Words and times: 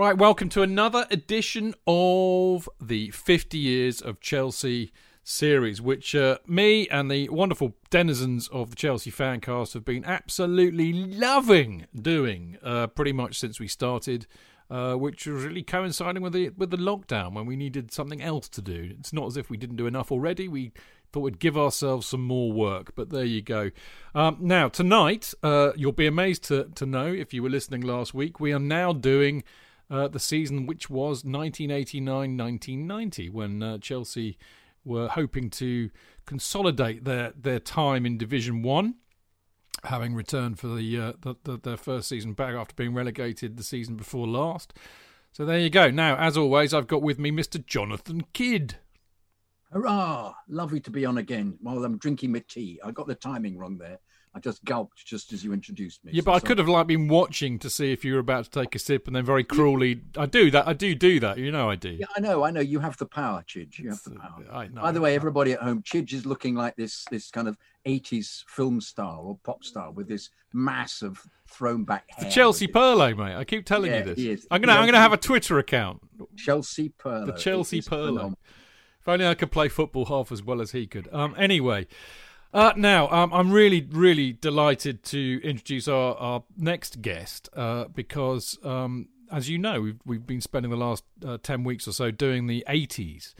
Right, 0.00 0.16
welcome 0.16 0.48
to 0.48 0.62
another 0.62 1.06
edition 1.10 1.74
of 1.86 2.70
the 2.80 3.10
50 3.10 3.58
Years 3.58 4.00
of 4.00 4.18
Chelsea 4.18 4.94
series, 5.22 5.82
which 5.82 6.14
uh, 6.14 6.38
me 6.46 6.88
and 6.88 7.10
the 7.10 7.28
wonderful 7.28 7.76
denizens 7.90 8.48
of 8.48 8.70
the 8.70 8.76
Chelsea 8.76 9.10
fancast 9.10 9.74
have 9.74 9.84
been 9.84 10.06
absolutely 10.06 10.94
loving 10.94 11.84
doing 11.94 12.56
uh, 12.62 12.86
pretty 12.86 13.12
much 13.12 13.38
since 13.38 13.60
we 13.60 13.68
started. 13.68 14.26
Uh, 14.70 14.94
which 14.94 15.26
was 15.26 15.42
really 15.42 15.64
coinciding 15.64 16.22
with 16.22 16.32
the 16.32 16.48
with 16.50 16.70
the 16.70 16.76
lockdown 16.76 17.34
when 17.34 17.44
we 17.44 17.56
needed 17.56 17.90
something 17.90 18.22
else 18.22 18.48
to 18.48 18.62
do. 18.62 18.94
It's 19.00 19.12
not 19.12 19.26
as 19.26 19.36
if 19.36 19.50
we 19.50 19.56
didn't 19.56 19.74
do 19.74 19.88
enough 19.88 20.12
already. 20.12 20.46
We 20.46 20.70
thought 21.12 21.22
we'd 21.22 21.40
give 21.40 21.58
ourselves 21.58 22.06
some 22.06 22.22
more 22.22 22.52
work, 22.52 22.94
but 22.94 23.10
there 23.10 23.24
you 23.24 23.42
go. 23.42 23.72
Um, 24.14 24.36
now 24.38 24.68
tonight, 24.68 25.34
uh, 25.42 25.72
you'll 25.74 25.90
be 25.90 26.06
amazed 26.06 26.44
to 26.44 26.70
to 26.76 26.86
know 26.86 27.06
if 27.06 27.34
you 27.34 27.42
were 27.42 27.50
listening 27.50 27.80
last 27.80 28.14
week, 28.14 28.38
we 28.38 28.52
are 28.52 28.60
now 28.60 28.92
doing 28.92 29.42
uh, 29.90 30.08
the 30.08 30.20
season 30.20 30.66
which 30.66 30.88
was 30.88 31.24
1989-1990 31.24 33.30
when 33.30 33.62
uh, 33.62 33.78
Chelsea 33.78 34.38
were 34.84 35.08
hoping 35.08 35.50
to 35.50 35.90
consolidate 36.26 37.04
their 37.04 37.32
their 37.36 37.60
time 37.60 38.06
in 38.06 38.16
Division 38.16 38.62
One, 38.62 38.94
having 39.84 40.14
returned 40.14 40.58
for 40.58 40.68
the, 40.68 40.98
uh, 40.98 41.12
the, 41.20 41.34
the 41.44 41.58
their 41.58 41.76
first 41.76 42.08
season 42.08 42.32
back 42.32 42.54
after 42.54 42.74
being 42.74 42.94
relegated 42.94 43.56
the 43.56 43.62
season 43.62 43.96
before 43.96 44.26
last. 44.26 44.72
So 45.32 45.44
there 45.44 45.58
you 45.58 45.70
go. 45.70 45.90
Now, 45.90 46.16
as 46.16 46.36
always, 46.36 46.74
I've 46.74 46.88
got 46.88 47.02
with 47.02 47.18
me 47.18 47.30
Mr. 47.30 47.64
Jonathan 47.64 48.24
Kydd. 48.32 48.76
Hurrah! 49.72 50.34
Lovely 50.48 50.80
to 50.80 50.90
be 50.90 51.06
on 51.06 51.18
again 51.18 51.56
while 51.60 51.84
I'm 51.84 51.98
drinking 51.98 52.32
my 52.32 52.42
tea. 52.48 52.80
I 52.84 52.90
got 52.90 53.06
the 53.06 53.14
timing 53.14 53.56
wrong 53.56 53.78
there. 53.78 54.00
I 54.32 54.38
just 54.38 54.64
gulped 54.64 55.04
just 55.04 55.32
as 55.32 55.42
you 55.42 55.52
introduced 55.52 56.04
me. 56.04 56.12
Yeah, 56.14 56.20
so 56.20 56.26
but 56.26 56.30
I 56.32 56.38
sorry. 56.38 56.46
could 56.48 56.58
have 56.58 56.68
like 56.68 56.86
been 56.86 57.08
watching 57.08 57.58
to 57.58 57.68
see 57.68 57.92
if 57.92 58.04
you 58.04 58.12
were 58.14 58.20
about 58.20 58.44
to 58.44 58.50
take 58.50 58.74
a 58.76 58.78
sip, 58.78 59.06
and 59.08 59.16
then 59.16 59.24
very 59.24 59.42
cruelly, 59.42 60.02
I 60.16 60.26
do 60.26 60.50
that. 60.52 60.68
I 60.68 60.72
do 60.72 60.94
do 60.94 61.18
that. 61.20 61.38
You 61.38 61.50
know, 61.50 61.68
I 61.68 61.74
do. 61.74 61.90
Yeah, 61.90 62.06
I 62.16 62.20
know, 62.20 62.44
I 62.44 62.50
know. 62.52 62.60
You 62.60 62.78
have 62.78 62.96
the 62.98 63.06
power, 63.06 63.42
Chidge. 63.46 63.78
You 63.80 63.88
have 63.90 64.02
the 64.04 64.12
uh, 64.12 64.20
power. 64.20 64.46
I 64.52 64.68
know. 64.68 64.82
By 64.82 64.92
the 64.92 65.00
way, 65.00 65.16
everybody 65.16 65.52
at 65.52 65.60
home, 65.60 65.82
Chidge 65.82 66.12
is 66.12 66.26
looking 66.26 66.54
like 66.54 66.76
this 66.76 67.04
this 67.10 67.30
kind 67.30 67.48
of 67.48 67.56
80s 67.86 68.44
film 68.46 68.80
star 68.80 69.18
or 69.18 69.38
pop 69.42 69.64
star 69.64 69.90
with 69.90 70.06
this 70.06 70.30
mass 70.52 71.02
of 71.02 71.20
thrown 71.48 71.82
back 71.84 72.04
hair. 72.10 72.26
The 72.26 72.30
Chelsea. 72.30 72.68
Pirlo, 72.68 73.16
mate. 73.16 73.34
I 73.34 73.42
keep 73.44 73.66
telling 73.66 73.90
Yeah, 73.90 73.98
you 73.98 74.04
this. 74.04 74.18
he 74.18 74.30
is. 74.30 74.46
I'm 74.50 74.60
gonna, 74.60 74.74
He 74.74 74.78
I'm 74.78 74.86
gonna 74.86 74.98
have 74.98 75.12
a 75.12 75.16
Twitter 75.16 75.58
account. 75.58 76.00
Chelsea 76.36 76.92
Pirlo. 77.02 77.26
The 77.26 77.32
Chelsea 77.32 77.80
Pirlo. 77.80 78.34
If 79.00 79.08
only 79.08 79.26
I 79.26 79.34
could 79.34 79.50
play 79.50 79.68
football 79.68 80.04
half 80.04 80.30
as 80.30 80.42
well 80.42 80.60
as 80.60 80.72
he 80.72 80.86
could. 80.86 81.08
Um, 81.12 81.34
anyway, 81.38 81.86
uh, 82.52 82.72
now 82.76 83.08
um, 83.10 83.32
I'm 83.32 83.50
really, 83.50 83.86
really 83.90 84.32
delighted 84.32 85.02
to 85.04 85.40
introduce 85.42 85.88
our, 85.88 86.14
our 86.16 86.42
next 86.56 87.02
guest 87.02 87.48
uh, 87.54 87.84
because, 87.84 88.58
um, 88.64 89.08
as 89.30 89.48
you 89.48 89.58
know, 89.58 89.80
we've 89.80 90.00
we've 90.04 90.26
been 90.26 90.40
spending 90.40 90.70
the 90.70 90.76
last 90.76 91.04
uh, 91.24 91.38
ten 91.42 91.64
weeks 91.64 91.86
or 91.86 91.92
so 91.92 92.10
doing 92.10 92.46
the 92.46 92.64
80s, 92.68 93.34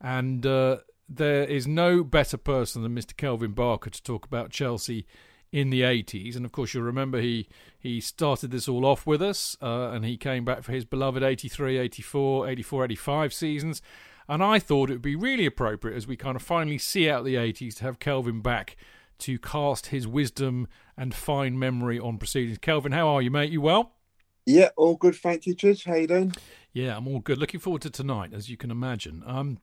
and 0.00 0.44
uh, 0.44 0.78
there 1.08 1.44
is 1.44 1.66
no 1.66 2.02
better 2.02 2.36
person 2.36 2.82
than 2.82 2.94
Mr. 2.94 3.16
Kelvin 3.16 3.52
Barker 3.52 3.90
to 3.90 4.02
talk 4.02 4.26
about 4.26 4.50
Chelsea 4.50 5.06
in 5.52 5.70
the 5.70 5.82
80s 5.82 6.34
and 6.36 6.44
of 6.44 6.50
course 6.50 6.74
you'll 6.74 6.82
remember 6.82 7.20
he 7.20 7.48
he 7.78 8.00
started 8.00 8.50
this 8.50 8.68
all 8.68 8.84
off 8.84 9.06
with 9.06 9.22
us 9.22 9.56
uh, 9.62 9.90
and 9.90 10.04
he 10.04 10.16
came 10.16 10.44
back 10.44 10.62
for 10.62 10.72
his 10.72 10.84
beloved 10.84 11.22
83 11.22 11.78
84 11.78 12.48
84 12.48 12.84
85 12.84 13.32
seasons 13.32 13.82
and 14.28 14.42
I 14.42 14.58
thought 14.58 14.90
it 14.90 14.94
would 14.94 15.02
be 15.02 15.16
really 15.16 15.46
appropriate 15.46 15.96
as 15.96 16.06
we 16.06 16.16
kind 16.16 16.36
of 16.36 16.42
finally 16.42 16.78
see 16.78 17.08
out 17.08 17.24
the 17.24 17.34
80s 17.34 17.76
to 17.76 17.84
have 17.84 17.98
Kelvin 17.98 18.40
back 18.40 18.76
to 19.18 19.38
cast 19.38 19.86
his 19.86 20.06
wisdom 20.06 20.68
and 20.96 21.14
fine 21.14 21.58
memory 21.58 21.98
on 21.98 22.18
proceedings. 22.18 22.58
Kelvin, 22.58 22.92
how 22.92 23.08
are 23.08 23.22
you, 23.22 23.30
mate? 23.30 23.50
You 23.50 23.60
well? 23.60 23.92
Yeah, 24.44 24.70
all 24.76 24.96
good. 24.96 25.16
Thank 25.16 25.46
you, 25.46 25.54
Chidge. 25.54 25.84
How 25.84 25.94
you 25.94 26.06
doing? 26.06 26.32
Yeah, 26.72 26.96
I'm 26.96 27.08
all 27.08 27.20
good. 27.20 27.38
Looking 27.38 27.60
forward 27.60 27.82
to 27.82 27.90
tonight, 27.90 28.32
as 28.32 28.48
you 28.48 28.56
can 28.56 28.70
imagine. 28.70 29.22
Um, 29.26 29.58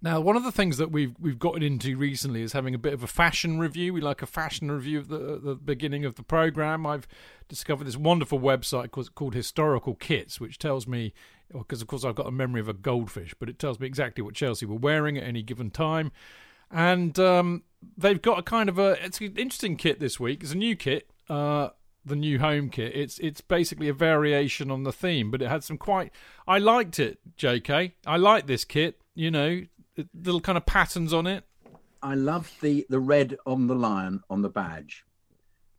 now, 0.00 0.20
one 0.20 0.36
of 0.36 0.44
the 0.44 0.52
things 0.52 0.78
that 0.78 0.92
we've 0.92 1.14
we've 1.18 1.38
gotten 1.38 1.62
into 1.62 1.96
recently 1.96 2.42
is 2.42 2.52
having 2.52 2.74
a 2.74 2.78
bit 2.78 2.92
of 2.92 3.02
a 3.02 3.08
fashion 3.08 3.58
review. 3.58 3.92
We 3.92 4.00
like 4.00 4.22
a 4.22 4.26
fashion 4.26 4.70
review 4.70 5.00
at 5.00 5.08
the, 5.08 5.40
the 5.42 5.54
beginning 5.56 6.04
of 6.04 6.14
the 6.14 6.22
program. 6.22 6.86
I've 6.86 7.08
discovered 7.48 7.84
this 7.84 7.96
wonderful 7.96 8.38
website 8.38 8.92
called, 8.92 9.14
called 9.16 9.34
Historical 9.34 9.94
Kits, 9.94 10.40
which 10.40 10.58
tells 10.58 10.86
me, 10.86 11.14
because 11.52 11.82
of 11.82 11.88
course 11.88 12.04
I've 12.04 12.14
got 12.14 12.28
a 12.28 12.32
memory 12.32 12.60
of 12.60 12.68
a 12.68 12.74
goldfish, 12.74 13.34
but 13.40 13.48
it 13.48 13.58
tells 13.58 13.80
me 13.80 13.86
exactly 13.88 14.22
what 14.22 14.34
Chelsea 14.34 14.66
were 14.66 14.76
wearing 14.76 15.18
at 15.18 15.24
any 15.24 15.42
given 15.42 15.70
time. 15.70 16.12
And 16.70 17.18
um, 17.18 17.64
they've 17.96 18.22
got 18.22 18.38
a 18.38 18.42
kind 18.42 18.68
of 18.68 18.78
a 18.78 19.04
it's 19.04 19.20
an 19.20 19.36
interesting 19.36 19.76
kit 19.76 19.98
this 19.98 20.20
week. 20.20 20.42
It's 20.42 20.52
a 20.52 20.58
new 20.58 20.76
kit. 20.76 21.10
Uh, 21.28 21.70
the 22.04 22.16
new 22.16 22.38
home 22.38 22.70
kit. 22.70 22.92
It's 22.94 23.18
it's 23.18 23.40
basically 23.40 23.88
a 23.88 23.92
variation 23.92 24.70
on 24.70 24.84
the 24.84 24.92
theme, 24.92 25.30
but 25.30 25.42
it 25.42 25.48
had 25.48 25.64
some 25.64 25.76
quite. 25.76 26.12
I 26.46 26.58
liked 26.58 27.00
it, 27.00 27.18
J.K. 27.36 27.94
I 28.06 28.16
like 28.16 28.46
this 28.46 28.64
kit. 28.64 29.00
You 29.14 29.30
know, 29.30 29.62
little 30.14 30.40
kind 30.40 30.58
of 30.58 30.66
patterns 30.66 31.12
on 31.12 31.26
it. 31.26 31.44
I 32.02 32.14
love 32.14 32.52
the 32.60 32.86
the 32.88 33.00
red 33.00 33.36
on 33.46 33.66
the 33.66 33.74
lion 33.74 34.22
on 34.30 34.42
the 34.42 34.48
badge. 34.48 35.04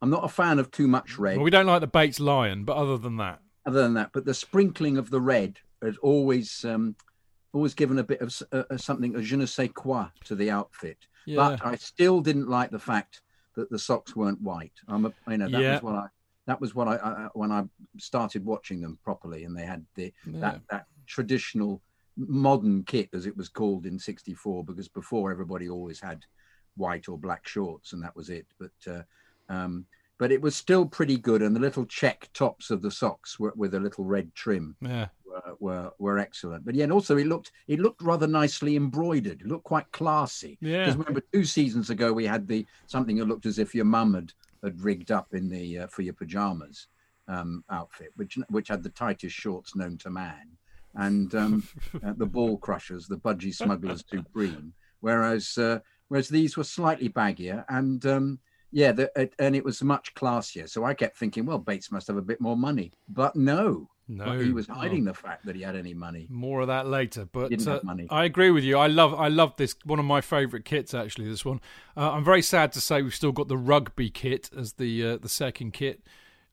I'm 0.02 0.10
not 0.10 0.24
a 0.24 0.28
fan 0.28 0.58
of 0.58 0.70
too 0.70 0.88
much 0.88 1.18
red. 1.18 1.36
Well, 1.36 1.44
we 1.44 1.50
don't 1.50 1.66
like 1.66 1.80
the 1.80 1.86
Bates 1.86 2.20
lion, 2.20 2.64
but 2.64 2.76
other 2.76 2.96
than 2.96 3.16
that, 3.18 3.40
other 3.66 3.82
than 3.82 3.94
that, 3.94 4.10
but 4.12 4.24
the 4.24 4.34
sprinkling 4.34 4.96
of 4.96 5.10
the 5.10 5.20
red 5.20 5.58
has 5.82 5.96
always 5.98 6.64
um, 6.64 6.96
always 7.52 7.74
given 7.74 7.98
a 7.98 8.04
bit 8.04 8.20
of 8.20 8.42
uh, 8.52 8.76
something 8.76 9.14
a 9.16 9.22
je 9.22 9.36
ne 9.36 9.46
sais 9.46 9.70
quoi 9.74 10.06
to 10.24 10.34
the 10.34 10.50
outfit. 10.50 10.98
yeah, 11.26 11.36
But 11.36 11.66
I 11.66 11.76
still 11.76 12.20
didn't 12.20 12.48
like 12.48 12.70
the 12.70 12.78
fact 12.78 13.22
that 13.56 13.70
the 13.70 13.78
socks 13.78 14.14
weren't 14.16 14.40
white. 14.40 14.72
I'm 14.88 15.06
a, 15.06 15.12
you 15.28 15.38
know 15.38 15.48
that 15.50 15.60
Yeah. 15.60 15.74
was 15.74 15.82
what 15.82 15.94
I 15.94 16.06
that 16.46 16.60
was 16.60 16.74
what 16.74 16.88
I, 16.88 16.96
I 16.96 17.28
when 17.34 17.52
I 17.52 17.64
started 17.98 18.44
watching 18.44 18.80
them 18.80 18.98
properly, 19.04 19.44
and 19.44 19.56
they 19.56 19.64
had 19.66 19.84
the 19.94 20.12
yeah. 20.26 20.40
that 20.40 20.60
that 20.70 20.86
traditional 21.06 21.82
modern 22.28 22.84
kit, 22.84 23.08
as 23.12 23.26
it 23.26 23.36
was 23.36 23.48
called 23.48 23.86
in 23.86 23.98
'64, 23.98 24.64
because 24.64 24.88
before 24.88 25.30
everybody 25.30 25.68
always 25.68 26.00
had 26.00 26.24
white 26.76 27.08
or 27.08 27.18
black 27.18 27.46
shorts, 27.46 27.92
and 27.92 28.02
that 28.02 28.16
was 28.16 28.30
it. 28.30 28.46
But 28.58 28.92
uh, 28.92 29.02
um, 29.52 29.86
but 30.18 30.30
it 30.30 30.42
was 30.42 30.54
still 30.54 30.84
pretty 30.84 31.16
good, 31.16 31.40
and 31.42 31.56
the 31.56 31.60
little 31.60 31.86
check 31.86 32.28
tops 32.34 32.70
of 32.70 32.82
the 32.82 32.90
socks 32.90 33.40
were 33.40 33.54
with 33.56 33.74
a 33.74 33.80
little 33.80 34.04
red 34.04 34.34
trim. 34.34 34.76
Yeah. 34.80 35.08
Were, 35.24 35.56
were, 35.60 35.90
were 35.98 36.18
excellent, 36.18 36.64
but 36.64 36.74
yeah, 36.74 36.84
and 36.84 36.92
also 36.92 37.16
it 37.16 37.26
looked 37.26 37.52
it 37.68 37.78
looked 37.78 38.02
rather 38.02 38.26
nicely 38.26 38.76
embroidered. 38.76 39.40
It 39.40 39.46
looked 39.46 39.64
quite 39.64 39.90
classy. 39.92 40.58
Yeah. 40.60 40.80
Because 40.80 40.96
remember, 40.96 41.22
two 41.32 41.44
seasons 41.44 41.88
ago 41.88 42.12
we 42.12 42.26
had 42.26 42.46
the 42.46 42.66
something 42.86 43.16
that 43.16 43.28
looked 43.28 43.46
as 43.46 43.58
if 43.58 43.74
your 43.74 43.84
mum 43.84 44.14
had, 44.14 44.32
had 44.62 44.80
rigged 44.82 45.10
up 45.10 45.32
in 45.32 45.48
the 45.48 45.80
uh, 45.80 45.86
for 45.86 46.02
your 46.02 46.14
pajamas 46.14 46.88
um, 47.28 47.64
outfit, 47.70 48.10
which 48.16 48.36
which 48.48 48.68
had 48.68 48.82
the 48.82 48.90
tightest 48.90 49.34
shorts 49.34 49.76
known 49.76 49.96
to 49.98 50.10
man, 50.10 50.48
and 50.94 51.34
um, 51.34 51.68
uh, 52.04 52.12
the 52.16 52.26
ball 52.26 52.58
crushers, 52.58 53.06
the 53.06 53.16
budgie 53.16 53.54
smugglers 53.54 54.04
supreme. 54.08 54.72
Whereas 55.00 55.56
uh, 55.56 55.80
whereas 56.08 56.28
these 56.28 56.56
were 56.56 56.64
slightly 56.64 57.08
baggier 57.08 57.64
and 57.68 58.04
um, 58.06 58.38
yeah, 58.72 58.92
the, 58.92 59.30
and 59.38 59.56
it 59.56 59.64
was 59.64 59.82
much 59.82 60.14
classier. 60.14 60.68
So 60.68 60.84
I 60.84 60.94
kept 60.94 61.16
thinking, 61.16 61.44
well, 61.46 61.58
Bates 61.58 61.90
must 61.90 62.06
have 62.06 62.16
a 62.16 62.22
bit 62.22 62.40
more 62.40 62.56
money, 62.56 62.92
but 63.08 63.34
no. 63.34 63.88
No, 64.12 64.36
he 64.40 64.50
was 64.50 64.68
oh. 64.68 64.74
hiding 64.74 65.04
the 65.04 65.14
fact 65.14 65.46
that 65.46 65.54
he 65.54 65.62
had 65.62 65.76
any 65.76 65.94
money. 65.94 66.26
More 66.28 66.62
of 66.62 66.66
that 66.66 66.88
later, 66.88 67.28
but 67.30 67.52
uh. 67.66 67.78
I 68.10 68.24
agree 68.24 68.50
with 68.50 68.64
you. 68.64 68.76
I 68.76 68.88
love, 68.88 69.14
I 69.14 69.28
love 69.28 69.54
this. 69.56 69.76
One 69.84 70.00
of 70.00 70.04
my 70.04 70.20
favourite 70.20 70.64
kits, 70.64 70.94
actually. 70.94 71.28
This 71.28 71.44
one. 71.44 71.60
Uh, 71.96 72.10
I'm 72.10 72.24
very 72.24 72.42
sad 72.42 72.72
to 72.72 72.80
say 72.80 73.02
we've 73.02 73.14
still 73.14 73.30
got 73.30 73.46
the 73.46 73.56
rugby 73.56 74.10
kit 74.10 74.50
as 74.56 74.72
the 74.74 75.06
uh, 75.06 75.16
the 75.18 75.28
second 75.28 75.74
kit. 75.74 76.02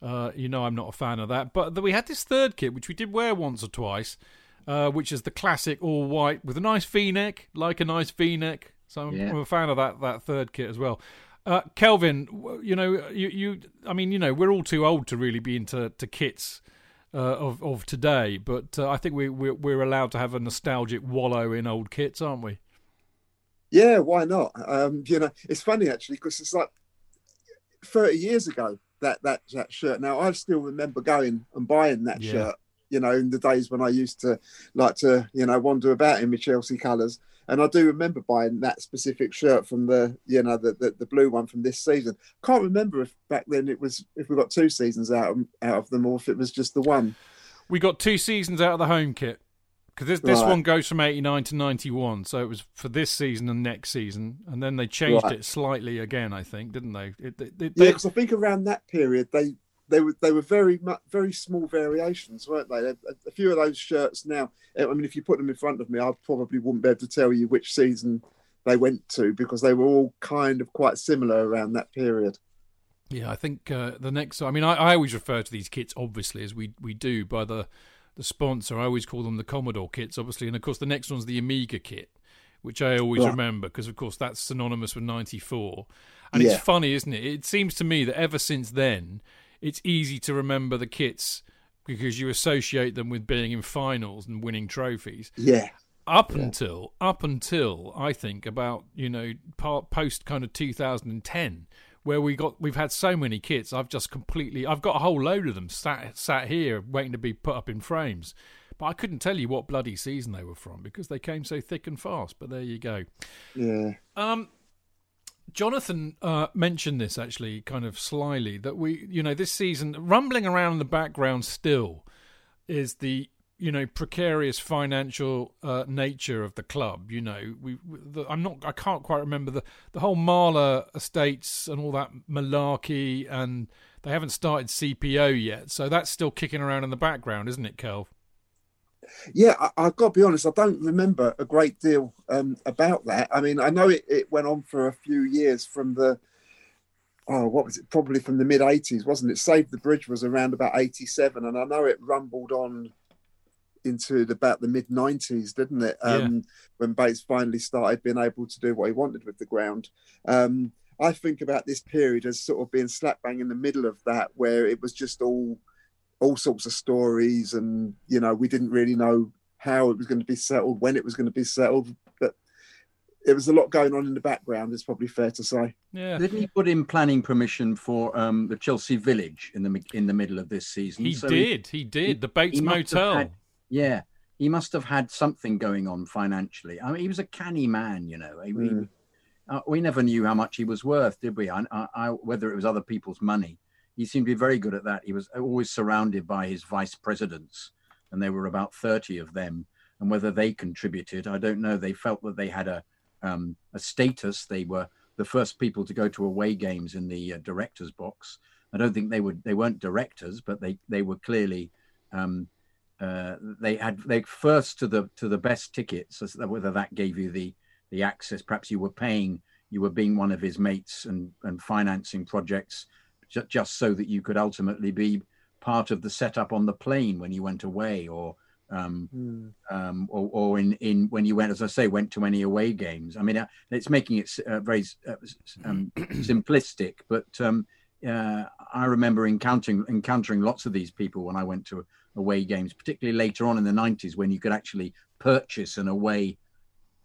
Uh, 0.02 0.32
you 0.36 0.48
know, 0.48 0.66
I'm 0.66 0.76
not 0.76 0.90
a 0.90 0.92
fan 0.92 1.20
of 1.20 1.30
that. 1.30 1.54
But 1.54 1.82
we 1.82 1.92
had 1.92 2.08
this 2.08 2.24
third 2.24 2.56
kit, 2.56 2.74
which 2.74 2.88
we 2.88 2.94
did 2.94 3.12
wear 3.12 3.34
once 3.34 3.64
or 3.64 3.68
twice, 3.68 4.18
uh, 4.68 4.90
which 4.90 5.12
is 5.12 5.24
the 5.24 5.32
classic 5.32 5.82
all 5.82 6.06
white 6.06 6.44
with 6.46 6.58
a 6.58 6.62
nice 6.62 6.86
V-neck, 6.86 7.50
like 7.56 7.80
a 7.80 7.86
nice 7.86 8.12
V-neck. 8.12 8.74
So 8.88 9.08
I'm, 9.08 9.16
Yeah. 9.16 9.30
I'm 9.30 9.38
a 9.38 9.46
fan 9.46 9.70
of 9.70 9.78
that 9.78 10.00
that 10.02 10.24
third 10.24 10.54
kit 10.54 10.70
as 10.70 10.78
well. 10.78 11.02
Uh, 11.46 11.62
Kelvin, 11.76 12.28
you 12.62 12.76
know, 12.76 13.08
you, 13.10 13.30
you, 13.30 13.62
I 13.86 13.94
mean, 13.94 14.12
you 14.12 14.20
know, 14.20 14.34
we're 14.34 14.52
all 14.52 14.64
too 14.64 14.86
old 14.86 15.08
to 15.08 15.18
really 15.18 15.40
be 15.40 15.56
into 15.56 15.92
to 15.98 16.08
kits 16.08 16.62
uh, 17.14 17.18
of 17.18 17.64
of 17.64 17.86
today, 17.86 18.38
but 18.38 18.78
uh, 18.78 18.90
I 18.90 18.98
think 18.98 19.16
we 19.16 19.30
we're, 19.30 19.54
we're 19.54 19.82
allowed 19.82 20.12
to 20.12 20.18
have 20.18 20.34
a 20.34 20.40
nostalgic 20.40 21.02
wallow 21.02 21.54
in 21.54 21.66
old 21.66 21.90
kits, 21.90 22.22
aren't 22.22 22.44
we? 22.44 22.60
Yeah, 23.72 24.00
why 24.00 24.26
not? 24.26 24.52
Um, 24.66 25.04
you 25.08 25.20
know, 25.20 25.32
it's 25.50 25.62
funny 25.62 25.90
actually 25.90 26.16
because 26.18 26.40
it's 26.40 26.54
like 26.54 26.70
30 27.86 28.18
years 28.18 28.48
ago 28.48 28.78
that 29.02 29.22
that 29.24 29.42
that 29.54 29.72
shirt. 29.72 30.02
Now 30.02 30.20
I 30.20 30.32
still 30.32 30.60
remember 30.60 31.02
going 31.02 31.46
and 31.56 31.68
buying 31.68 32.04
that 32.06 32.22
Yeah. 32.22 32.32
shirt. 32.32 32.56
You 32.90 33.02
know, 33.02 33.12
in 33.12 33.30
the 33.30 33.38
days 33.40 33.70
when 33.70 33.82
I 33.82 33.90
used 33.90 34.22
to 34.22 34.40
like 34.74 34.96
to, 34.98 35.30
you 35.34 35.46
know, 35.46 35.60
wander 35.60 35.92
about 35.92 36.22
in 36.24 36.32
my 36.32 36.38
Chelsea 36.38 36.78
colours, 36.78 37.20
and 37.50 37.62
I 37.62 37.68
do 37.68 37.86
remember 37.86 38.22
buying 38.22 38.62
that 38.62 38.82
specific 38.82 39.34
shirt 39.34 39.68
from 39.68 39.88
the, 39.88 40.18
you 40.26 40.42
know, 40.42 40.56
the 40.56 40.74
the, 40.74 40.96
the 40.98 41.06
blue 41.06 41.30
one 41.30 41.48
from 41.48 41.64
this 41.64 41.80
season. 41.82 42.16
Can't 42.44 42.64
remember 42.64 43.02
if 43.02 43.14
back 43.30 43.44
then 43.48 43.68
it 43.68 43.82
was 43.82 44.06
if 44.16 44.30
we 44.30 44.38
got 44.38 44.52
two 44.52 44.70
seasons 44.70 45.12
out 45.12 45.32
of, 45.32 45.46
out 45.62 45.78
of 45.80 45.90
them 45.90 46.06
or 46.06 46.16
if 46.16 46.30
it 46.30 46.38
was 46.38 46.50
just 46.50 46.74
the 46.76 46.82
one. 46.82 47.16
We 47.68 47.80
got 47.80 48.00
two 48.00 48.18
seasons 48.18 48.62
out 48.62 48.72
of 48.72 48.80
the 48.80 48.86
home 48.88 49.14
kit 49.14 49.42
because 49.98 50.08
this 50.08 50.20
this 50.20 50.40
Right. 50.42 50.50
one 50.50 50.62
goes 50.62 50.88
from 50.88 51.00
eighty 51.00 51.22
nine 51.22 51.44
to 51.46 51.56
ninety 51.56 51.90
one, 51.90 52.24
so 52.24 52.40
it 52.44 52.48
was 52.48 52.64
for 52.76 52.88
this 52.88 53.10
season 53.10 53.50
and 53.50 53.64
next 53.64 53.90
season, 53.90 54.38
and 54.48 54.62
then 54.62 54.76
they 54.76 54.86
changed 54.86 55.24
Right. 55.24 55.38
it 55.40 55.46
slightly 55.46 55.98
again, 55.98 56.32
I 56.34 56.44
think, 56.44 56.72
didn't 56.72 56.94
they? 56.94 57.16
It, 57.20 57.42
it, 57.42 57.54
it- 57.60 57.74
Yeah, 57.76 57.88
because 57.88 58.06
I 58.06 58.12
think 58.12 58.32
around 58.32 58.66
that 58.66 58.86
period 58.88 59.30
they 59.34 59.56
they 59.90 60.00
were 60.02 60.16
they 60.22 60.32
were 60.32 60.42
very 60.42 60.80
very 61.10 61.34
small 61.34 61.66
variations, 61.66 62.48
weren't 62.48 62.70
they? 62.70 62.78
A, 62.90 62.96
a 63.26 63.32
few 63.32 63.50
of 63.50 63.56
those 63.56 63.78
shirts 63.78 64.26
now. 64.26 64.52
I 64.78 64.86
mean, 64.86 65.06
if 65.06 65.16
you 65.16 65.24
put 65.24 65.40
them 65.40 65.50
in 65.50 65.56
front 65.56 65.82
of 65.82 65.90
me, 65.90 66.00
I 66.00 66.12
probably 66.24 66.60
wouldn't 66.60 66.84
be 66.84 66.90
able 66.90 67.00
to 67.00 67.08
tell 67.08 67.34
you 67.34 67.48
which 67.48 67.74
season 67.74 68.22
they 68.66 68.76
went 68.78 69.08
to 69.10 69.34
because 69.34 69.62
they 69.62 69.74
were 69.74 69.86
all 69.86 70.14
kind 70.20 70.62
of 70.62 70.72
quite 70.74 70.98
similar 71.00 71.48
around 71.48 71.74
that 71.74 71.92
period. 71.94 72.38
Yeah, 73.10 73.32
I 73.32 73.36
think 73.36 73.72
uh, 73.72 73.92
the 74.00 74.12
next. 74.12 74.42
I 74.42 74.52
mean, 74.52 74.66
I, 74.66 74.74
I 74.76 74.94
always 74.96 75.14
refer 75.14 75.42
to 75.42 75.52
these 75.52 75.70
kits, 75.70 75.94
obviously, 75.96 76.44
as 76.44 76.54
we 76.54 76.74
we 76.82 76.94
do 76.94 77.26
by 77.26 77.46
the 77.46 77.68
the 78.18 78.24
sponsor. 78.24 78.80
I 78.80 78.84
always 78.86 79.06
call 79.06 79.24
them 79.24 79.38
the 79.38 79.44
Commodore 79.44 79.90
kits, 79.90 80.18
obviously, 80.18 80.48
and 80.48 80.56
of 80.56 80.62
course 80.62 80.78
the 80.80 80.86
next 80.86 81.10
one's 81.10 81.26
the 81.26 81.38
Amiga 81.38 81.80
kit, 81.80 82.10
which 82.62 82.82
I 82.82 82.98
always 82.98 83.24
remember 83.26 83.68
because, 83.68 83.88
of 83.88 83.96
course, 83.96 84.18
that's 84.18 84.40
synonymous 84.40 84.96
with 84.96 85.04
'94. 85.06 85.86
And 86.34 86.44
Yeah. 86.44 86.52
it's 86.56 86.64
funny, 86.64 86.94
isn't 86.94 87.14
it? 87.14 87.24
It 87.26 87.46
seems 87.46 87.74
to 87.76 87.84
me 87.84 88.04
that 88.04 88.20
ever 88.20 88.38
since 88.38 88.72
then, 88.72 89.22
it's 89.62 89.80
easy 89.84 90.20
to 90.20 90.34
remember 90.34 90.78
the 90.78 90.88
kits 90.88 91.44
because 91.86 92.20
you 92.20 92.28
associate 92.28 92.96
them 92.96 93.10
with 93.10 93.26
being 93.26 93.54
in 93.54 93.62
finals 93.62 94.28
and 94.28 94.44
winning 94.44 94.68
trophies 94.68 95.32
Yeah, 95.38 95.70
up 96.06 96.36
until 96.36 96.94
up 97.00 97.24
until 97.24 97.94
I 97.96 98.12
think 98.14 98.46
about 98.46 98.84
you 98.94 99.10
know 99.10 99.34
part 99.56 99.90
post 99.90 100.26
kind 100.26 100.44
of 100.44 100.52
2010 100.52 101.68
where 102.08 102.22
we 102.22 102.36
got 102.36 102.60
we've 102.60 102.76
had 102.76 102.92
so 102.92 103.16
many 103.16 103.40
kits 103.40 103.74
I've 103.74 103.90
just 103.90 104.10
completely 104.10 104.66
I've 104.66 104.82
got 104.82 104.96
a 104.96 105.00
whole 105.00 105.22
load 105.22 105.48
of 105.48 105.56
them 105.56 105.70
sat 105.70 106.18
sat 106.18 106.48
here 106.48 106.82
waiting 106.82 107.12
to 107.12 107.18
be 107.18 107.34
put 107.34 107.56
up 107.56 107.70
in 107.70 107.82
frames. 107.82 108.34
But 108.80 108.86
I 108.88 108.94
couldn't 108.94 109.20
tell 109.20 109.38
you 109.38 109.48
what 109.48 109.68
bloody 109.68 109.96
season 109.96 110.34
they 110.34 110.44
were 110.44 110.56
from 110.56 110.84
because 110.84 111.08
they 111.08 111.20
came 111.20 111.44
so 111.44 111.60
thick 111.60 111.88
and 111.88 112.00
fast 112.00 112.40
but 112.40 112.50
there 112.50 112.62
you 112.62 112.80
go. 112.80 113.06
Yeah, 113.56 113.94
um, 114.16 114.50
Jonathan 115.54 116.16
uh, 116.22 116.48
mentioned 116.54 117.00
this 117.00 117.18
actually, 117.18 117.62
kind 117.62 117.86
of 117.86 117.98
slyly, 117.98 118.58
that 118.60 118.78
we, 118.78 119.08
you 119.10 119.24
know, 119.24 119.34
this 119.34 119.52
season, 119.52 119.96
rumbling 119.98 120.46
around 120.46 120.74
in 120.74 120.80
the 120.80 120.86
background 120.86 121.46
still 121.46 122.06
is 122.68 122.96
the, 122.96 123.30
you 123.60 123.72
know, 123.72 123.86
precarious 123.86 124.60
financial 124.60 125.54
uh, 125.64 125.84
nature 125.88 126.44
of 126.44 126.56
the 126.56 126.64
club. 126.64 127.12
You 127.12 127.22
know, 127.22 127.56
we, 127.62 127.78
the, 127.88 128.26
I'm 128.30 128.44
not, 128.44 128.58
I 128.64 128.72
can't 128.72 129.04
quite 129.04 129.20
remember 129.20 129.52
the 129.52 129.64
the 129.94 130.00
whole 130.00 130.16
Marler 130.16 130.86
estates 130.96 131.68
and 131.68 131.80
all 131.80 131.92
that 131.94 132.12
malarkey, 132.30 133.28
and 133.30 133.68
they 134.04 134.12
haven't 134.12 134.30
started 134.30 134.68
CPO 134.68 135.44
yet, 135.44 135.72
so 135.72 135.90
that's 135.90 136.10
still 136.10 136.32
kicking 136.32 136.62
around 136.62 136.84
in 136.84 136.92
the 136.92 136.96
background, 136.96 137.50
isn't 137.50 137.66
it, 137.66 137.78
Kel? 137.78 138.08
yeah. 139.34 139.56
I, 139.60 139.70
I've 139.78 139.96
got 139.96 140.14
to 140.14 140.20
be 140.20 140.24
honest. 140.24 140.46
I 140.46 140.52
don't 140.56 140.82
remember 140.82 141.36
a 141.40 141.46
great 141.46 141.80
deal 141.80 142.14
um, 142.30 142.58
about 142.66 143.06
that. 143.06 143.28
I 143.32 143.42
mean, 143.42 143.60
I 143.60 143.70
know 143.70 143.90
it, 143.90 144.06
it 144.08 144.32
went 144.32 144.48
on 144.48 144.64
for 144.64 144.88
a 144.88 144.94
few 144.94 145.24
years 145.24 145.66
from 145.66 145.94
the. 145.94 146.20
Oh, 147.30 147.48
what 147.48 147.66
was 147.66 147.78
it? 147.78 147.90
Probably 147.90 148.22
from 148.22 148.38
the 148.38 148.46
mid 148.46 148.62
'80s, 148.62 149.06
wasn't 149.06 149.32
it? 149.32 149.38
Save 149.38 149.70
the 149.70 149.78
Bridge 149.78 150.08
was 150.08 150.24
around 150.24 150.54
about 150.54 150.78
'87, 150.78 151.46
and 151.46 151.58
I 151.58 151.66
know 151.66 151.86
it 151.86 151.98
rumbled 152.02 152.52
on 152.52 152.92
into 153.88 154.26
the, 154.26 154.34
about 154.34 154.62
the 154.62 154.68
mid 154.68 154.90
'90s, 154.90 155.54
didn't 155.56 155.82
it? 155.84 155.98
Um, 156.02 156.44
When 156.78 156.94
Bates 156.94 157.22
finally 157.22 157.60
started 157.60 158.04
being 158.04 158.18
able 158.20 158.46
to 158.46 158.60
do 158.60 158.76
what 158.76 158.86
he 158.88 158.92
wanted 158.92 159.24
with 159.26 159.38
the 159.40 159.46
ground. 159.46 159.90
Um, 160.28 160.72
I 161.00 161.12
think 161.12 161.42
about 161.42 161.66
this 161.66 161.80
period 161.80 162.26
as 162.26 162.40
sort 162.40 162.62
of 162.62 162.72
being 162.72 162.88
slap 162.88 163.20
bang 163.24 163.40
in 163.40 163.50
the 163.50 163.56
middle 163.56 163.86
of 163.86 164.04
that, 164.06 164.30
where 164.36 164.68
it 164.68 164.82
was 164.82 164.94
just 164.94 165.22
all 165.22 165.58
all 166.20 166.36
sorts 166.36 166.66
of 166.66 166.74
stories, 166.74 167.54
and 167.54 167.94
you 168.08 168.20
know 168.20 168.34
we 168.34 168.48
didn't 168.48 168.72
really 168.72 168.96
know 168.96 169.32
how 169.58 169.90
it 169.90 169.98
was 169.98 170.08
going 170.08 170.20
to 170.20 170.26
be 170.26 170.36
settled, 170.36 170.82
when 170.82 170.96
it 170.96 171.04
was 171.04 171.16
going 171.16 171.26
to 171.26 171.32
be 171.32 171.44
settled, 171.44 171.96
but 172.20 172.36
it 173.26 173.34
was 173.34 173.48
a 173.48 173.54
lot 173.54 173.70
going 173.70 173.94
on 173.94 174.06
in 174.06 174.14
the 174.14 174.22
background. 174.22 174.72
It's 174.74 174.84
probably 174.84 175.08
fair 175.08 175.32
to 175.32 175.44
say. 175.44 175.76
Yeah, 175.92 176.18
Didn't 176.18 176.40
he 176.40 176.48
put 176.48 176.68
in 176.68 176.86
planning 176.86 177.22
permission 177.22 177.76
for 177.76 178.18
um, 178.18 178.48
the 178.48 178.56
Chelsea 178.56 178.96
Village 178.96 179.52
in 179.54 179.64
the 179.64 179.84
in 179.94 180.08
the 180.08 180.14
middle 180.14 180.40
of 180.40 180.50
this 180.50 180.66
season? 180.68 181.06
he 181.06 181.14
So 181.14 181.28
did, 181.28 181.68
he 181.68 181.84
did. 181.84 182.22
the 182.22 182.28
Bates 182.28 182.58
he 182.60 182.62
must 182.66 182.94
Motel. 182.94 183.30
Yeah, 183.70 184.02
he 184.38 184.50
must 184.50 184.74
have 184.74 184.86
had 184.86 185.10
something 185.12 185.58
going 185.58 185.88
on 185.88 186.06
financially. 186.06 186.80
I 186.82 186.92
mean, 186.92 187.02
he 187.02 187.08
was 187.08 187.20
a 187.20 187.26
canny 187.26 187.68
man, 187.68 188.08
you 188.08 188.18
know. 188.18 188.42
He- 188.42 188.54
Mm. 188.54 188.90
uh, 189.50 189.62
we 189.68 189.82
never 189.82 190.04
knew 190.04 190.26
how 190.26 190.34
much 190.34 190.58
he 190.58 190.64
was 190.66 190.84
worth, 190.84 191.20
did 191.22 191.38
we? 191.38 191.50
I, 191.50 191.64
I, 191.72 191.88
I, 191.96 192.10
whether 192.10 192.52
it 192.52 192.56
was 192.56 192.66
other 192.66 192.82
people's 192.82 193.22
money. 193.22 193.58
He 193.96 194.06
seemed 194.06 194.26
to 194.26 194.32
be 194.36 194.38
very 194.38 194.60
good 194.60 194.74
at 194.76 194.84
that. 194.84 195.04
He 195.06 195.14
was 195.14 195.28
always 195.36 195.70
surrounded 195.72 196.28
by 196.28 196.48
his 196.48 196.64
vice 196.64 196.94
presidents, 196.96 197.72
and 198.12 198.22
there 198.22 198.32
were 198.34 198.46
about 198.46 198.74
30 198.76 199.18
of 199.18 199.34
them. 199.34 199.66
And 200.00 200.12
whether 200.12 200.30
they 200.30 200.54
contributed, 200.54 201.26
I 201.26 201.40
don't 201.40 201.60
know. 201.62 201.76
They 201.78 201.94
felt 201.94 202.22
that 202.22 202.36
they 202.36 202.50
had 202.50 202.68
a, 202.68 202.84
um, 203.24 203.56
a 203.74 203.80
status. 203.80 204.46
They 204.46 204.64
were 204.66 204.88
the 205.16 205.26
first 205.26 205.58
people 205.58 205.84
to 205.86 205.94
go 205.96 206.08
to 206.10 206.26
away 206.26 206.54
games 206.54 206.94
in 206.94 207.08
the 207.08 207.34
uh, 207.34 207.38
director's 207.40 207.90
box. 207.90 208.38
I 208.72 208.78
don't 208.78 208.94
think 208.94 209.10
they 209.10 209.22
would. 209.22 209.44
They 209.44 209.56
weren't 209.56 209.80
directors, 209.80 210.42
but 210.42 210.62
they 210.62 210.78
they 210.88 211.02
were 211.02 211.16
clearly 211.16 211.72
um, 212.12 212.48
uh, 213.00 213.36
they 213.62 213.76
had 213.76 214.00
they 214.06 214.22
first 214.24 214.80
to 214.80 214.88
the 214.88 215.10
to 215.18 215.28
the 215.28 215.38
best 215.38 215.74
tickets. 215.74 216.22
as- 216.22 216.36
Whether 216.36 216.72
that 216.72 216.94
gave 216.96 217.18
you 217.18 217.32
the 217.32 217.54
the 217.92 218.04
access, 218.04 218.42
perhaps 218.42 218.70
you 218.72 218.80
were 218.80 218.92
paying, 218.92 219.42
you 219.70 219.82
were 219.82 219.90
being 219.90 220.18
one 220.18 220.32
of 220.32 220.42
his 220.42 220.58
mates 220.60 221.06
and 221.06 221.32
and 221.44 221.62
financing 221.62 222.26
projects 222.26 222.86
just 223.50 223.78
so 223.78 223.94
that 223.94 224.08
you 224.08 224.22
could 224.22 224.38
ultimately 224.38 224.92
be 224.92 225.22
part 225.60 225.92
of 225.92 226.02
the 226.02 226.10
setup 226.10 226.54
on 226.54 226.66
the 226.66 226.74
plane 226.74 227.20
when 227.20 227.32
you 227.32 227.44
went 227.44 227.64
away, 227.64 228.08
or 228.08 228.36
um, 228.70 229.10
um, 229.70 230.08
or, 230.10 230.30
or 230.32 230.60
in, 230.60 230.74
in 230.74 231.08
when 231.10 231.26
you 231.26 231.36
went, 231.36 231.52
as 231.52 231.62
I 231.62 231.68
say, 231.68 231.88
went 231.88 232.12
to 232.12 232.26
any 232.26 232.42
away 232.42 232.74
games. 232.74 233.18
I 233.18 233.22
mean, 233.22 233.38
uh, 233.38 233.48
it's 233.72 233.90
making 233.90 234.18
it 234.18 234.30
uh, 234.46 234.60
very 234.60 234.84
uh, 235.08 235.16
um, 235.66 235.92
simplistic, 235.98 236.96
but 237.10 237.26
um, 237.40 237.66
uh, 238.08 238.46
I 238.74 238.86
remember 238.86 239.28
encountering 239.28 239.86
encountering 239.90 240.42
lots 240.42 240.66
of 240.66 240.74
these 240.74 240.92
people 240.92 241.24
when 241.26 241.36
I 241.36 241.44
went 241.44 241.66
to 241.68 241.86
away 242.18 242.44
games, 242.44 242.74
particularly 242.74 243.18
later 243.18 243.46
on 243.46 243.58
in 243.58 243.64
the 243.64 243.72
90s 243.72 244.18
when 244.18 244.32
you 244.32 244.40
could 244.40 244.52
actually 244.52 244.94
purchase 245.20 245.78
an 245.78 245.88
away 245.88 246.38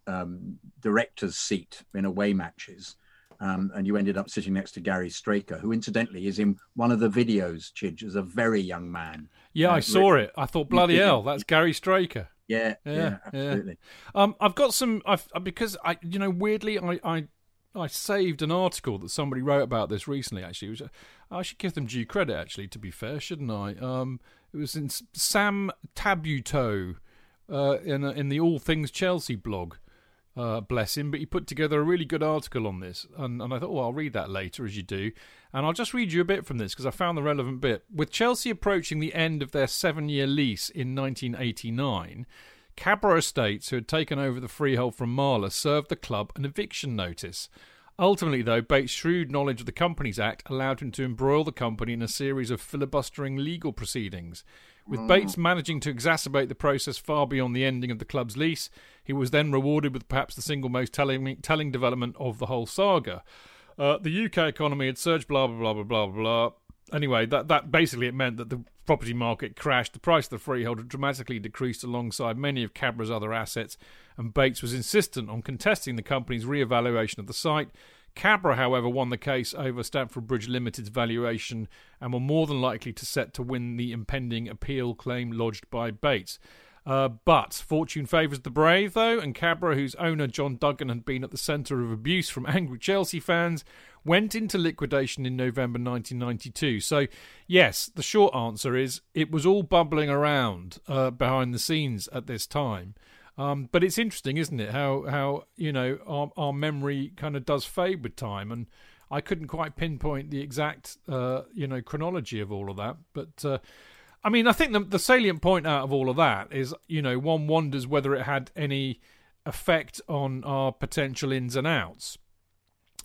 um, 0.06 0.58
director's 0.80 1.36
seat 1.36 1.82
in 1.94 2.04
away 2.04 2.32
matches. 2.32 2.96
Um, 3.40 3.72
and 3.74 3.86
you 3.86 3.96
ended 3.96 4.16
up 4.16 4.30
sitting 4.30 4.52
next 4.52 4.72
to 4.72 4.80
Gary 4.80 5.10
Straker, 5.10 5.58
who 5.58 5.72
incidentally 5.72 6.28
is 6.28 6.38
in 6.38 6.56
one 6.76 6.92
of 6.92 7.00
the 7.00 7.08
videos, 7.08 7.72
Chidge, 7.72 8.04
as 8.04 8.14
a 8.14 8.22
very 8.22 8.60
young 8.60 8.90
man. 8.90 9.28
Yeah, 9.52 9.70
Uh, 9.70 9.76
I 9.76 9.80
saw 9.80 10.14
it. 10.14 10.30
I 10.36 10.46
thought, 10.46 10.68
bloody 10.68 10.96
hell, 10.96 11.22
that's 11.22 11.42
Gary 11.42 11.72
Straker. 11.72 12.28
Yeah, 12.46 12.74
Yeah, 12.84 12.92
yeah, 12.92 13.02
yeah. 13.02 13.16
absolutely. 13.26 13.78
Um, 14.14 14.36
I've 14.40 14.54
got 14.54 14.74
some 14.74 15.02
I've, 15.06 15.26
because 15.42 15.76
I, 15.84 15.98
you 16.02 16.18
know, 16.20 16.30
weirdly, 16.30 16.78
I, 16.78 17.00
I, 17.02 17.24
I 17.74 17.86
saved 17.86 18.42
an 18.42 18.52
article 18.52 18.98
that 18.98 19.10
somebody 19.10 19.42
wrote 19.42 19.62
about 19.62 19.88
this 19.88 20.06
recently. 20.06 20.42
Actually, 20.44 20.70
which 20.70 20.82
I 21.30 21.42
should 21.42 21.58
give 21.58 21.74
them 21.74 21.86
due 21.86 22.06
credit. 22.06 22.36
Actually, 22.36 22.68
to 22.68 22.78
be 22.78 22.90
fair, 22.90 23.20
shouldn't 23.20 23.50
I? 23.50 23.74
Um, 23.74 24.20
it 24.52 24.58
was 24.58 24.76
in 24.76 24.88
Sam 24.88 25.70
Tabuto, 25.94 26.96
uh, 27.50 27.78
in 27.78 28.04
in 28.04 28.28
the 28.28 28.40
All 28.40 28.58
Things 28.58 28.90
Chelsea 28.90 29.36
blog. 29.36 29.76
Uh, 30.34 30.62
bless 30.62 30.96
him, 30.96 31.10
but 31.10 31.20
he 31.20 31.26
put 31.26 31.46
together 31.46 31.80
a 31.80 31.84
really 31.84 32.06
good 32.06 32.22
article 32.22 32.66
on 32.66 32.80
this, 32.80 33.06
and, 33.18 33.42
and 33.42 33.52
I 33.52 33.58
thought, 33.58 33.70
well, 33.70 33.84
I'll 33.84 33.92
read 33.92 34.14
that 34.14 34.30
later 34.30 34.64
as 34.64 34.74
you 34.74 34.82
do, 34.82 35.12
and 35.52 35.66
I'll 35.66 35.74
just 35.74 35.92
read 35.92 36.10
you 36.10 36.22
a 36.22 36.24
bit 36.24 36.46
from 36.46 36.56
this 36.56 36.72
because 36.72 36.86
I 36.86 36.90
found 36.90 37.18
the 37.18 37.22
relevant 37.22 37.60
bit. 37.60 37.84
With 37.94 38.10
Chelsea 38.10 38.48
approaching 38.48 38.98
the 38.98 39.12
end 39.12 39.42
of 39.42 39.50
their 39.50 39.66
seven-year 39.66 40.26
lease 40.26 40.70
in 40.70 40.94
1989, 40.94 42.24
Cabra 42.76 43.16
Estates, 43.16 43.68
who 43.68 43.76
had 43.76 43.88
taken 43.88 44.18
over 44.18 44.40
the 44.40 44.48
freehold 44.48 44.94
from 44.94 45.14
Marler, 45.14 45.52
served 45.52 45.88
the 45.88 45.96
club 45.96 46.32
an 46.36 46.44
eviction 46.44 46.96
notice. 46.96 47.48
Ultimately, 47.98 48.42
though, 48.42 48.62
Bates' 48.62 48.90
shrewd 48.90 49.30
knowledge 49.30 49.60
of 49.60 49.66
the 49.66 49.72
Companies 49.72 50.18
Act 50.18 50.48
allowed 50.48 50.80
him 50.80 50.90
to 50.92 51.04
embroil 51.04 51.44
the 51.44 51.52
company 51.52 51.92
in 51.92 52.02
a 52.02 52.08
series 52.08 52.50
of 52.50 52.60
filibustering 52.60 53.36
legal 53.36 53.72
proceedings. 53.72 54.44
With 54.88 55.06
Bates 55.06 55.36
managing 55.36 55.78
to 55.80 55.94
exacerbate 55.94 56.48
the 56.48 56.56
process 56.56 56.98
far 56.98 57.26
beyond 57.26 57.54
the 57.54 57.64
ending 57.64 57.92
of 57.92 58.00
the 58.00 58.04
club's 58.04 58.36
lease, 58.36 58.68
he 59.04 59.12
was 59.12 59.30
then 59.30 59.52
rewarded 59.52 59.92
with 59.92 60.08
perhaps 60.08 60.34
the 60.34 60.42
single 60.42 60.70
most 60.70 60.92
telling, 60.92 61.36
telling 61.36 61.70
development 61.70 62.16
of 62.18 62.38
the 62.38 62.46
whole 62.46 62.66
saga. 62.66 63.22
Uh, 63.78 63.98
the 63.98 64.24
UK 64.24 64.38
economy 64.48 64.86
had 64.86 64.98
surged, 64.98 65.28
blah 65.28 65.46
blah 65.46 65.72
blah 65.72 65.84
blah 65.84 66.06
blah 66.06 66.06
blah. 66.06 66.50
Anyway, 66.92 67.24
that 67.26 67.48
that 67.48 67.70
basically 67.70 68.06
it 68.06 68.14
meant 68.14 68.36
that 68.36 68.50
the 68.50 68.62
property 68.84 69.14
market 69.14 69.56
crashed. 69.56 69.92
The 69.92 69.98
price 69.98 70.26
of 70.26 70.30
the 70.30 70.38
freehold 70.38 70.78
had 70.78 70.88
dramatically 70.88 71.38
decreased 71.38 71.84
alongside 71.84 72.36
many 72.36 72.62
of 72.62 72.74
Cabra's 72.74 73.10
other 73.10 73.32
assets, 73.32 73.78
and 74.16 74.34
Bates 74.34 74.60
was 74.60 74.74
insistent 74.74 75.30
on 75.30 75.42
contesting 75.42 75.96
the 75.96 76.02
company's 76.02 76.44
re-evaluation 76.44 77.20
of 77.20 77.26
the 77.26 77.32
site. 77.32 77.70
Cabra, 78.14 78.56
however, 78.56 78.88
won 78.88 79.08
the 79.08 79.16
case 79.16 79.54
over 79.54 79.82
Stamford 79.82 80.26
Bridge 80.26 80.46
Limited's 80.46 80.90
valuation 80.90 81.66
and 81.98 82.12
were 82.12 82.20
more 82.20 82.46
than 82.46 82.60
likely 82.60 82.92
to 82.92 83.06
set 83.06 83.32
to 83.34 83.42
win 83.42 83.76
the 83.76 83.90
impending 83.90 84.48
appeal 84.48 84.94
claim 84.94 85.32
lodged 85.32 85.70
by 85.70 85.90
Bates. 85.90 86.38
Uh, 86.84 87.08
but 87.08 87.54
fortune 87.54 88.06
favours 88.06 88.40
the 88.40 88.50
brave, 88.50 88.94
though, 88.94 89.18
and 89.18 89.34
Cabra, 89.34 89.76
whose 89.76 89.94
owner 89.96 90.26
John 90.26 90.56
Duggan 90.56 90.88
had 90.88 91.04
been 91.04 91.22
at 91.22 91.30
the 91.30 91.38
centre 91.38 91.80
of 91.82 91.92
abuse 91.92 92.28
from 92.28 92.46
angry 92.48 92.78
Chelsea 92.78 93.20
fans, 93.20 93.64
went 94.04 94.34
into 94.34 94.58
liquidation 94.58 95.24
in 95.24 95.36
November 95.36 95.78
1992. 95.78 96.80
So, 96.80 97.06
yes, 97.46 97.86
the 97.94 98.02
short 98.02 98.34
answer 98.34 98.76
is 98.76 99.00
it 99.14 99.30
was 99.30 99.46
all 99.46 99.62
bubbling 99.62 100.10
around 100.10 100.78
uh, 100.88 101.10
behind 101.10 101.54
the 101.54 101.60
scenes 101.60 102.08
at 102.08 102.26
this 102.26 102.46
time. 102.46 102.94
Um, 103.38 103.68
but 103.72 103.82
it's 103.82 103.98
interesting, 103.98 104.36
isn't 104.36 104.60
it? 104.60 104.70
How 104.70 105.04
how 105.08 105.44
you 105.56 105.72
know 105.72 105.98
our, 106.06 106.30
our 106.36 106.52
memory 106.52 107.12
kind 107.16 107.34
of 107.34 107.46
does 107.46 107.64
fade 107.64 108.02
with 108.02 108.14
time, 108.14 108.52
and 108.52 108.66
I 109.10 109.22
couldn't 109.22 109.46
quite 109.46 109.74
pinpoint 109.74 110.30
the 110.30 110.40
exact 110.42 110.98
uh, 111.08 111.42
you 111.54 111.66
know 111.66 111.80
chronology 111.80 112.40
of 112.40 112.52
all 112.52 112.70
of 112.70 112.76
that. 112.76 112.96
But 113.14 113.44
uh, 113.44 113.58
I 114.24 114.28
mean, 114.28 114.46
I 114.46 114.52
think 114.52 114.72
the, 114.72 114.80
the 114.80 114.98
salient 114.98 115.42
point 115.42 115.66
out 115.66 115.82
of 115.84 115.92
all 115.92 116.08
of 116.08 116.16
that 116.16 116.52
is 116.52 116.74
you 116.86 117.02
know 117.02 117.18
one 117.18 117.46
wonders 117.46 117.86
whether 117.86 118.14
it 118.14 118.22
had 118.22 118.50
any 118.56 119.00
effect 119.44 120.00
on 120.08 120.44
our 120.44 120.72
potential 120.72 121.32
ins 121.32 121.56
and 121.56 121.66
outs. 121.66 122.18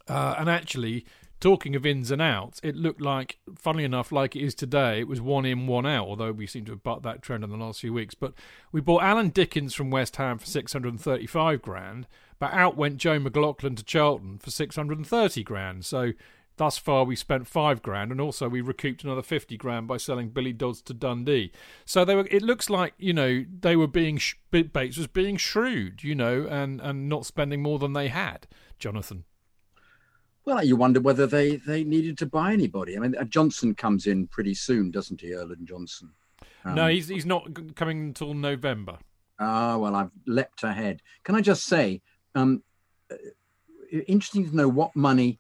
Uh, 0.08 0.36
and 0.38 0.50
actually, 0.50 1.06
talking 1.40 1.76
of 1.76 1.86
ins 1.86 2.12
and 2.12 2.22
outs, 2.22 2.60
it 2.64 2.76
looked 2.76 3.02
like, 3.02 3.40
funnily 3.56 3.84
enough, 3.84 4.12
like 4.12 4.36
it 4.36 4.42
is 4.42 4.56
today, 4.56 5.00
it 5.00 5.08
was 5.08 5.22
one 5.22 5.46
in, 5.46 5.68
one 5.68 5.86
out, 5.86 6.08
although 6.08 6.32
we 6.32 6.48
seem 6.48 6.66
to 6.66 6.72
have 6.72 6.84
bucked 6.84 7.04
that 7.04 7.22
trend 7.22 7.44
in 7.44 7.50
the 7.50 7.58
last 7.58 7.82
few 7.82 7.94
weeks. 7.94 8.16
But 8.16 8.34
we 8.72 8.82
bought 8.82 9.04
Alan 9.04 9.30
Dickens 9.30 9.74
from 9.74 9.90
West 9.90 10.16
Ham 10.16 10.38
for 10.38 10.46
635 10.46 11.62
grand, 11.62 12.08
but 12.40 12.54
out 12.54 12.78
went 12.78 12.98
Joe 12.98 13.20
McLaughlin 13.20 13.76
to 13.76 13.84
Charlton 13.84 14.38
for 14.40 14.52
630 14.52 15.44
grand. 15.44 15.86
So 15.86 16.14
thus 16.58 16.78
far 16.78 17.06
we 17.06 17.16
spent 17.16 17.48
five 17.48 17.82
grand, 17.82 18.12
and 18.12 18.20
also 18.20 18.50
we 18.50 18.62
recouped 18.62 19.04
another 19.04 19.22
50 19.22 19.56
grand 19.58 19.88
by 19.88 19.98
selling 19.98 20.30
Billy 20.30 20.54
Dodds 20.54 20.82
to 20.84 20.94
Dundee. 20.94 21.52
So 21.86 22.04
they 22.04 22.16
were. 22.16 22.28
It 22.30 22.42
looks 22.42 22.70
like 22.70 22.94
you 22.98 23.14
know 23.14 23.46
they 23.60 23.76
were 23.76 23.88
being 23.88 24.18
sh- 24.18 24.36
Bates 24.52 24.98
was 24.98 25.08
being 25.08 25.38
shrewd, 25.38 26.04
you 26.04 26.16
know, 26.16 26.46
and 26.50 26.82
and 26.82 27.08
not 27.08 27.26
spending 27.26 27.62
more 27.62 27.80
than 27.80 27.94
they 27.94 28.10
had. 28.10 28.48
Jonathan. 28.80 29.24
Well, 30.46 30.64
you 30.64 30.78
wonder 30.78 31.02
whether 31.02 31.28
they, 31.28 31.58
they 31.58 31.84
needed 31.84 32.18
to 32.20 32.26
buy 32.26 32.54
anybody. 32.54 32.96
I 32.96 33.02
mean, 33.02 33.16
uh, 33.18 33.24
Johnsen 33.26 33.76
comes 33.76 34.08
in 34.08 34.28
pretty 34.28 34.54
soon, 34.54 34.92
doesn't 34.92 35.20
he, 35.20 35.34
Erland 35.34 35.68
Johnsen? 35.68 36.12
no, 36.66 36.86
Um, 36.86 36.90
he's 36.90 37.10
he's 37.10 37.26
not 37.26 37.76
coming 37.76 38.00
until 38.00 38.34
November. 38.34 38.98
Ah, 39.40 39.78
well, 39.78 39.94
I've 39.94 40.12
leapt 40.26 40.64
ahead. 40.64 41.02
Can 41.26 41.36
I 41.36 41.42
just 41.42 41.66
say, 41.66 42.02
um, 42.34 42.64
uh, 43.12 43.16
interesting 44.08 44.50
to 44.50 44.56
know 44.56 44.70
what 44.70 44.96
money, 44.96 45.40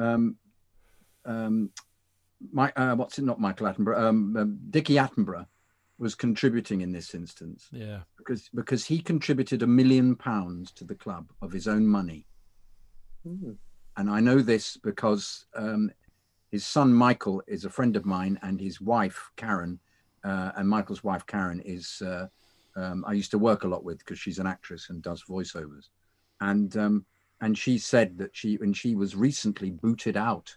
um, 0.00 0.36
um, 1.24 1.70
my, 2.52 2.72
uh, 2.76 2.94
what's 2.94 3.18
it, 3.18 3.24
not 3.24 3.40
Michael 3.40 3.66
Attenborough, 3.66 3.98
um, 3.98 4.36
um, 4.36 4.58
Dickie 4.70 4.94
Attenborough 4.94 5.46
was 5.98 6.14
contributing 6.14 6.80
in 6.82 6.92
this 6.92 7.14
instance 7.14 7.68
Yeah. 7.72 8.00
because 8.16 8.48
because 8.54 8.84
he 8.84 9.00
contributed 9.00 9.62
a 9.62 9.66
million 9.66 10.14
pounds 10.14 10.70
to 10.72 10.84
the 10.84 10.94
club 10.94 11.32
of 11.42 11.50
his 11.52 11.66
own 11.66 11.86
money. 11.86 12.26
And 13.96 14.08
I 14.08 14.20
know 14.20 14.40
this 14.40 14.76
because 14.76 15.46
um, 15.56 15.90
his 16.52 16.64
son 16.64 16.94
Michael 16.94 17.42
is 17.48 17.64
a 17.64 17.70
friend 17.70 17.96
of 17.96 18.04
mine, 18.06 18.38
and 18.42 18.60
his 18.60 18.80
wife 18.80 19.28
Karen, 19.36 19.80
uh, 20.22 20.52
and 20.56 20.68
Michael's 20.68 21.02
wife 21.02 21.26
Karen 21.26 21.60
is 21.64 22.00
uh, 22.02 22.28
um, 22.76 23.04
I 23.06 23.12
used 23.14 23.32
to 23.32 23.38
work 23.38 23.64
a 23.64 23.68
lot 23.68 23.82
with 23.82 23.98
because 23.98 24.20
she's 24.20 24.38
an 24.38 24.46
actress 24.46 24.88
and 24.90 25.02
does 25.02 25.24
voiceovers, 25.28 25.88
and 26.40 26.76
um, 26.76 27.06
and 27.40 27.58
she 27.58 27.76
said 27.76 28.18
that 28.18 28.36
she 28.36 28.56
and 28.60 28.76
she 28.76 28.94
was 28.94 29.16
recently 29.16 29.70
booted 29.70 30.16
out 30.16 30.56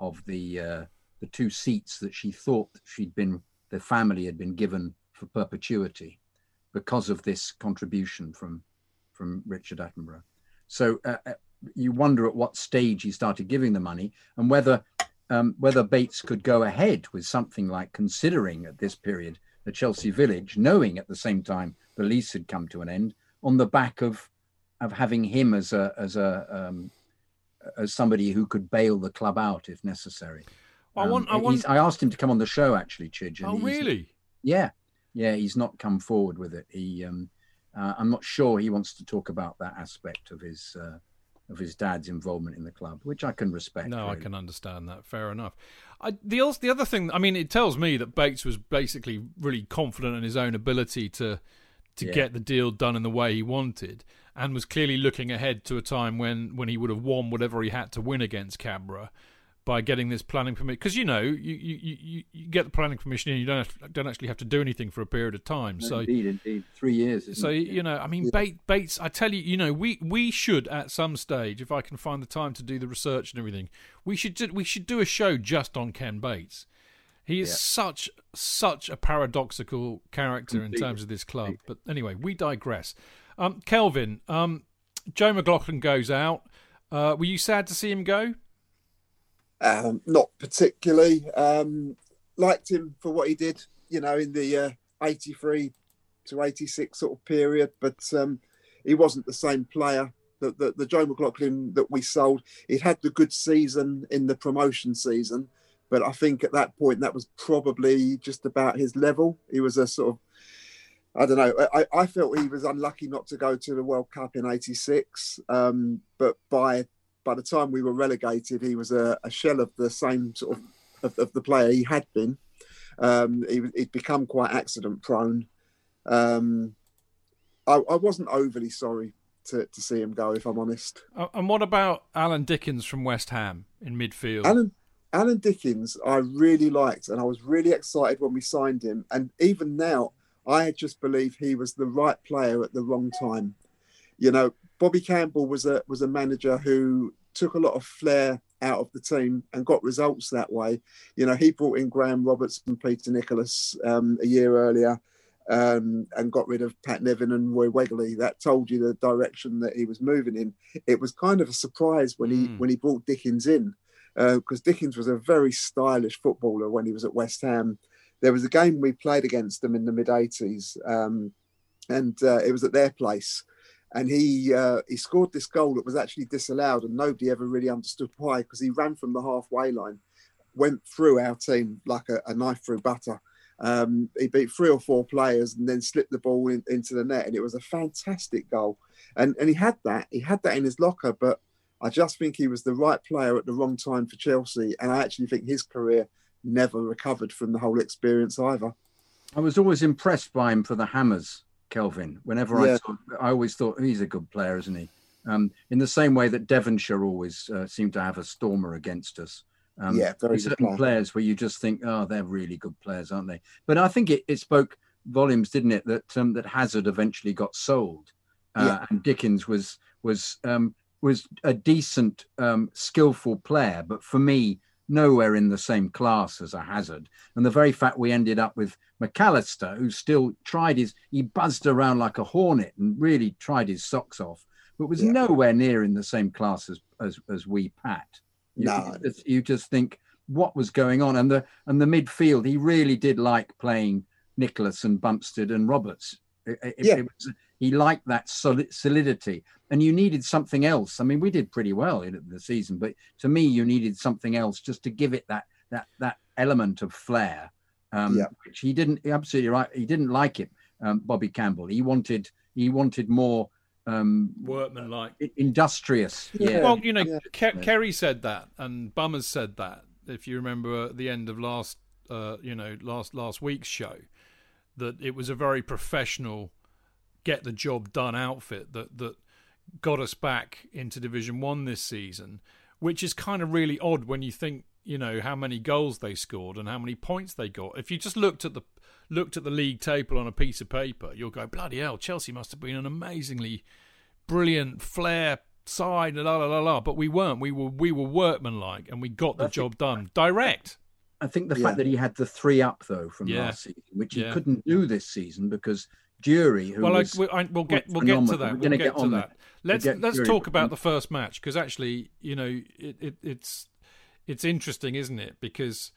of 0.00 0.22
the 0.26 0.60
uh, 0.60 0.84
the 1.20 1.26
two 1.26 1.50
seats 1.50 1.98
that 1.98 2.14
she 2.14 2.32
thought 2.32 2.68
she'd 2.84 3.14
been 3.14 3.42
the 3.70 3.80
family 3.80 4.24
had 4.24 4.38
been 4.38 4.54
given 4.54 4.94
for 5.12 5.26
perpetuity 5.26 6.18
because 6.72 7.10
of 7.10 7.22
this 7.22 7.52
contribution 7.52 8.32
from 8.32 8.62
from 9.12 9.42
Richard 9.46 9.78
Attenborough. 9.78 10.22
So 10.68 10.98
uh, 11.04 11.16
uh, 11.26 11.32
you 11.74 11.92
wonder 11.92 12.26
at 12.26 12.34
what 12.34 12.56
stage 12.56 13.02
he 13.02 13.12
started 13.12 13.48
giving 13.48 13.72
the 13.72 13.80
money 13.80 14.12
and 14.36 14.48
whether 14.48 14.82
um, 15.28 15.54
whether 15.58 15.82
Bates 15.82 16.22
could 16.22 16.42
go 16.42 16.64
ahead 16.64 17.06
with 17.12 17.24
something 17.24 17.68
like 17.68 17.92
considering 17.92 18.66
at 18.66 18.78
this 18.78 18.94
period 18.94 19.38
the 19.64 19.72
Chelsea 19.72 20.10
Village, 20.10 20.56
knowing 20.56 20.98
at 20.98 21.06
the 21.06 21.14
same 21.14 21.42
time 21.42 21.76
the 21.96 22.02
lease 22.02 22.32
had 22.32 22.48
come 22.48 22.66
to 22.68 22.82
an 22.82 22.88
end, 22.88 23.14
on 23.42 23.56
the 23.56 23.66
back 23.66 24.02
of 24.02 24.28
of 24.80 24.92
having 24.92 25.22
him 25.24 25.52
as 25.52 25.72
a 25.72 25.92
as 25.98 26.16
a 26.16 26.46
um, 26.50 26.90
as 27.76 27.92
somebody 27.92 28.30
who 28.30 28.46
could 28.46 28.70
bail 28.70 28.98
the 28.98 29.10
club 29.10 29.38
out 29.38 29.68
if 29.68 29.82
necessary. 29.84 30.44
I 30.96 31.06
want. 31.06 31.28
I 31.30 31.34
Um, 31.34 31.42
want. 31.42 31.68
I 31.68 31.76
asked 31.76 32.02
him 32.02 32.10
to 32.10 32.16
come 32.16 32.30
on 32.30 32.38
the 32.38 32.46
show 32.46 32.74
actually, 32.74 33.10
Chidge. 33.10 33.42
oh, 33.44 33.58
really? 33.58 34.08
yeah, 34.42 34.70
yeah, 35.14 35.34
he's 35.34 35.56
not 35.56 35.78
come 35.78 35.98
forward 36.00 36.36
with 36.38 36.52
it. 36.54 36.66
He, 36.68 37.04
um, 37.04 37.30
uh, 37.76 37.94
I'm 37.98 38.10
not 38.10 38.24
sure 38.24 38.58
he 38.58 38.70
wants 38.70 38.94
to 38.94 39.04
talk 39.04 39.28
about 39.28 39.56
that 39.58 39.74
aspect 39.78 40.30
of 40.32 40.40
his 40.40 40.76
uh, 40.80 40.98
of 41.48 41.58
his 41.58 41.74
dad's 41.76 42.08
involvement 42.08 42.56
in 42.56 42.64
the 42.64 42.70
club, 42.70 43.00
which 43.04 43.24
I 43.24 43.32
can 43.32 43.50
respect. 43.52 43.88
No, 43.88 44.08
I 44.08 44.16
can 44.16 44.34
understand 44.34 44.88
that. 44.88 45.04
Fair 45.04 45.30
enough. 45.30 45.56
I, 46.00 46.12
the 46.24 46.40
the 46.60 46.70
other 46.70 46.84
thing, 46.84 47.10
I 47.12 47.18
mean, 47.18 47.36
it 47.36 47.50
tells 47.50 47.76
me 47.78 47.96
that 47.96 48.14
Bates 48.14 48.44
was 48.44 48.56
basically 48.56 49.22
really 49.38 49.62
confident 49.62 50.16
in 50.16 50.22
his 50.22 50.36
own 50.36 50.54
ability 50.54 51.08
to 51.10 51.40
to 52.00 52.06
Yeah. 52.06 52.12
get 52.12 52.32
the 52.32 52.40
deal 52.40 52.70
done 52.70 52.96
in 52.96 53.02
the 53.02 53.10
way 53.10 53.34
he 53.34 53.42
wanted, 53.42 54.04
and 54.36 54.52
was 54.52 54.64
clearly 54.64 54.96
looking 54.96 55.30
ahead 55.32 55.64
to 55.66 55.76
a 55.76 55.82
time 55.82 56.18
when 56.18 56.56
when 56.56 56.68
he 56.68 56.76
would 56.76 56.90
have 56.90 57.02
won 57.02 57.30
whatever 57.30 57.62
he 57.62 57.70
had 57.70 57.92
to 57.92 58.00
win 58.00 58.20
against 58.20 58.58
Cabra 58.58 59.10
by 59.66 59.80
getting 59.82 60.08
this 60.08 60.22
planning 60.22 60.54
permission. 60.54 60.74
Because 60.78 60.96
you 60.96 61.04
know, 61.04 61.20
you, 61.20 61.54
you, 61.54 61.96
you, 62.00 62.24
you 62.32 62.46
get 62.48 62.64
the 62.64 62.70
planning 62.70 62.96
permission, 62.98 63.30
and 63.30 63.38
you 63.40 63.46
don't 63.46 63.58
have, 63.58 63.92
don't 63.92 64.06
actually 64.08 64.28
have 64.28 64.38
to 64.38 64.44
do 64.44 64.60
anything 64.60 64.90
for 64.90 65.02
a 65.02 65.06
period 65.06 65.34
of 65.34 65.44
time. 65.44 65.78
No, 65.80 65.86
so 65.88 65.98
indeed, 66.00 66.26
indeed, 66.26 66.64
three 66.74 66.94
years. 66.94 67.38
so 67.38 67.50
it? 67.50 67.68
you 67.68 67.82
know, 67.82 67.96
I 67.98 68.06
mean, 68.06 68.30
Bates, 68.30 68.58
Bates. 68.66 68.98
I 68.98 69.08
tell 69.08 69.32
you, 69.34 69.42
you 69.42 69.56
know, 69.56 69.72
we 69.72 69.98
we 70.00 70.30
should 70.30 70.66
at 70.68 70.90
some 70.90 71.16
stage, 71.16 71.60
if 71.60 71.70
I 71.70 71.82
can 71.82 71.96
find 71.98 72.22
the 72.22 72.26
time 72.26 72.54
to 72.54 72.62
do 72.62 72.78
the 72.78 72.88
research 72.88 73.32
and 73.32 73.38
everything, 73.38 73.68
we 74.04 74.16
should 74.16 74.34
do, 74.34 74.48
we 74.52 74.64
should 74.64 74.86
do 74.86 75.00
a 75.00 75.04
show 75.04 75.36
just 75.36 75.76
on 75.76 75.92
Ken 75.92 76.18
Bates. 76.18 76.66
He 77.24 77.40
is 77.40 77.48
Yeah. 77.50 77.54
such 77.54 78.10
such 78.32 78.88
a 78.88 78.96
paradoxical 78.96 80.02
character 80.12 80.64
in 80.64 80.72
terms 80.72 81.02
of 81.02 81.08
this 81.08 81.24
club. 81.24 81.54
But 81.66 81.78
anyway, 81.88 82.14
we 82.14 82.32
digress. 82.34 82.94
Um, 83.36 83.60
Kelvin, 83.64 84.20
um, 84.28 84.64
Joe 85.14 85.32
McLaughlin 85.32 85.80
goes 85.80 86.10
out. 86.10 86.42
Uh, 86.92 87.16
were 87.18 87.24
you 87.24 87.38
sad 87.38 87.66
to 87.68 87.74
see 87.74 87.90
him 87.90 88.04
go? 88.04 88.34
Um, 89.60 90.00
not 90.06 90.30
particularly. 90.38 91.28
Um, 91.32 91.96
liked 92.36 92.70
him 92.70 92.94
for 93.00 93.12
what 93.12 93.28
he 93.28 93.34
did, 93.34 93.64
you 93.88 94.00
know, 94.00 94.16
in 94.16 94.32
the 94.32 94.56
uh, 94.56 94.70
83 95.02 95.72
to 96.26 96.42
86 96.42 96.98
sort 96.98 97.12
of 97.12 97.24
period, 97.24 97.70
but 97.80 98.02
um, 98.16 98.40
he 98.84 98.94
wasn't 98.94 99.26
the 99.26 99.32
same 99.32 99.64
player. 99.64 100.12
The, 100.40 100.52
the, 100.52 100.72
the 100.74 100.86
Joe 100.86 101.04
McLaughlin 101.04 101.74
that 101.74 101.90
we 101.90 102.00
sold, 102.00 102.42
he'd 102.68 102.80
had 102.80 103.02
the 103.02 103.10
good 103.10 103.32
season 103.32 104.06
in 104.10 104.26
the 104.26 104.36
promotion 104.36 104.94
season, 104.94 105.48
but 105.90 106.02
I 106.02 106.12
think 106.12 106.44
at 106.44 106.52
that 106.52 106.76
point 106.78 107.00
that 107.00 107.14
was 107.14 107.26
probably 107.36 108.16
just 108.18 108.46
about 108.46 108.78
his 108.78 108.96
level. 108.96 109.38
He 109.50 109.60
was 109.60 109.76
a 109.76 109.86
sort 109.86 110.10
of 110.10 110.18
I 111.16 111.26
don't 111.26 111.38
know. 111.38 111.52
I, 111.74 111.86
I 111.92 112.06
felt 112.06 112.38
he 112.38 112.46
was 112.46 112.62
unlucky 112.62 113.08
not 113.08 113.26
to 113.28 113.36
go 113.36 113.56
to 113.56 113.74
the 113.74 113.82
World 113.82 114.06
Cup 114.14 114.36
in 114.36 114.46
'86, 114.46 115.40
um, 115.48 116.00
but 116.18 116.36
by 116.48 116.86
by 117.24 117.34
the 117.34 117.42
time 117.42 117.70
we 117.72 117.82
were 117.82 117.92
relegated, 117.92 118.62
he 118.62 118.76
was 118.76 118.92
a, 118.92 119.18
a 119.24 119.30
shell 119.30 119.60
of 119.60 119.70
the 119.76 119.90
same 119.90 120.34
sort 120.34 120.56
of, 120.56 120.62
of, 121.02 121.18
of 121.18 121.32
the 121.32 121.40
player 121.40 121.70
he 121.70 121.84
had 121.84 122.06
been. 122.14 122.38
Um, 122.98 123.44
he, 123.48 123.60
would 123.60 123.92
become 123.92 124.26
quite 124.26 124.52
accident 124.52 125.02
prone. 125.02 125.46
Um, 126.06 126.76
I, 127.66 127.80
I, 127.90 127.96
wasn't 127.96 128.28
overly 128.28 128.70
sorry 128.70 129.12
to, 129.46 129.66
to 129.66 129.80
see 129.80 130.00
him 130.00 130.12
go, 130.12 130.32
if 130.32 130.46
I'm 130.46 130.58
honest. 130.58 131.02
Uh, 131.16 131.28
and 131.34 131.48
what 131.48 131.62
about 131.62 132.04
Alan 132.14 132.44
Dickens 132.44 132.84
from 132.84 133.04
West 133.04 133.30
Ham 133.30 133.66
in 133.80 133.96
midfield? 133.96 134.44
Alan 134.44 134.72
Alan 135.12 135.38
Dickens, 135.38 135.96
I 136.06 136.16
really 136.16 136.70
liked, 136.70 137.08
and 137.08 137.20
I 137.20 137.24
was 137.24 137.42
really 137.42 137.72
excited 137.72 138.20
when 138.20 138.32
we 138.32 138.40
signed 138.40 138.82
him. 138.82 139.04
And 139.10 139.30
even 139.40 139.76
now, 139.76 140.12
I 140.46 140.70
just 140.70 141.00
believe 141.00 141.36
he 141.36 141.54
was 141.54 141.74
the 141.74 141.86
right 141.86 142.16
player 142.24 142.62
at 142.62 142.72
the 142.72 142.82
wrong 142.82 143.10
time. 143.18 143.54
You 144.18 144.30
know, 144.30 144.54
Bobby 144.78 145.00
Campbell 145.00 145.46
was 145.46 145.66
a 145.66 145.82
was 145.88 146.02
a 146.02 146.08
manager 146.08 146.58
who 146.58 147.14
took 147.34 147.54
a 147.54 147.58
lot 147.58 147.74
of 147.74 147.84
flair 147.84 148.40
out 148.62 148.80
of 148.80 148.90
the 148.92 149.00
team 149.00 149.42
and 149.52 149.66
got 149.66 149.82
results 149.82 150.30
that 150.30 150.52
way. 150.52 150.80
You 151.16 151.26
know, 151.26 151.34
he 151.34 151.50
brought 151.50 151.78
in 151.78 151.88
Graham 151.88 152.24
Roberts 152.24 152.62
and 152.66 152.78
Peter 152.78 153.10
Nicholas 153.10 153.76
um, 153.84 154.18
a 154.22 154.26
year 154.26 154.56
earlier 154.56 155.00
um, 155.50 156.06
and 156.16 156.32
got 156.32 156.48
rid 156.48 156.62
of 156.62 156.80
Pat 156.82 157.02
Nevin 157.02 157.32
and 157.32 157.54
Roy 157.54 157.68
Wegerle. 157.68 158.18
That 158.18 158.40
told 158.40 158.70
you 158.70 158.78
the 158.78 158.94
direction 158.94 159.60
that 159.60 159.74
he 159.74 159.84
was 159.84 160.00
moving 160.00 160.36
in. 160.36 160.54
It 160.86 161.00
was 161.00 161.12
kind 161.12 161.40
of 161.40 161.48
a 161.48 161.54
surprise 161.54 162.14
when 162.18 162.30
he 162.30 162.48
mm. 162.48 162.58
when 162.58 162.70
he 162.70 162.76
brought 162.76 163.06
Dickens 163.06 163.46
in 163.46 163.74
because 164.14 164.60
uh, 164.60 164.64
Dickens 164.64 164.96
was 164.96 165.08
a 165.08 165.16
very 165.16 165.52
stylish 165.52 166.20
footballer 166.20 166.68
when 166.68 166.86
he 166.86 166.92
was 166.92 167.04
at 167.04 167.14
West 167.14 167.42
Ham 167.42 167.78
there 168.20 168.32
was 168.32 168.44
a 168.44 168.48
game 168.48 168.80
we 168.80 168.92
played 168.92 169.24
against 169.24 169.62
them 169.62 169.74
in 169.74 169.84
the 169.84 169.92
mid 169.92 170.06
80s, 170.06 170.76
um, 170.86 171.32
and 171.88 172.18
uh, 172.22 172.38
it 172.38 172.52
was 172.52 172.64
at 172.64 172.72
their 172.72 172.90
place. 172.90 173.42
And 173.92 174.08
he 174.08 174.54
uh, 174.54 174.82
he 174.88 174.96
scored 174.96 175.32
this 175.32 175.46
goal 175.46 175.74
that 175.74 175.86
was 175.86 175.96
actually 175.96 176.26
disallowed, 176.26 176.84
and 176.84 176.94
nobody 176.94 177.30
ever 177.30 177.46
really 177.46 177.70
understood 177.70 178.10
why 178.16 178.42
because 178.42 178.60
he 178.60 178.70
ran 178.70 178.94
from 178.94 179.12
the 179.12 179.22
halfway 179.22 179.72
line, 179.72 179.98
went 180.54 180.80
through 180.86 181.18
our 181.18 181.34
team 181.34 181.80
like 181.86 182.08
a, 182.08 182.20
a 182.26 182.34
knife 182.34 182.60
through 182.64 182.80
butter. 182.80 183.20
Um, 183.62 184.08
he 184.18 184.28
beat 184.28 184.50
three 184.50 184.70
or 184.70 184.80
four 184.80 185.04
players 185.04 185.54
and 185.54 185.68
then 185.68 185.82
slipped 185.82 186.10
the 186.10 186.18
ball 186.18 186.48
in, 186.48 186.62
into 186.68 186.94
the 186.94 187.04
net, 187.04 187.26
and 187.26 187.34
it 187.34 187.42
was 187.42 187.54
a 187.54 187.60
fantastic 187.60 188.48
goal. 188.50 188.78
And 189.16 189.34
and 189.40 189.48
he 189.48 189.54
had 189.54 189.76
that 189.84 190.06
he 190.10 190.20
had 190.20 190.42
that 190.44 190.56
in 190.56 190.64
his 190.64 190.78
locker, 190.78 191.12
but 191.12 191.40
I 191.82 191.88
just 191.88 192.18
think 192.18 192.36
he 192.36 192.48
was 192.48 192.62
the 192.62 192.74
right 192.74 193.02
player 193.02 193.36
at 193.36 193.46
the 193.46 193.52
wrong 193.52 193.76
time 193.76 194.06
for 194.06 194.16
Chelsea, 194.16 194.74
and 194.80 194.92
I 194.92 195.02
actually 195.02 195.26
think 195.26 195.46
his 195.46 195.62
career 195.62 196.08
never 196.44 196.82
recovered 196.82 197.32
from 197.32 197.52
the 197.52 197.58
whole 197.58 197.80
experience 197.80 198.38
either. 198.38 198.74
I 199.34 199.40
was 199.40 199.58
always 199.58 199.82
impressed 199.82 200.32
by 200.32 200.52
him 200.52 200.64
for 200.64 200.74
the 200.74 200.86
hammers, 200.86 201.44
Kelvin. 201.70 202.20
Whenever 202.24 202.66
yeah. 202.66 202.74
I 202.74 202.76
saw, 202.76 202.96
I 203.20 203.28
always 203.30 203.54
thought 203.54 203.80
he's 203.80 204.00
a 204.00 204.06
good 204.06 204.30
player, 204.30 204.58
isn't 204.58 204.74
he? 204.74 204.90
Um, 205.26 205.52
in 205.70 205.78
the 205.78 205.86
same 205.86 206.14
way 206.14 206.28
that 206.28 206.46
Devonshire 206.46 207.04
always 207.04 207.48
uh, 207.54 207.66
seemed 207.66 207.92
to 207.92 208.00
have 208.00 208.18
a 208.18 208.24
stormer 208.24 208.74
against 208.74 209.18
us. 209.18 209.44
Um, 209.78 209.96
yeah, 209.96 210.12
very 210.20 210.38
certain 210.38 210.66
player. 210.66 210.76
players 210.76 211.14
where 211.14 211.24
you 211.24 211.34
just 211.34 211.60
think, 211.60 211.80
oh, 211.84 212.04
they're 212.04 212.24
really 212.24 212.56
good 212.56 212.78
players, 212.80 213.12
aren't 213.12 213.28
they? 213.28 213.40
But 213.66 213.78
I 213.78 213.88
think 213.88 214.10
it, 214.10 214.24
it 214.28 214.38
spoke 214.38 214.76
volumes, 215.06 215.50
didn't 215.50 215.72
it, 215.72 215.86
that 215.86 216.16
um, 216.16 216.32
that 216.34 216.46
Hazard 216.46 216.86
eventually 216.86 217.32
got 217.32 217.54
sold, 217.54 218.12
uh, 218.54 218.78
yeah. 218.80 218.86
and 218.90 219.02
Dickens 219.02 219.46
was 219.46 219.78
was 220.02 220.38
um, 220.44 220.74
was 221.02 221.26
a 221.44 221.54
decent, 221.54 222.26
um, 222.38 222.70
skillful 222.72 223.36
player. 223.36 223.84
But 223.86 224.02
for 224.02 224.18
me, 224.18 224.60
nowhere 224.88 225.36
in 225.36 225.48
the 225.48 225.58
same 225.58 225.88
class 225.88 226.40
as 226.40 226.52
a 226.52 226.60
Hazard. 226.60 227.08
And 227.36 227.46
the 227.46 227.50
very 227.50 227.72
fact 227.72 227.98
we 227.98 228.12
ended 228.12 228.38
up 228.38 228.56
with 228.56 228.76
McAllister, 229.00 229.78
who 229.78 229.90
still 229.90 230.32
tried 230.44 230.78
his, 230.78 230.94
he 231.10 231.22
buzzed 231.22 231.66
around 231.66 231.98
like 231.98 232.18
a 232.18 232.24
hornet 232.24 232.74
and 232.78 233.00
really 233.00 233.36
tried 233.38 233.68
his 233.68 233.84
socks 233.84 234.20
off, 234.20 234.44
but 234.78 234.88
was 234.88 235.02
yeah. 235.02 235.12
nowhere 235.12 235.52
near 235.52 235.84
in 235.84 235.94
the 235.94 236.02
same 236.02 236.30
class 236.30 236.68
as 236.68 236.80
as, 237.00 237.18
as 237.32 237.46
we 237.46 237.70
Pat. 237.82 238.20
You, 238.56 238.66
no. 238.66 238.92
you 238.92 239.08
just, 239.08 239.28
you 239.28 239.42
just 239.42 239.70
think 239.70 240.00
what 240.26 240.54
was 240.54 240.70
going 240.70 241.02
on, 241.02 241.16
and 241.16 241.30
the 241.30 241.44
and 241.66 241.80
the 241.80 241.86
midfield, 241.86 242.44
he 242.44 242.56
really 242.56 242.96
did 242.96 243.18
like 243.18 243.56
playing 243.58 244.04
Nicholas 244.36 244.84
and 244.84 245.00
Bumstead 245.00 245.50
and 245.50 245.68
Roberts. 245.68 246.18
It, 246.46 246.74
yeah. 246.78 246.96
It 246.96 247.04
was, 247.04 247.32
he 247.60 247.70
liked 247.70 248.08
that 248.08 248.28
solid, 248.28 248.72
solidity, 248.72 249.44
and 249.70 249.82
you 249.82 249.92
needed 249.92 250.24
something 250.24 250.64
else. 250.64 250.98
I 250.98 251.04
mean, 251.04 251.20
we 251.20 251.30
did 251.30 251.52
pretty 251.52 251.74
well 251.74 252.00
in 252.02 252.20
the 252.26 252.40
season, 252.40 252.78
but 252.78 252.94
to 253.18 253.28
me, 253.28 253.42
you 253.42 253.66
needed 253.66 253.96
something 253.96 254.34
else 254.34 254.60
just 254.60 254.82
to 254.84 254.90
give 254.90 255.12
it 255.12 255.26
that 255.28 255.44
that 255.70 255.86
that 255.98 256.16
element 256.38 256.80
of 256.82 256.92
flair. 256.92 257.52
Um, 257.92 258.16
yeah. 258.16 258.24
Which 258.46 258.60
he 258.60 258.72
didn't. 258.72 259.06
Absolutely 259.06 259.50
right. 259.50 259.68
He 259.74 259.84
didn't 259.84 260.08
like 260.08 260.40
it. 260.40 260.50
Um, 260.80 261.02
Bobby 261.04 261.28
Campbell. 261.28 261.66
He 261.66 261.82
wanted 261.82 262.30
he 262.54 262.70
wanted 262.70 263.10
more 263.10 263.50
um, 263.86 264.30
workman 264.42 264.88
like 264.88 265.12
industrious. 265.36 266.30
Yeah. 266.32 266.62
Well, 266.62 266.78
you 266.78 266.94
know, 266.94 267.04
yeah. 267.04 267.18
Ke- 267.32 267.60
Kerry 267.60 267.92
said 267.92 268.22
that, 268.22 268.48
and 268.56 268.94
Bummers 268.94 269.26
said 269.26 269.56
that. 269.58 269.84
If 270.06 270.26
you 270.26 270.36
remember 270.36 270.86
at 270.86 270.96
the 270.96 271.10
end 271.10 271.28
of 271.28 271.38
last, 271.38 271.76
uh, 272.08 272.38
you 272.42 272.54
know, 272.54 272.78
last 272.80 273.14
last 273.14 273.42
week's 273.42 273.68
show, 273.68 273.96
that 274.78 275.00
it 275.00 275.14
was 275.14 275.28
a 275.28 275.34
very 275.34 275.60
professional 275.60 276.52
get 277.24 277.44
the 277.44 277.52
job 277.52 277.92
done 277.92 278.14
outfit 278.14 278.72
that 278.72 278.98
that 278.98 279.16
got 279.80 280.00
us 280.00 280.14
back 280.14 280.66
into 280.72 281.00
Division 281.00 281.40
One 281.40 281.64
this 281.64 281.82
season, 281.82 282.40
which 282.78 283.02
is 283.02 283.12
kind 283.12 283.42
of 283.42 283.52
really 283.52 283.78
odd 283.78 284.04
when 284.04 284.22
you 284.22 284.32
think 284.32 284.64
you 284.84 284.98
know 284.98 285.20
how 285.20 285.36
many 285.36 285.58
goals 285.58 285.98
they 285.98 286.14
scored 286.14 286.56
and 286.56 286.68
how 286.68 286.78
many 286.78 286.94
points 286.94 287.34
they 287.34 287.48
got. 287.48 287.78
If 287.78 287.90
you 287.90 287.98
just 287.98 288.16
looked 288.16 288.44
at 288.44 288.54
the 288.54 288.62
looked 289.08 289.36
at 289.36 289.44
the 289.44 289.50
league 289.50 289.80
table 289.80 290.18
on 290.18 290.26
a 290.26 290.32
piece 290.32 290.60
of 290.60 290.68
paper, 290.68 291.12
you'll 291.14 291.30
go 291.30 291.46
bloody 291.46 291.78
hell. 291.78 291.98
Chelsea 291.98 292.32
must 292.32 292.50
have 292.52 292.60
been 292.60 292.76
an 292.76 292.86
amazingly 292.86 293.64
brilliant 294.26 294.80
flair 294.80 295.40
side, 295.66 296.16
la 296.16 296.36
la 296.36 296.46
la 296.46 296.60
la. 296.60 296.80
But 296.80 296.96
we 296.96 297.08
weren't. 297.08 297.40
We 297.40 297.52
were 297.52 297.68
we 297.68 297.92
were 297.92 298.08
workmanlike, 298.08 298.88
and 298.88 299.00
we 299.00 299.08
got 299.08 299.36
the 299.36 299.48
job 299.48 299.76
done 299.76 300.10
direct. 300.14 300.78
I 301.20 301.26
think 301.26 301.50
the 301.50 301.58
yeah. 301.58 301.66
fact 301.66 301.76
that 301.76 301.86
he 301.86 301.96
had 301.96 302.14
the 302.14 302.24
three 302.24 302.62
up 302.62 302.84
though 302.88 303.10
from 303.10 303.28
yeah. 303.28 303.40
last 303.44 303.64
season, 303.64 303.82
which 303.92 304.14
he 304.14 304.22
yeah. 304.22 304.32
couldn't 304.32 304.64
do 304.64 304.86
this 304.86 305.06
season 305.06 305.48
because 305.48 305.86
Durie, 306.20 306.74
well, 306.76 306.96
I, 306.96 307.04
we, 307.16 307.28
I, 307.28 307.42
we'll 307.44 307.64
get 307.64 307.88
we'll 307.88 308.02
get 308.02 308.26
to 308.26 308.36
that. 308.36 308.58
We'll 308.58 308.70
get, 308.70 308.78
get 308.78 308.98
to 308.98 309.08
that. 309.08 309.32
Let's 309.62 309.84
we'll 309.84 309.98
let's 309.98 310.20
talk 310.26 310.46
about 310.46 310.70
the 310.70 310.76
first 310.76 311.10
match 311.10 311.40
because 311.40 311.56
actually, 311.56 312.10
you 312.20 312.36
know, 312.36 312.60
it, 312.78 312.96
it, 313.00 313.14
it's 313.22 313.68
it's 314.26 314.44
interesting, 314.44 314.94
isn't 314.94 315.18
it? 315.18 315.36
Because 315.40 315.92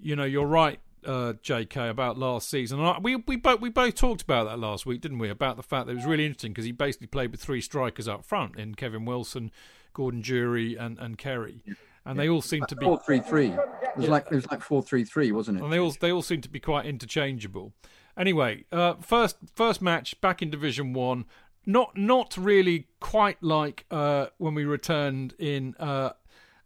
you 0.00 0.16
know, 0.16 0.24
you're 0.24 0.46
right, 0.46 0.80
uh, 1.06 1.34
J.K. 1.42 1.88
about 1.88 2.18
last 2.18 2.48
season. 2.48 2.78
And 2.78 2.88
I, 2.88 2.98
we 2.98 3.16
we 3.16 3.36
both 3.36 3.60
we 3.60 3.70
both 3.70 3.94
talked 3.94 4.22
about 4.22 4.44
that 4.44 4.58
last 4.58 4.86
week, 4.86 5.00
didn't 5.00 5.18
we? 5.18 5.28
About 5.28 5.56
the 5.56 5.62
fact 5.62 5.86
that 5.86 5.92
it 5.92 5.96
was 5.96 6.04
really 6.04 6.24
interesting 6.24 6.52
because 6.52 6.64
he 6.64 6.72
basically 6.72 7.06
played 7.06 7.30
with 7.30 7.40
three 7.40 7.60
strikers 7.60 8.08
up 8.08 8.24
front 8.24 8.56
in 8.56 8.74
Kevin 8.74 9.04
Wilson, 9.04 9.50
Gordon 9.92 10.20
Durie, 10.20 10.76
and 10.76 10.98
and 10.98 11.18
Kerry. 11.18 11.62
And 12.04 12.16
yeah. 12.16 12.22
they 12.22 12.28
all 12.28 12.42
seem 12.42 12.64
to 12.66 12.76
be 12.76 12.84
four 12.84 13.00
three 13.04 13.20
three. 13.20 13.48
It 13.48 13.96
was 13.96 14.06
yeah. 14.06 14.10
like 14.10 14.26
it 14.30 14.34
was 14.34 14.50
like 14.50 14.62
four 14.62 14.82
three 14.82 15.04
three, 15.04 15.32
wasn't 15.32 15.58
it? 15.58 15.64
And 15.64 15.72
they 15.72 15.78
all 15.78 15.94
they 16.00 16.12
all 16.12 16.22
seem 16.22 16.40
to 16.42 16.48
be 16.48 16.60
quite 16.60 16.86
interchangeable. 16.86 17.72
Anyway, 18.16 18.64
uh, 18.72 18.94
first 19.00 19.36
first 19.54 19.80
match 19.80 20.20
back 20.20 20.42
in 20.42 20.50
Division 20.50 20.92
One. 20.92 21.24
Not 21.64 21.96
not 21.96 22.36
really 22.36 22.88
quite 23.00 23.42
like 23.42 23.84
uh, 23.90 24.26
when 24.38 24.54
we 24.54 24.64
returned 24.64 25.34
in 25.38 25.76
uh, 25.78 26.10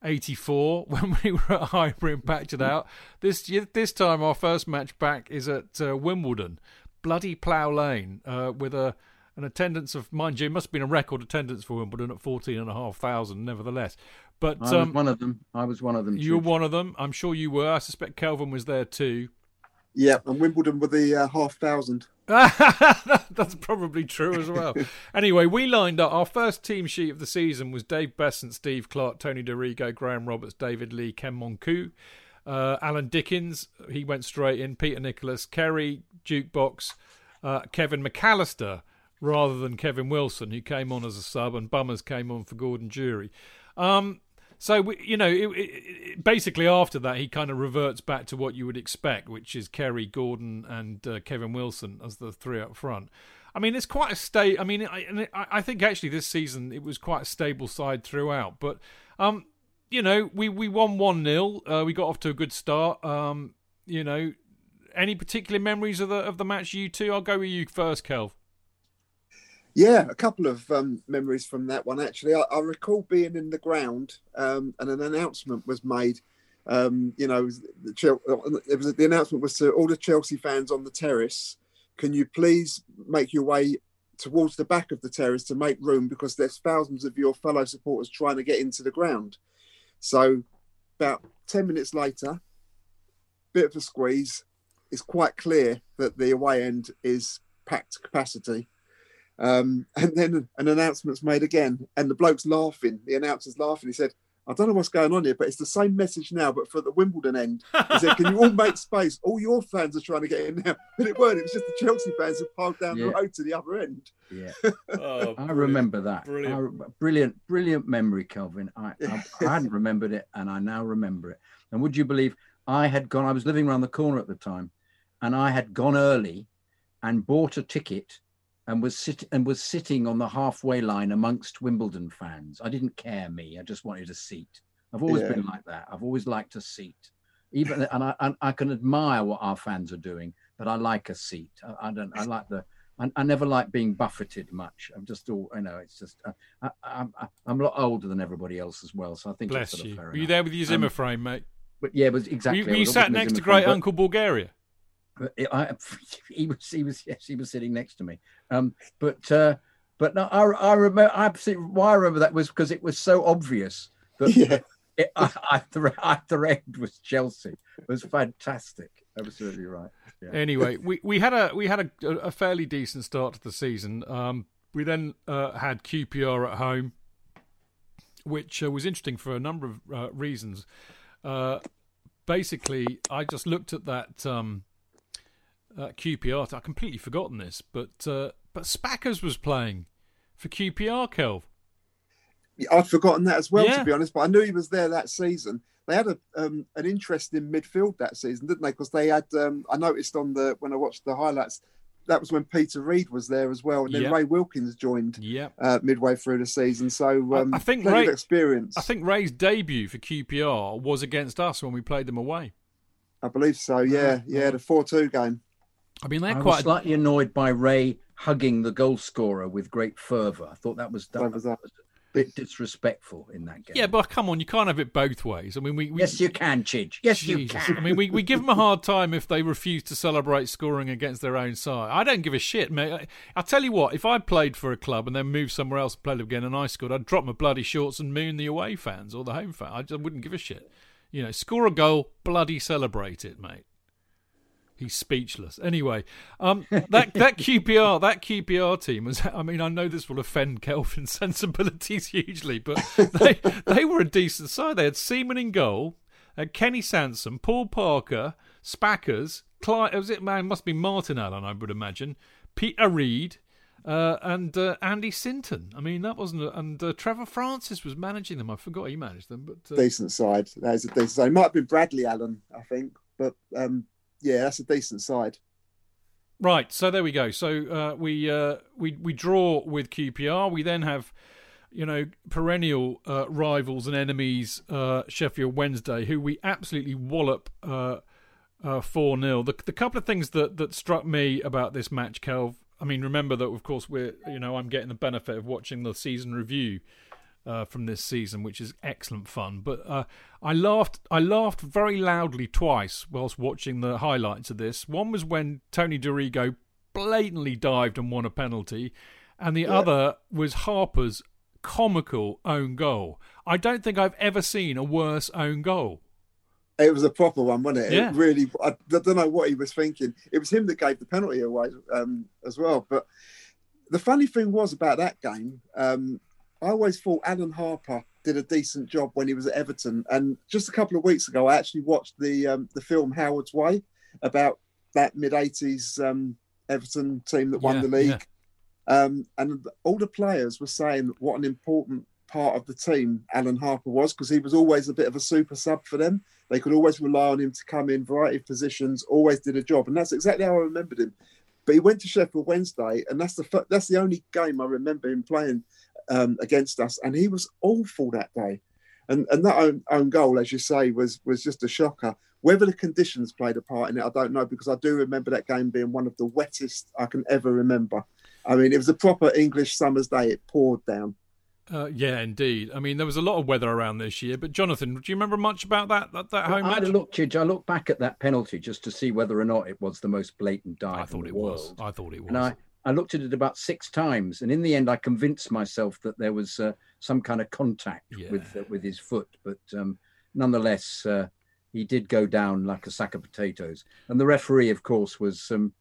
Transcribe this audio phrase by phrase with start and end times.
[0.03, 2.87] 84 when we were at Highbury and packed it out.
[3.21, 6.59] This this time our first match back is at uh, Wimbledon,
[7.03, 8.95] bloody Plough Lane, uh, with a
[9.37, 12.21] an attendance of mind you, it must have been a record attendance for Wimbledon at
[12.21, 13.97] fourteen and a half thousand, nevertheless.
[14.41, 15.41] But I was um, one of them.
[15.55, 16.17] I was one of them.
[16.17, 16.95] You were one of them.
[16.99, 17.71] I'm sure you were.
[17.71, 19.29] I suspect Kelvin was there too.
[19.99, 22.07] Yeah, and Wimbledon were the uh, half thousand.
[22.27, 24.75] That's probably true as well.
[25.15, 26.13] anyway, we lined up.
[26.13, 30.27] Our first team sheet of the season was Dave Beasant, Steve Clarke, Tony Dorigo, Graham
[30.27, 31.93] Roberts, David Lee, Ken Monkou,
[32.47, 33.69] uh, Alan Dickens.
[33.91, 34.77] He went straight in.
[34.77, 36.93] Peter Nicholas, Kerry, Jukebox,
[37.43, 38.83] uh, Kevin McAllister,
[39.23, 42.55] rather than Kevin Wilson, who came on as a sub, and Bummers came on for
[42.55, 43.33] Gordon Durie.
[43.79, 44.21] Um,
[44.59, 48.55] So you know, it, it, basically after that, he kind of reverts back to what
[48.55, 52.77] you would expect, which is Kerry, Gordon, and uh, Kevin Wilson as the three up
[52.77, 53.11] front.
[53.55, 54.59] I mean, it's quite a stay.
[54.59, 58.61] I mean, I, I think actually this season it was quite a stable side throughout.
[58.61, 58.79] But
[59.19, 59.47] um,
[59.91, 63.03] you know, we we won one 0 uh, We got off to a good start.
[63.05, 63.55] Um,
[63.87, 64.33] you know,
[64.95, 66.75] any particular memories of the of the match?
[66.75, 67.13] You two.
[67.13, 68.33] I'll go with you first, Kelv.
[69.77, 72.35] Yeah, a couple of um, memories from that one actually.
[72.35, 76.23] I, I recall being in the ground um, and an announcement was made.
[76.67, 77.51] Um, you know,
[77.85, 81.59] the, it was the announcement was to all the Chelsea fans on the terrace.
[81.99, 83.77] Can you please make your way
[84.17, 87.67] towards the back of the terrace to make room because there's thousands of your fellow
[87.67, 89.37] supporters trying to get into the ground.
[90.01, 90.43] So,
[90.99, 92.41] about ten minutes later,
[93.53, 94.43] bit of a squeeze.
[94.91, 98.69] It's quite clear that the away end is packed capacity
[99.39, 103.01] um, and then an announcement's made again, and the bloke's laughing.
[103.07, 103.89] The announcer's laughing.
[103.89, 104.13] He said,
[104.49, 106.81] I don't know what's going on here, but it's the same message now, but for
[106.81, 107.65] the Wimbledon end.
[107.93, 109.19] He said, Can you all make space?
[109.25, 110.77] All your fans are trying to get in now.
[110.99, 111.39] But it weren't.
[111.39, 113.07] It was just the Chelsea fans who piled down yeah.
[113.07, 114.11] the road to the other end.
[114.31, 114.53] Yeah.
[115.01, 116.27] oh, I remember that.
[116.27, 116.81] Brilliant.
[116.81, 118.71] I, brilliant, brilliant memory, Kelvin.
[118.77, 121.41] I, I, I hadn't remembered it, and I now remember it.
[121.73, 122.37] And would you believe
[122.69, 124.71] I had gone, I was living around the corner at the time,
[125.21, 126.47] and I had gone early
[127.03, 128.21] and bought a ticket
[128.67, 132.61] and was sit and was sitting on the halfway line amongst Wimbledon fans.
[132.63, 133.59] I didn't care me.
[133.59, 134.61] I just wanted a seat.
[134.95, 135.33] I've always yeah.
[135.33, 135.87] been like that.
[135.93, 136.97] I've always liked a seat.
[137.53, 141.09] Even and I and I can admire what our fans are doing, but I like
[141.11, 141.51] a seat.
[141.63, 142.13] I, I don't.
[142.17, 142.65] I like the.
[142.99, 144.91] I, I, never like being buffeted much.
[144.97, 145.49] I'm just all.
[145.55, 146.17] You know, it's just.
[146.25, 147.15] Uh, I, am
[147.47, 149.53] I'm a lot older than everybody else as well, so I think.
[149.53, 149.97] Bless you.
[149.97, 151.45] Were you there with your Zimmer um, frame, mate?
[151.81, 152.65] But yeah, but exactly.
[152.65, 154.51] Were, were you sat next to Great Uncle Bulgaria?
[155.53, 155.71] I,
[156.31, 158.19] he was he was yes he was sitting next to me.
[158.51, 159.57] Um, but uh,
[159.99, 163.25] but no, I I remember absolutely why I remember that was because it was so
[163.25, 164.59] obvious that yeah.
[164.97, 167.51] it, I, I, the, I, the end was Chelsea.
[167.79, 168.91] It was fantastic.
[169.19, 169.91] Absolutely right.
[170.23, 170.31] Yeah.
[170.33, 174.05] Anyway, we, we had a we had a, a fairly decent start to the season.
[174.09, 176.93] Um, we then uh, had QPR at home,
[178.25, 180.67] which uh, was interesting for a number of uh, reasons.
[181.25, 181.61] Uh,
[182.27, 184.65] basically, I just looked at that um,
[185.79, 186.53] uh, QPR.
[186.53, 189.87] I've completely forgotten this, but uh, but Spackers was playing
[190.37, 191.43] for QPR, Kelv.
[192.71, 193.79] I'd forgotten that as well, yeah.
[193.79, 194.15] to be honest.
[194.15, 195.61] But I knew he was there that season.
[195.87, 198.71] They had a um, an interesting midfield that season, didn't they?
[198.71, 199.25] Because they had.
[199.39, 201.61] Um, I noticed on the when I watched the highlights,
[202.07, 204.13] that was when Peter Reid was there as well, and then yep.
[204.13, 205.19] Ray Wilkins joined.
[205.19, 205.49] Yeah.
[205.61, 208.77] Uh, midway through the season, so um, I, I think Ray, experience.
[208.77, 212.53] I think Ray's debut for QPR was against us when we played them away.
[213.23, 213.79] I believe so.
[213.79, 215.41] Yeah, yeah, the four-two game.
[216.03, 219.71] I mean, they're I quite was slightly annoyed by Ray hugging the goal scorer with
[219.71, 220.49] great fervour.
[220.51, 223.75] I thought that was, that, that was, that was a bit disrespectful in that game.
[223.77, 225.57] Yeah, but come on, you can't have it both ways.
[225.57, 226.99] I mean, we, we yes, you can, Chidge.
[227.03, 227.41] Yes, Jesus.
[227.41, 227.77] you can.
[227.77, 230.89] I mean, we, we give them a hard time if they refuse to celebrate scoring
[230.89, 231.91] against their own side.
[231.91, 232.93] I don't give a shit, mate.
[232.93, 233.07] I,
[233.37, 235.95] will tell you what, if I played for a club and then moved somewhere else
[235.95, 238.77] and played again and I scored, I'd drop my bloody shorts and moon the away
[238.77, 239.73] fans or the home fans.
[239.75, 240.71] I just wouldn't give a shit.
[241.11, 243.65] You know, score a goal, bloody celebrate it, mate.
[244.79, 245.59] He's speechless.
[245.63, 246.05] Anyway,
[246.39, 249.23] um, that that QPR that QPR team was.
[249.35, 254.05] I mean, I know this will offend Kelvin's sensibilities hugely, but they they were a
[254.05, 254.77] decent side.
[254.77, 255.97] They had Seaman in goal,
[256.37, 259.95] had Kenny Sansom, Paul Parker, Spackers, Clyde.
[259.95, 260.47] Was it man?
[260.47, 262.17] Must be Martin Allen, I would imagine.
[262.55, 263.39] Peter Reid.
[263.85, 265.71] Uh, and uh, Andy Sinton.
[265.77, 266.43] I mean, that wasn't.
[266.43, 268.51] A, and uh, Trevor Francis was managing them.
[268.51, 270.51] I forgot he managed them, but uh, decent side.
[270.57, 271.29] That is a decent side.
[271.29, 273.85] It might have been Bradley Allen, I think, but um,
[274.23, 275.39] yeah, that's a decent side.
[276.41, 277.31] Right, so there we go.
[277.31, 280.51] So uh, we uh, we we draw with QPR.
[280.51, 281.13] We then have,
[281.71, 287.99] you know, perennial uh, rivals and enemies, uh, Sheffield Wednesday, who we absolutely wallop uh,
[288.63, 292.21] uh, four 0 the, the couple of things that that struck me about this match,
[292.21, 292.57] Kelv.
[292.79, 295.85] I mean, remember that of course we're you know I'm getting the benefit of watching
[295.85, 296.81] the season review
[297.47, 299.61] uh, from this season, which is excellent fun.
[299.61, 300.05] But uh,
[300.43, 301.01] I laughed.
[301.11, 304.89] I laughed very loudly twice whilst watching the highlights of this.
[304.89, 306.57] One was when Tony Dorigo
[306.93, 308.93] blatantly dived and won a penalty,
[309.39, 309.79] and the yeah.
[309.79, 311.23] other was Harper's
[311.63, 313.21] comical own goal.
[313.47, 316.01] I don't think I've ever seen a worse own goal.
[316.79, 317.93] It was a proper one, wasn't it?
[317.93, 318.11] Yeah.
[318.11, 320.15] It really, I don't know what he was thinking.
[320.31, 322.87] It was him that gave the penalty away um, as well.
[322.89, 323.07] But
[323.91, 326.21] the funny thing was about that game, um,
[326.63, 330.05] I always thought Alan Harper did a decent job when he was at Everton.
[330.11, 333.55] And just a couple of weeks ago, I actually watched the um, the film Howard's
[333.55, 333.83] Way
[334.23, 334.59] about
[334.95, 336.37] that mid '80s um,
[336.69, 338.27] Everton team that won yeah, the league.
[338.89, 339.03] Yeah.
[339.03, 343.25] Um, and all the players were saying what an important part of the team.
[343.35, 346.23] Alan Harper was because he was always a bit of a super sub for them.
[346.49, 349.05] They could always rely on him to come in variety of positions.
[349.05, 351.15] Always did a job, and that's exactly how I remembered him.
[351.65, 355.09] But he went to Sheffield Wednesday, and that's the that's the only game I remember
[355.09, 355.65] him playing
[356.09, 358.61] um, against us, and he was awful that day.
[359.09, 362.15] And and that own, own goal, as you say, was was just a shocker.
[362.41, 365.31] Whether the conditions played a part in it, I don't know because I do remember
[365.33, 368.05] that game being one of the wettest I can ever remember.
[368.45, 370.31] I mean, it was a proper English summer's day.
[370.31, 371.17] It poured down.
[371.73, 372.71] Uh, yeah, indeed.
[372.73, 374.39] I mean, there was a lot of weather around this year.
[374.39, 376.75] But Jonathan, do you remember much about that that, that home I match?
[376.75, 377.35] had a look, Chidge.
[377.35, 380.07] I looked back at that penalty just to see whether or not it was the
[380.07, 381.01] most blatant dive.
[381.01, 381.75] I thought in it the was.
[381.81, 382.29] I thought it was.
[382.29, 382.55] And I,
[382.87, 386.17] I looked at it about six times, and in the end, I convinced myself that
[386.19, 388.31] there was uh, some kind of contact Yeah.
[388.31, 389.29] with uh, with his foot.
[389.45, 389.99] But um,
[390.37, 391.27] nonetheless, uh,
[391.73, 393.85] he did go down like a sack of potatoes.
[394.09, 395.73] And the referee, of course, was um,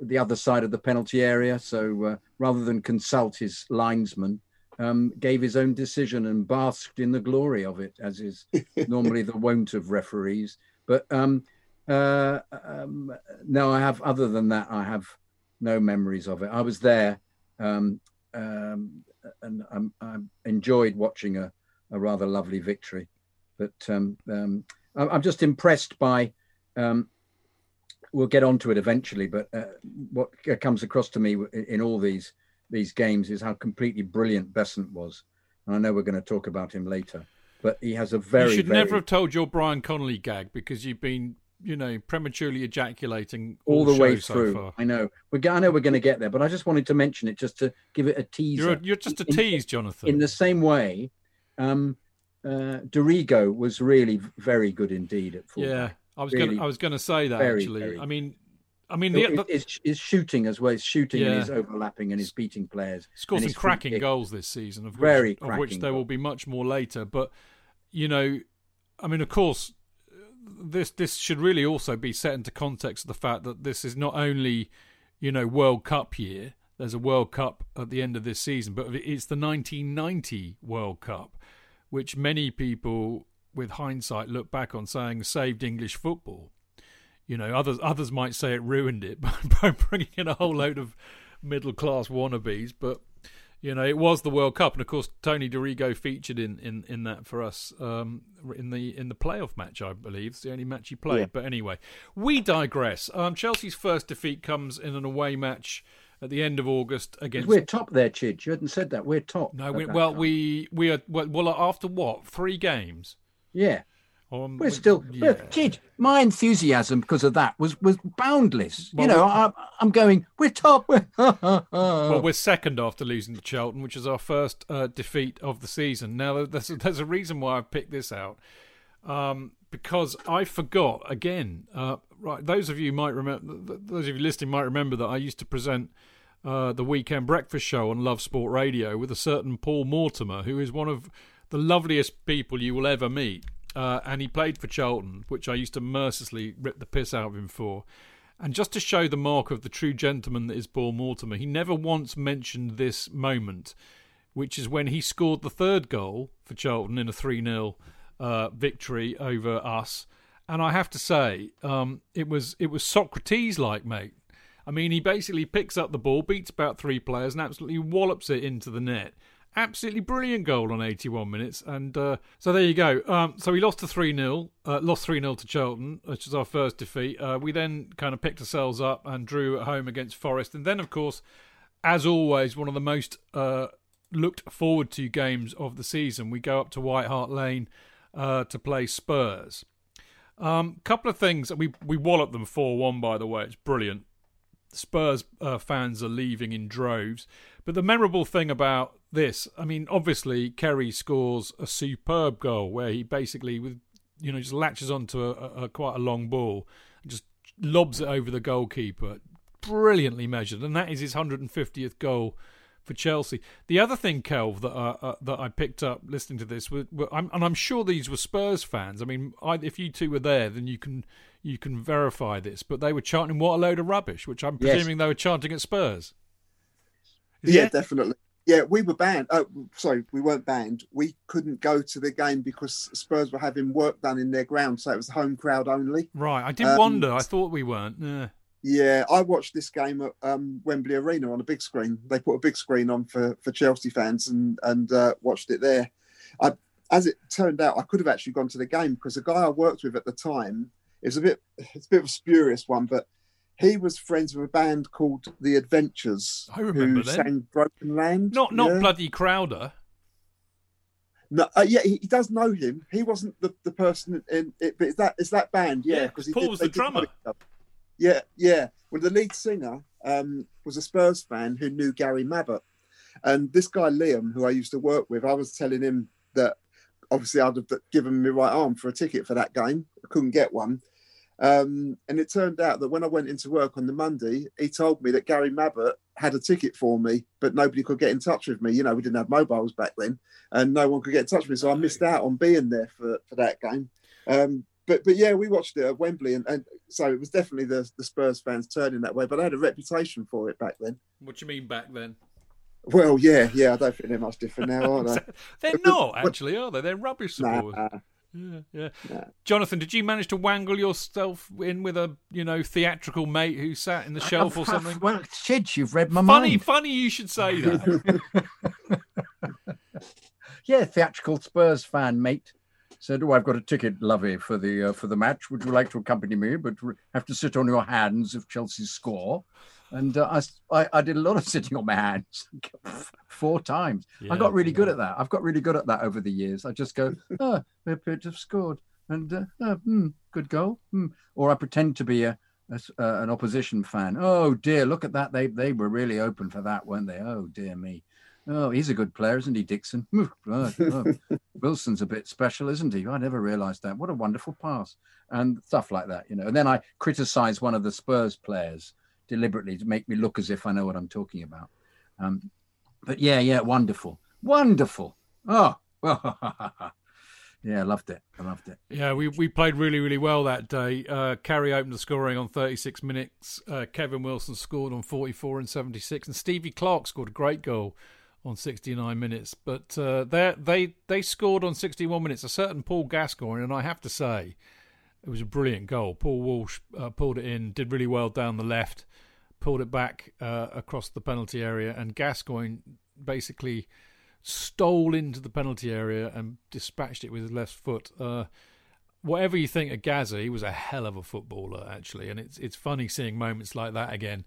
[0.00, 1.58] the other side of the penalty area.
[1.58, 4.40] So uh, rather than consult his linesman,
[4.78, 8.46] um, gave his own decision and basked in the glory of it, as is
[8.88, 10.56] normally the wont of referees.
[10.86, 11.44] But um,
[11.86, 13.12] uh, um,
[13.46, 14.00] no, I have.
[14.00, 15.06] Other than that, I have
[15.60, 16.50] no memories of it.
[16.52, 17.20] I was there,
[17.58, 18.00] um,
[18.34, 19.04] um,
[19.42, 21.52] and I'm, I enjoyed watching a,
[21.90, 23.08] a rather lovely victory.
[23.58, 26.32] But um, um, I'm just impressed by.
[26.76, 27.08] Um,
[28.12, 29.64] we'll get onto it eventually, but uh,
[30.12, 30.28] what
[30.60, 32.32] comes across to me in in all these
[32.70, 35.24] these games is how completely brilliant Beasant was.
[35.66, 37.26] And I know we're going to talk about him later,
[37.62, 40.52] but he has a very you should very, never have told your Brian Connolly gag
[40.52, 44.54] because you've been, you know, prematurely ejaculating all the show way so through.
[44.54, 44.72] far.
[44.78, 45.08] I know.
[45.30, 47.36] We're, I know we're going to get there, but I just wanted to mention it
[47.36, 48.62] just to give it a teaser.
[48.62, 50.08] You're, a, you're just a In- tease, Jonathan.
[50.08, 51.10] in the same way,
[51.58, 51.96] um,
[52.44, 55.70] uh, Dorigo was really very good indeed at fullback.
[55.70, 56.60] yeah, I was Really going.
[56.60, 57.80] I was going to say that very, actually.
[57.80, 58.36] very I mean,
[58.88, 61.40] I mean, the, the, his shooting as well, his shooting and Yeah.
[61.40, 63.08] his overlapping and his beating players.
[63.16, 64.00] scored and some cracking kick.
[64.00, 67.04] goals this season, of which, of which there will be much more later.
[67.04, 67.30] But
[67.90, 68.38] you know,
[69.00, 69.74] I mean, of course,
[70.60, 73.96] this this should really also be set into context of the fact that this is
[73.96, 74.70] not only
[75.20, 76.54] you know World Cup year.
[76.78, 81.00] There's a World Cup at the end of this season, but it's the 1990 World
[81.00, 81.36] Cup,
[81.90, 86.50] which many people, with hindsight, look back on saying saved English football.
[87.26, 90.54] You know, others others might say it ruined it by, by bringing in a whole
[90.54, 90.96] load of
[91.42, 93.00] middle class wannabes, but
[93.60, 96.84] you know, it was the World Cup, and of course, Tony Dorigo featured in, in,
[96.86, 98.22] in that for us um,
[98.56, 100.32] in the in the playoff match, I believe.
[100.32, 101.20] It's the only match he played.
[101.20, 101.26] Yeah.
[101.32, 101.78] But anyway,
[102.14, 103.10] we digress.
[103.14, 105.84] Um, Chelsea's first defeat comes in an away match
[106.22, 107.48] at the end of August against.
[107.48, 108.46] We're top there, Chidge.
[108.46, 109.04] You hadn't said that.
[109.04, 109.54] We're top.
[109.54, 110.18] no, we, well, time.
[110.18, 113.16] we we are well, well after what three games.
[113.52, 113.82] yeah.
[114.30, 115.32] Um, We're we- still, yeah.
[115.50, 118.92] Chidge, my enthusiasm because of that was was boundless.
[118.92, 120.84] Well, you know, I, I'm going, we're top.
[120.88, 125.60] We're, Well, we're second after losing to Charlton, which is our first uh, defeat of
[125.60, 126.16] the season.
[126.16, 128.38] Now, there's a, there's a reason why I've picked this out,
[129.04, 131.66] um, because I forgot again.
[131.74, 135.16] Uh, right, those of you might remember, those of you listening might remember that I
[135.16, 135.90] used to present
[136.44, 140.60] uh, the weekend breakfast show on Love Sport Radio with a certain Paul Mortimer, who
[140.60, 141.10] is one of
[141.50, 143.44] the loveliest people you will ever meet.
[143.76, 147.28] Uh, and he played for Charlton, which I used to mercilessly rip the piss out
[147.28, 147.84] of him for.
[148.40, 151.46] And just to show the mark of the true gentleman that is Paul Mortimer, he
[151.46, 153.74] never once mentioned this moment,
[154.32, 157.76] which is when he scored the third goal for Charlton in a 3 0
[158.20, 160.06] uh, victory over us.
[160.48, 164.14] And I have to say, um, it was it was Socrates like, mate.
[164.66, 168.30] I mean, he basically picks up the ball, beats about three players, and absolutely wallops
[168.30, 169.14] it into the net.
[169.56, 171.62] Absolutely brilliant goal on 81 minutes.
[171.66, 173.02] And uh, so there you go.
[173.06, 176.34] Um, so we lost to 3 0, uh, lost 3 0 to Charlton, which was
[176.34, 177.20] our first defeat.
[177.20, 180.54] Uh, we then kind of picked ourselves up and drew at home against Forest.
[180.54, 181.22] And then, of course,
[181.82, 183.68] as always, one of the most uh,
[184.12, 187.68] looked forward to games of the season, we go up to White Hart Lane
[188.14, 189.64] uh, to play Spurs.
[190.38, 193.00] Um, couple of things we we wallop them four one.
[193.00, 194.04] By the way, it's brilliant.
[194.72, 197.26] Spurs uh, fans are leaving in droves.
[197.64, 202.90] But the memorable thing about this, I mean, obviously Kerry scores a superb goal where
[202.90, 203.80] he basically, with
[204.20, 206.66] you know, just latches onto a, a, a quite a long ball
[207.02, 207.24] and just
[207.60, 209.18] lobs it over the goalkeeper.
[209.60, 212.36] Brilliantly measured, and that is his 150th goal
[212.82, 213.40] for Chelsea.
[213.66, 216.86] The other thing, Kelv, that uh, uh, that I picked up listening to this, were,
[216.90, 219.02] were, I'm, and I'm sure these were Spurs fans.
[219.02, 221.04] I mean, I, if you two were there, then you can
[221.42, 222.62] you can verify this.
[222.62, 224.74] But they were chanting "What a load of rubbish," which I'm Yes.
[224.74, 226.14] presuming they were chanting at Spurs.
[227.42, 227.72] Is yeah, it?
[227.72, 228.14] definitely.
[228.48, 229.26] Yeah, we were banned.
[229.28, 230.84] Oh, sorry, we weren't banned.
[230.90, 234.80] We couldn't go to the game because Spurs were having work done in their ground,
[234.80, 236.08] so it was home crowd only.
[236.14, 236.42] right.
[236.42, 237.12] I did Um, wonder.
[237.12, 237.96] I thought we weren't.
[238.00, 238.28] Yeah.
[238.62, 241.98] Yeah, I watched this game at um, Wembley Arena on a big screen.
[242.08, 245.60] They put a big screen on for, for Chelsea fans and and uh, watched it
[245.60, 245.90] there.
[246.40, 246.52] I,
[246.90, 249.42] as it turned out, I could have actually gone to the game because the guy
[249.44, 250.70] I worked with at the time
[251.02, 253.06] is a bit it's a bit of a spurious one, but
[253.58, 256.48] he was friends with a band called The Adventures.
[256.54, 257.14] I remember who them.
[257.14, 258.32] sang Broken Land.
[258.32, 258.78] Not not yeah.
[258.78, 259.72] bloody Crowder.
[261.30, 262.86] No, uh, yeah, he, he does know him.
[262.90, 265.96] He wasn't the, the person in it, but it's that it's that band, yeah.
[265.96, 267.06] Yeah, Because he Paul did- was the drummer.
[267.98, 268.68] Yeah, yeah.
[268.90, 272.60] Well, the lead singer um, was a Spurs fan who knew Gary Mabbutt,
[273.24, 276.56] and this guy Liam, who I used to work with, I was telling him that
[277.10, 279.84] obviously I'd have given my right arm for a ticket for that game.
[280.02, 280.80] I couldn't get one.
[281.40, 284.68] Um, and it turned out that when I went into work on the Monday, he
[284.68, 288.18] told me that Gary Mabbutt had a ticket for me, but nobody could get in
[288.18, 288.72] touch with me.
[288.72, 290.18] You know, we didn't have mobiles back then,
[290.50, 291.56] and no one could get in touch with me.
[291.56, 293.88] So I missed out on being there for, for that game.
[294.26, 297.66] Um, but but yeah, we watched it at Wembley, and, and so it was definitely
[297.66, 299.26] the, the Spurs fans turning that way.
[299.26, 300.98] But I had a reputation for it back then.
[301.20, 302.16] What do you mean back then?
[302.84, 305.20] Well, yeah, yeah, I don't think they're much different now, are they?
[305.60, 306.80] They're not actually, are they?
[306.80, 307.74] They're rubbish supporters.
[307.76, 307.98] Nah,
[308.38, 308.88] Yeah, yeah.
[309.10, 309.24] nah.
[309.44, 313.74] Jonathan, did you manage to wangle yourself in with a you know theatrical mate who
[313.74, 314.98] sat in the shelf or something?
[315.00, 316.64] Well, Chidge, you've read my Funny, mind.
[316.64, 318.20] funny you should say that.
[320.64, 322.52] Yeah, theatrical Spurs fan, mate.
[323.00, 325.50] Said, "Oh, I've got a ticket, lovey, for the uh, for the match.
[325.50, 326.56] Would you like to accompany me?
[326.56, 326.74] But
[327.14, 329.44] have to sit on your hands if Chelsea score."
[329.90, 332.48] And uh, I, I, did a lot of sitting on my hands,
[333.28, 334.06] four times.
[334.20, 335.16] Yeah, I got really good at that.
[335.18, 336.64] I've got really good at that over the years.
[336.64, 340.78] I just go, "Oh, they appear to have scored," and uh, oh, hmm, good goal.
[340.90, 341.06] Hmm.
[341.34, 342.38] Or I pretend to be a,
[342.70, 344.16] a uh, an opposition fan.
[344.18, 345.32] Oh dear, look at that.
[345.32, 347.18] They they were really open for that, weren't they?
[347.18, 348.04] Oh dear me.
[348.50, 350.06] Oh, he's a good player, isn't he, Dixon?
[350.50, 351.04] Oh, oh.
[351.60, 353.06] Wilson's a bit special, isn't he?
[353.06, 353.98] I never realised that.
[353.98, 354.96] What a wonderful pass
[355.30, 356.46] and stuff like that, you know.
[356.46, 358.94] And then I criticise one of the Spurs players
[359.28, 361.70] deliberately to make me look as if I know what I'm talking about.
[362.18, 362.50] Um,
[363.04, 365.16] but yeah, yeah, wonderful, wonderful.
[365.46, 368.22] Oh, yeah, I loved it.
[368.38, 368.78] I loved it.
[368.90, 371.04] Yeah, we, we played really, really well that day.
[371.08, 373.62] Uh, Kerry opened the scoring on 36 minutes.
[373.68, 376.28] Uh, Kevin Wilson scored on 44 and 76.
[376.28, 377.96] And Stevie Clarke scored a great goal
[378.44, 379.54] on 69 minutes.
[379.54, 382.44] But uh, they they they scored on 61 minutes.
[382.44, 384.56] A certain Paul Gascoigne, and I have to say,
[385.24, 386.14] it was a brilliant goal.
[386.14, 389.04] Paul Walsh uh, pulled it in, did really well down the left,
[389.60, 392.78] pulled it back uh, across the penalty area, and Gascoigne
[393.22, 393.88] basically
[394.42, 398.10] stole into the penalty area and dispatched it with his left foot.
[398.18, 398.44] Uh,
[399.22, 402.58] whatever you think of Gaza, he was a hell of a footballer actually, and it's
[402.58, 404.44] it's funny seeing moments like that again.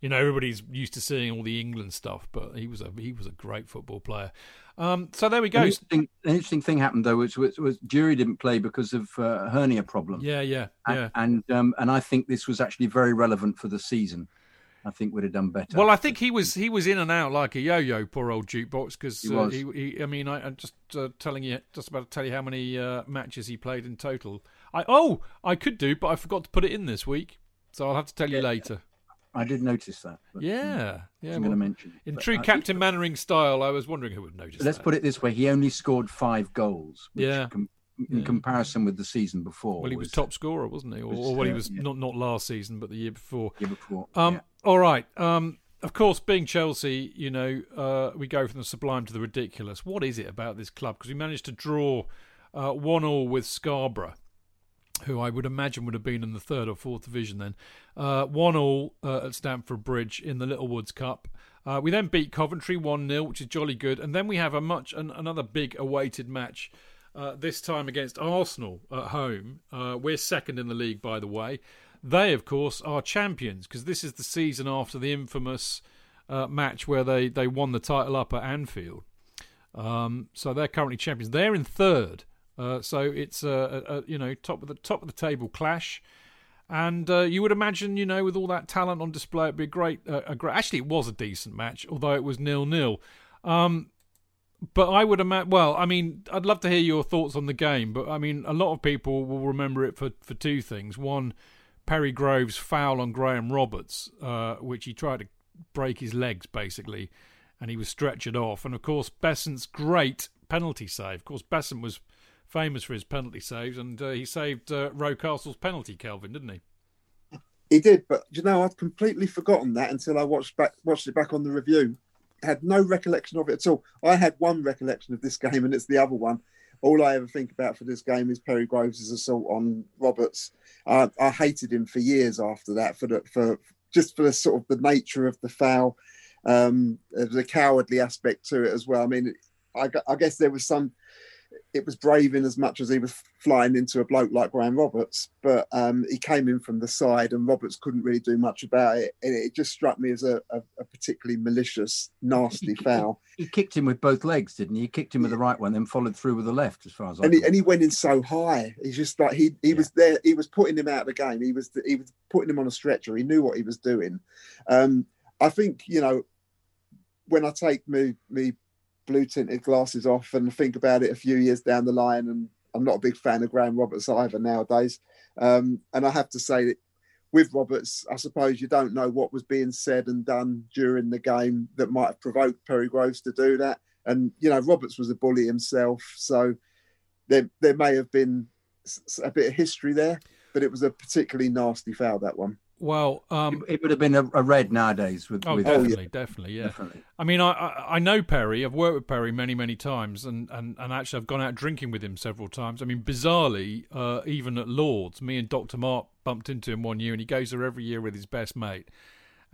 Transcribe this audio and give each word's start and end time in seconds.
You 0.00 0.08
know, 0.08 0.18
everybody's 0.18 0.62
used 0.70 0.92
to 0.94 1.00
seeing 1.00 1.30
all 1.30 1.42
the 1.42 1.60
England 1.60 1.94
stuff, 1.94 2.28
but 2.32 2.56
he 2.56 2.66
was 2.66 2.80
a 2.80 2.90
he 2.98 3.12
was 3.12 3.26
a 3.26 3.30
great 3.30 3.68
football 3.68 4.00
player. 4.00 4.32
Um, 4.76 5.08
so 5.12 5.28
there 5.28 5.40
we 5.40 5.48
An 5.48 5.52
go. 5.52 5.58
interesting, 5.60 6.08
an 6.24 6.30
interesting 6.30 6.62
thing 6.62 6.78
happened 6.78 7.04
though, 7.04 7.16
which 7.16 7.38
was, 7.38 7.58
was 7.58 7.78
Durie 7.86 8.16
didn't 8.16 8.38
play 8.38 8.58
because 8.58 8.92
of 8.92 9.08
uh, 9.18 9.48
hernia 9.50 9.82
problem. 9.82 10.20
Yeah, 10.20 10.40
yeah, 10.40 10.66
and, 10.86 10.96
yeah. 10.96 11.08
and 11.14 11.50
um, 11.50 11.74
and 11.78 11.90
I 11.90 12.00
think 12.00 12.26
this 12.26 12.48
was 12.48 12.60
actually 12.60 12.86
very 12.86 13.12
relevant 13.12 13.58
for 13.58 13.68
the 13.68 13.78
season. 13.78 14.28
I 14.86 14.90
think 14.90 15.14
we'd 15.14 15.24
have 15.24 15.32
done 15.32 15.50
better. 15.50 15.78
Well, 15.78 15.88
I 15.88 15.96
think 15.96 16.18
he 16.18 16.30
was 16.30 16.54
he 16.54 16.68
was 16.68 16.86
in 16.86 16.98
and 16.98 17.10
out 17.10 17.32
like 17.32 17.54
a 17.54 17.60
yo-yo, 17.60 18.04
poor 18.04 18.30
old 18.30 18.46
jukebox. 18.46 18.92
Because 18.92 19.22
He 19.22 19.34
uh, 19.34 19.48
he, 19.48 19.64
he, 19.72 20.02
I 20.02 20.06
mean, 20.06 20.28
I, 20.28 20.44
I'm 20.44 20.56
just 20.56 20.74
uh, 20.94 21.08
telling 21.18 21.42
you, 21.42 21.60
just 21.72 21.88
about 21.88 22.04
to 22.04 22.10
tell 22.10 22.24
you 22.24 22.32
how 22.32 22.42
many 22.42 22.78
uh, 22.78 23.02
matches 23.06 23.46
he 23.46 23.56
played 23.56 23.86
in 23.86 23.96
total. 23.96 24.44
I 24.74 24.84
oh, 24.86 25.20
I 25.42 25.54
could 25.54 25.78
do, 25.78 25.96
but 25.96 26.08
I 26.08 26.16
forgot 26.16 26.44
to 26.44 26.50
put 26.50 26.64
it 26.64 26.72
in 26.72 26.86
this 26.86 27.06
week, 27.06 27.38
so 27.72 27.88
I'll 27.88 27.94
have 27.94 28.06
to 28.06 28.14
tell 28.14 28.28
you 28.28 28.42
later. 28.42 28.82
I 29.34 29.44
did 29.44 29.62
notice 29.62 30.00
that. 30.02 30.18
But, 30.32 30.40
um, 30.40 30.44
Yeah, 30.44 31.00
yeah. 31.20 31.34
I'm 31.34 31.40
well, 31.42 31.50
going 31.50 31.50
to 31.50 31.56
mention. 31.56 31.92
it. 31.96 32.08
in 32.08 32.14
But 32.16 32.24
true 32.24 32.38
I- 32.38 32.42
Captain 32.42 32.78
Mannering 32.78 33.16
style, 33.16 33.62
I 33.62 33.70
was 33.70 33.86
wondering 33.88 34.12
who 34.14 34.22
would 34.22 34.36
notice. 34.36 34.62
Let's 34.62 34.78
that. 34.78 34.84
put 34.84 34.94
it 34.94 35.02
this 35.02 35.20
way: 35.22 35.32
he 35.32 35.48
only 35.48 35.70
scored 35.70 36.08
five 36.10 36.52
goals. 36.52 37.10
Which 37.14 37.26
Yeah. 37.26 37.48
com- 37.50 37.68
in 38.10 38.18
Yeah. 38.18 38.24
comparison 38.24 38.84
with 38.84 38.96
the 38.96 39.04
season 39.04 39.44
before. 39.44 39.80
Well, 39.82 39.90
he 39.90 39.96
was 39.96 40.10
top 40.10 40.32
scorer, 40.32 40.66
wasn't 40.66 40.96
he? 40.96 41.02
Or, 41.02 41.10
was, 41.10 41.18
or 41.18 41.36
well, 41.36 41.46
he 41.46 41.52
was 41.52 41.70
yeah. 41.70 41.82
not 41.82 41.96
not 41.96 42.14
last 42.16 42.46
season, 42.46 42.80
but 42.80 42.90
the 42.90 42.96
year 42.96 43.12
before. 43.12 43.52
year 43.60 43.68
before. 43.68 44.08
Um, 44.16 44.34
yeah. 44.34 44.40
all 44.64 44.78
right. 44.80 45.06
Um, 45.18 45.58
of 45.82 45.92
course, 45.92 46.18
being 46.18 46.44
Chelsea, 46.46 47.12
you 47.14 47.30
know, 47.30 47.62
uh, 47.76 48.10
we 48.16 48.26
go 48.26 48.48
from 48.48 48.58
the 48.58 48.64
sublime 48.64 49.04
to 49.06 49.12
the 49.12 49.20
ridiculous. 49.20 49.84
What 49.84 50.02
is 50.02 50.18
it 50.18 50.26
about 50.26 50.56
this 50.56 50.70
club? 50.70 50.96
Because 50.98 51.08
we 51.08 51.14
managed 51.14 51.44
to 51.44 51.52
draw 51.52 52.04
uh, 52.54 52.72
one 52.72 53.04
all 53.04 53.28
with 53.28 53.44
Scarborough, 53.46 54.14
who 55.04 55.20
I 55.20 55.30
would 55.30 55.46
imagine 55.46 55.84
would 55.84 55.94
have 55.94 56.02
been 56.02 56.22
in 56.22 56.32
the 56.32 56.40
third 56.40 56.68
or 56.68 56.76
fourth 56.76 57.04
division 57.04 57.38
then. 57.38 57.54
Uh, 57.96 58.24
one 58.26 58.56
all 58.56 58.94
uh, 59.02 59.26
at 59.26 59.34
Stamford 59.34 59.84
Bridge 59.84 60.20
in 60.20 60.38
the 60.38 60.46
Littlewoods 60.46 60.92
Cup. 60.92 61.28
Uh, 61.66 61.80
we 61.82 61.90
then 61.90 62.06
beat 62.08 62.32
Coventry 62.32 62.76
one 62.76 63.08
0 63.08 63.24
which 63.24 63.40
is 63.40 63.46
jolly 63.46 63.74
good, 63.74 63.98
and 63.98 64.14
then 64.14 64.26
we 64.26 64.36
have 64.36 64.54
a 64.54 64.60
much 64.60 64.92
an, 64.92 65.10
another 65.10 65.42
big 65.42 65.76
awaited 65.78 66.28
match. 66.28 66.70
Uh, 67.16 67.36
this 67.38 67.60
time 67.60 67.86
against 67.86 68.18
Arsenal 68.18 68.80
at 68.90 69.08
home. 69.08 69.60
Uh, 69.70 69.96
we're 70.00 70.16
second 70.16 70.58
in 70.58 70.66
the 70.66 70.74
league, 70.74 71.00
by 71.00 71.20
the 71.20 71.28
way. 71.28 71.60
They, 72.02 72.32
of 72.32 72.44
course, 72.44 72.80
are 72.80 73.00
champions 73.00 73.68
because 73.68 73.84
this 73.84 74.02
is 74.02 74.14
the 74.14 74.24
season 74.24 74.66
after 74.66 74.98
the 74.98 75.12
infamous 75.12 75.80
uh, 76.28 76.48
match 76.48 76.88
where 76.88 77.04
they, 77.04 77.28
they 77.28 77.46
won 77.46 77.70
the 77.70 77.78
title 77.78 78.16
up 78.16 78.32
at 78.32 78.42
Anfield. 78.42 79.04
Um, 79.76 80.28
so 80.32 80.52
they're 80.52 80.68
currently 80.68 80.96
champions. 80.96 81.30
They're 81.30 81.54
in 81.54 81.64
third. 81.64 82.24
Uh, 82.58 82.80
so 82.80 83.00
it's 83.00 83.42
a, 83.42 83.84
a, 83.88 83.98
a 83.98 84.02
you 84.06 84.18
know 84.18 84.34
top 84.34 84.62
of 84.62 84.68
the 84.68 84.74
top 84.74 85.02
of 85.02 85.08
the 85.08 85.14
table 85.14 85.48
clash, 85.48 86.02
and 86.68 87.10
uh, 87.10 87.20
you 87.20 87.42
would 87.42 87.52
imagine 87.52 87.96
you 87.96 88.06
know 88.06 88.24
with 88.24 88.36
all 88.36 88.46
that 88.46 88.68
talent 88.68 89.02
on 89.02 89.10
display, 89.10 89.46
it'd 89.46 89.56
be 89.56 89.64
a 89.64 89.66
great, 89.66 90.00
uh, 90.08 90.22
a 90.26 90.34
great. 90.34 90.54
Actually, 90.54 90.78
it 90.80 90.86
was 90.86 91.08
a 91.08 91.12
decent 91.12 91.54
match, 91.54 91.86
although 91.90 92.14
it 92.14 92.24
was 92.24 92.38
nil 92.38 92.64
nil. 92.64 93.00
Um, 93.42 93.90
but 94.72 94.90
I 94.90 95.04
would 95.04 95.20
imagine. 95.20 95.50
Well, 95.50 95.76
I 95.76 95.84
mean, 95.84 96.22
I'd 96.32 96.46
love 96.46 96.60
to 96.60 96.70
hear 96.70 96.78
your 96.78 97.02
thoughts 97.02 97.36
on 97.36 97.46
the 97.46 97.52
game. 97.52 97.92
But 97.92 98.08
I 98.08 98.18
mean, 98.18 98.44
a 98.46 98.52
lot 98.52 98.72
of 98.72 98.82
people 98.82 99.24
will 99.24 99.40
remember 99.40 99.84
it 99.84 99.96
for 99.96 100.12
for 100.22 100.34
two 100.34 100.62
things. 100.62 100.96
One, 100.96 101.34
Perry 101.86 102.12
Groves' 102.12 102.56
foul 102.56 103.00
on 103.00 103.12
Graham 103.12 103.52
Roberts, 103.52 104.10
uh, 104.22 104.54
which 104.56 104.84
he 104.84 104.94
tried 104.94 105.20
to 105.20 105.26
break 105.72 106.00
his 106.00 106.14
legs 106.14 106.46
basically, 106.46 107.10
and 107.60 107.70
he 107.70 107.76
was 107.76 107.92
stretchered 107.92 108.36
off. 108.36 108.64
And 108.64 108.74
of 108.74 108.82
course, 108.82 109.08
Beasant's 109.08 109.66
great 109.66 110.28
penalty 110.48 110.86
save. 110.86 111.16
Of 111.16 111.24
course, 111.24 111.42
Beasant 111.42 111.82
was 111.82 112.00
famous 112.48 112.84
for 112.84 112.94
his 112.94 113.04
penalty 113.04 113.40
saves, 113.40 113.78
and 113.78 114.00
uh, 114.00 114.10
he 114.10 114.24
saved 114.24 114.70
uh, 114.70 114.90
Rocastle's 114.92 115.56
penalty, 115.56 115.96
Kelvin, 115.96 116.32
didn't 116.32 116.48
he? 116.48 116.62
He 117.70 117.80
did, 117.80 118.04
but 118.08 118.24
you 118.30 118.42
know, 118.42 118.62
I'd 118.62 118.76
completely 118.76 119.26
forgotten 119.26 119.74
that 119.74 119.90
until 119.90 120.18
I 120.18 120.24
watched 120.24 120.56
back 120.56 120.74
watched 120.84 121.06
it 121.06 121.14
back 121.14 121.32
on 121.32 121.42
the 121.42 121.50
review. 121.50 121.96
Had 122.42 122.62
no 122.62 122.80
recollection 122.80 123.38
of 123.38 123.48
it 123.48 123.54
at 123.54 123.66
all. 123.66 123.82
I 124.02 124.16
had 124.16 124.34
one 124.38 124.62
recollection 124.62 125.14
of 125.14 125.20
this 125.20 125.36
game, 125.38 125.64
and 125.64 125.74
it's 125.74 125.86
the 125.86 125.98
other 125.98 126.14
one. 126.14 126.40
all 126.82 127.02
I 127.02 127.16
ever 127.16 127.26
think 127.26 127.52
about 127.52 127.76
for 127.76 127.84
this 127.84 128.02
game 128.02 128.30
is 128.30 128.38
Perry 128.38 128.66
Groves' 128.66 129.10
assault 129.10 129.46
on 129.48 129.84
Roberts. 129.98 130.52
Uh, 130.86 131.08
I 131.18 131.30
hated 131.30 131.72
him 131.72 131.86
for 131.86 132.00
years 132.00 132.38
after 132.38 132.74
that 132.74 132.96
for 132.98 133.06
the, 133.06 133.22
for 133.32 133.58
just 133.92 134.14
for 134.14 134.22
the 134.22 134.32
sort 134.32 134.60
of 134.60 134.66
the 134.68 134.88
nature 134.88 135.26
of 135.26 135.40
the 135.40 135.48
foul. 135.48 135.96
Um, 136.46 136.98
a 137.16 137.42
cowardly 137.42 138.00
aspect 138.00 138.46
to 138.50 138.64
it 138.64 138.74
as 138.74 138.86
well. 138.86 139.02
I 139.02 139.06
mean, 139.06 139.34
I, 139.74 139.88
I 140.06 140.16
guess 140.16 140.36
there 140.36 140.50
was 140.50 140.66
some 140.66 140.92
it 141.74 141.84
was 141.84 141.96
brave 141.96 142.36
in 142.36 142.44
as 142.44 142.56
much 142.56 142.80
as 142.80 142.88
he 142.88 143.00
was 143.00 143.20
flying 143.40 143.74
into 143.74 143.98
a 143.98 144.04
bloke 144.04 144.30
like 144.32 144.52
Graham 144.52 144.76
Roberts, 144.76 145.30
but 145.42 145.66
um, 145.72 146.06
he 146.08 146.16
came 146.16 146.48
in 146.48 146.60
from 146.60 146.78
the 146.78 146.86
side 146.86 147.32
and 147.32 147.48
Roberts 147.48 147.76
couldn't 147.76 148.04
really 148.04 148.20
do 148.20 148.38
much 148.38 148.62
about 148.62 148.98
it. 148.98 149.16
And 149.24 149.34
it 149.34 149.54
just 149.54 149.72
struck 149.72 149.98
me 149.98 150.12
as 150.12 150.22
a, 150.22 150.36
a, 150.50 150.58
a 150.78 150.84
particularly 150.84 151.42
malicious, 151.42 152.10
nasty 152.22 152.68
he, 152.68 152.74
foul. 152.76 153.20
He 153.36 153.48
kicked 153.48 153.76
him 153.76 153.86
with 153.86 154.00
both 154.00 154.24
legs, 154.24 154.54
didn't 154.54 154.76
he? 154.76 154.82
He 154.82 154.88
kicked 154.88 155.16
him 155.16 155.22
with 155.22 155.32
the 155.32 155.36
right 155.36 155.58
one, 155.58 155.72
then 155.72 155.84
followed 155.84 156.14
through 156.14 156.36
with 156.36 156.44
the 156.44 156.52
left, 156.52 156.86
as 156.86 156.92
far 156.92 157.10
as 157.10 157.20
I. 157.20 157.24
And 157.24 157.34
he, 157.34 157.42
and 157.42 157.54
he 157.54 157.60
went 157.60 157.82
in 157.82 157.90
so 157.90 158.22
high. 158.22 158.76
He's 158.80 158.96
just 158.96 159.18
like 159.18 159.32
he 159.32 159.56
he 159.60 159.70
yeah. 159.70 159.74
was 159.74 159.90
there. 159.90 160.18
He 160.22 160.34
was 160.34 160.46
putting 160.46 160.78
him 160.78 160.86
out 160.86 161.02
of 161.02 161.06
the 161.08 161.12
game. 161.12 161.42
He 161.42 161.52
was 161.52 161.70
he 161.84 161.96
was 161.96 162.12
putting 162.30 162.50
him 162.50 162.60
on 162.60 162.68
a 162.68 162.70
stretcher. 162.70 163.16
He 163.16 163.24
knew 163.24 163.42
what 163.42 163.56
he 163.56 163.62
was 163.62 163.78
doing. 163.78 164.20
Um, 164.68 165.06
I 165.40 165.48
think 165.48 165.82
you 165.88 166.00
know 166.00 166.24
when 167.26 167.44
I 167.44 167.50
take 167.50 167.86
me 167.88 168.14
me 168.30 168.52
blue 169.06 169.26
tinted 169.26 169.62
glasses 169.62 170.06
off 170.06 170.34
and 170.34 170.52
think 170.54 170.76
about 170.76 171.02
it 171.02 171.10
a 171.10 171.16
few 171.16 171.36
years 171.36 171.60
down 171.60 171.84
the 171.84 171.92
line. 171.92 172.28
And 172.28 172.48
I'm 172.74 172.84
not 172.84 172.96
a 172.96 173.00
big 173.00 173.16
fan 173.16 173.42
of 173.42 173.50
Graham 173.50 173.78
Roberts 173.78 174.08
either 174.08 174.38
nowadays. 174.38 175.00
Um, 175.38 175.80
and 175.92 176.06
I 176.06 176.10
have 176.10 176.28
to 176.30 176.38
say 176.38 176.66
that 176.66 176.78
with 177.32 177.52
Roberts, 177.52 178.06
I 178.10 178.16
suppose 178.16 178.60
you 178.60 178.68
don't 178.68 178.94
know 178.94 179.08
what 179.08 179.32
was 179.32 179.42
being 179.42 179.72
said 179.72 180.06
and 180.06 180.24
done 180.24 180.64
during 180.72 181.10
the 181.10 181.18
game 181.18 181.68
that 181.76 181.90
might 181.90 182.06
have 182.06 182.20
provoked 182.20 182.64
Perry 182.66 182.88
Groves 182.88 183.20
to 183.22 183.32
do 183.32 183.56
that. 183.56 183.80
And 184.06 184.30
you 184.38 184.50
know, 184.50 184.60
Roberts 184.60 184.98
was 184.98 185.10
a 185.10 185.16
bully 185.16 185.46
himself, 185.46 186.02
so 186.16 186.54
there 187.28 187.50
there 187.60 187.76
may 187.76 187.96
have 187.96 188.10
been 188.12 188.46
a 189.24 189.30
bit 189.30 189.48
of 189.48 189.54
history 189.54 189.94
there, 189.94 190.20
but 190.52 190.62
it 190.62 190.70
was 190.70 190.82
a 190.82 190.90
particularly 190.90 191.48
nasty 191.48 191.92
foul 191.92 192.18
that 192.20 192.38
one. 192.38 192.58
Well, 192.84 193.24
um, 193.30 193.64
it, 193.66 193.80
would 193.80 193.90
have 193.90 193.98
been 193.98 194.14
a, 194.14 194.28
a 194.34 194.42
red 194.42 194.70
nowadays. 194.70 195.30
With, 195.30 195.46
oh, 195.46 195.56
with 195.56 195.64
definitely, 195.64 196.06
definitely, 196.08 196.58
yeah. 196.58 196.64
Definitely. 196.64 197.02
I 197.18 197.24
mean, 197.24 197.40
I, 197.40 197.52
I, 197.52 197.94
I 197.94 197.98
know 197.98 198.22
Perry. 198.22 198.62
I've 198.62 198.74
worked 198.74 198.94
with 198.94 199.06
Perry 199.06 199.32
many 199.32 199.54
many 199.54 199.74
times, 199.74 200.26
and, 200.26 200.50
and, 200.50 200.76
and 200.78 200.92
actually 200.92 201.20
I've 201.20 201.26
gone 201.26 201.40
out 201.40 201.54
drinking 201.54 201.92
with 201.92 202.04
him 202.04 202.18
several 202.18 202.46
times. 202.46 202.82
I 202.82 202.84
mean, 202.84 203.00
bizarrely, 203.00 203.84
uh, 203.90 204.20
even 204.26 204.58
at 204.58 204.68
Lords, 204.68 205.22
me 205.22 205.38
and 205.38 205.48
Doctor 205.48 205.78
Mark 205.78 206.08
bumped 206.24 206.50
into 206.50 206.72
him 206.72 206.82
one 206.82 207.00
year, 207.00 207.14
and 207.14 207.20
he 207.20 207.24
goes 207.24 207.52
there 207.52 207.64
every 207.64 207.84
year 207.84 208.02
with 208.02 208.14
his 208.14 208.26
best 208.26 208.54
mate 208.54 208.90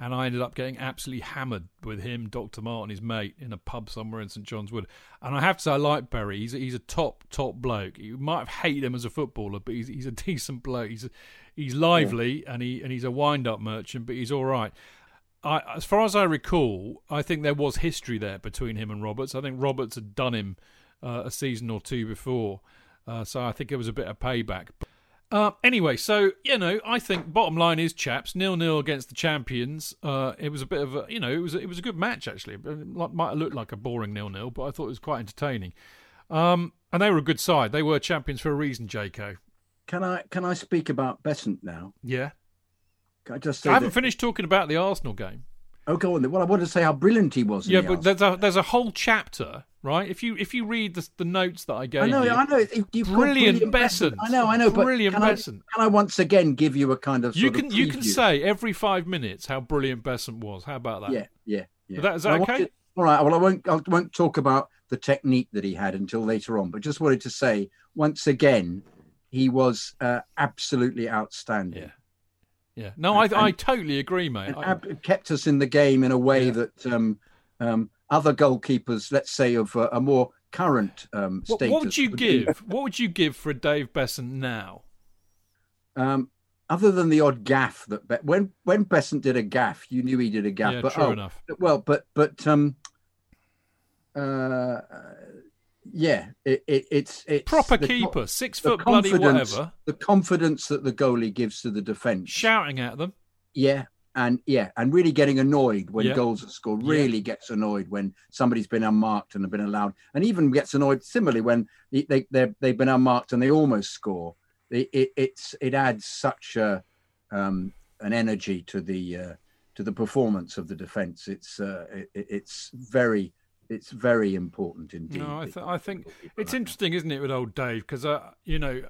and 0.01 0.15
I 0.15 0.25
ended 0.25 0.41
up 0.41 0.55
getting 0.55 0.79
absolutely 0.79 1.21
hammered 1.21 1.69
with 1.85 2.01
him, 2.01 2.31
Dr. 2.31 2.63
Mark, 2.63 2.85
and 2.85 2.91
his 2.91 3.03
mate, 3.03 3.35
in 3.39 3.53
a 3.53 3.59
pub 3.59 3.91
somewhere 3.91 4.23
in 4.23 4.31
St 4.31 4.47
John's 4.47 4.73
Wood. 4.73 4.87
And 5.21 5.37
I 5.37 5.41
have 5.41 5.59
to 5.59 5.63
say, 5.63 5.73
I 5.73 5.77
like 5.77 6.09
Perry. 6.09 6.39
He's 6.39 6.55
a, 6.55 6.59
he's 6.59 6.75
a 6.75 6.79
top 6.79 7.25
top 7.31 7.57
bloke. 7.57 7.99
You 7.99 8.17
might 8.17 8.39
have 8.39 8.49
hated 8.49 8.83
him 8.83 8.95
as 8.95 9.05
a 9.05 9.11
footballer, 9.11 9.61
but 9.61 9.75
he's 9.75 9.89
he's 9.89 10.07
a 10.07 10.11
decent 10.27 10.63
bloke. 10.63 10.89
He's 10.89 11.05
a, 11.05 11.11
he's 11.61 11.75
lively 11.75 12.43
yeah. 12.43 12.55
and 12.55 12.63
he 12.63 12.83
and 12.83 12.91
he's 12.93 13.05
a 13.05 13.11
wind 13.11 13.47
up 13.47 13.61
merchant, 13.61 14.07
but 14.07 14.15
he's 14.15 14.33
all 14.33 14.45
right. 14.45 14.73
I, 15.43 15.63
as 15.75 15.85
far 15.85 16.05
as 16.05 16.15
I 16.15 16.25
recall, 16.25 17.03
I 17.09 17.23
think 17.23 17.43
there 17.43 17.55
was 17.55 17.77
history 17.77 18.19
there 18.19 18.39
between 18.39 18.77
him 18.77 18.91
and 18.91 19.03
Roberts. 19.03 19.35
I 19.35 19.41
think 19.41 19.57
Roberts 19.59 19.95
had 19.95 20.15
done 20.15 20.35
him 20.35 20.57
uh, 21.03 21.23
a 21.25 21.31
season 21.31 21.71
or 21.71 21.81
two 21.81 22.07
before, 22.07 22.61
uh, 23.07 23.25
so 23.25 23.43
I 23.43 23.53
think 23.53 23.73
it 23.73 23.77
was 23.77 23.89
a 23.89 23.93
bit 23.93 24.07
of 24.07 24.19
payback. 24.19 24.69
Uh, 25.33 25.53
anyway, 25.63 25.97
so 25.97 26.33
you 26.45 26.59
know, 26.59 26.81
I 26.85 26.99
think 26.99 27.33
bottom 27.33 27.57
line 27.57 27.79
is, 27.79 27.93
chaps, 27.93 28.35
nil 28.35 28.57
nil 28.57 28.79
against 28.79 29.09
the 29.09 29.15
champions. 29.15 29.95
Uh, 30.03 30.33
it 30.39 30.51
was 30.51 30.63
a 30.63 30.67
bit 30.67 30.81
of 30.81 30.97
a, 30.97 31.07
you 31.09 31.21
know, 31.21 31.31
it 31.31 31.39
was 31.39 31.55
a, 31.55 31.59
it 31.59 31.69
was 31.69 31.79
a 31.79 31.83
good 31.83 31.97
match 31.97 32.27
actually. 32.27 32.55
It 32.55 32.87
might 32.87 33.29
have 33.31 33.39
looked 33.39 33.55
like 33.55 33.73
a 33.73 33.77
boring 33.77 34.13
nil 34.13 34.29
nil, 34.29 34.51
but 34.51 34.65
I 34.65 34.71
thought 34.73 34.85
it 34.85 34.89
was 34.89 34.99
quite 34.99 35.21
entertaining. 35.21 35.73
Um, 36.29 36.73
and 36.93 37.01
they 37.01 37.11
were 37.11 37.19
a 37.19 37.23
good 37.23 37.41
side. 37.41 37.73
They 37.73 37.83
were 37.83 37.99
champions 37.99 38.41
for 38.41 38.51
a 38.51 38.55
reason, 38.55 38.89
Jaco. 38.89 39.37
Can 39.91 40.05
I 40.05 40.23
can 40.31 40.45
I 40.45 40.55
speak 40.55 40.89
about 40.89 41.21
Beasant 41.25 41.65
now? 41.65 41.95
Yeah. 42.05 42.31
Can 43.25 43.35
I 43.35 43.39
just 43.39 43.67
I 43.67 43.73
haven't 43.73 43.89
that... 43.89 43.95
finished 43.95 44.21
talking 44.21 44.45
about 44.45 44.69
the 44.69 44.77
Arsenal 44.77 45.15
game. 45.15 45.47
Oh, 45.89 45.97
go 45.97 46.15
on. 46.15 46.31
Well, 46.31 46.41
I 46.41 46.45
wanted 46.45 46.67
to 46.67 46.71
say 46.71 46.81
how 46.81 46.93
brilliant 46.93 47.35
he 47.35 47.43
was. 47.43 47.67
Yeah, 47.67 47.81
the 47.81 47.89
but 47.89 48.03
there's 48.05 48.23
a 48.23 48.37
there's 48.39 48.55
a 48.55 48.63
whole 48.63 48.93
chapter, 48.93 49.65
right? 49.83 50.09
If 50.09 50.23
you 50.23 50.37
if 50.37 50.55
you 50.55 50.65
read 50.65 50.95
the, 50.95 51.09
the 51.17 51.25
notes 51.25 51.65
that 51.65 51.75
I 51.75 51.87
gave 51.87 52.03
I 52.03 52.07
know, 52.07 52.23
you, 52.23 52.31
I 52.31 52.45
know. 52.45 52.65
You've 52.93 53.09
brilliant, 53.09 53.59
brilliant 53.59 53.73
Beasant. 53.73 54.15
I 54.23 54.29
know, 54.29 54.47
I 54.47 54.57
know. 54.57 54.71
Brilliant 54.71 55.17
can 55.17 55.25
Beasant. 55.25 55.63
I, 55.73 55.75
can 55.75 55.85
I 55.87 55.89
once 55.89 56.21
again 56.21 56.55
give 56.55 56.77
you 56.77 56.93
a 56.93 56.97
kind 56.97 57.25
of 57.25 57.35
you 57.35 57.51
can 57.51 57.73
you 57.73 57.89
can 57.89 58.05
say 58.05 58.45
every 58.45 58.73
five 58.73 59.09
minutes 59.09 59.47
how 59.47 59.61
brilliant 59.61 60.05
Beasant 60.05 60.39
was? 60.39 60.63
How 60.63 60.77
about 60.77 61.01
that? 61.01 61.11
Yeah, 61.11 61.27
yeah, 61.47 61.65
yeah. 61.89 61.97
Is 61.97 62.03
that, 62.05 62.15
is 62.15 62.23
that 62.23 62.41
okay? 62.43 62.69
all 62.97 63.03
right. 63.03 63.21
Well, 63.21 63.35
I 63.35 63.39
won't 63.39 63.69
I 63.69 63.81
won't 63.89 64.13
talk 64.13 64.37
about 64.37 64.69
the 64.89 64.97
technique 64.97 65.49
that 65.51 65.65
he 65.65 65.75
had 65.75 65.97
until 65.97 66.21
later 66.21 66.61
on, 66.61 66.71
but 66.71 66.81
just 66.81 67.01
wanted 67.01 67.23
to 67.23 67.31
say 67.31 67.71
once 67.97 68.29
again 68.29 68.85
he 69.31 69.49
was 69.49 69.95
uh, 70.01 70.21
absolutely 70.37 71.09
outstanding. 71.09 71.85
Yeah. 71.85 71.91
Yeah, 72.77 72.93
no, 72.97 73.15
I, 73.15 73.29
I 73.35 73.51
totally 73.51 73.99
agree, 73.99 74.29
mate. 74.31 74.55
I, 74.57 74.75
kept 75.03 75.31
us 75.33 75.47
in 75.47 75.59
the 75.59 75.67
game 75.67 76.03
in 76.03 76.13
a 76.13 76.17
way 76.17 76.47
yeah. 76.47 76.53
that 76.53 76.87
um, 76.87 77.19
um, 77.59 77.91
other 78.09 78.33
goalkeepers, 78.33 79.13
let's 79.13 79.33
say, 79.33 79.55
of 79.55 79.75
a, 79.77 79.89
a 79.93 80.01
more 80.01 80.31
current 80.51 81.07
um, 81.13 81.43
status. 81.45 81.69
What, 81.69 81.71
what 81.71 81.85
would 81.85 81.97
you 81.97 82.11
would 82.11 82.19
give? 82.19 82.47
Be... 82.47 82.53
What 82.67 82.83
would 82.85 82.99
you 82.99 83.09
give 83.09 83.37
for 83.37 83.51
a 83.51 83.55
Dave 83.55 83.93
Beasant 83.93 84.31
now? 84.33 84.83
Um, 85.97 86.31
other 86.71 86.91
than 86.91 87.09
the 87.11 87.21
odd 87.21 87.45
gaff 87.45 87.85
that 87.89 88.09
Be- 88.09 88.17
when 88.23 88.53
when 88.65 88.85
Beasant 88.85 89.23
did 89.23 89.37
a 89.37 89.43
gaff, 89.43 89.87
you 89.91 90.03
knew 90.03 90.17
he 90.19 90.31
did 90.31 90.47
a 90.47 90.51
gaff. 90.51 90.75
Yeah, 90.75 90.81
but, 90.81 90.93
true 90.93 91.05
oh, 91.05 91.13
enough. 91.13 91.43
Well, 91.59 91.79
but 91.79 92.07
but 92.15 92.47
um, 92.47 92.77
uh, 94.15 94.79
yeah, 95.93 96.27
it, 96.45 96.63
it, 96.67 96.87
it's 96.91 97.25
it's 97.27 97.51
proper 97.51 97.79
keeper, 97.79 98.27
six 98.27 98.59
foot 98.59 98.85
bloody 98.85 99.13
whatever. 99.13 99.73
The 99.87 99.93
confidence 99.93 100.69
that 100.69 100.85
the 100.85 100.93
goalie 100.93 101.33
gives 101.33 101.63
to 101.63 101.71
the 101.71 101.83
defence, 101.83 102.31
shouting 102.31 102.81
at 102.81 102.99
them. 102.99 103.13
Yeah, 103.55 103.85
and 104.15 104.41
yeah, 104.47 104.71
and 104.77 104.93
really 104.93 105.13
getting 105.13 105.39
annoyed 105.39 105.91
when 105.91 106.07
yeah. 106.07 106.15
goals 106.15 106.45
are 106.45 106.49
scored. 106.49 106.83
Really 106.83 107.19
yeah. 107.19 107.23
gets 107.23 107.51
annoyed 107.51 107.89
when 107.89 108.15
somebody's 108.31 108.67
been 108.67 108.83
unmarked 108.83 109.35
and 109.35 109.45
have 109.45 109.51
been 109.51 109.61
allowed, 109.61 109.95
and 110.15 110.25
even 110.25 110.51
gets 110.51 110.75
annoyed 110.75 111.03
similarly 111.03 111.41
when 111.41 111.67
they 111.93 112.27
they 112.31 112.53
they've 112.61 112.77
been 112.77 112.89
unmarked 112.89 113.33
and 113.33 113.43
they 113.43 113.51
almost 113.51 113.91
score. 113.91 114.35
It, 114.71 114.89
it 114.93 115.11
it's 115.17 115.55
it 115.61 115.75
adds 115.75 116.07
such 116.07 116.57
a 116.57 116.83
um, 117.31 117.73
an 118.01 118.13
energy 118.13 118.63
to 118.63 118.81
the 118.81 119.17
uh, 119.17 119.33
to 119.75 119.83
the 119.83 119.93
performance 119.93 120.59
of 120.59 120.69
the 120.69 120.77
defence. 120.77 121.29
It's 121.29 121.61
uh, 121.61 121.87
it, 121.93 122.09
it's 122.15 122.71
very 122.75 123.33
it's 123.71 123.91
very 123.91 124.35
important 124.35 124.93
indeed. 124.93 125.21
No, 125.21 125.41
I, 125.41 125.45
th- 125.45 125.65
I 125.65 125.79
think 125.79 126.07
it's 126.37 126.53
interesting, 126.53 126.93
isn't 126.93 127.11
it, 127.11 127.21
with 127.21 127.31
old 127.31 127.55
Dave? 127.55 127.83
Because 127.83 128.05
uh, 128.05 128.33
you 128.45 128.59
know, 128.59 128.83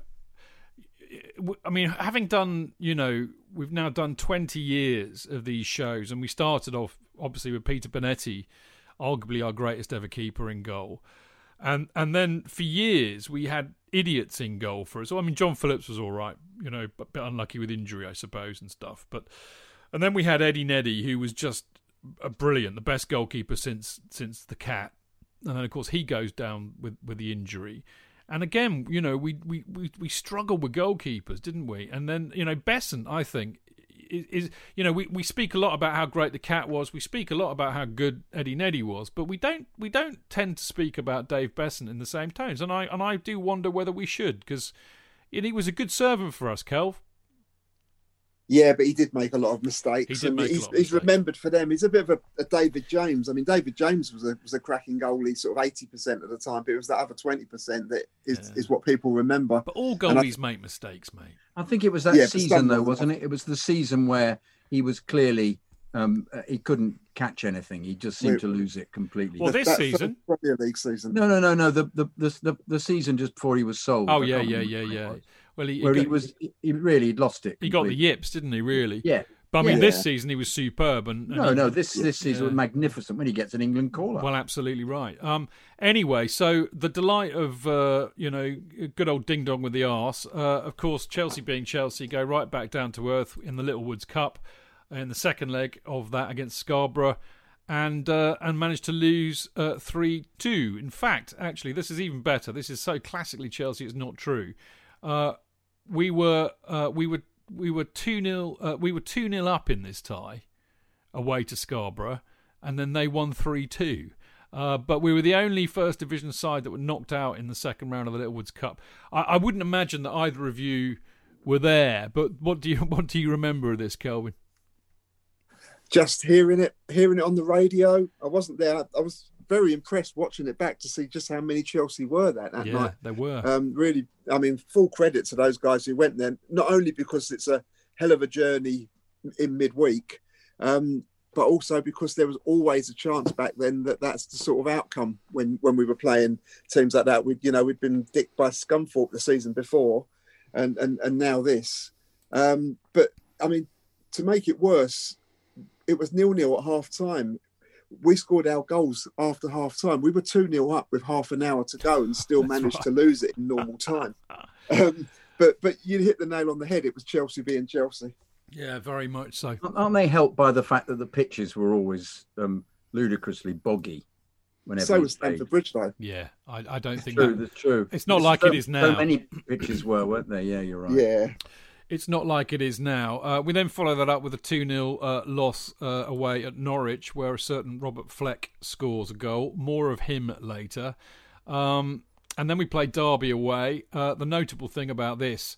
I 1.64 1.70
mean, 1.70 1.90
having 1.90 2.26
done, 2.26 2.72
you 2.78 2.94
know, 2.94 3.28
we've 3.54 3.72
now 3.72 3.90
done 3.90 4.16
twenty 4.16 4.60
years 4.60 5.26
of 5.26 5.44
these 5.44 5.66
shows, 5.66 6.10
and 6.10 6.20
we 6.20 6.28
started 6.28 6.74
off 6.74 6.98
obviously 7.18 7.52
with 7.52 7.64
Peter 7.64 7.88
Bonetti, 7.88 8.46
arguably 8.98 9.44
our 9.44 9.52
greatest 9.52 9.92
ever 9.92 10.08
keeper 10.08 10.50
in 10.50 10.62
goal, 10.62 11.02
and 11.62 11.88
and 11.94 12.14
then 12.14 12.42
for 12.48 12.62
years 12.62 13.28
we 13.28 13.46
had 13.46 13.74
idiots 13.92 14.40
in 14.40 14.58
goal 14.58 14.84
for 14.84 15.02
us. 15.02 15.12
I 15.12 15.20
mean, 15.20 15.34
John 15.34 15.54
Phillips 15.54 15.88
was 15.88 15.98
all 15.98 16.12
right, 16.12 16.36
you 16.62 16.70
know, 16.70 16.86
a 16.98 17.04
bit 17.04 17.22
unlucky 17.22 17.58
with 17.58 17.70
injury, 17.70 18.06
I 18.06 18.14
suppose, 18.14 18.60
and 18.60 18.70
stuff, 18.70 19.06
but. 19.10 19.24
And 19.92 20.00
then 20.00 20.14
we 20.14 20.22
had 20.22 20.40
Eddie 20.40 20.62
Neddy, 20.62 21.02
who 21.02 21.18
was 21.18 21.32
just 21.32 21.64
brilliant, 22.38 22.74
the 22.74 22.80
best 22.80 23.08
goalkeeper 23.08 23.56
since 23.56 24.00
since 24.10 24.44
the 24.44 24.56
cat. 24.56 24.92
And 25.44 25.56
then 25.56 25.64
of 25.64 25.70
course 25.70 25.88
he 25.88 26.02
goes 26.02 26.32
down 26.32 26.72
with, 26.80 26.96
with 27.04 27.18
the 27.18 27.32
injury. 27.32 27.84
And 28.28 28.42
again, 28.44 28.86
you 28.88 29.00
know, 29.00 29.16
we, 29.16 29.38
we, 29.44 29.64
we, 29.70 29.90
we 29.98 30.08
struggled 30.08 30.62
with 30.62 30.72
goalkeepers, 30.72 31.42
didn't 31.42 31.66
we? 31.66 31.90
And 31.90 32.08
then, 32.08 32.32
you 32.34 32.44
know, 32.44 32.54
Beasant, 32.54 33.08
I 33.08 33.24
think, 33.24 33.58
is, 34.08 34.26
is, 34.26 34.50
you 34.76 34.84
know, 34.84 34.92
we, 34.92 35.08
we 35.08 35.24
speak 35.24 35.52
a 35.52 35.58
lot 35.58 35.74
about 35.74 35.96
how 35.96 36.06
great 36.06 36.32
the 36.32 36.38
cat 36.38 36.68
was. 36.68 36.92
We 36.92 37.00
speak 37.00 37.32
a 37.32 37.34
lot 37.34 37.50
about 37.50 37.72
how 37.72 37.86
good 37.86 38.22
Eddie 38.32 38.54
Neddy 38.54 38.84
was, 38.84 39.10
but 39.10 39.24
we 39.24 39.36
don't 39.36 39.66
we 39.78 39.88
don't 39.88 40.18
tend 40.30 40.58
to 40.58 40.64
speak 40.64 40.96
about 40.96 41.28
Dave 41.28 41.56
Beasant 41.56 41.90
in 41.90 41.98
the 41.98 42.06
same 42.06 42.30
tones. 42.30 42.60
And 42.60 42.72
I 42.72 42.84
and 42.84 43.02
I 43.02 43.16
do 43.16 43.40
wonder 43.40 43.70
whether 43.70 43.92
we 43.92 44.06
should 44.06 44.40
because 44.40 44.72
he 45.30 45.52
was 45.52 45.66
a 45.66 45.72
good 45.72 45.90
servant 45.90 46.34
for 46.34 46.48
us, 46.50 46.62
Kelv. 46.62 46.96
Yeah, 48.52 48.72
but 48.72 48.84
he 48.84 48.92
did 48.92 49.14
make 49.14 49.32
a 49.32 49.38
lot 49.38 49.54
of 49.54 49.62
mistakes. 49.62 50.22
He 50.22 50.26
and 50.26 50.40
he's, 50.40 50.50
he's 50.50 50.70
mistakes. 50.72 50.90
remembered 50.90 51.36
for 51.36 51.50
them. 51.50 51.70
He's 51.70 51.84
a 51.84 51.88
bit 51.88 52.00
of 52.00 52.10
a, 52.10 52.18
a, 52.36 52.44
David 52.44 52.88
James. 52.88 53.28
I 53.28 53.32
mean, 53.32 53.44
David 53.44 53.76
James 53.76 54.12
was 54.12 54.24
a 54.24 54.36
was 54.42 54.54
a 54.54 54.58
cracking 54.58 54.98
goalie 54.98 55.38
sort 55.38 55.56
of 55.56 55.64
eighty 55.64 55.86
percent 55.86 56.24
of 56.24 56.30
the 56.30 56.36
time, 56.36 56.64
but 56.64 56.72
it 56.72 56.76
was 56.76 56.88
that 56.88 56.98
other 56.98 57.14
twenty 57.14 57.44
percent 57.44 57.88
that 57.90 58.06
is, 58.26 58.50
yeah. 58.50 58.58
is 58.58 58.68
what 58.68 58.84
people 58.84 59.12
remember. 59.12 59.62
But 59.64 59.76
all 59.76 59.96
goalies 59.96 60.36
I, 60.36 60.42
make 60.42 60.60
mistakes, 60.60 61.14
mate. 61.14 61.36
I 61.56 61.62
think 61.62 61.84
it 61.84 61.92
was 61.92 62.02
that 62.02 62.16
yeah, 62.16 62.26
season 62.26 62.66
though, 62.66 62.82
wasn't 62.82 63.12
it? 63.12 63.22
It 63.22 63.30
was 63.30 63.44
the 63.44 63.56
season 63.56 64.08
where 64.08 64.40
he 64.68 64.82
was 64.82 64.98
clearly 64.98 65.60
um, 65.94 66.26
uh, 66.32 66.42
he 66.48 66.58
couldn't 66.58 66.98
catch 67.14 67.44
anything. 67.44 67.82
He 67.82 67.94
just 67.94 68.18
seemed 68.18 68.34
Wait, 68.34 68.40
to 68.40 68.46
lose 68.48 68.76
it 68.76 68.90
completely. 68.92 69.40
Well, 69.40 69.52
this 69.52 69.74
season, 69.76 70.16
Premier 70.26 70.56
League 70.58 70.76
season. 70.76 71.12
No, 71.14 71.26
no, 71.26 71.40
no, 71.40 71.54
no. 71.54 71.70
The 71.70 71.90
the 71.94 72.06
the 72.18 72.56
the, 72.68 72.80
season 72.80 73.16
just 73.16 73.34
before 73.34 73.56
he 73.56 73.64
was 73.64 73.80
sold. 73.80 74.08
Oh 74.08 74.22
yeah, 74.22 74.40
yeah, 74.40 74.60
yeah, 74.60 74.82
yeah. 74.82 75.14
Well, 75.56 75.66
he, 75.66 75.82
where 75.82 75.92
he, 75.94 76.00
got, 76.00 76.02
he 76.02 76.08
was, 76.08 76.34
he 76.62 76.72
really 76.72 77.12
lost 77.12 77.46
it. 77.46 77.60
Completely. 77.60 77.66
He 77.66 77.70
got 77.70 77.86
the 77.86 77.94
yips, 77.94 78.30
didn't 78.30 78.52
he? 78.52 78.60
Really? 78.60 79.00
Yeah. 79.04 79.22
But 79.52 79.58
I 79.58 79.62
mean, 79.62 79.74
Yeah. 79.78 79.80
this 79.80 80.02
season 80.02 80.30
he 80.30 80.36
was 80.36 80.50
superb, 80.52 81.08
and, 81.08 81.26
and 81.28 81.36
No, 81.36 81.48
he- 81.48 81.54
no, 81.56 81.70
this 81.70 81.94
this 81.94 82.18
season 82.20 82.44
was 82.44 82.54
magnificent 82.54 83.18
when 83.18 83.26
he 83.26 83.32
gets 83.32 83.52
an 83.52 83.60
England 83.60 83.92
call 83.92 84.16
up. 84.16 84.22
Well, 84.22 84.36
absolutely 84.36 84.84
right. 84.84 85.22
Um, 85.24 85.48
anyway, 85.80 86.28
so 86.28 86.68
the 86.72 86.88
delight 86.88 87.34
of 87.34 87.66
uh, 87.66 88.10
you 88.16 88.30
know 88.30 88.54
good 88.94 89.08
old 89.08 89.26
ding 89.26 89.44
dong 89.44 89.60
with 89.60 89.72
the 89.72 89.82
arse. 89.82 90.24
Uh, 90.24 90.38
of 90.38 90.76
course, 90.76 91.04
Chelsea 91.06 91.40
being 91.40 91.64
Chelsea 91.64 92.06
go 92.06 92.22
right 92.22 92.48
back 92.48 92.70
down 92.70 92.92
to 92.92 93.10
earth 93.10 93.36
in 93.42 93.56
the 93.56 93.64
Littlewoods 93.64 94.04
Cup 94.04 94.38
in 94.88 95.08
the 95.08 95.16
second 95.16 95.50
leg 95.50 95.80
of 95.84 96.12
that 96.12 96.30
against 96.30 96.56
Scarborough. 96.56 97.16
And 97.68 98.08
uh, 98.08 98.36
and 98.40 98.58
managed 98.58 98.84
to 98.84 98.92
lose 98.92 99.48
three 99.80 100.26
two. 100.38 100.76
In 100.80 100.90
fact, 100.90 101.34
actually, 101.38 101.72
this 101.72 101.90
is 101.90 102.00
even 102.00 102.20
better. 102.20 102.50
This 102.52 102.68
is 102.70 102.80
so 102.80 102.98
classically 103.00 103.48
Chelsea. 103.48 103.84
It's 103.84 103.94
not 103.94 104.16
true. 104.16 104.54
Uh, 105.02 105.32
we 105.88 106.10
were 106.10 106.50
uh, 106.66 106.90
we 106.92 107.06
were 107.06 107.22
we 107.52 107.70
were 107.70 107.84
two 107.84 108.22
0 108.22 108.56
uh, 108.60 108.76
we 108.78 108.92
were 108.92 109.00
two 109.00 109.28
0 109.28 109.46
up 109.46 109.70
in 109.70 109.82
this 109.82 110.00
tie 110.00 110.44
away 111.12 111.44
to 111.44 111.56
Scarborough, 111.56 112.20
and 112.62 112.78
then 112.78 112.92
they 112.92 113.08
won 113.08 113.32
3 113.32 113.66
2. 113.66 114.10
Uh, 114.52 114.76
but 114.76 114.98
we 114.98 115.12
were 115.12 115.22
the 115.22 115.34
only 115.34 115.64
first 115.66 116.00
division 116.00 116.32
side 116.32 116.64
that 116.64 116.72
were 116.72 116.78
knocked 116.78 117.12
out 117.12 117.38
in 117.38 117.46
the 117.46 117.54
second 117.54 117.90
round 117.90 118.08
of 118.08 118.12
the 118.12 118.18
Littlewoods 118.18 118.50
Cup. 118.50 118.80
I, 119.12 119.22
I 119.22 119.36
wouldn't 119.36 119.62
imagine 119.62 120.02
that 120.02 120.12
either 120.12 120.48
of 120.48 120.58
you 120.58 120.96
were 121.44 121.60
there, 121.60 122.08
but 122.12 122.40
what 122.40 122.60
do 122.60 122.68
you 122.68 122.76
what 122.78 123.06
do 123.06 123.18
you 123.18 123.30
remember 123.30 123.72
of 123.72 123.78
this, 123.78 123.96
Kelvin? 123.96 124.34
just 125.90 126.22
hearing 126.22 126.60
it, 126.60 126.74
hearing 126.88 127.18
it 127.18 127.24
on 127.24 127.34
the 127.34 127.44
radio. 127.44 128.08
I 128.22 128.28
wasn't 128.28 128.58
there. 128.58 128.76
I 128.96 129.00
was 129.00 129.29
very 129.50 129.72
impressed 129.72 130.16
watching 130.16 130.46
it 130.46 130.56
back 130.56 130.78
to 130.78 130.88
see 130.88 131.08
just 131.08 131.28
how 131.28 131.40
many 131.40 131.62
Chelsea 131.62 132.06
were 132.06 132.30
that 132.30 132.52
that 132.52 132.66
yeah, 132.66 132.72
night. 132.72 132.92
they 133.02 133.10
were. 133.10 133.42
Um, 133.44 133.74
really, 133.74 134.06
I 134.30 134.38
mean, 134.38 134.56
full 134.56 134.88
credit 134.88 135.26
to 135.26 135.34
those 135.34 135.58
guys 135.58 135.84
who 135.84 135.96
went 135.96 136.16
there. 136.16 136.38
Not 136.48 136.70
only 136.72 136.92
because 136.92 137.32
it's 137.32 137.48
a 137.48 137.64
hell 137.96 138.12
of 138.12 138.22
a 138.22 138.28
journey 138.28 138.88
in 139.40 139.58
midweek, 139.58 140.20
um, 140.60 141.02
but 141.34 141.46
also 141.46 141.82
because 141.82 142.14
there 142.14 142.28
was 142.28 142.38
always 142.44 142.90
a 142.90 142.94
chance 142.94 143.32
back 143.32 143.52
then 143.56 143.82
that 143.82 144.00
that's 144.00 144.26
the 144.26 144.36
sort 144.36 144.64
of 144.64 144.72
outcome 144.72 145.18
when 145.32 145.58
when 145.62 145.74
we 145.74 145.84
were 145.84 145.96
playing 145.96 146.38
teams 146.70 146.94
like 146.94 147.06
that. 147.06 147.24
We, 147.24 147.36
you 147.42 147.50
know, 147.50 147.64
we'd 147.64 147.80
been 147.80 148.06
dicked 148.12 148.36
by 148.36 148.50
Scunthorpe 148.50 149.10
the 149.10 149.18
season 149.18 149.52
before, 149.52 150.06
and 150.54 150.78
and 150.78 151.00
and 151.00 151.18
now 151.18 151.42
this. 151.42 151.90
Um, 152.32 152.78
but 152.92 153.08
I 153.42 153.48
mean, 153.48 153.66
to 154.12 154.22
make 154.22 154.46
it 154.46 154.60
worse, 154.60 155.16
it 155.88 155.98
was 155.98 156.12
nil 156.12 156.34
nil 156.34 156.56
at 156.56 156.64
half 156.64 156.88
time. 156.88 157.40
We 158.02 158.16
scored 158.16 158.46
our 158.46 158.62
goals 158.62 159.08
after 159.18 159.48
half 159.48 159.80
time. 159.80 160.00
We 160.00 160.10
were 160.10 160.20
2 160.20 160.50
0 160.50 160.70
up 160.70 160.88
with 160.90 161.02
half 161.02 161.32
an 161.32 161.42
hour 161.42 161.64
to 161.64 161.76
go 161.76 162.02
and 162.02 162.16
still 162.16 162.42
managed 162.42 162.76
right. 162.76 162.84
to 162.84 162.90
lose 162.90 163.22
it 163.22 163.32
in 163.36 163.48
normal 163.48 163.78
time. 163.78 164.14
um, 164.70 165.08
but 165.38 165.60
but 165.60 165.76
you 165.84 165.98
hit 165.98 166.18
the 166.18 166.26
nail 166.26 166.50
on 166.50 166.58
the 166.58 166.66
head. 166.66 166.84
It 166.84 166.94
was 166.94 167.04
Chelsea 167.04 167.42
being 167.42 167.66
Chelsea. 167.66 168.14
yeah, 168.50 168.78
very 168.78 169.08
much 169.08 169.36
so. 169.36 169.56
Aren't 169.74 169.94
they 169.94 170.06
helped 170.06 170.36
by 170.36 170.52
the 170.52 170.62
fact 170.62 170.86
that 170.88 170.98
the 170.98 171.06
pitches 171.06 171.56
were 171.56 171.72
always 171.72 172.26
um, 172.38 172.64
ludicrously 172.92 173.54
boggy? 173.54 174.04
Whenever 174.64 174.86
so 174.86 174.94
he 174.94 175.00
was 175.00 175.16
played? 175.16 175.30
Stamford 175.30 175.50
Bridge, 175.50 175.72
though. 175.72 175.92
Yeah, 175.98 176.28
I, 176.46 176.64
I 176.68 176.78
don't 176.78 176.98
think 176.98 177.16
True, 177.16 177.34
that, 177.34 177.38
that's 177.38 177.54
true. 177.54 177.88
It's 177.90 178.06
not 178.06 178.16
There's 178.16 178.24
like 178.24 178.40
so, 178.42 178.46
it 178.48 178.54
is 178.54 178.68
now. 178.68 178.82
So 178.82 178.96
many 178.96 179.26
pitches 179.48 179.84
were, 179.84 180.04
weren't 180.04 180.28
there? 180.28 180.42
Yeah, 180.42 180.60
you're 180.60 180.78
right. 180.78 180.92
Yeah. 180.92 181.32
It's 181.90 182.06
not 182.06 182.24
like 182.24 182.52
it 182.52 182.62
is 182.62 182.78
now. 182.78 183.18
Uh, 183.18 183.42
we 183.44 183.52
then 183.52 183.68
follow 183.68 183.96
that 183.96 184.08
up 184.08 184.22
with 184.22 184.32
a 184.32 184.36
2 184.36 184.64
0 184.64 184.96
uh, 184.98 185.22
loss 185.26 185.74
uh, 185.82 186.04
away 186.06 186.44
at 186.44 186.56
Norwich, 186.56 187.16
where 187.16 187.34
a 187.34 187.38
certain 187.38 187.80
Robert 187.80 188.12
Fleck 188.12 188.52
scores 188.60 189.10
a 189.10 189.14
goal. 189.14 189.52
More 189.56 189.90
of 189.90 190.00
him 190.00 190.32
later. 190.38 190.94
Um, 191.48 192.04
and 192.38 192.48
then 192.48 192.58
we 192.58 192.64
play 192.64 192.86
Derby 192.86 193.30
away. 193.30 193.82
Uh, 193.92 194.14
the 194.14 194.24
notable 194.24 194.68
thing 194.68 194.88
about 194.88 195.18
this 195.18 195.56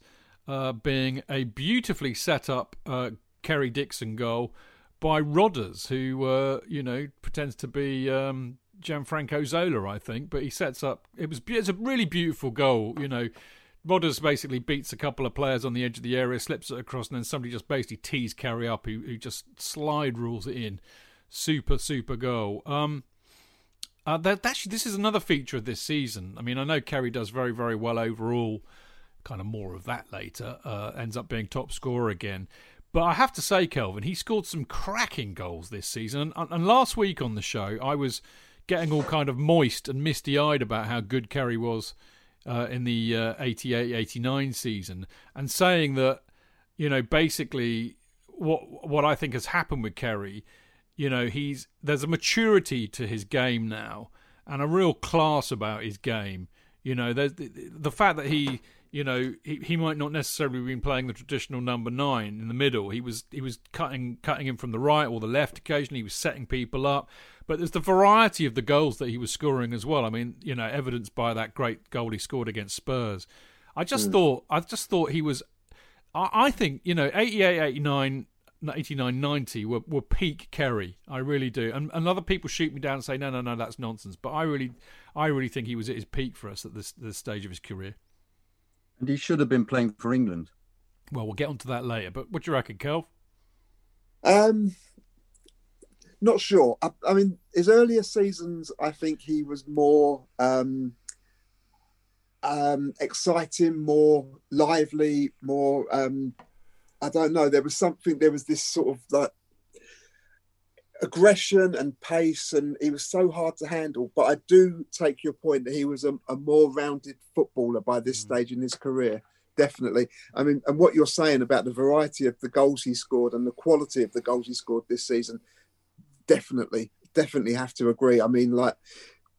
uh, 0.49 0.72
being 0.72 1.22
a 1.28 1.45
beautifully 1.45 2.14
set 2.14 2.49
up 2.49 2.76
uh, 2.87 3.11
Kerry 3.43 3.68
Dixon 3.68 4.16
goal 4.16 4.55
by 5.01 5.20
Rodders, 5.20 5.89
who, 5.89 6.62
you 6.66 6.83
know, 6.83 7.09
pretends 7.20 7.55
to 7.57 7.68
be. 7.68 8.09
Um, 8.09 8.57
Gianfranco 8.80 9.47
Zola, 9.47 9.89
I 9.89 10.01
think, 10.01 10.28
but 10.28 10.43
he 10.43 10.51
sets 10.51 10.83
up. 10.83 11.07
It 11.16 11.28
was. 11.28 11.41
It's 11.47 11.68
a 11.68 11.72
really 11.74 12.05
beautiful 12.05 12.51
goal. 12.51 12.97
You 12.99 13.07
know, 13.07 13.28
Rodders 13.87 14.22
basically 14.22 14.61
beats 14.61 14.93
a 14.93 14.97
couple 14.97 15.26
of 15.26 15.35
players 15.35 15.64
on 15.64 15.72
the 15.72 15.85
edge 15.85 15.97
of 15.97 16.03
the 16.03 16.16
area, 16.16 16.39
slips 16.39 16.70
it 16.70 16.78
across, 16.78 17.09
and 17.09 17.16
then 17.16 17.24
somebody 17.24 17.51
just 17.51 17.66
basically 17.66 17.97
tees 17.97 18.33
Kerry 18.33 18.68
up, 18.68 18.87
who, 18.87 19.01
who 19.01 19.16
just 19.16 19.61
slide 19.61 20.18
rules 20.18 20.47
it 20.47 20.57
in. 20.57 20.80
Super, 21.28 21.78
super 21.78 22.14
goal. 22.14 22.62
Um, 22.64 23.05
uh, 24.07 24.18
that 24.18 24.45
actually, 24.45 24.70
this 24.70 24.87
is 24.87 24.95
another 24.95 25.20
feature 25.20 25.57
of 25.57 25.64
this 25.64 25.80
season. 25.80 26.35
I 26.37 26.43
mean, 26.43 26.59
I 26.59 26.64
know 26.64 26.80
Kerry 26.80 27.11
does 27.11 27.30
very, 27.30 27.53
very 27.53 27.74
well 27.74 27.99
overall. 27.99 28.62
Kind 29.24 29.41
of 29.41 29.47
more 29.47 29.74
of 29.74 29.85
that 29.85 30.12
later. 30.12 30.59
Uh, 30.64 30.93
ends 30.97 31.16
up 31.16 31.28
being 31.28 31.47
top 31.47 31.72
scorer 31.72 32.09
again. 32.09 32.49
But 32.93 33.03
I 33.05 33.14
have 33.14 33.33
to 33.33 33.43
say, 33.43 33.66
Kelvin, 33.66 34.03
he 34.03 34.14
scored 34.14 34.47
some 34.47 34.64
cracking 34.64 35.35
goals 35.35 35.70
this 35.70 35.87
season. 35.87 36.33
And, 36.37 36.51
and 36.51 36.66
last 36.66 36.97
week 36.97 37.22
on 37.22 37.35
the 37.35 37.43
show, 37.43 37.78
I 37.83 37.95
was 37.95 38.20
getting 38.66 38.93
all 38.93 39.03
kind 39.03 39.28
of 39.28 39.39
moist 39.39 39.89
and 39.89 40.05
misty 40.05 40.39
eyed 40.39 40.62
about 40.62 40.87
how 40.87 41.01
good 41.01 41.30
Kerry 41.30 41.57
was 41.57 41.95
uh, 42.47 42.66
in 42.70 42.84
the 42.84 43.16
uh, 43.16 43.34
88 43.38 43.95
89 43.95 44.53
season 44.53 45.07
and 45.34 45.51
saying 45.51 45.95
that, 45.95 46.22
you 46.76 46.88
know, 46.88 47.03
basically 47.03 47.97
what 48.26 48.88
what 48.88 49.05
I 49.05 49.14
think 49.14 49.34
has 49.34 49.47
happened 49.47 49.82
with 49.82 49.95
Kerry, 49.95 50.45
you 50.97 51.09
know, 51.09 51.26
he's 51.26 51.68
there's 51.82 52.03
a 52.03 52.09
maturity 52.09 52.86
to 52.88 53.07
his 53.07 53.24
game 53.24 53.68
now 53.68 54.11
and 54.47 54.62
a 54.62 54.66
real 54.66 54.95
class 54.95 55.51
about 55.51 55.82
his 55.82 55.99
game. 55.99 56.49
You 56.82 56.95
know, 56.95 57.12
there's 57.12 57.34
the, 57.34 57.51
the 57.70 57.93
fact 57.93 58.16
that 58.16 58.26
he, 58.26 58.61
you 58.93 59.03
know, 59.03 59.34
he, 59.43 59.57
he 59.57 59.76
might 59.76 59.97
not 59.97 60.12
necessarily 60.12 60.59
have 60.59 60.66
been 60.66 60.80
playing 60.80 61.09
the 61.09 61.12
traditional 61.12 61.61
number 61.61 61.90
nine 61.90 62.38
in 62.38 62.47
the 62.47 62.55
middle. 62.55 62.90
He 62.90 63.01
was 63.01 63.24
he 63.30 63.40
was 63.40 63.59
cutting 63.72 64.18
cutting 64.22 64.47
him 64.47 64.57
from 64.57 64.70
the 64.70 64.78
right 64.78 65.07
or 65.07 65.18
the 65.18 65.26
left 65.26 65.59
occasionally. 65.59 66.01
He 66.01 66.05
was 66.05 66.14
setting 66.14 66.47
people 66.47 66.86
up. 66.86 67.09
But 67.47 67.59
there's 67.59 67.72
the 67.72 67.80
variety 67.80 68.47
of 68.47 68.55
the 68.55 68.62
goals 68.62 68.99
that 68.99 69.09
he 69.09 69.18
was 69.18 69.32
scoring 69.32 69.72
as 69.72 69.84
well. 69.84 70.05
I 70.05 70.11
mean, 70.11 70.36
you 70.43 70.55
know, 70.55 70.66
evidenced 70.66 71.14
by 71.16 71.34
that 71.34 71.55
great 71.55 71.90
goal 71.90 72.11
he 72.11 72.18
scored 72.18 72.47
against 72.47 72.76
Spurs. 72.76 73.26
I 73.74 73.82
just 73.82 74.11
mm. 74.11 74.12
thought 74.12 74.45
I 74.49 74.61
just 74.61 74.88
thought 74.88 75.11
he 75.11 75.22
was 75.22 75.43
I, 76.14 76.28
I 76.32 76.51
think, 76.51 76.82
you 76.84 76.95
know, 76.95 77.11
88, 77.14 77.61
89, 77.61 78.26
89, 78.74 79.20
90 79.20 79.64
were, 79.64 79.80
were 79.86 80.03
peak 80.03 80.49
Kerry. 80.51 80.99
I 81.09 81.18
really 81.18 81.51
do. 81.51 81.72
And, 81.74 81.90
and 81.93 82.07
other 82.07 82.20
people 82.20 82.49
shoot 82.49 82.72
me 82.72 82.80
down 82.80 82.95
and 82.95 83.05
say, 83.05 83.16
no, 83.16 83.30
no, 83.30 83.40
no, 83.40 83.57
that's 83.57 83.78
nonsense. 83.78 84.16
But 84.16 84.30
I 84.30 84.43
really, 84.43 84.72
I 85.16 85.26
really 85.26 85.49
think 85.49 85.66
he 85.66 85.76
was 85.76 85.88
at 85.88 85.97
his 85.97 86.05
peak 86.05 86.36
for 86.36 86.49
us 86.49 86.64
at 86.64 86.74
this, 86.74 86.93
this 86.93 87.16
stage 87.16 87.45
of 87.45 87.51
his 87.51 87.61
career. 87.61 87.97
And 89.03 89.09
he 89.09 89.16
should 89.16 89.40
have 89.40 89.48
been 89.48 89.66
playing 89.66 89.94
for 89.98 90.14
England. 90.14 90.53
Well, 91.11 91.24
we'll 91.24 91.34
get 91.34 91.48
onto 91.48 91.68
that 91.68 91.84
later. 91.84 92.12
But 92.12 92.30
what 92.30 92.44
do 92.44 92.53
you 92.53 92.55
reckon, 92.55 92.78
Kelv? 92.78 93.07
Um, 94.22 94.76
not 96.20 96.40
sure. 96.40 96.78
I, 96.80 96.90
I 97.05 97.12
mean, 97.12 97.38
his 97.53 97.68
earlier 97.68 98.05
seasons, 98.05 98.70
I 98.78 98.92
think 98.92 99.20
he 99.20 99.42
was 99.42 99.66
more 99.66 100.26
um, 100.38 100.92
um, 102.44 102.92
exciting, 103.00 103.84
more 103.84 104.28
lively, 104.53 105.32
more. 105.42 105.84
Um, 105.90 106.34
I 107.03 107.09
don't 107.09 107.32
know. 107.32 107.48
There 107.48 107.61
was 107.61 107.76
something. 107.76 108.20
There 108.20 108.30
was 108.30 108.44
this 108.44 108.62
sort 108.62 108.86
of 108.86 109.00
like 109.11 109.32
aggression 111.03 111.74
and 111.74 112.00
pace, 112.00 112.53
and 112.53 112.76
he 112.80 112.90
was 112.90 113.05
so 113.05 113.30
hard 113.30 113.57
to 113.59 113.66
handle. 113.66 114.12
But 114.14 114.22
I 114.30 114.36
do 114.48 114.86
take 114.92 115.22
your 115.24 115.32
point 115.34 115.64
that 115.64 115.74
he 115.74 115.84
was 115.84 116.05
a, 116.05 116.14
a 116.28 116.36
more 116.36 116.72
rounded 116.72 117.16
footballer 117.34 117.80
by 117.80 118.00
this 118.00 118.18
mm. 118.24 118.26
stage 118.26 118.53
in 118.53 118.62
his 118.62 118.74
career. 118.74 119.22
Definitely. 119.57 120.09
I 120.34 120.44
mean, 120.44 120.62
and 120.66 120.78
what 120.78 120.94
you're 120.94 121.07
saying 121.07 121.42
about 121.42 121.64
the 121.64 121.72
variety 121.72 122.26
of 122.26 122.38
the 122.40 122.48
goals 122.48 122.82
he 122.84 122.94
scored 122.94 123.34
and 123.34 123.46
the 123.46 123.53
quality 123.53 124.03
of 124.03 124.12
the 124.12 124.22
goals 124.22 124.46
he 124.46 124.55
scored 124.55 124.84
this 124.88 125.07
season, 125.07 125.40
definitely, 126.26 126.90
definitely 127.14 127.55
have 127.55 127.74
to 127.74 127.90
agree. 127.90 128.20
I 128.20 128.28
mean, 128.28 128.53
like 128.53 128.76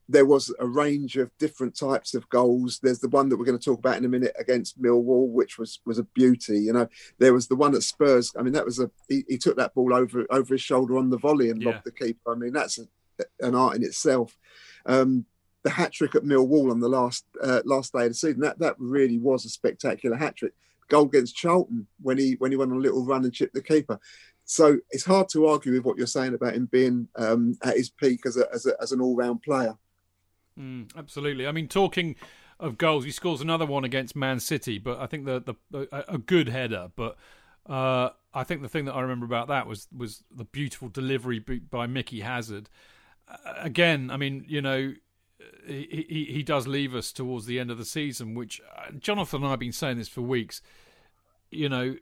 there 0.08 0.26
was 0.26 0.54
a 0.58 0.66
range 0.66 1.16
of 1.16 1.30
different 1.38 1.74
types 1.78 2.14
of 2.14 2.28
goals. 2.28 2.78
There's 2.82 2.98
the 2.98 3.08
one 3.08 3.28
that 3.28 3.38
we're 3.38 3.46
going 3.46 3.58
to 3.58 3.64
talk 3.64 3.78
about 3.78 3.96
in 3.96 4.04
a 4.04 4.08
minute 4.08 4.34
against 4.38 4.80
Millwall, 4.80 5.28
which 5.28 5.58
was 5.58 5.80
was 5.86 5.98
a 5.98 6.04
beauty. 6.04 6.58
You 6.60 6.72
know, 6.74 6.88
there 7.18 7.32
was 7.32 7.48
the 7.48 7.56
one 7.56 7.74
at 7.74 7.82
Spurs. 7.82 8.32
I 8.38 8.42
mean, 8.42 8.52
that 8.52 8.66
was 8.66 8.78
a 8.80 8.90
he, 9.08 9.24
he 9.28 9.38
took 9.38 9.56
that 9.56 9.74
ball 9.74 9.94
over 9.94 10.26
over 10.30 10.54
his 10.54 10.60
shoulder 10.62 10.98
on 10.98 11.10
the 11.10 11.18
volley 11.18 11.50
and 11.50 11.62
Yeah. 11.62 11.70
lobbed 11.70 11.84
the 11.84 11.92
keeper. 11.92 12.32
I 12.32 12.34
mean, 12.34 12.52
that's 12.52 12.78
a, 12.78 12.86
an 13.40 13.54
art 13.54 13.76
in 13.76 13.82
itself. 13.82 14.36
Um, 14.86 15.24
the 15.62 15.70
hat 15.70 15.92
trick 15.92 16.14
at 16.14 16.24
Millwall 16.24 16.70
on 16.70 16.80
the 16.80 16.88
last 16.88 17.24
uh, 17.42 17.62
last 17.64 17.94
day 17.94 18.02
of 18.04 18.10
the 18.10 18.14
season 18.14 18.40
that 18.40 18.58
that 18.58 18.76
really 18.78 19.18
was 19.18 19.46
a 19.46 19.48
spectacular 19.48 20.16
hat 20.16 20.36
trick. 20.36 20.52
Goal 20.88 21.06
against 21.06 21.34
Charlton 21.34 21.86
when 22.02 22.18
he 22.18 22.34
when 22.34 22.50
he 22.50 22.58
went 22.58 22.70
on 22.72 22.76
a 22.76 22.80
little 22.80 23.06
run 23.06 23.24
and 23.24 23.32
chipped 23.32 23.54
the 23.54 23.62
keeper. 23.62 23.98
So 24.44 24.78
it's 24.90 25.06
hard 25.06 25.30
to 25.30 25.46
argue 25.46 25.72
with 25.72 25.84
what 25.86 25.96
you're 25.96 26.06
saying 26.06 26.34
about 26.34 26.52
him 26.52 26.66
being 26.70 27.08
um, 27.16 27.56
at 27.62 27.78
his 27.78 27.88
peak 27.88 28.26
as 28.26 28.36
a, 28.36 28.46
as, 28.52 28.66
a, 28.66 28.74
as 28.82 28.92
an 28.92 29.00
all 29.00 29.16
round 29.16 29.42
player. 29.42 29.74
Mm, 30.58 30.90
absolutely. 30.96 31.46
I 31.46 31.52
mean, 31.52 31.68
talking 31.68 32.16
of 32.60 32.78
goals, 32.78 33.04
he 33.04 33.10
scores 33.10 33.40
another 33.40 33.66
one 33.66 33.84
against 33.84 34.14
Man 34.14 34.40
City, 34.40 34.78
but 34.78 34.98
I 35.00 35.06
think 35.06 35.24
the 35.24 35.56
the 35.70 35.88
a, 36.08 36.18
good 36.18 36.48
header. 36.48 36.90
But 36.94 37.16
uh, 37.68 38.10
I 38.32 38.44
think 38.44 38.62
the 38.62 38.68
thing 38.68 38.84
that 38.84 38.94
I 38.94 39.00
remember 39.00 39.26
about 39.26 39.48
that 39.48 39.66
was 39.66 39.88
was 39.96 40.24
the 40.34 40.44
beautiful 40.44 40.88
delivery 40.88 41.38
by 41.38 41.86
Mickey 41.86 42.20
Hazard. 42.20 42.68
Again, 43.56 44.10
I 44.10 44.16
mean, 44.16 44.44
you 44.46 44.60
know, 44.60 44.94
he, 45.66 46.06
he 46.08 46.24
he 46.26 46.42
does 46.42 46.66
leave 46.66 46.94
us 46.94 47.12
towards 47.12 47.46
the 47.46 47.58
end 47.58 47.70
of 47.70 47.78
the 47.78 47.84
season, 47.84 48.34
which 48.34 48.60
uh, 48.76 48.92
Jonathan 48.92 49.38
and 49.38 49.46
I 49.46 49.50
have 49.50 49.60
been 49.60 49.72
saying 49.72 49.98
this 49.98 50.08
for 50.08 50.22
weeks. 50.22 50.62
You 51.50 51.68
know, 51.68 51.96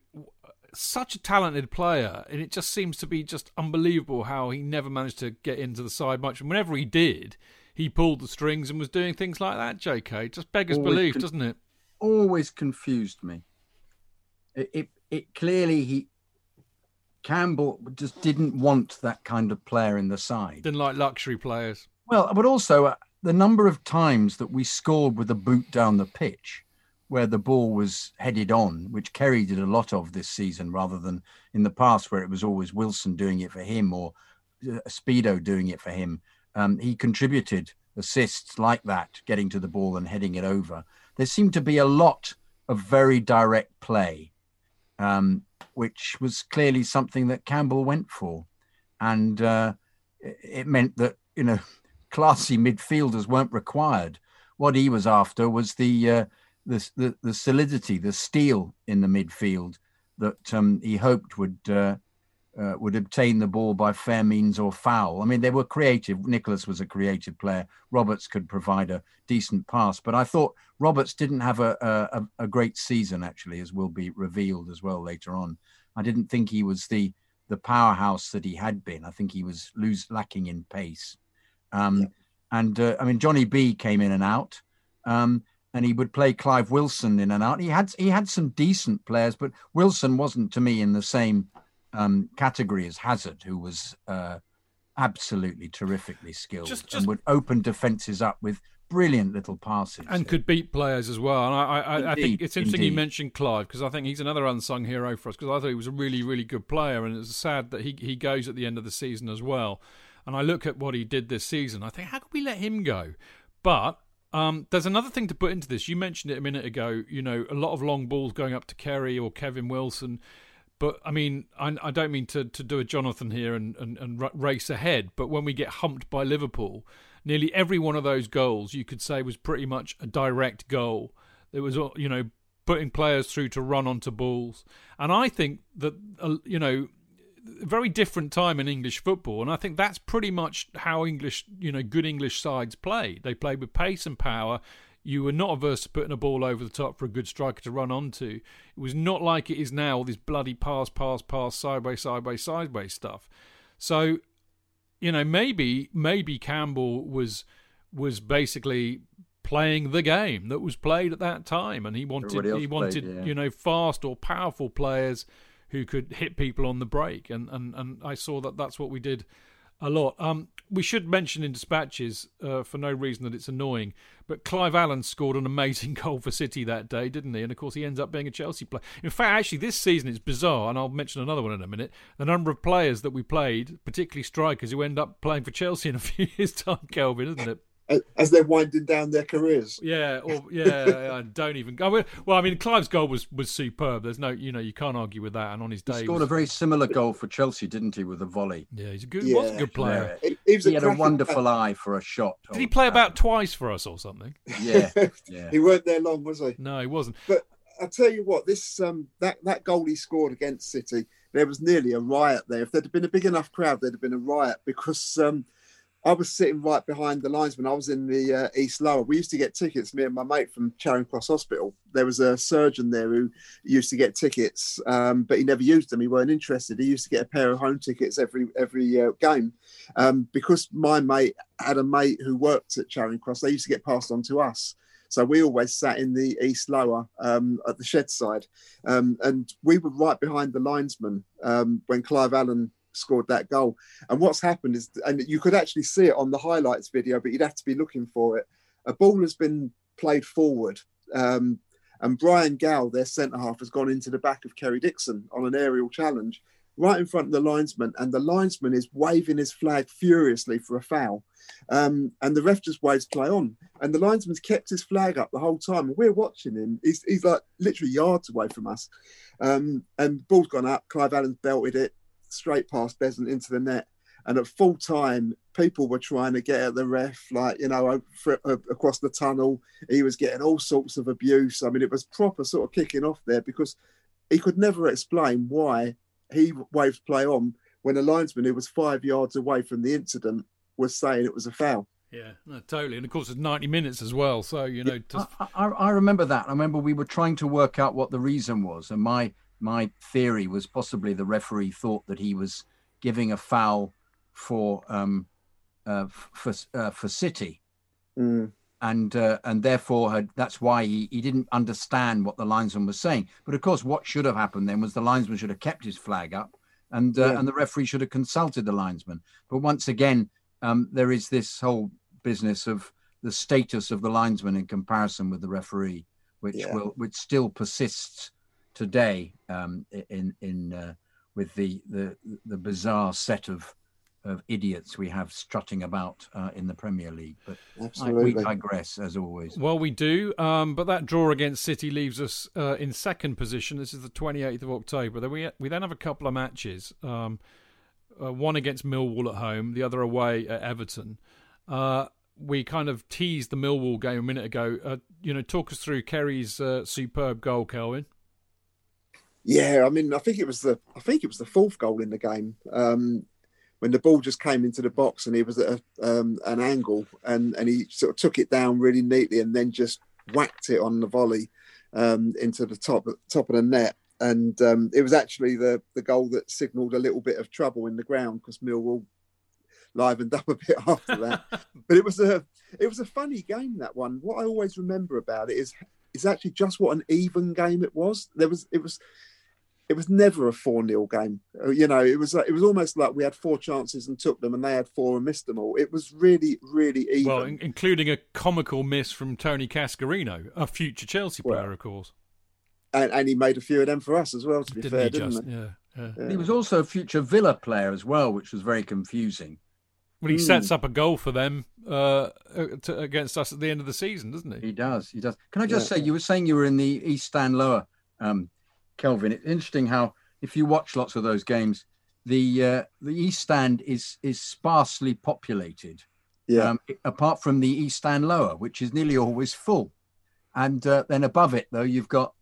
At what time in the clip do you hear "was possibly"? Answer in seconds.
300.46-301.14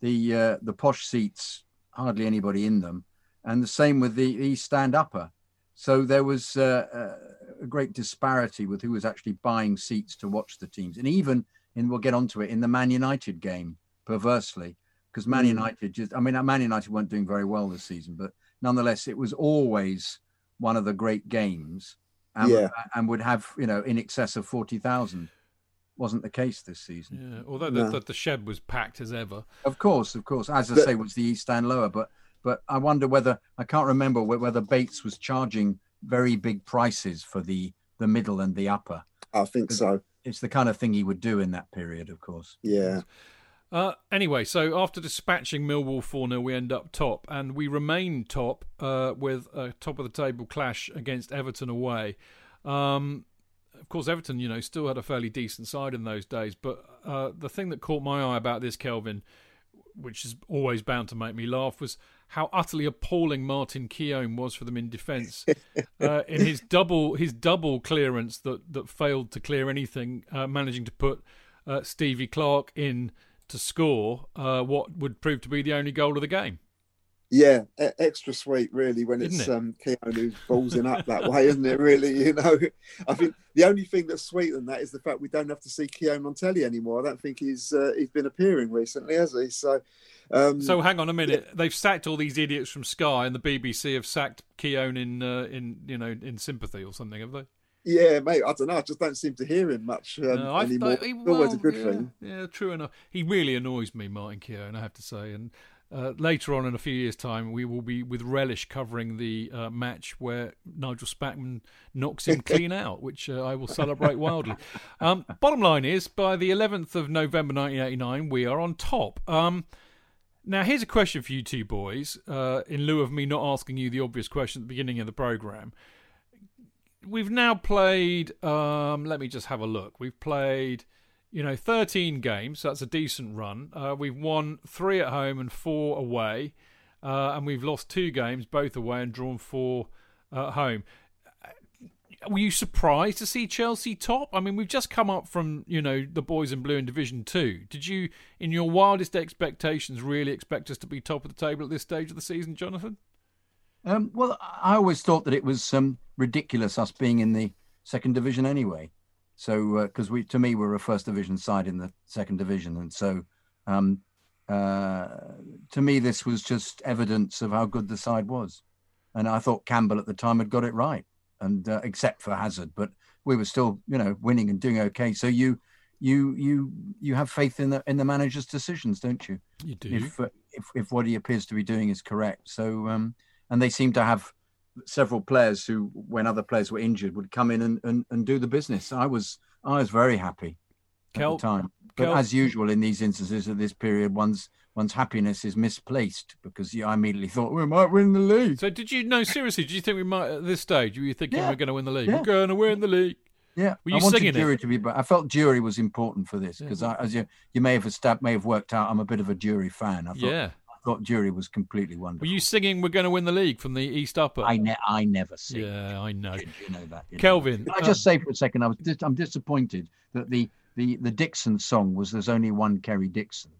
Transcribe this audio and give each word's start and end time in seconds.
the 0.00 0.34
uh, 0.34 0.56
the 0.60 0.72
posh 0.72 1.06
seats, 1.06 1.64
hardly 1.90 2.26
anybody 2.26 2.66
in 2.66 2.80
them, 2.80 3.04
and 3.44 3.62
the 3.62 3.66
same 3.66 3.98
with 3.98 4.14
the 4.14 4.22
East 4.22 4.64
Stand 4.64 4.94
Upper. 4.94 5.30
So 5.74 6.02
there 6.02 6.24
was 6.24 6.56
uh, 6.56 6.86
uh, 6.92 7.62
a 7.62 7.66
great 7.66 7.92
disparity 7.94 8.66
with 8.66 8.82
who 8.82 8.92
was 8.92 9.04
actually 9.04 9.32
buying 9.42 9.76
seats 9.76 10.16
to 10.16 10.28
watch 10.28 10.58
the 10.58 10.66
teams, 10.66 10.98
and 10.98 11.08
even 11.08 11.46
in 11.76 11.88
we'll 11.88 11.98
get 11.98 12.14
onto 12.14 12.42
it 12.42 12.50
in 12.50 12.60
the 12.60 12.68
Man 12.68 12.90
United 12.90 13.40
game, 13.40 13.78
perversely, 14.04 14.76
because 15.14 15.26
Man 15.28 15.44
Mm. 15.44 15.48
United 15.48 15.92
just 15.92 16.12
I 16.14 16.20
mean 16.20 16.34
Man 16.44 16.60
United 16.60 16.90
weren't 16.92 17.08
doing 17.08 17.26
very 17.26 17.44
well 17.44 17.68
this 17.68 17.84
season, 17.84 18.14
but 18.18 18.32
nonetheless 18.60 19.06
it 19.06 19.16
was 19.16 19.32
always 19.32 20.18
one 20.58 20.76
of 20.76 20.84
the 20.84 20.92
great 20.92 21.28
games, 21.28 21.96
and, 22.34 22.50
Yeah. 22.50 22.68
and 22.94 23.08
would 23.08 23.20
have 23.20 23.46
you 23.56 23.66
know 23.66 23.80
in 23.82 23.96
excess 23.98 24.36
of 24.36 24.44
forty 24.46 24.78
thousand. 24.78 25.28
Wasn't 25.96 26.22
the 26.24 26.30
case 26.30 26.60
this 26.60 26.80
season. 26.80 27.14
Yeah. 27.22 27.42
Although 27.46 27.70
the, 27.70 27.84
No. 27.84 27.90
the, 27.90 28.00
the 28.00 28.12
shed 28.12 28.48
was 28.48 28.58
packed 28.58 29.00
as 29.00 29.12
ever. 29.12 29.44
Of 29.64 29.78
course, 29.78 30.16
of 30.16 30.24
course. 30.24 30.50
As 30.50 30.68
I 30.72 30.74
The- 30.74 30.80
say, 30.82 30.94
was 30.96 31.14
the 31.14 31.22
East 31.22 31.42
Stand 31.42 31.68
lower, 31.68 31.88
but 31.88 32.10
but 32.42 32.62
I 32.68 32.78
wonder 32.78 33.06
whether 33.06 33.38
I 33.56 33.62
can't 33.64 33.86
remember 33.86 34.20
whether 34.22 34.60
Bates 34.60 35.04
was 35.04 35.16
charging 35.18 35.78
very 36.02 36.34
big 36.36 36.64
prices 36.64 37.22
for 37.22 37.40
the 37.40 37.72
the 37.98 38.08
middle 38.08 38.40
and 38.40 38.56
the 38.56 38.68
upper. 38.68 39.04
I 39.32 39.44
think 39.44 39.70
so. 39.70 40.00
It's 40.24 40.40
the 40.40 40.48
kind 40.48 40.68
of 40.68 40.76
thing 40.76 40.94
he 40.94 41.04
would 41.04 41.20
do 41.20 41.38
in 41.38 41.52
that 41.52 41.70
period, 41.70 42.08
of 42.10 42.18
course. 42.20 42.56
Yeah. 42.62 43.02
Uh, 43.74 43.92
anyway, 44.12 44.44
so 44.44 44.80
after 44.80 45.00
dispatching 45.00 45.66
Millwall 45.66 46.00
4 46.00 46.28
0, 46.28 46.40
we 46.40 46.54
end 46.54 46.72
up 46.72 46.92
top, 46.92 47.26
and 47.28 47.56
we 47.56 47.66
remain 47.66 48.22
top 48.22 48.64
uh, 48.78 49.12
with 49.18 49.48
a 49.52 49.72
top 49.80 49.98
of 49.98 50.04
the 50.04 50.22
table 50.22 50.46
clash 50.46 50.88
against 50.94 51.32
Everton 51.32 51.68
away. 51.68 52.16
Um, 52.64 53.24
of 53.74 53.88
course, 53.88 54.06
Everton, 54.06 54.38
you 54.38 54.48
know, 54.48 54.60
still 54.60 54.86
had 54.86 54.96
a 54.96 55.02
fairly 55.02 55.28
decent 55.28 55.66
side 55.66 55.92
in 55.92 56.04
those 56.04 56.24
days, 56.24 56.54
but 56.54 56.84
uh, 57.04 57.32
the 57.36 57.48
thing 57.48 57.70
that 57.70 57.80
caught 57.80 58.04
my 58.04 58.22
eye 58.22 58.36
about 58.36 58.60
this, 58.60 58.76
Kelvin, 58.76 59.24
which 60.00 60.24
is 60.24 60.36
always 60.46 60.80
bound 60.80 61.08
to 61.08 61.16
make 61.16 61.34
me 61.34 61.44
laugh, 61.44 61.80
was 61.80 61.98
how 62.28 62.48
utterly 62.52 62.84
appalling 62.84 63.42
Martin 63.42 63.88
Keown 63.88 64.36
was 64.36 64.54
for 64.54 64.64
them 64.64 64.76
in 64.76 64.88
defence. 64.88 65.44
uh, 66.00 66.22
in 66.28 66.46
his 66.46 66.60
double 66.60 67.16
his 67.16 67.32
double 67.32 67.80
clearance 67.80 68.38
that, 68.38 68.72
that 68.72 68.88
failed 68.88 69.32
to 69.32 69.40
clear 69.40 69.68
anything, 69.68 70.24
uh, 70.30 70.46
managing 70.46 70.84
to 70.84 70.92
put 70.92 71.24
uh, 71.66 71.82
Stevie 71.82 72.28
Clarke 72.28 72.70
in 72.76 73.10
to 73.48 73.58
score 73.58 74.26
uh, 74.36 74.62
what 74.62 74.96
would 74.96 75.20
prove 75.20 75.40
to 75.42 75.48
be 75.48 75.62
the 75.62 75.74
only 75.74 75.92
goal 75.92 76.16
of 76.16 76.20
the 76.20 76.26
game. 76.26 76.58
Yeah, 77.30 77.62
extra 77.98 78.32
sweet, 78.32 78.72
really, 78.72 79.04
when 79.04 79.20
Isn't 79.20 79.40
it's 79.40 79.48
it? 79.48 79.52
um, 79.52 79.74
ballsing 80.48 80.86
up 80.88 81.06
that 81.06 81.28
way, 81.28 81.48
isn't 81.48 81.66
it? 81.66 81.80
Really, 81.80 82.26
you 82.26 82.32
know. 82.34 82.58
I 83.08 83.14
think 83.14 83.34
the 83.54 83.64
only 83.64 83.84
thing 83.84 84.06
that's 84.06 84.22
sweet 84.22 84.52
than 84.52 84.66
that 84.66 84.80
is 84.82 84.92
the 84.92 85.00
fact 85.00 85.20
we 85.20 85.26
don't 85.28 85.48
have 85.48 85.58
to 85.60 85.68
see 85.68 85.88
Keown 85.88 86.26
on 86.26 86.34
telly 86.34 86.64
anymore. 86.64 87.00
I 87.00 87.04
don't 87.08 87.20
think 87.20 87.40
he's 87.40 87.72
uh, 87.72 87.90
he's 87.96 88.10
been 88.10 88.26
appearing 88.26 88.70
recently, 88.70 89.16
has 89.16 89.32
he? 89.32 89.50
So, 89.50 89.80
um, 90.30 90.60
So 90.60 90.80
hang 90.80 91.00
on 91.00 91.08
a 91.08 91.12
minute, 91.12 91.48
they've 91.54 91.74
sacked 91.74 92.06
all 92.06 92.16
these 92.16 92.38
idiots 92.38 92.70
from 92.70 92.84
Sky, 92.84 93.26
and 93.26 93.34
the 93.34 93.40
BBC 93.40 93.94
have 93.94 94.06
sacked 94.06 94.42
Keown 94.56 94.96
in 94.96 95.20
uh, 95.22 95.48
in 95.50 95.78
you 95.88 95.98
know 95.98 96.14
in 96.22 96.38
sympathy 96.38 96.84
or 96.84 96.92
something, 96.92 97.20
have 97.20 97.32
they? 97.32 97.46
Yeah, 97.84 98.20
mate. 98.20 98.42
I 98.46 98.52
don't 98.52 98.68
know. 98.68 98.76
I 98.76 98.82
just 98.82 98.98
don't 99.00 99.16
seem 99.16 99.34
to 99.34 99.44
hear 99.44 99.70
him 99.70 99.84
much 99.86 100.18
um, 100.18 100.36
No, 100.36 100.56
anymore. 100.58 100.96
he- 101.02 101.10
It's 101.10 101.28
always 101.28 101.54
a 101.54 101.56
good 101.58 101.74
yeah, 101.74 101.84
thing. 101.84 102.12
Yeah, 102.20 102.46
true 102.46 102.72
enough. 102.72 102.90
He 103.10 103.22
really 103.22 103.54
annoys 103.54 103.94
me, 103.94 104.08
Martin 104.08 104.40
Keown, 104.40 104.74
I 104.76 104.80
have 104.80 104.94
to 104.94 105.02
say. 105.02 105.32
And 105.32 105.50
uh, 105.94 106.12
later 106.18 106.54
on 106.54 106.66
in 106.66 106.74
a 106.74 106.78
few 106.78 106.94
years' 106.94 107.14
time, 107.14 107.52
we 107.52 107.64
will 107.64 107.82
be 107.82 108.02
with 108.02 108.22
relish 108.22 108.68
covering 108.68 109.16
the 109.18 109.50
uh, 109.52 109.70
match 109.70 110.18
where 110.18 110.54
Nigel 110.64 111.06
Spackman 111.06 111.60
knocks 111.92 112.26
him 112.26 112.40
clean 112.46 112.72
out, 112.72 113.02
which 113.02 113.28
uh, 113.28 113.44
I 113.44 113.54
will 113.54 113.68
celebrate 113.68 114.16
wildly. 114.18 114.56
Um, 115.00 115.26
bottom 115.40 115.60
line 115.60 115.84
is, 115.84 116.08
by 116.08 116.36
the 116.36 116.50
11th 116.50 116.94
of 116.94 117.10
November 117.10 117.52
1989, 117.52 118.28
we 118.30 118.46
are 118.46 118.58
on 118.58 118.74
top. 118.74 119.20
Um, 119.28 119.64
now, 120.46 120.62
here's 120.62 120.82
a 120.82 120.86
question 120.86 121.20
for 121.20 121.32
you 121.32 121.42
two 121.42 121.64
boys, 121.64 122.16
uh, 122.26 122.62
in 122.66 122.82
lieu 122.86 123.00
of 123.02 123.12
me 123.12 123.26
not 123.26 123.44
asking 123.52 123.76
you 123.76 123.90
the 123.90 124.00
obvious 124.00 124.28
question 124.28 124.62
at 124.62 124.64
the 124.64 124.68
beginning 124.68 124.98
of 125.00 125.06
the 125.06 125.12
programme 125.12 125.72
we've 127.06 127.30
now 127.30 127.54
played 127.54 128.32
um 128.44 129.04
let 129.04 129.20
me 129.20 129.28
just 129.28 129.46
have 129.46 129.60
a 129.60 129.66
look 129.66 129.98
we've 130.00 130.18
played 130.20 130.84
you 131.30 131.42
know 131.42 131.56
13 131.56 132.20
games 132.20 132.60
so 132.60 132.68
that's 132.68 132.82
a 132.82 132.86
decent 132.86 133.36
run 133.36 133.70
uh, 133.74 133.94
we've 133.96 134.16
won 134.16 134.58
three 134.66 135.00
at 135.00 135.08
home 135.08 135.38
and 135.38 135.52
four 135.52 135.98
away 135.98 136.52
uh, 137.02 137.32
and 137.34 137.46
we've 137.46 137.64
lost 137.64 137.88
two 137.88 138.10
games 138.10 138.46
both 138.46 138.76
away 138.76 139.02
and 139.02 139.12
drawn 139.12 139.38
four 139.38 139.88
at 140.32 140.52
home 140.52 140.84
were 142.28 142.38
you 142.38 142.50
surprised 142.50 143.18
to 143.18 143.26
see 143.26 143.46
Chelsea 143.46 143.94
top? 143.94 144.30
I 144.32 144.40
mean, 144.40 144.56
we've 144.56 144.68
just 144.68 144.90
come 144.90 145.10
up 145.10 145.28
from 145.28 145.64
you 145.66 145.82
know 145.82 146.06
the 146.10 146.22
boys 146.22 146.52
in 146.52 146.62
blue 146.62 146.76
in 146.76 146.86
Division 146.86 147.24
Two. 147.24 147.60
Did 147.68 147.86
you, 147.86 148.08
in 148.38 148.52
your 148.52 148.70
wildest 148.70 149.16
expectations, 149.16 150.02
really 150.02 150.32
expect 150.32 150.70
us 150.70 150.78
to 150.78 150.86
be 150.86 151.00
top 151.00 151.24
of 151.24 151.34
the 151.34 151.38
table 151.38 151.64
at 151.64 151.70
this 151.70 151.82
stage 151.82 152.10
of 152.10 152.16
the 152.16 152.22
season, 152.22 152.54
Jonathan? 152.54 152.96
Um, 153.84 154.10
well, 154.14 154.38
I 154.40 154.76
always 154.76 155.02
thought 155.02 155.24
that 155.24 155.34
it 155.34 155.44
was 155.44 155.74
um, 155.74 155.98
ridiculous 156.16 156.78
us 156.78 156.90
being 156.90 157.18
in 157.18 157.32
the 157.32 157.52
second 157.84 158.14
division 158.14 158.46
anyway. 158.46 158.90
So, 159.36 159.82
because 159.82 160.10
we, 160.10 160.22
to 160.24 160.38
me, 160.38 160.54
we're 160.54 160.74
a 160.74 160.80
first 160.80 161.06
division 161.06 161.36
side 161.36 161.66
in 161.66 161.76
the 161.78 161.92
second 162.06 162.38
division, 162.38 162.76
and 162.76 162.92
so 162.92 163.24
um, 163.66 164.00
uh, 164.48 165.08
to 165.72 165.80
me, 165.80 165.98
this 165.98 166.26
was 166.26 166.42
just 166.42 166.82
evidence 166.82 167.42
of 167.42 167.50
how 167.50 167.64
good 167.66 167.88
the 167.88 167.96
side 167.96 168.28
was. 168.28 168.62
And 169.14 169.28
I 169.28 169.38
thought 169.38 169.66
Campbell 169.66 169.98
at 169.98 170.06
the 170.06 170.14
time 170.14 170.38
had 170.38 170.50
got 170.50 170.64
it 170.64 170.74
right, 170.74 171.04
and 171.40 171.68
uh, 171.68 171.80
except 171.84 172.22
for 172.22 172.34
Hazard, 172.34 172.70
but 172.74 172.90
we 173.24 173.36
were 173.36 173.44
still, 173.44 173.80
you 173.88 173.98
know, 173.98 174.16
winning 174.20 174.50
and 174.50 174.60
doing 174.60 174.80
okay. 174.80 175.12
So 175.14 175.26
you, 175.26 175.58
you, 175.98 176.34
you, 176.36 176.72
you 177.00 177.14
have 177.14 177.30
faith 177.30 177.60
in 177.60 177.70
the 177.70 177.82
in 177.86 177.96
the 177.96 178.04
manager's 178.04 178.46
decisions, 178.46 179.00
don't 179.00 179.26
you? 179.28 179.38
You 179.64 179.76
do. 179.76 179.94
If 179.94 180.20
uh, 180.20 180.28
if, 180.52 180.64
if 180.74 180.92
what 180.92 181.06
he 181.06 181.14
appears 181.14 181.46
to 181.46 181.54
be 181.54 181.62
doing 181.62 181.88
is 181.88 182.02
correct. 182.02 182.50
So, 182.50 182.88
um, 182.88 183.14
and 183.50 183.60
they 183.62 183.70
seem 183.70 183.92
to 183.94 184.04
have 184.04 184.32
several 184.86 185.20
players 185.20 185.64
who, 185.66 185.90
when 185.94 186.26
other 186.26 186.42
players 186.42 186.72
were 186.72 186.78
injured, 186.78 187.14
would 187.16 187.30
come 187.30 187.50
in 187.50 187.62
and, 187.62 187.80
and, 187.84 188.04
and 188.10 188.26
do 188.26 188.38
the 188.38 188.46
business. 188.48 188.92
I 188.92 189.06
was 189.06 189.38
I 189.64 189.78
was 189.78 189.90
very 189.90 190.16
happy 190.16 190.56
Kel- 191.14 191.34
at 191.34 191.38
the 191.40 191.46
time. 191.46 191.72
But 191.96 192.04
Kel- 192.06 192.16
as 192.16 192.34
usual 192.34 192.70
in 192.70 192.80
these 192.80 193.00
instances 193.00 193.48
at 193.48 193.58
this 193.58 193.72
period, 193.72 194.14
one's 194.14 194.50
one's 194.74 194.92
happiness 194.94 195.44
is 195.44 195.56
misplaced 195.56 196.34
because 196.42 196.74
yeah, 196.74 196.88
I 196.88 196.94
immediately 196.94 197.28
thought 197.28 197.52
we 197.52 197.64
might 197.66 197.92
win 197.92 198.12
the 198.12 198.18
league. 198.20 198.58
So 198.58 198.70
did 198.70 198.90
you 198.90 199.04
know 199.04 199.22
seriously? 199.22 199.64
Do 199.64 199.74
you 199.74 199.80
think 199.80 199.96
we 199.96 200.02
might 200.02 200.30
at 200.30 200.44
this 200.44 200.60
stage? 200.60 200.98
Were 200.98 201.04
you 201.04 201.14
thinking 201.14 201.38
Yeah. 201.38 201.50
we're 201.50 201.54
going 201.56 201.68
to 201.68 201.74
win 201.74 201.84
the 201.84 201.92
league? 201.92 202.08
Yeah. 202.08 202.16
We're 202.18 202.24
going 202.24 202.48
to 202.48 202.54
win 202.56 202.80
the 202.80 202.88
league. 202.88 203.16
Yeah, 203.56 203.76
Were 203.84 203.92
you 203.92 203.98
I 203.98 204.02
wanted 204.02 204.16
singing 204.16 204.30
it? 204.30 204.32
Durie 204.32 204.58
to 204.58 204.66
be, 204.66 204.78
but 204.78 204.96
I 204.96 205.02
felt 205.02 205.28
Durie 205.28 205.60
was 205.60 205.78
important 205.78 206.26
for 206.26 206.40
this 206.40 206.58
because, 206.58 206.82
as 206.82 207.14
you 207.14 207.24
you 207.52 207.60
may 207.60 207.74
have 207.74 207.86
uh, 207.86 207.88
estab- 207.88 208.20
may 208.20 208.32
have 208.32 208.44
worked 208.44 208.74
out, 208.74 208.90
I'm 208.90 208.98
a 208.98 209.04
bit 209.04 209.20
of 209.20 209.28
a 209.28 209.34
Durie 209.36 209.68
fan. 209.68 210.08
I 210.08 210.14
thought, 210.14 210.16
Yeah. 210.28 210.50
I 210.84 210.90
thought 210.90 211.02
Durie 211.02 211.30
was 211.30 211.48
completely 211.48 211.96
wonderful. 211.96 212.26
Were 212.26 212.32
you 212.32 212.40
singing 212.40 212.82
"We're 212.82 212.90
going 212.90 213.04
to 213.04 213.10
win 213.10 213.24
the 213.24 213.32
league" 213.32 213.58
from 213.60 213.72
the 213.72 213.82
East 213.82 214.18
Upper? 214.18 214.42
I 214.42 214.58
ne- 214.58 214.76
I 214.86 215.04
never 215.06 215.36
see. 215.36 215.62
yeah, 215.64 215.98
I 215.98 216.12
know. 216.12 216.34
You 216.34 216.70
know 216.70 216.84
that. 216.90 217.06
you 217.10 217.18
Kelvin, 217.18 217.64
that. 217.64 217.74
Can 217.76 217.84
uh, 217.84 217.86
I 217.86 217.88
just 217.88 218.02
say 218.02 218.18
for 218.18 218.30
a 218.30 218.34
second, 218.34 218.62
I 218.62 218.66
was 218.66 218.76
dis- 218.76 219.02
I'm 219.02 219.14
disappointed 219.14 219.88
that 220.12 220.28
the 220.28 220.50
the 220.76 220.96
the 220.96 221.10
Dixon 221.10 221.58
song 221.58 221.94
was 221.94 222.10
"There's 222.10 222.28
only 222.28 222.50
one 222.50 222.80
Kerry 222.80 223.08
Dixon," 223.08 223.52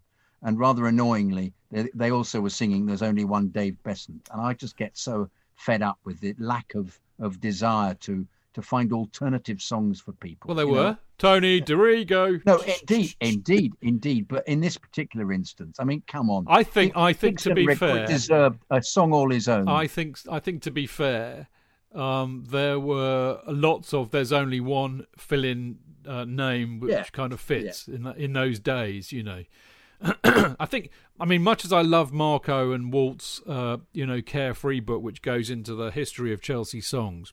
and 0.43 0.59
rather 0.59 0.85
annoyingly, 0.85 1.53
they, 1.71 1.89
they 1.95 2.11
also 2.11 2.41
were 2.41 2.51
singing 2.51 2.85
"There's 2.85 3.01
only 3.01 3.25
one 3.25 3.47
Dave 3.47 3.81
Beasant," 3.81 4.29
and 4.31 4.39
I 4.39 4.53
just 4.53 4.77
get 4.77 4.95
so 4.95 5.29
fed 5.55 5.81
up 5.81 5.97
with 6.03 6.19
the 6.19 6.35
lack 6.37 6.75
of 6.75 6.99
of 7.19 7.41
desire 7.41 7.95
to 7.95 8.27
to 8.53 8.61
find 8.61 8.93
alternative 8.93 9.61
songs 9.61 9.99
for 9.99 10.11
people. 10.13 10.49
Well, 10.49 10.57
they 10.57 10.71
you 10.71 10.75
know? 10.75 10.97
Tony 11.17 11.61
Dorigo. 11.61 12.41
No, 12.45 12.57
indeed, 12.59 13.15
indeed, 13.21 13.73
indeed. 13.81 14.27
But 14.27 14.47
in 14.47 14.59
this 14.61 14.77
particular 14.77 15.31
instance, 15.31 15.77
I 15.79 15.83
mean, 15.83 16.03
come 16.07 16.29
on. 16.29 16.45
I 16.47 16.63
think. 16.63 16.95
I 16.97 17.13
think 17.13 17.39
to 17.41 17.53
be 17.53 17.65
Rick 17.65 17.79
fair, 17.79 18.05
deserved 18.05 18.63
a 18.69 18.81
song 18.81 19.13
all 19.13 19.29
his 19.29 19.47
own. 19.47 19.67
I 19.67 19.87
think. 19.87 20.17
I 20.29 20.39
think 20.39 20.61
to 20.63 20.71
be 20.71 20.87
fair, 20.87 21.47
um, 21.93 22.43
there 22.49 22.79
were 22.79 23.39
lots 23.47 23.93
of. 23.93 24.11
There's 24.11 24.33
only 24.33 24.59
one 24.59 25.05
fill-in 25.17 25.77
uh, 26.07 26.25
name 26.25 26.79
which 26.79 26.91
Yeah. 26.91 27.03
kind 27.05 27.31
of 27.33 27.39
fits 27.39 27.87
in 27.87 28.05
in 28.17 28.33
those 28.33 28.59
days. 28.59 29.11
You 29.11 29.23
know. 29.23 29.43
I 30.25 30.65
think, 30.65 30.89
I 31.21 31.25
mean, 31.25 31.41
much 31.41 31.63
as 31.63 31.71
I 31.71 31.81
love 31.81 32.11
Marco 32.11 32.73
and 32.73 32.91
Walt's, 32.91 33.41
uh, 33.47 33.77
you 33.93 34.05
know, 34.05 34.21
Carefree 34.21 34.81
book, 34.81 35.01
which 35.01 35.21
goes 35.21 35.49
into 35.49 35.73
the 35.73 35.89
history 35.89 36.33
of 36.33 36.41
Chelsea 36.41 36.81
songs, 36.81 37.31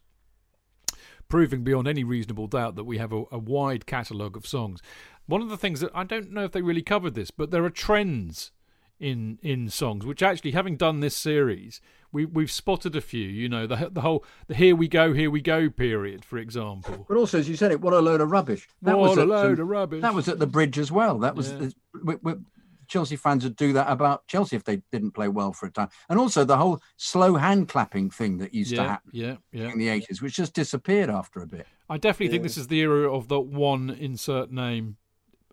proving 1.32 1.64
beyond 1.64 1.88
any 1.88 2.04
reasonable 2.04 2.46
doubt 2.46 2.76
that 2.76 2.84
we 2.84 2.98
have 2.98 3.10
a, 3.10 3.24
a 3.32 3.38
wide 3.38 3.86
catalogue 3.86 4.36
of 4.36 4.46
songs. 4.46 4.82
One 5.24 5.40
of 5.40 5.48
the 5.48 5.56
things 5.56 5.80
that 5.80 5.90
I 5.94 6.04
don't 6.04 6.30
know 6.30 6.44
if 6.44 6.52
they 6.52 6.60
really 6.60 6.82
covered 6.82 7.14
this, 7.14 7.30
but 7.30 7.50
there 7.50 7.64
are 7.64 7.70
trends 7.70 8.52
in 9.00 9.38
in 9.40 9.70
songs, 9.70 10.04
which 10.04 10.22
actually, 10.22 10.50
having 10.50 10.76
done 10.76 11.00
this 11.00 11.16
series, 11.16 11.80
we 12.12 12.26
we've 12.26 12.50
spotted 12.50 12.94
a 12.94 13.00
few. 13.00 13.26
You 13.26 13.48
know, 13.48 13.66
the 13.66 13.88
the 13.90 14.02
whole 14.02 14.26
the 14.46 14.54
"Here 14.54 14.76
We 14.76 14.88
Go, 14.88 15.14
Here 15.14 15.30
We 15.30 15.40
Go" 15.40 15.70
period, 15.70 16.22
for 16.22 16.36
example. 16.36 17.06
But 17.08 17.16
also, 17.16 17.38
as 17.38 17.48
you 17.48 17.56
said 17.56 17.72
it, 17.72 17.80
what 17.80 17.94
a 17.94 18.00
load 18.00 18.20
of 18.20 18.30
rubbish. 18.30 18.68
That 18.82 18.98
What 18.98 19.08
was 19.08 19.18
a 19.18 19.22
at, 19.22 19.28
load 19.28 19.58
um, 19.58 19.62
of 19.62 19.68
rubbish. 19.68 20.02
That 20.02 20.12
was 20.12 20.28
at 20.28 20.38
the 20.38 20.46
bridge 20.46 20.78
as 20.78 20.92
well. 20.92 21.18
That 21.20 21.34
was 21.34 21.50
Yeah. 21.50 21.70
The, 22.92 22.98
we, 23.00 23.08
we, 23.08 23.12
Chelsea 23.12 23.16
fans 23.16 23.44
would 23.44 23.56
do 23.56 23.72
that 23.72 23.90
about 23.90 24.26
Chelsea 24.26 24.56
if 24.56 24.64
they 24.64 24.82
didn't 24.92 25.12
play 25.12 25.28
well 25.28 25.52
for 25.52 25.66
a 25.66 25.70
time. 25.70 25.88
And 26.08 26.18
also 26.18 26.44
the 26.44 26.56
whole 26.56 26.80
slow 26.96 27.36
hand 27.36 27.68
clapping 27.68 28.10
thing 28.10 28.38
that 28.38 28.54
used 28.54 28.74
to 28.74 28.82
happen 28.82 29.10
yeah, 29.12 29.36
yeah. 29.52 29.72
in 29.72 29.78
the 29.78 29.88
eighties, 29.88 30.20
which 30.20 30.34
just 30.34 30.54
disappeared 30.54 31.10
after 31.10 31.40
a 31.40 31.46
bit. 31.46 31.66
I 31.88 31.98
definitely 31.98 32.28
think 32.28 32.42
this 32.42 32.56
is 32.56 32.68
the 32.68 32.80
era 32.80 33.12
of 33.12 33.28
the 33.28 33.40
one 33.40 33.90
insert 33.90 34.50
name. 34.50 34.96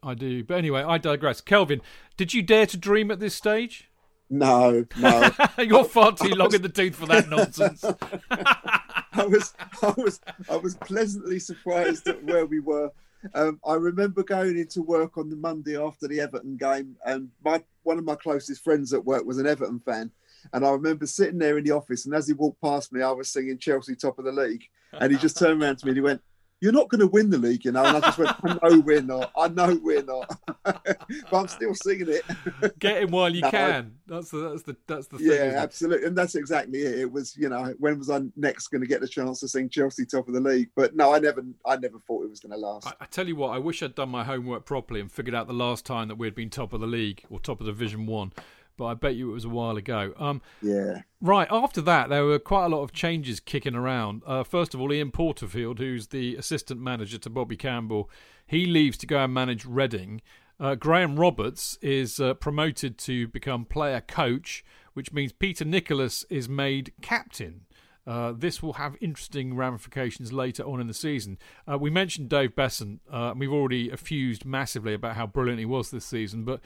I 0.01 0.13
do, 0.13 0.43
but 0.43 0.57
anyway, 0.57 0.83
I 0.83 0.97
digress. 0.97 1.41
Kelvin, 1.41 1.81
did 2.15 2.33
you 2.33 2.41
dare 2.41 2.65
to 2.67 2.77
dream 2.77 3.11
at 3.11 3.19
this 3.19 3.35
stage? 3.35 3.89
No, 4.29 4.85
no. 4.97 5.29
You're 5.57 5.83
far 5.83 6.13
too 6.13 6.35
long 6.35 6.53
in 6.53 6.61
the 6.61 6.69
tooth 6.69 6.95
for 6.95 7.07
that 7.07 7.29
nonsense. 7.29 7.83
I 8.31 9.25
was, 9.25 9.53
I 9.81 9.93
was, 9.97 10.21
I 10.49 10.55
was 10.55 10.75
pleasantly 10.75 11.39
surprised 11.39 12.07
at 12.07 12.23
where 12.23 12.45
we 12.45 12.59
were. 12.59 12.91
Um, 13.33 13.59
I 13.65 13.73
remember 13.75 14.23
going 14.23 14.57
into 14.57 14.81
work 14.81 15.17
on 15.17 15.29
the 15.29 15.35
Monday 15.35 15.77
after 15.77 16.07
the 16.07 16.21
Everton 16.21 16.57
game, 16.57 16.95
and 17.05 17.29
my 17.43 17.63
one 17.83 17.97
of 17.97 18.05
my 18.05 18.15
closest 18.15 18.63
friends 18.63 18.93
at 18.93 19.03
work 19.03 19.25
was 19.25 19.37
an 19.37 19.47
Everton 19.47 19.79
fan, 19.79 20.11
and 20.53 20.65
I 20.65 20.71
remember 20.71 21.05
sitting 21.05 21.37
there 21.37 21.57
in 21.57 21.63
the 21.63 21.71
office, 21.71 22.05
and 22.05 22.15
as 22.15 22.27
he 22.27 22.33
walked 22.33 22.61
past 22.61 22.93
me, 22.93 23.01
I 23.01 23.11
was 23.11 23.29
singing 23.29 23.57
Chelsea 23.57 23.95
top 23.95 24.19
of 24.19 24.25
the 24.25 24.31
league, 24.31 24.63
and 24.93 25.11
he 25.11 25.17
just 25.17 25.37
turned 25.37 25.61
around 25.61 25.77
to 25.77 25.85
me 25.85 25.91
and 25.91 25.97
he 25.97 26.01
went. 26.01 26.21
You're 26.61 26.73
not 26.73 26.89
going 26.89 26.99
to 26.99 27.07
win 27.07 27.29
the 27.29 27.37
league, 27.37 27.63
you 27.63 27.71
know. 27.71 27.85
And 27.85 27.97
I 27.97 27.99
just 28.01 28.17
went, 28.17 28.35
I 28.43 28.53
know 28.69 28.79
we're 28.81 29.01
not. 29.01 29.31
I 29.37 29.47
know 29.47 29.79
we're 29.81 30.03
not. 30.03 30.29
but 30.63 30.97
I'm 31.31 31.47
still 31.47 31.73
singing 31.73 32.07
it. 32.09 32.79
Get 32.79 33.01
him 33.01 33.11
while 33.11 33.33
you 33.33 33.41
No. 33.41 33.49
can. 33.49 33.93
That's 34.07 34.31
the 34.31 34.49
that's 34.49 34.63
the 34.63 34.75
that's 34.87 35.07
the 35.07 35.17
thing. 35.19 35.27
Yeah, 35.27 35.53
absolutely, 35.57 36.07
and 36.07 36.17
that's 36.17 36.35
exactly 36.35 36.79
it. 36.79 36.99
It 36.99 37.11
was, 37.11 37.37
you 37.37 37.47
know, 37.47 37.73
when 37.79 37.97
was 37.97 38.09
I 38.09 38.21
next 38.35 38.67
going 38.69 38.81
to 38.81 38.87
get 38.87 38.99
the 39.01 39.07
chance 39.07 39.39
to 39.41 39.47
sing 39.47 39.69
Chelsea 39.69 40.05
top 40.05 40.27
of 40.27 40.33
the 40.33 40.41
league? 40.41 40.69
But 40.75 40.95
no, 40.95 41.13
I 41.13 41.19
never, 41.19 41.45
I 41.65 41.77
never 41.77 41.99
thought 41.99 42.23
it 42.23 42.29
was 42.29 42.39
going 42.39 42.51
to 42.51 42.57
last. 42.57 42.87
I, 42.87 42.93
I 43.01 43.05
tell 43.05 43.27
you 43.27 43.35
what, 43.35 43.49
I 43.49 43.59
wish 43.59 43.81
I'd 43.81 43.95
done 43.95 44.09
my 44.09 44.23
homework 44.23 44.65
properly 44.65 44.99
and 44.99 45.11
figured 45.11 45.35
out 45.35 45.47
the 45.47 45.53
last 45.53 45.85
time 45.85 46.07
that 46.09 46.17
we'd 46.17 46.35
been 46.35 46.49
top 46.49 46.73
of 46.73 46.81
the 46.81 46.87
league 46.87 47.23
or 47.29 47.39
top 47.39 47.61
of 47.61 47.65
the 47.67 47.71
Division 47.71 48.05
One. 48.05 48.33
But 48.79 48.85
I 48.85 48.93
bet 48.95 49.15
you 49.15 49.29
it 49.29 49.33
was 49.33 49.45
a 49.45 49.49
while 49.49 49.77
ago. 49.77 50.13
Um, 50.17 50.41
yeah, 50.61 51.01
Right, 51.21 51.49
after 51.51 51.81
that, 51.81 52.07
there 52.07 52.23
were 52.23 52.39
quite 52.39 52.65
a 52.65 52.69
lot 52.69 52.81
of 52.81 52.93
changes 52.93 53.41
kicking 53.41 53.75
around. 53.75 54.23
Uh, 54.25 54.45
first 54.45 54.73
of 54.73 54.79
all, 54.79 54.93
Ian 54.93 55.11
Porterfield, 55.11 55.77
who's 55.77 56.07
the 56.07 56.37
assistant 56.37 56.79
manager 56.79 57.17
to 57.17 57.29
Bobby 57.29 57.57
Campbell, 57.57 58.09
he 58.47 58.65
leaves 58.65 58.97
to 58.99 59.05
go 59.05 59.25
and 59.25 59.33
manage 59.33 59.65
Reading. 59.65 60.21
Uh, 60.61 60.75
Graham 60.75 61.19
Roberts 61.19 61.77
is 61.81 62.21
uh, 62.21 62.35
promoted 62.35 62.97
to 62.99 63.27
become 63.27 63.65
player 63.65 63.99
coach, 63.99 64.63
which 64.93 65.11
means 65.11 65.33
Peter 65.33 65.65
Nicholas 65.65 66.23
is 66.29 66.47
made 66.47 66.93
captain. 67.01 67.65
Uh, 68.07 68.31
this 68.35 68.63
will 68.63 68.73
have 68.73 68.95
interesting 69.01 69.57
ramifications 69.57 70.31
later 70.31 70.63
on 70.63 70.79
in 70.79 70.87
the 70.87 70.93
season. 70.93 71.37
Uh, 71.69 71.77
we 71.77 71.89
mentioned 71.89 72.29
Dave 72.29 72.55
Beasant, 72.55 73.01
uh, 73.11 73.33
we've 73.37 73.51
already 73.51 73.89
effused 73.89 74.45
massively 74.45 74.93
about 74.93 75.17
how 75.17 75.27
brilliant 75.27 75.59
he 75.59 75.65
was 75.65 75.91
this 75.91 76.05
season, 76.05 76.45
but 76.45 76.61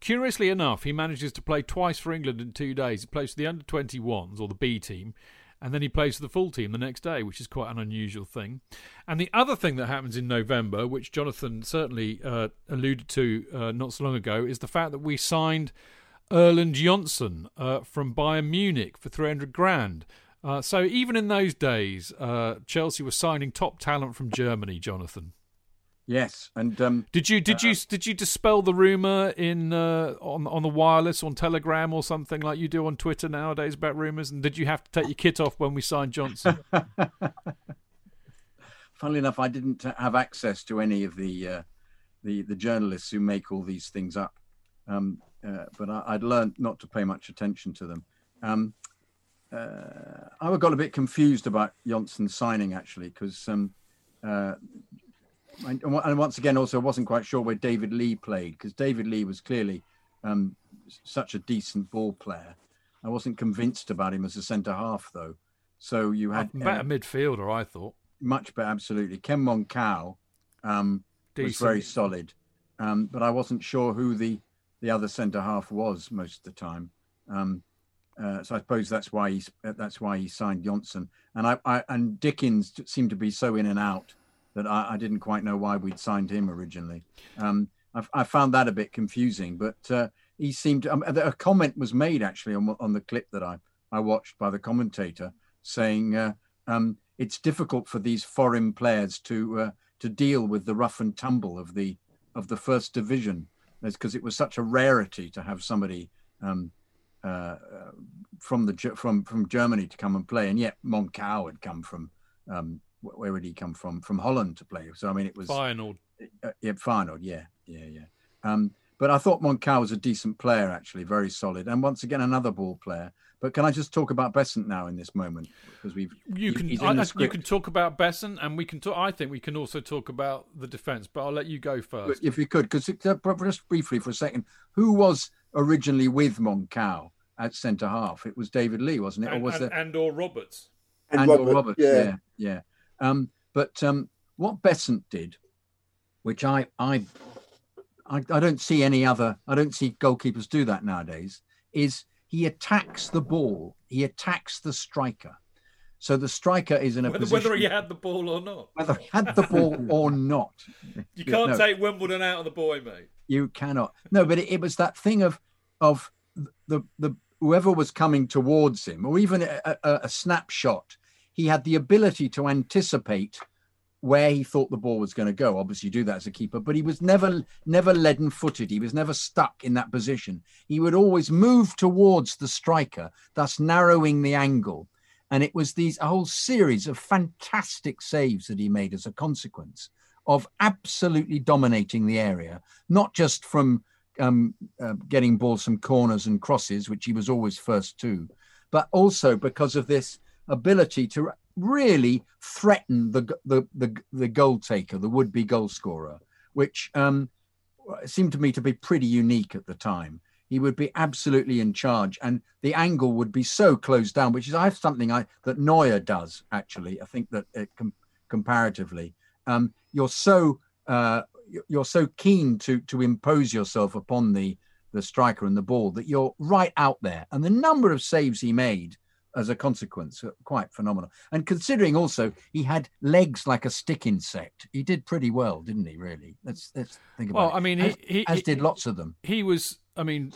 Curiously 0.00 0.48
enough, 0.48 0.82
he 0.82 0.92
manages 0.92 1.32
to 1.32 1.42
play 1.42 1.62
twice 1.62 1.98
for 1.98 2.12
England 2.12 2.40
in 2.40 2.52
two 2.52 2.74
days. 2.74 3.02
He 3.02 3.06
plays 3.06 3.32
for 3.32 3.38
the 3.38 3.46
under 3.46 3.64
21s 3.64 4.40
or 4.40 4.48
the 4.48 4.54
B 4.54 4.78
team, 4.78 5.14
and 5.62 5.72
then 5.72 5.82
he 5.82 5.88
plays 5.88 6.16
for 6.16 6.22
the 6.22 6.28
full 6.28 6.50
team 6.50 6.72
the 6.72 6.78
next 6.78 7.02
day, 7.02 7.22
which 7.22 7.40
is 7.40 7.46
quite 7.46 7.70
an 7.70 7.78
unusual 7.78 8.24
thing. 8.24 8.60
And 9.08 9.18
the 9.18 9.30
other 9.32 9.56
thing 9.56 9.76
that 9.76 9.86
happens 9.86 10.16
in 10.16 10.28
November, 10.28 10.86
which 10.86 11.12
Jonathan 11.12 11.62
certainly 11.62 12.20
uh, 12.22 12.48
alluded 12.68 13.08
to 13.08 13.46
uh, 13.54 13.72
not 13.72 13.94
so 13.94 14.04
long 14.04 14.14
ago, 14.14 14.44
is 14.44 14.58
the 14.58 14.68
fact 14.68 14.92
that 14.92 14.98
we 14.98 15.16
signed 15.16 15.72
Erland 16.30 16.74
Johnsen 16.74 17.46
uh, 17.56 17.80
from 17.80 18.14
Bayern 18.14 18.48
Munich 18.50 18.98
for 18.98 19.08
300 19.08 19.52
grand. 19.52 20.04
Uh, 20.42 20.60
so 20.60 20.82
even 20.84 21.16
in 21.16 21.28
those 21.28 21.54
days, 21.54 22.12
uh, 22.18 22.56
Chelsea 22.66 23.02
was 23.02 23.16
signing 23.16 23.50
top 23.50 23.78
talent 23.78 24.14
from 24.14 24.30
Germany. 24.30 24.78
Jonathan, 24.78 25.32
Yes, 26.06 26.50
and 26.54 26.78
um, 26.82 27.06
did 27.12 27.30
you 27.30 27.40
did 27.40 27.62
you 27.62 27.74
did 27.74 28.04
you 28.04 28.12
dispel 28.12 28.60
the 28.60 28.74
rumor 28.74 29.30
in 29.38 29.72
uh, 29.72 30.14
on 30.20 30.46
on 30.46 30.62
the 30.62 30.68
wireless 30.68 31.22
on 31.22 31.34
Telegram 31.34 31.94
or 31.94 32.02
something 32.02 32.42
like 32.42 32.58
you 32.58 32.68
do 32.68 32.86
on 32.86 32.96
Twitter 32.96 33.28
nowadays 33.28 33.74
about 33.74 33.96
rumors? 33.96 34.30
And 34.30 34.42
did 34.42 34.58
you 34.58 34.66
have 34.66 34.84
to 34.84 34.90
take 34.90 35.06
your 35.06 35.14
kit 35.14 35.40
off 35.40 35.58
when 35.58 35.72
we 35.72 35.80
signed 35.80 36.12
Johnsen? 36.12 36.58
funnily 38.94 39.18
enough, 39.18 39.38
I 39.38 39.48
didn't 39.48 39.82
have 39.98 40.14
access 40.14 40.62
to 40.64 40.80
any 40.80 41.04
of 41.04 41.16
the 41.16 41.48
uh, 41.48 41.62
the 42.22 42.42
the 42.42 42.56
journalists 42.56 43.10
who 43.10 43.20
make 43.20 43.50
all 43.50 43.62
these 43.62 43.88
things 43.88 44.16
up, 44.16 44.38
um, 44.88 45.22
uh, 45.46 45.64
but 45.78 45.88
I, 45.88 46.02
I'd 46.06 46.22
learned 46.22 46.54
not 46.58 46.78
to 46.80 46.86
pay 46.86 47.04
much 47.04 47.28
attention 47.28 47.72
to 47.74 47.86
them. 47.86 48.04
Um, 48.42 48.74
uh, 49.52 50.28
I 50.40 50.56
got 50.56 50.72
a 50.72 50.76
bit 50.76 50.92
confused 50.92 51.46
about 51.46 51.74
Johnsen 51.86 52.30
signing 52.30 52.72
actually 52.74 53.08
because, 53.08 53.46
um, 53.48 53.72
uh, 54.26 54.54
and, 55.66 55.82
and 55.82 56.18
once 56.18 56.38
again, 56.38 56.56
also 56.56 56.78
I 56.78 56.82
wasn't 56.82 57.06
quite 57.06 57.24
sure 57.26 57.40
where 57.40 57.54
David 57.54 57.92
Lee 57.92 58.16
played 58.16 58.52
because 58.52 58.72
David 58.72 59.06
Lee 59.06 59.24
was 59.24 59.40
clearly 59.40 59.82
um, 60.22 60.56
such 61.04 61.34
a 61.34 61.38
decent 61.40 61.90
ball 61.90 62.12
player. 62.12 62.56
I 63.04 63.08
wasn't 63.08 63.38
convinced 63.38 63.90
about 63.90 64.14
him 64.14 64.24
as 64.24 64.36
a 64.36 64.42
centre 64.42 64.72
half 64.72 65.10
though. 65.12 65.36
So 65.78 66.12
you 66.12 66.30
had 66.30 66.50
Better 66.52 66.80
uh, 66.80 66.82
midfielder, 66.82 67.52
I 67.52 67.64
thought. 67.64 67.94
much 68.20 68.54
better, 68.54 68.68
absolutely. 68.68 69.18
Ken 69.18 69.44
Monkou 69.44 70.16
um, 70.62 71.04
was 71.36 71.58
very 71.58 71.82
solid, 71.82 72.32
um, 72.78 73.06
but 73.06 73.22
I 73.22 73.30
wasn't 73.30 73.62
sure 73.62 73.92
who 73.92 74.14
the 74.14 74.40
the 74.80 74.90
other 74.90 75.08
centre 75.08 75.40
half 75.40 75.70
was 75.70 76.10
most 76.10 76.38
of 76.38 76.44
the 76.44 76.60
time. 76.60 76.90
Um, 77.30 77.62
uh, 78.22 78.42
so 78.42 78.54
I 78.54 78.58
suppose 78.58 78.88
that's 78.88 79.12
why 79.12 79.30
he 79.30 79.44
that's 79.62 80.00
why 80.00 80.18
he 80.18 80.28
signed 80.28 80.62
Johnsen. 80.64 81.08
And 81.34 81.46
I, 81.46 81.58
I 81.64 81.82
and 81.88 82.18
Dickens 82.20 82.72
seemed 82.86 83.10
to 83.10 83.16
be 83.16 83.30
so 83.30 83.56
in 83.56 83.66
and 83.66 83.78
out 83.78 84.14
that 84.54 84.66
I, 84.66 84.92
I 84.92 84.96
didn't 84.96 85.20
quite 85.20 85.44
know 85.44 85.56
why 85.56 85.76
we'd 85.76 85.98
signed 85.98 86.30
him 86.30 86.50
originally. 86.50 87.02
Um, 87.38 87.68
I, 87.94 88.04
I 88.12 88.24
found 88.24 88.54
that 88.54 88.68
a 88.68 88.72
bit 88.72 88.92
confusing, 88.92 89.56
but 89.56 89.76
uh, 89.90 90.08
he 90.38 90.52
seemed 90.52 90.86
um, 90.86 91.04
a 91.06 91.32
comment 91.32 91.76
was 91.76 91.94
made 91.94 92.22
actually 92.22 92.54
on 92.54 92.76
on 92.80 92.92
the 92.92 93.00
clip 93.00 93.30
that 93.32 93.42
I 93.42 93.58
I 93.92 94.00
watched 94.00 94.38
by 94.38 94.50
the 94.50 94.58
commentator 94.58 95.32
saying 95.62 96.16
uh, 96.16 96.32
um, 96.66 96.98
it's 97.18 97.38
difficult 97.38 97.88
for 97.88 97.98
these 97.98 98.24
foreign 98.24 98.72
players 98.72 99.18
to 99.20 99.60
uh, 99.60 99.70
to 100.00 100.08
deal 100.08 100.46
with 100.46 100.66
the 100.66 100.74
rough 100.74 101.00
and 101.00 101.16
tumble 101.16 101.58
of 101.58 101.74
the 101.74 101.96
of 102.34 102.48
the 102.48 102.56
first 102.56 102.92
division 102.92 103.46
because 103.82 104.14
it 104.14 104.22
was 104.22 104.34
such 104.34 104.56
a 104.56 104.62
rarity 104.62 105.28
to 105.30 105.42
have 105.42 105.62
somebody 105.62 106.10
um, 106.42 106.70
uh, 107.22 107.56
from 108.38 108.66
the 108.66 108.76
from 108.96 109.24
from 109.24 109.48
Germany 109.48 109.86
to 109.86 109.96
come 109.96 110.16
and 110.16 110.26
play, 110.26 110.48
and 110.48 110.58
yet 110.58 110.76
Monkou 110.84 111.46
had 111.46 111.60
come 111.60 111.82
from 111.82 112.10
um, 112.50 112.80
where 113.04 113.32
would 113.32 113.44
he 113.44 113.52
come 113.52 113.74
from? 113.74 114.00
From 114.00 114.18
Holland 114.18 114.56
to 114.58 114.64
play. 114.64 114.88
So 114.94 115.08
I 115.08 115.12
mean, 115.12 115.26
it 115.26 115.36
was 115.36 115.48
Feyenoord. 115.48 115.96
Uh, 116.42 116.50
yeah, 116.60 116.72
Feyenoord. 116.72 117.18
Yeah, 117.20 117.42
yeah, 117.66 117.86
yeah. 117.86 118.06
Um, 118.42 118.72
but 118.98 119.10
I 119.10 119.18
thought 119.18 119.42
Monkou 119.42 119.80
was 119.80 119.92
a 119.92 119.96
decent 119.96 120.38
player, 120.38 120.70
actually, 120.70 121.04
very 121.04 121.30
solid, 121.30 121.66
and 121.66 121.82
once 121.82 122.02
again 122.02 122.20
another 122.20 122.50
ball 122.50 122.78
player. 122.82 123.12
But 123.40 123.52
can 123.52 123.66
I 123.66 123.70
just 123.70 123.92
talk 123.92 124.10
about 124.10 124.32
Beasant 124.32 124.66
now 124.68 124.86
in 124.86 124.96
this 124.96 125.14
moment 125.14 125.48
because 125.74 125.94
we've 125.94 126.14
you 126.34 126.54
can 126.54 126.66
I, 126.80 127.04
you 127.18 127.28
can 127.28 127.42
talk 127.42 127.66
about 127.66 127.98
Beasant 127.98 128.38
and 128.40 128.56
we 128.56 128.64
can 128.64 128.80
talk. 128.80 128.96
I 128.96 129.10
think 129.10 129.30
we 129.30 129.40
can 129.40 129.56
also 129.56 129.80
talk 129.80 130.08
about 130.08 130.46
the 130.56 130.66
defence, 130.66 131.06
but 131.06 131.26
I'll 131.26 131.32
let 131.32 131.44
you 131.44 131.58
go 131.58 131.82
first 131.82 132.24
if 132.24 132.38
you 132.38 132.46
could, 132.46 132.70
because 132.70 132.88
uh, 132.88 133.16
just 133.44 133.68
briefly 133.68 133.98
for 133.98 134.08
a 134.08 134.14
second, 134.14 134.44
who 134.72 134.92
was 134.92 135.30
originally 135.54 136.08
with 136.08 136.38
Monkou 136.38 137.10
at 137.38 137.54
centre 137.54 137.88
half? 137.88 138.24
It 138.24 138.36
was 138.36 138.48
David 138.48 138.80
Lee, 138.80 139.00
wasn't 139.00 139.26
it, 139.26 139.32
and, 139.32 139.42
or 139.42 139.44
was 139.44 139.56
and, 139.56 139.64
it 139.64 139.72
and 139.74 139.94
or 139.94 140.12
Roberts? 140.12 140.70
And, 141.10 141.20
and 141.20 141.30
Robert, 141.30 141.48
or 141.48 141.54
Roberts? 141.54 141.76
yeah, 141.78 141.92
yeah. 141.92 142.16
yeah. 142.38 142.60
Um, 143.04 143.28
but 143.52 143.82
um, 143.82 144.08
what 144.36 144.62
Beasant 144.62 145.04
did, 145.10 145.36
which 146.22 146.42
I, 146.42 146.66
I 146.78 147.04
I 148.06 148.22
I 148.30 148.40
don't 148.40 148.60
see 148.60 148.82
any 148.82 149.04
other 149.04 149.36
I 149.46 149.54
don't 149.54 149.74
see 149.74 149.96
goalkeepers 150.00 150.48
do 150.48 150.64
that 150.64 150.84
nowadays, 150.84 151.42
is 151.72 152.04
he 152.26 152.46
attacks 152.46 153.10
the 153.10 153.20
ball, 153.20 153.76
he 153.88 154.04
attacks 154.04 154.60
the 154.60 154.72
striker. 154.72 155.36
So 155.98 156.16
the 156.16 156.28
striker 156.28 156.76
is 156.76 156.96
in 156.96 157.04
a 157.04 157.10
whether, 157.10 157.20
position 157.24 157.50
whether 157.50 157.56
he 157.56 157.64
had 157.64 157.88
the 157.88 157.94
ball 157.94 158.28
or 158.28 158.40
not. 158.40 158.68
whether 158.74 158.94
he 158.94 159.08
had 159.12 159.34
the 159.36 159.42
ball 159.44 159.86
or 159.90 160.10
not. 160.10 160.52
You 161.14 161.24
can't 161.24 161.50
No. 161.52 161.56
take 161.58 161.78
Wimbledon 161.78 162.20
out 162.22 162.38
of 162.38 162.44
the 162.44 162.50
boy, 162.50 162.80
mate. 162.80 163.08
You 163.26 163.48
cannot. 163.48 163.92
No, 164.10 164.24
but 164.24 164.38
it, 164.38 164.50
it 164.50 164.60
was 164.60 164.76
that 164.76 164.96
thing 164.96 165.22
of 165.22 165.38
of 165.80 166.10
the 166.68 166.82
the 166.98 167.14
whoever 167.40 167.70
was 167.70 167.90
coming 167.90 168.26
towards 168.28 168.86
him, 168.86 169.04
or 169.04 169.18
even 169.18 169.42
a, 169.42 169.60
a, 169.82 170.00
a 170.04 170.08
snapshot. 170.08 170.96
He 171.34 171.46
had 171.46 171.64
the 171.64 171.74
ability 171.74 172.30
to 172.30 172.48
anticipate 172.48 173.38
where 174.00 174.30
he 174.30 174.44
thought 174.44 174.70
the 174.70 174.76
ball 174.76 174.98
was 174.98 175.14
going 175.14 175.26
to 175.26 175.32
go. 175.32 175.58
Obviously, 175.58 175.88
you 175.88 175.90
do 175.90 176.04
that 176.04 176.16
as 176.16 176.26
a 176.26 176.30
keeper, 176.30 176.60
but 176.60 176.76
he 176.76 176.82
was 176.82 177.02
never 177.02 177.42
never 177.66 177.92
leaden 177.92 178.30
footed. 178.30 178.70
He 178.70 178.80
was 178.80 178.94
never 178.94 179.12
stuck 179.12 179.64
in 179.64 179.74
that 179.74 179.90
position. 179.90 180.42
He 180.68 180.78
would 180.78 180.94
always 180.94 181.30
move 181.30 181.74
towards 181.76 182.36
the 182.36 182.48
striker, 182.48 183.10
thus 183.34 183.58
narrowing 183.58 184.22
the 184.22 184.34
angle. 184.34 184.88
And 185.30 185.42
it 185.42 185.54
was 185.54 185.72
these 185.72 185.98
a 186.00 186.06
whole 186.06 186.26
series 186.26 186.86
of 186.86 186.98
fantastic 186.98 188.00
saves 188.00 188.46
that 188.46 188.58
he 188.58 188.68
made 188.68 188.94
as 188.94 189.06
a 189.06 189.12
consequence 189.12 189.90
of 190.26 190.46
absolutely 190.60 191.38
dominating 191.38 192.06
the 192.06 192.20
area, 192.20 192.62
not 192.88 193.14
just 193.14 193.44
from 193.44 193.82
um, 194.20 194.54
uh, 194.80 194.94
getting 195.08 195.36
balls 195.36 195.64
from 195.64 195.78
corners 195.78 196.26
and 196.26 196.40
crosses, 196.40 196.88
which 196.88 197.04
he 197.04 197.12
was 197.12 197.28
always 197.28 197.58
first 197.58 197.98
to, 198.00 198.28
but 198.70 198.88
also 198.92 199.36
because 199.36 199.76
of 199.76 199.86
this 199.86 200.18
ability 200.48 201.06
to 201.08 201.30
really 201.56 202.24
threaten 202.40 203.10
the 203.10 203.22
the 203.44 203.66
the, 203.74 203.96
the 204.12 204.28
goal 204.28 204.58
taker, 204.58 204.98
the 204.98 205.08
would-be 205.08 205.44
goal 205.44 205.68
scorer, 205.68 206.20
which 206.52 206.90
um, 206.94 207.28
seemed 208.04 208.32
to 208.32 208.40
me 208.40 208.52
to 208.52 208.60
be 208.60 208.72
pretty 208.72 209.06
unique 209.06 209.54
at 209.54 209.66
the 209.66 209.74
time. 209.74 210.20
He 210.48 210.58
would 210.58 210.76
be 210.76 210.90
absolutely 210.94 211.60
in 211.60 211.72
charge, 211.72 212.18
and 212.22 212.40
the 212.62 212.74
angle 212.74 213.12
would 213.14 213.32
be 213.32 213.42
so 213.42 213.76
closed 213.76 214.14
down, 214.14 214.32
which 214.32 214.48
is 214.48 214.54
I 214.54 214.64
have 214.64 214.76
something 214.76 215.10
I 215.10 215.26
that 215.44 215.58
Neuer 215.58 216.00
does 216.00 216.42
actually. 216.52 217.00
I 217.00 217.06
think 217.06 217.30
that 217.30 217.46
it, 217.54 217.70
com- 217.76 217.94
comparatively, 218.28 219.14
um, 219.46 219.72
you're 219.92 220.08
so 220.08 220.60
uh, 220.86 221.22
you're 221.68 221.84
so 221.84 222.06
keen 222.16 222.58
to 222.58 222.80
to 222.80 223.02
impose 223.02 223.52
yourself 223.52 223.94
upon 223.94 224.32
the 224.32 224.56
the 224.92 225.02
striker 225.02 225.46
and 225.46 225.56
the 225.56 225.62
ball 225.62 225.90
that 225.90 226.06
you're 226.06 226.34
right 226.38 226.72
out 226.76 226.98
there. 227.02 227.26
And 227.32 227.42
the 227.42 227.50
number 227.50 227.90
of 227.90 228.00
saves 228.00 228.40
he 228.40 228.52
made 228.52 228.96
as 229.36 229.48
a 229.48 229.54
consequence 229.54 230.22
quite 230.44 230.72
phenomenal. 230.72 231.10
And 231.32 231.44
considering 231.46 231.96
also 231.96 232.32
he 232.52 232.62
had 232.62 232.88
legs 233.02 233.46
like 233.46 233.64
a 233.64 233.70
stick 233.70 234.06
insect, 234.06 234.68
he 234.72 234.82
did 234.82 235.04
pretty 235.06 235.30
well, 235.30 235.60
didn't 235.62 235.86
he? 235.86 235.96
Really? 235.96 236.36
Let's 236.44 236.70
let's 236.74 236.98
think 237.16 237.30
about 237.30 237.38
Well, 237.40 237.50
it. 237.50 237.54
I 237.54 237.60
mean, 237.60 237.80
as, 237.80 237.96
he- 238.06 238.18
he- 238.18 238.26
as 238.28 238.42
did 238.42 238.60
lots 238.62 238.86
of 238.86 238.96
them. 238.96 239.16
he 239.22 239.42
was. 239.42 239.78
I 239.96 240.02
mean, 240.02 240.32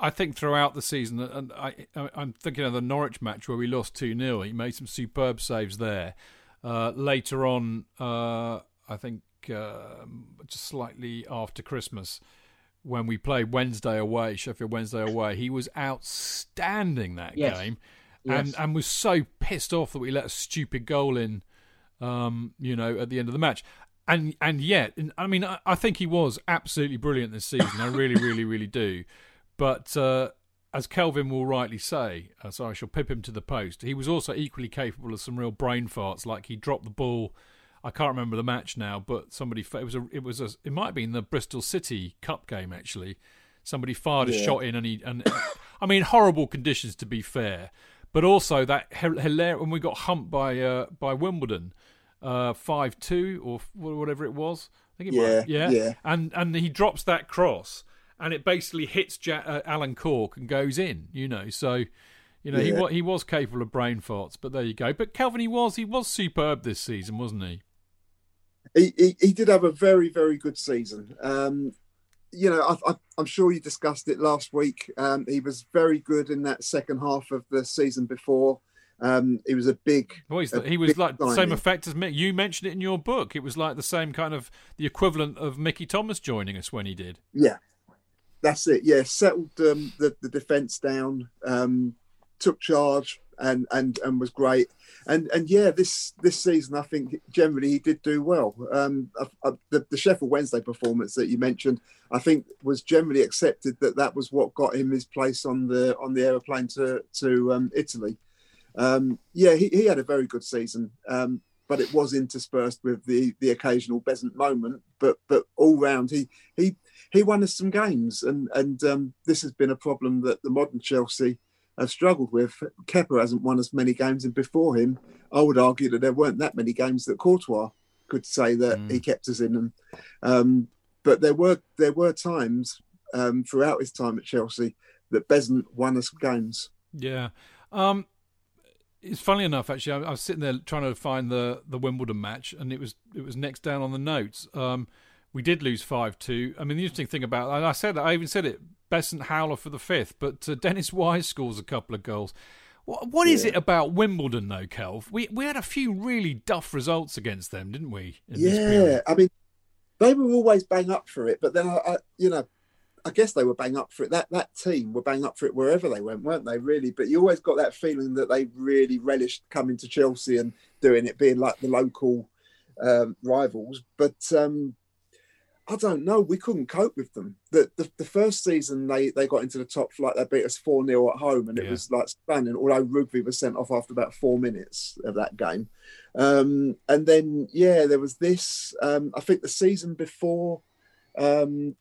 I 0.00 0.08
think 0.08 0.36
throughout 0.36 0.72
the 0.74 0.80
season, 0.80 1.20
and 1.20 1.52
I, 1.52 1.86
I'm 2.14 2.32
thinking 2.32 2.64
of 2.64 2.72
the 2.72 2.80
Norwich 2.80 3.20
match 3.20 3.46
where 3.46 3.58
we 3.58 3.66
lost 3.66 3.94
two 3.94 4.18
0 4.18 4.40
He 4.40 4.54
made 4.54 4.74
some 4.74 4.86
superb 4.86 5.38
saves 5.38 5.76
there. 5.76 6.14
Uh, 6.64 6.92
later 6.96 7.44
on, 7.44 7.84
uh, 8.00 8.60
I 8.88 8.96
think 8.98 9.20
uh, 9.54 10.06
just 10.46 10.64
slightly 10.64 11.26
after 11.30 11.62
Christmas, 11.62 12.20
when 12.84 13.06
we 13.06 13.18
played 13.18 13.52
Wednesday 13.52 13.98
away, 13.98 14.36
Sheffield 14.36 14.72
Wednesday 14.72 15.02
away, 15.02 15.36
he 15.36 15.50
was 15.50 15.68
outstanding 15.76 17.16
that 17.16 17.36
Yes. 17.36 17.58
game, 17.58 17.76
Yes. 18.24 18.46
and 18.46 18.54
and 18.58 18.74
was 18.74 18.86
so 18.86 19.26
pissed 19.40 19.72
off 19.72 19.92
that 19.92 19.98
we 19.98 20.10
let 20.10 20.26
a 20.26 20.28
stupid 20.28 20.86
goal 20.86 21.16
in, 21.16 21.42
um, 22.00 22.54
you 22.58 22.76
know, 22.76 22.98
at 22.98 23.10
the 23.10 23.18
end 23.18 23.28
of 23.28 23.32
the 23.32 23.38
match. 23.38 23.64
And 24.06 24.34
and 24.40 24.60
yet, 24.60 24.92
and 24.96 25.12
I 25.16 25.26
mean, 25.26 25.44
I, 25.44 25.58
I 25.64 25.74
think 25.74 25.96
he 25.96 26.06
was 26.06 26.38
absolutely 26.48 26.96
brilliant 26.96 27.32
this 27.32 27.44
season. 27.44 27.80
I 27.80 27.86
really, 27.86 28.16
really, 28.16 28.44
really 28.44 28.66
do. 28.66 29.04
But 29.56 29.96
uh, 29.96 30.30
as 30.74 30.86
Kelvin 30.86 31.28
will 31.28 31.46
rightly 31.46 31.78
say, 31.78 32.30
uh, 32.42 32.50
so 32.50 32.66
I 32.66 32.72
shall 32.72 32.88
pip 32.88 33.10
him 33.10 33.22
to 33.22 33.30
the 33.30 33.42
post. 33.42 33.82
He 33.82 33.94
was 33.94 34.08
also 34.08 34.34
equally 34.34 34.68
capable 34.68 35.12
of 35.12 35.20
some 35.20 35.38
real 35.38 35.50
brain 35.50 35.86
farts, 35.86 36.24
like 36.24 36.46
he 36.46 36.56
dropped 36.56 36.84
the 36.84 36.90
ball. 36.90 37.34
I 37.84 37.90
can't 37.90 38.08
remember 38.08 38.36
the 38.36 38.44
match 38.44 38.76
now, 38.76 39.02
but 39.04 39.32
somebody 39.32 39.62
it 39.62 39.84
was 39.84 39.94
a 39.94 40.06
it 40.12 40.22
was 40.22 40.40
a 40.40 40.48
it 40.64 40.72
might 40.72 40.86
have 40.86 40.94
been 40.94 41.12
the 41.12 41.22
Bristol 41.22 41.62
City 41.62 42.16
Cup 42.22 42.46
game 42.46 42.72
actually. 42.72 43.18
Somebody 43.64 43.94
fired 43.94 44.28
a 44.28 44.32
shot 44.32 44.64
in, 44.64 44.74
and 44.74 44.86
he 44.86 45.02
and 45.04 45.22
I 45.80 45.86
mean 45.86 46.02
horrible 46.02 46.46
conditions 46.46 46.94
to 46.96 47.06
be 47.06 47.22
fair, 47.22 47.70
but 48.12 48.24
also 48.24 48.64
that 48.64 48.92
hilarious 48.92 49.60
when 49.60 49.70
we 49.70 49.80
got 49.80 49.98
humped 49.98 50.30
by 50.30 50.58
uh, 50.60 50.86
by 50.98 51.14
Wimbledon, 51.14 51.72
five 52.20 52.98
two 52.98 53.40
or 53.44 53.60
whatever 53.74 54.24
it 54.24 54.34
was. 54.34 54.68
I 54.74 54.94
think 54.98 55.08
it 55.08 55.14
Yeah, 55.14 55.38
might, 55.38 55.48
yeah, 55.48 55.70
yeah. 55.70 55.94
and 56.04 56.32
and 56.34 56.54
he 56.54 56.68
drops 56.68 57.02
that 57.04 57.26
cross, 57.28 57.84
and 58.20 58.34
it 58.34 58.44
basically 58.44 58.86
hits 58.86 59.18
ja- 59.26 59.42
uh, 59.44 59.62
Alan 59.64 59.94
Cork 59.94 60.36
and 60.36 60.46
goes 60.48 60.78
in. 60.78 61.08
You 61.12 61.28
know, 61.28 61.48
so 61.48 61.84
you 62.42 62.52
know 62.52 62.60
he 62.60 62.72
Yeah. 62.72 62.80
was 62.80 62.90
he 62.92 63.02
was 63.02 63.24
capable 63.24 63.62
of 63.62 63.72
brain 63.72 64.00
farts, 64.00 64.36
but 64.40 64.52
there 64.52 64.62
you 64.62 64.74
go. 64.74 64.92
But 64.92 65.14
Kelvin, 65.14 65.40
he 65.40 65.48
was 65.48 65.76
he 65.76 65.84
was 65.84 66.06
superb 66.06 66.62
this 66.62 66.80
season, 66.80 67.18
wasn't 67.18 67.42
he? 67.44 67.62
he, 68.74 68.92
he, 68.96 69.16
he 69.20 69.32
did 69.32 69.48
have 69.48 69.64
a 69.64 69.72
very 69.72 70.08
very 70.08 70.36
good 70.36 70.56
season. 70.58 71.16
Um, 71.20 71.72
you 72.32 72.50
know, 72.50 72.62
I, 72.62 72.90
I, 72.90 72.94
I'm 73.18 73.26
sure 73.26 73.52
you 73.52 73.60
discussed 73.60 74.08
it 74.08 74.18
last 74.18 74.52
week. 74.52 74.90
Um, 74.96 75.24
he 75.28 75.40
was 75.40 75.66
very 75.72 75.98
good 75.98 76.30
in 76.30 76.42
that 76.42 76.64
second 76.64 77.00
half 77.00 77.30
of 77.30 77.44
the 77.50 77.64
season 77.64 78.06
before. 78.06 78.60
Um, 79.00 79.40
he 79.46 79.54
was 79.54 79.66
a 79.66 79.74
big. 79.74 80.14
Well, 80.28 80.40
a 80.40 80.60
he 80.62 80.76
was 80.76 80.90
big 80.90 80.98
like 80.98 81.18
the 81.18 81.34
same 81.34 81.52
effect 81.52 81.86
as 81.86 81.94
Mick. 81.94 82.14
You 82.14 82.32
mentioned 82.32 82.68
it 82.68 82.72
in 82.72 82.80
your 82.80 82.98
book. 82.98 83.34
It 83.34 83.42
was 83.42 83.56
like 83.56 83.76
the 83.76 83.82
same 83.82 84.12
kind 84.12 84.32
of 84.32 84.50
the 84.76 84.86
equivalent 84.86 85.38
of 85.38 85.58
Mickey 85.58 85.86
Thomas 85.86 86.20
joining 86.20 86.56
us 86.56 86.72
when 86.72 86.86
he 86.86 86.94
did. 86.94 87.18
Yeah, 87.34 87.56
that's 88.42 88.68
it. 88.68 88.82
Yeah, 88.84 89.02
settled 89.02 89.50
um, 89.58 89.92
the 89.98 90.16
the 90.22 90.28
defense 90.28 90.78
down, 90.78 91.28
um, 91.44 91.94
took 92.38 92.60
charge, 92.60 93.20
and 93.38 93.66
and 93.70 93.98
and 94.04 94.20
was 94.20 94.30
great. 94.30 94.68
And 95.06 95.30
and 95.32 95.48
yeah, 95.48 95.70
this 95.70 96.12
this 96.22 96.38
season 96.38 96.76
I 96.76 96.82
think 96.82 97.20
generally 97.30 97.70
he 97.70 97.78
did 97.78 98.02
do 98.02 98.22
well. 98.22 98.54
Um, 98.72 99.10
I, 99.20 99.48
I, 99.48 99.52
the, 99.70 99.86
the 99.90 99.96
Sheffield 99.96 100.30
Wednesday 100.30 100.60
performance 100.60 101.14
that 101.14 101.28
you 101.28 101.38
mentioned, 101.38 101.80
I 102.10 102.18
think 102.18 102.46
was 102.62 102.82
generally 102.82 103.22
accepted 103.22 103.76
that 103.80 103.96
that 103.96 104.14
was 104.14 104.32
what 104.32 104.54
got 104.54 104.76
him 104.76 104.90
his 104.90 105.04
place 105.04 105.44
on 105.44 105.66
the 105.66 105.96
on 105.98 106.14
the 106.14 106.24
aeroplane 106.24 106.68
to 106.68 107.02
to 107.14 107.52
um, 107.52 107.70
Italy. 107.74 108.16
Um, 108.74 109.18
yeah, 109.34 109.54
he, 109.54 109.68
he 109.68 109.86
had 109.86 109.98
a 109.98 110.04
very 110.04 110.26
good 110.26 110.44
season. 110.44 110.90
Um, 111.08 111.42
but 111.68 111.80
it 111.80 111.94
was 111.94 112.12
interspersed 112.12 112.80
with 112.84 113.02
the 113.06 113.34
the 113.40 113.50
occasional 113.50 114.00
Beasant 114.00 114.36
moment. 114.36 114.82
But 114.98 115.16
but 115.26 115.44
all 115.56 115.78
round, 115.78 116.10
he 116.10 116.28
he 116.54 116.76
he 117.10 117.22
won 117.22 117.42
us 117.42 117.54
some 117.54 117.70
games, 117.70 118.22
and 118.22 118.50
and 118.54 118.82
um, 118.84 119.14
this 119.24 119.40
has 119.40 119.52
been 119.52 119.70
a 119.70 119.76
problem 119.76 120.20
that 120.22 120.42
the 120.42 120.50
modern 120.50 120.80
Chelsea 120.80 121.38
have 121.78 121.90
struggled 121.90 122.32
with. 122.32 122.54
Kepa 122.86 123.20
hasn't 123.20 123.42
won 123.42 123.58
as 123.58 123.72
many 123.72 123.94
games, 123.94 124.24
and 124.24 124.34
before 124.34 124.76
him, 124.76 124.98
I 125.32 125.40
would 125.42 125.58
argue 125.58 125.90
that 125.90 126.00
there 126.00 126.12
weren't 126.12 126.38
that 126.38 126.54
many 126.54 126.72
games 126.72 127.04
that 127.06 127.18
Courtois 127.18 127.70
could 128.08 128.26
say 128.26 128.54
that 128.54 128.78
he 128.90 129.00
kept 129.00 129.28
us 129.28 129.40
in 129.40 129.54
them. 129.54 129.72
Um, 130.22 130.68
but 131.02 131.20
there 131.20 131.34
were 131.34 131.62
there 131.78 131.92
were 131.92 132.12
times 132.12 132.80
um, 133.14 133.44
throughout 133.44 133.80
his 133.80 133.92
time 133.92 134.18
at 134.18 134.24
Chelsea 134.24 134.76
that 135.10 135.28
Beasant 135.28 135.66
won 135.74 135.96
us 135.96 136.10
games. 136.10 136.70
Yeah. 136.92 137.30
Um, 137.70 138.06
it's 139.00 139.20
funny 139.20 139.44
enough, 139.44 139.68
actually. 139.68 140.04
I, 140.04 140.08
I 140.08 140.10
was 140.10 140.20
sitting 140.20 140.40
there 140.40 140.58
trying 140.64 140.82
to 140.82 140.94
find 140.94 141.30
the, 141.30 141.62
the 141.68 141.78
Wimbledon 141.78 142.20
match, 142.20 142.54
and 142.58 142.72
it 142.72 142.78
was 142.78 142.94
it 143.14 143.24
was 143.24 143.36
next 143.36 143.62
down 143.62 143.82
on 143.82 143.92
the 143.92 143.98
notes. 143.98 144.46
Um, 144.54 144.88
we 145.32 145.42
did 145.42 145.62
lose 145.62 145.82
five 145.82 146.18
two. 146.18 146.54
I 146.58 146.64
mean, 146.64 146.76
the 146.76 146.84
interesting 146.84 147.06
thing 147.06 147.24
about 147.24 147.50
and 147.50 147.64
I 147.64 147.72
said 147.72 147.98
I 147.98 148.12
even 148.14 148.28
said 148.28 148.44
it 148.44 148.60
Beasant 148.92 149.22
Howler 149.22 149.56
for 149.56 149.70
the 149.70 149.78
fifth, 149.78 150.16
but 150.18 150.46
uh, 150.46 150.54
Dennis 150.54 150.92
Wise 150.92 151.26
scores 151.26 151.58
a 151.58 151.62
couple 151.62 151.94
of 151.94 152.02
goals. 152.02 152.34
What, 152.84 153.08
what 153.08 153.26
is 153.26 153.46
it 153.46 153.56
about 153.56 153.94
Wimbledon, 153.94 154.48
though, 154.48 154.66
Kelv? 154.66 155.10
We 155.10 155.28
we 155.32 155.46
had 155.46 155.56
a 155.56 155.62
few 155.62 155.94
really 155.94 156.34
duff 156.34 156.74
results 156.74 157.16
against 157.16 157.52
them, 157.52 157.72
didn't 157.72 157.90
we? 157.90 158.20
Yeah, 158.28 159.00
I 159.06 159.14
mean, 159.14 159.30
they 159.98 160.12
were 160.12 160.30
always 160.30 160.64
bang 160.64 160.90
up 160.90 161.08
for 161.08 161.26
it, 161.26 161.38
but 161.40 161.54
then 161.54 161.70
I, 161.70 161.78
I, 161.86 161.96
you 162.18 162.28
know, 162.28 162.46
I 163.02 163.12
guess 163.12 163.32
they 163.32 163.44
were 163.44 163.54
bang 163.54 163.78
up 163.78 163.94
for 163.94 164.02
it. 164.04 164.10
That 164.10 164.26
that 164.30 164.54
team 164.54 164.92
were 164.92 165.00
bang 165.00 165.24
up 165.24 165.38
for 165.38 165.46
it 165.46 165.54
wherever 165.54 165.88
they 165.88 166.02
went, 166.02 166.22
weren't 166.22 166.44
they? 166.44 166.58
Really, 166.58 166.90
but 166.90 167.08
you 167.08 167.18
always 167.18 167.40
got 167.40 167.56
that 167.56 167.74
feeling 167.74 168.12
that 168.16 168.28
they 168.28 168.44
really 168.54 168.98
relished 168.98 169.42
coming 169.48 169.78
to 169.78 169.88
Chelsea 169.88 170.36
and 170.36 170.52
doing 170.82 171.06
it, 171.06 171.16
being 171.16 171.38
like 171.38 171.58
the 171.60 171.68
local 171.68 172.28
um, 172.78 173.16
rivals. 173.22 173.84
But 173.96 174.16
um, 174.36 174.74
I 175.72 175.76
don't 175.76 176.04
know. 176.04 176.20
We 176.20 176.36
couldn't 176.36 176.66
cope 176.68 176.96
with 176.96 177.14
them. 177.14 177.36
The, 177.50 177.70
the, 177.76 177.90
the 177.96 178.04
first 178.04 178.44
season 178.44 178.86
they 178.86 179.10
they 179.10 179.26
got 179.26 179.42
into 179.42 179.56
the 179.58 179.64
top 179.64 179.92
flight. 179.92 180.14
They 180.16 180.24
beat 180.24 180.44
us 180.44 180.58
four 180.58 180.84
0 180.86 181.10
at 181.10 181.16
home, 181.16 181.48
and 181.48 181.58
it 181.58 181.64
Yeah. 181.64 181.70
was 181.70 181.90
like 181.90 182.08
stunning. 182.08 182.56
Although 182.56 182.84
Rougvie 182.84 183.24
was 183.24 183.38
sent 183.38 183.56
off 183.56 183.70
after 183.70 183.92
about 183.92 184.12
four 184.14 184.38
minutes 184.38 184.98
of 185.04 185.14
that 185.14 185.36
game, 185.36 185.68
um, 186.14 186.76
and 186.88 187.06
then 187.06 187.48
yeah, 187.52 187.86
there 187.86 187.98
was 188.00 188.16
this. 188.16 188.74
Um, 188.82 189.12
I 189.16 189.20
think 189.20 189.40
the 189.40 189.48
season 189.48 189.94
before, 189.94 190.60
um, 191.18 191.74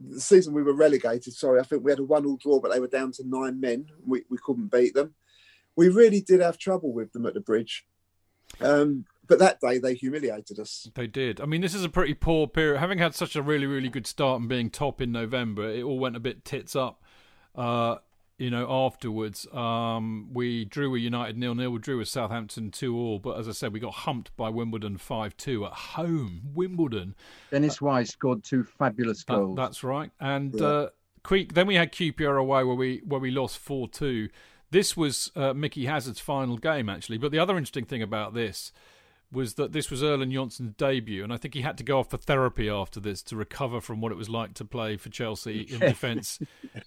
the 0.00 0.20
season 0.20 0.54
we 0.54 0.62
were 0.62 0.74
relegated. 0.74 1.32
Sorry, 1.34 1.58
I 1.58 1.64
think 1.64 1.82
we 1.84 1.90
had 1.90 1.98
a 2.00 2.04
one-all 2.04 2.36
draw, 2.36 2.60
but 2.60 2.72
they 2.72 2.80
were 2.80 2.88
down 2.88 3.10
to 3.12 3.26
nine 3.26 3.58
men. 3.60 3.86
We 4.06 4.22
we 4.30 4.38
couldn't 4.38 4.70
beat 4.70 4.94
them. 4.94 5.14
We 5.76 5.88
really 5.88 6.20
did 6.20 6.40
have 6.40 6.58
trouble 6.58 6.92
with 6.92 7.12
them 7.12 7.26
at 7.26 7.34
the 7.34 7.40
bridge. 7.40 7.84
Um, 8.60 9.06
but 9.26 9.38
that 9.38 9.60
day 9.60 9.78
they 9.78 9.94
humiliated 9.94 10.58
us. 10.58 10.88
They 10.94 11.06
did. 11.06 11.40
I 11.40 11.46
mean, 11.46 11.60
this 11.60 11.74
is 11.74 11.84
a 11.84 11.88
pretty 11.88 12.14
poor 12.14 12.46
period. 12.46 12.78
Having 12.80 12.98
had 12.98 13.14
such 13.14 13.36
a 13.36 13.42
really, 13.42 13.66
really 13.66 13.88
good 13.88 14.06
start 14.06 14.40
and 14.40 14.48
being 14.48 14.70
top 14.70 15.00
in 15.00 15.12
November, 15.12 15.68
it 15.68 15.82
all 15.82 15.98
went 15.98 16.16
a 16.16 16.20
bit 16.20 16.44
tits 16.44 16.74
up. 16.76 17.02
Uh, 17.54 17.96
you 18.36 18.50
know, 18.50 18.66
afterwards, 18.68 19.46
um, 19.54 20.28
we 20.32 20.64
drew 20.64 20.94
a 20.96 20.98
United 20.98 21.38
nil 21.38 21.54
nil. 21.54 21.70
We 21.70 21.78
drew 21.78 21.98
with 21.98 22.08
Southampton 22.08 22.70
two 22.72 22.96
all. 22.96 23.20
But 23.20 23.38
as 23.38 23.48
I 23.48 23.52
said, 23.52 23.72
we 23.72 23.78
got 23.78 23.94
humped 23.94 24.36
by 24.36 24.48
Wimbledon 24.48 24.98
five 24.98 25.36
two 25.36 25.64
at 25.64 25.72
home. 25.72 26.42
Wimbledon. 26.52 27.14
Dennis 27.52 27.80
Wise 27.80 28.10
scored 28.10 28.42
two 28.42 28.64
fabulous 28.64 29.22
That- 29.24 29.34
goals. 29.36 29.56
that's 29.56 29.84
right. 29.84 30.10
And 30.18 30.52
Yeah. 30.58 30.66
uh, 30.66 30.88
que- 31.22 31.46
then 31.52 31.68
we 31.68 31.76
had 31.76 31.92
QPR 31.92 32.36
away 32.36 32.64
where 32.64 32.74
we 32.74 33.02
where 33.06 33.20
we 33.20 33.30
lost 33.30 33.58
four 33.58 33.86
two. 33.88 34.28
This 34.72 34.96
was 34.96 35.30
uh, 35.36 35.54
Mickey 35.54 35.84
Hazard's 35.86 36.18
final 36.18 36.58
game 36.58 36.88
actually. 36.88 37.18
But 37.18 37.30
the 37.30 37.38
other 37.38 37.56
interesting 37.56 37.84
thing 37.84 38.02
about 38.02 38.34
this 38.34 38.72
was 39.34 39.54
that 39.54 39.72
this 39.72 39.90
was 39.90 40.02
Erland 40.02 40.32
Johnsen's 40.32 40.74
debut, 40.76 41.22
and 41.24 41.32
I 41.32 41.36
think 41.36 41.54
he 41.54 41.60
had 41.60 41.76
to 41.78 41.84
go 41.84 41.98
off 41.98 42.10
for 42.10 42.16
therapy 42.16 42.68
after 42.70 43.00
this 43.00 43.22
to 43.24 43.36
recover 43.36 43.80
from 43.80 44.00
what 44.00 44.12
it 44.12 44.16
was 44.16 44.28
like 44.28 44.54
to 44.54 44.64
play 44.64 44.96
for 44.96 45.10
Chelsea 45.10 45.62
in 45.62 45.78
defence 45.80 46.38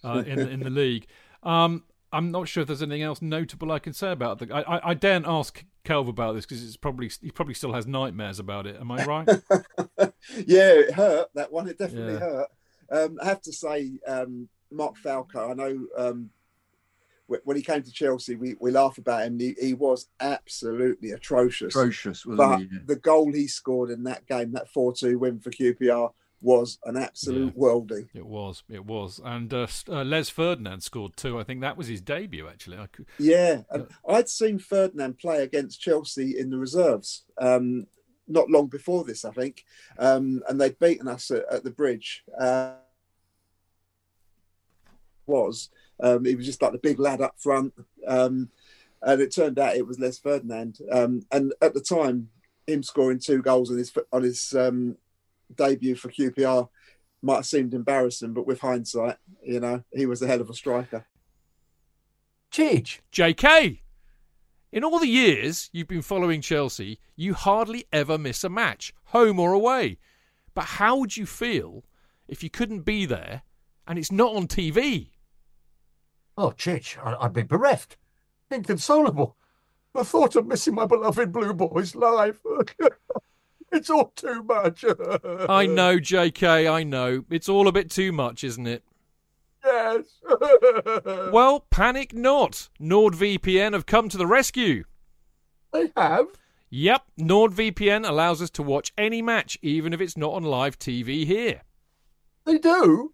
uh, 0.04 0.24
in 0.26 0.40
in 0.40 0.62
the 0.62 0.70
league. 0.70 1.08
Um, 1.44 1.84
I'm 2.12 2.32
not 2.32 2.48
sure 2.48 2.62
if 2.62 2.68
there's 2.68 2.82
anything 2.82 3.04
else 3.04 3.22
notable 3.22 3.72
I 3.72 3.80
can 3.80 3.94
say 3.94 4.12
about 4.12 4.40
the. 4.40 4.54
I, 4.54 4.78
I, 4.78 4.90
I 4.90 4.94
daren't 4.94 5.28
ask 5.28 5.64
Kelv 5.84 6.08
about 6.08 6.34
this 6.36 6.46
because 6.46 6.64
it's 6.66 6.78
probably 6.78 7.12
he 7.22 7.32
probably 7.32 7.54
still 7.54 7.74
has 7.74 7.86
nightmares 7.86 8.40
about 8.40 8.66
it. 8.66 8.78
Am 8.80 8.92
I 8.92 9.04
right? 9.06 9.28
yeah, 10.46 10.72
it 10.72 10.94
hurt 10.94 11.28
that 11.36 11.52
one. 11.52 11.68
It 11.68 11.78
definitely 11.78 12.14
Yeah. 12.14 12.20
hurt. 12.20 12.48
Um, 12.90 13.18
I 13.22 13.26
have 13.26 13.42
to 13.42 13.52
say, 13.52 13.92
um, 14.08 14.48
Mark 14.72 14.96
Falco. 14.98 15.52
I 15.52 15.54
know 15.54 15.86
um, 15.98 16.30
when 17.28 17.58
he 17.58 17.64
came 17.64 17.84
to 17.84 17.92
Chelsea, 17.92 18.36
we, 18.36 18.56
we 18.60 18.72
laugh 18.72 18.98
about 18.98 19.24
him. 19.24 19.40
He, 19.40 19.56
he 19.60 19.74
was 19.74 20.08
absolutely 20.20 21.12
atrocious. 21.12 21.76
atrocious, 21.76 22.26
wasn't 22.26 22.38
But 22.38 22.60
he? 22.60 22.68
the 22.86 22.96
goal 22.96 23.32
he 23.34 23.48
scored 23.48 23.90
in 23.90 24.04
that 24.04 24.26
game, 24.28 24.54
that 24.54 24.70
four-two 24.70 25.20
win 25.20 25.40
for 25.40 25.52
QPR, 25.52 26.12
was 26.40 26.78
an 26.86 26.96
absolute 26.98 27.58
worldie. 27.58 28.08
It 28.14 28.26
was, 28.26 28.64
it 28.70 28.86
was, 28.86 29.20
and 29.26 29.52
uh, 29.54 29.68
uh, 29.90 30.04
Les 30.04 30.30
Ferdinand 30.30 30.82
scored 30.82 31.18
two. 31.18 31.40
I 31.40 31.44
think 31.44 31.62
that 31.62 31.78
was 31.78 31.88
his 31.88 32.00
debut. 32.00 32.48
Actually, 32.48 32.78
I 32.78 32.86
could, 32.88 33.08
Yeah, 33.18 33.62
and 33.72 33.88
I'd 34.08 34.30
seen 34.30 34.60
Ferdinand 34.60 35.18
play 35.18 35.42
against 35.42 35.82
Chelsea 35.82 36.38
in 36.38 36.52
the 36.52 36.60
reserves 36.60 37.24
um, 37.40 37.88
not 38.28 38.50
long 38.52 38.68
before 38.68 39.04
this, 39.04 39.26
I 39.26 39.32
think, 39.32 39.66
um, 39.98 40.44
and 40.48 40.62
they'd 40.62 40.78
beaten 40.80 41.08
us 41.08 41.32
at, 41.32 41.44
at 41.52 41.64
the 41.64 41.72
bridge. 41.72 42.24
Uh, 42.40 42.74
was 45.26 45.70
um, 46.00 46.26
he 46.26 46.36
was 46.36 46.46
just 46.46 46.62
like 46.62 46.72
the 46.72 46.78
big 46.78 47.00
lad 47.00 47.22
up 47.22 47.36
front, 47.38 47.74
um, 48.08 48.50
and 49.02 49.22
it 49.22 49.34
turned 49.34 49.60
out 49.60 49.76
it 49.76 49.88
was 49.88 50.00
Les 50.00 50.20
Ferdinand. 50.20 50.80
Um, 50.92 51.26
and 51.32 51.54
at 51.62 51.74
the 51.74 51.82
time, 51.82 52.30
him 52.66 52.84
scoring 52.84 53.20
two 53.20 53.42
goals 53.42 53.72
on 53.72 53.78
his 53.78 53.94
on 54.12 54.24
his 54.24 54.54
um, 54.54 54.98
debut 55.56 55.96
for 55.96 56.10
QPR 56.10 56.70
might 57.22 57.36
have 57.36 57.46
seemed 57.46 57.74
embarrassing, 57.74 58.34
but 58.34 58.46
with 58.46 58.60
hindsight, 58.60 59.18
you 59.44 59.60
know, 59.60 59.84
he 59.94 60.06
was 60.06 60.22
a 60.22 60.28
hell 60.28 60.42
of 60.42 60.50
a 60.50 60.54
striker. 60.54 61.06
Chidge. 62.52 63.00
J.K. 63.12 63.82
In 64.72 64.84
all 64.84 65.00
the 65.00 65.08
years 65.08 65.70
you've 65.72 65.88
been 65.88 66.02
following 66.02 66.42
Chelsea, 66.42 67.00
you 67.16 67.34
hardly 67.34 67.86
ever 67.92 68.18
miss 68.18 68.44
a 68.44 68.50
match, 68.50 68.94
home 69.06 69.40
or 69.40 69.54
away. 69.54 69.98
But 70.54 70.66
how 70.66 70.98
would 70.98 71.18
you 71.18 71.26
feel 71.26 71.84
if 72.28 72.44
you 72.44 72.50
couldn't 72.50 72.82
be 72.82 73.06
there 73.06 73.44
and 73.88 73.98
it's 73.98 74.12
not 74.12 74.36
on 74.36 74.48
TV? 74.48 75.10
Oh, 76.38 76.52
Chidge, 76.52 76.98
I'd 77.20 77.34
be 77.34 77.44
bereft. 77.44 77.98
Inconsolable. 78.52 79.36
The 79.94 80.04
thought 80.06 80.36
of 80.36 80.46
missing 80.46 80.76
my 80.76 80.86
beloved 80.86 81.32
Blue 81.32 81.54
Boys 81.54 81.96
live. 81.96 82.40
it's 83.72 83.90
all 83.90 84.12
too 84.16 84.44
much. 84.44 84.86
I 85.50 85.66
know, 85.66 86.00
J.K. 86.00 86.68
I 86.68 86.84
know. 86.84 87.24
It's 87.32 87.50
all 87.50 87.68
a 87.68 87.72
bit 87.72 87.90
too 87.90 88.12
much, 88.12 88.44
isn't 88.44 88.68
it? 88.68 88.84
Yes. 89.66 90.06
Well, 91.32 91.66
panic 91.70 92.14
not. 92.14 92.70
NordVPN 92.80 93.74
have 93.74 93.86
come 93.86 94.08
to 94.10 94.18
the 94.18 94.28
rescue. 94.28 94.84
they 95.74 95.92
have. 95.98 96.28
Yep, 96.70 97.04
NordVPN 97.20 98.08
allows 98.08 98.42
us 98.42 98.50
to 98.52 98.64
watch 98.64 98.94
any 98.98 99.22
match, 99.22 99.58
even 99.62 99.94
if 99.94 100.02
it's 100.02 100.18
not 100.18 100.34
on 100.34 100.44
live 100.44 100.78
TV 100.80 101.26
here. 101.26 101.62
They 102.46 102.58
do. 102.58 103.14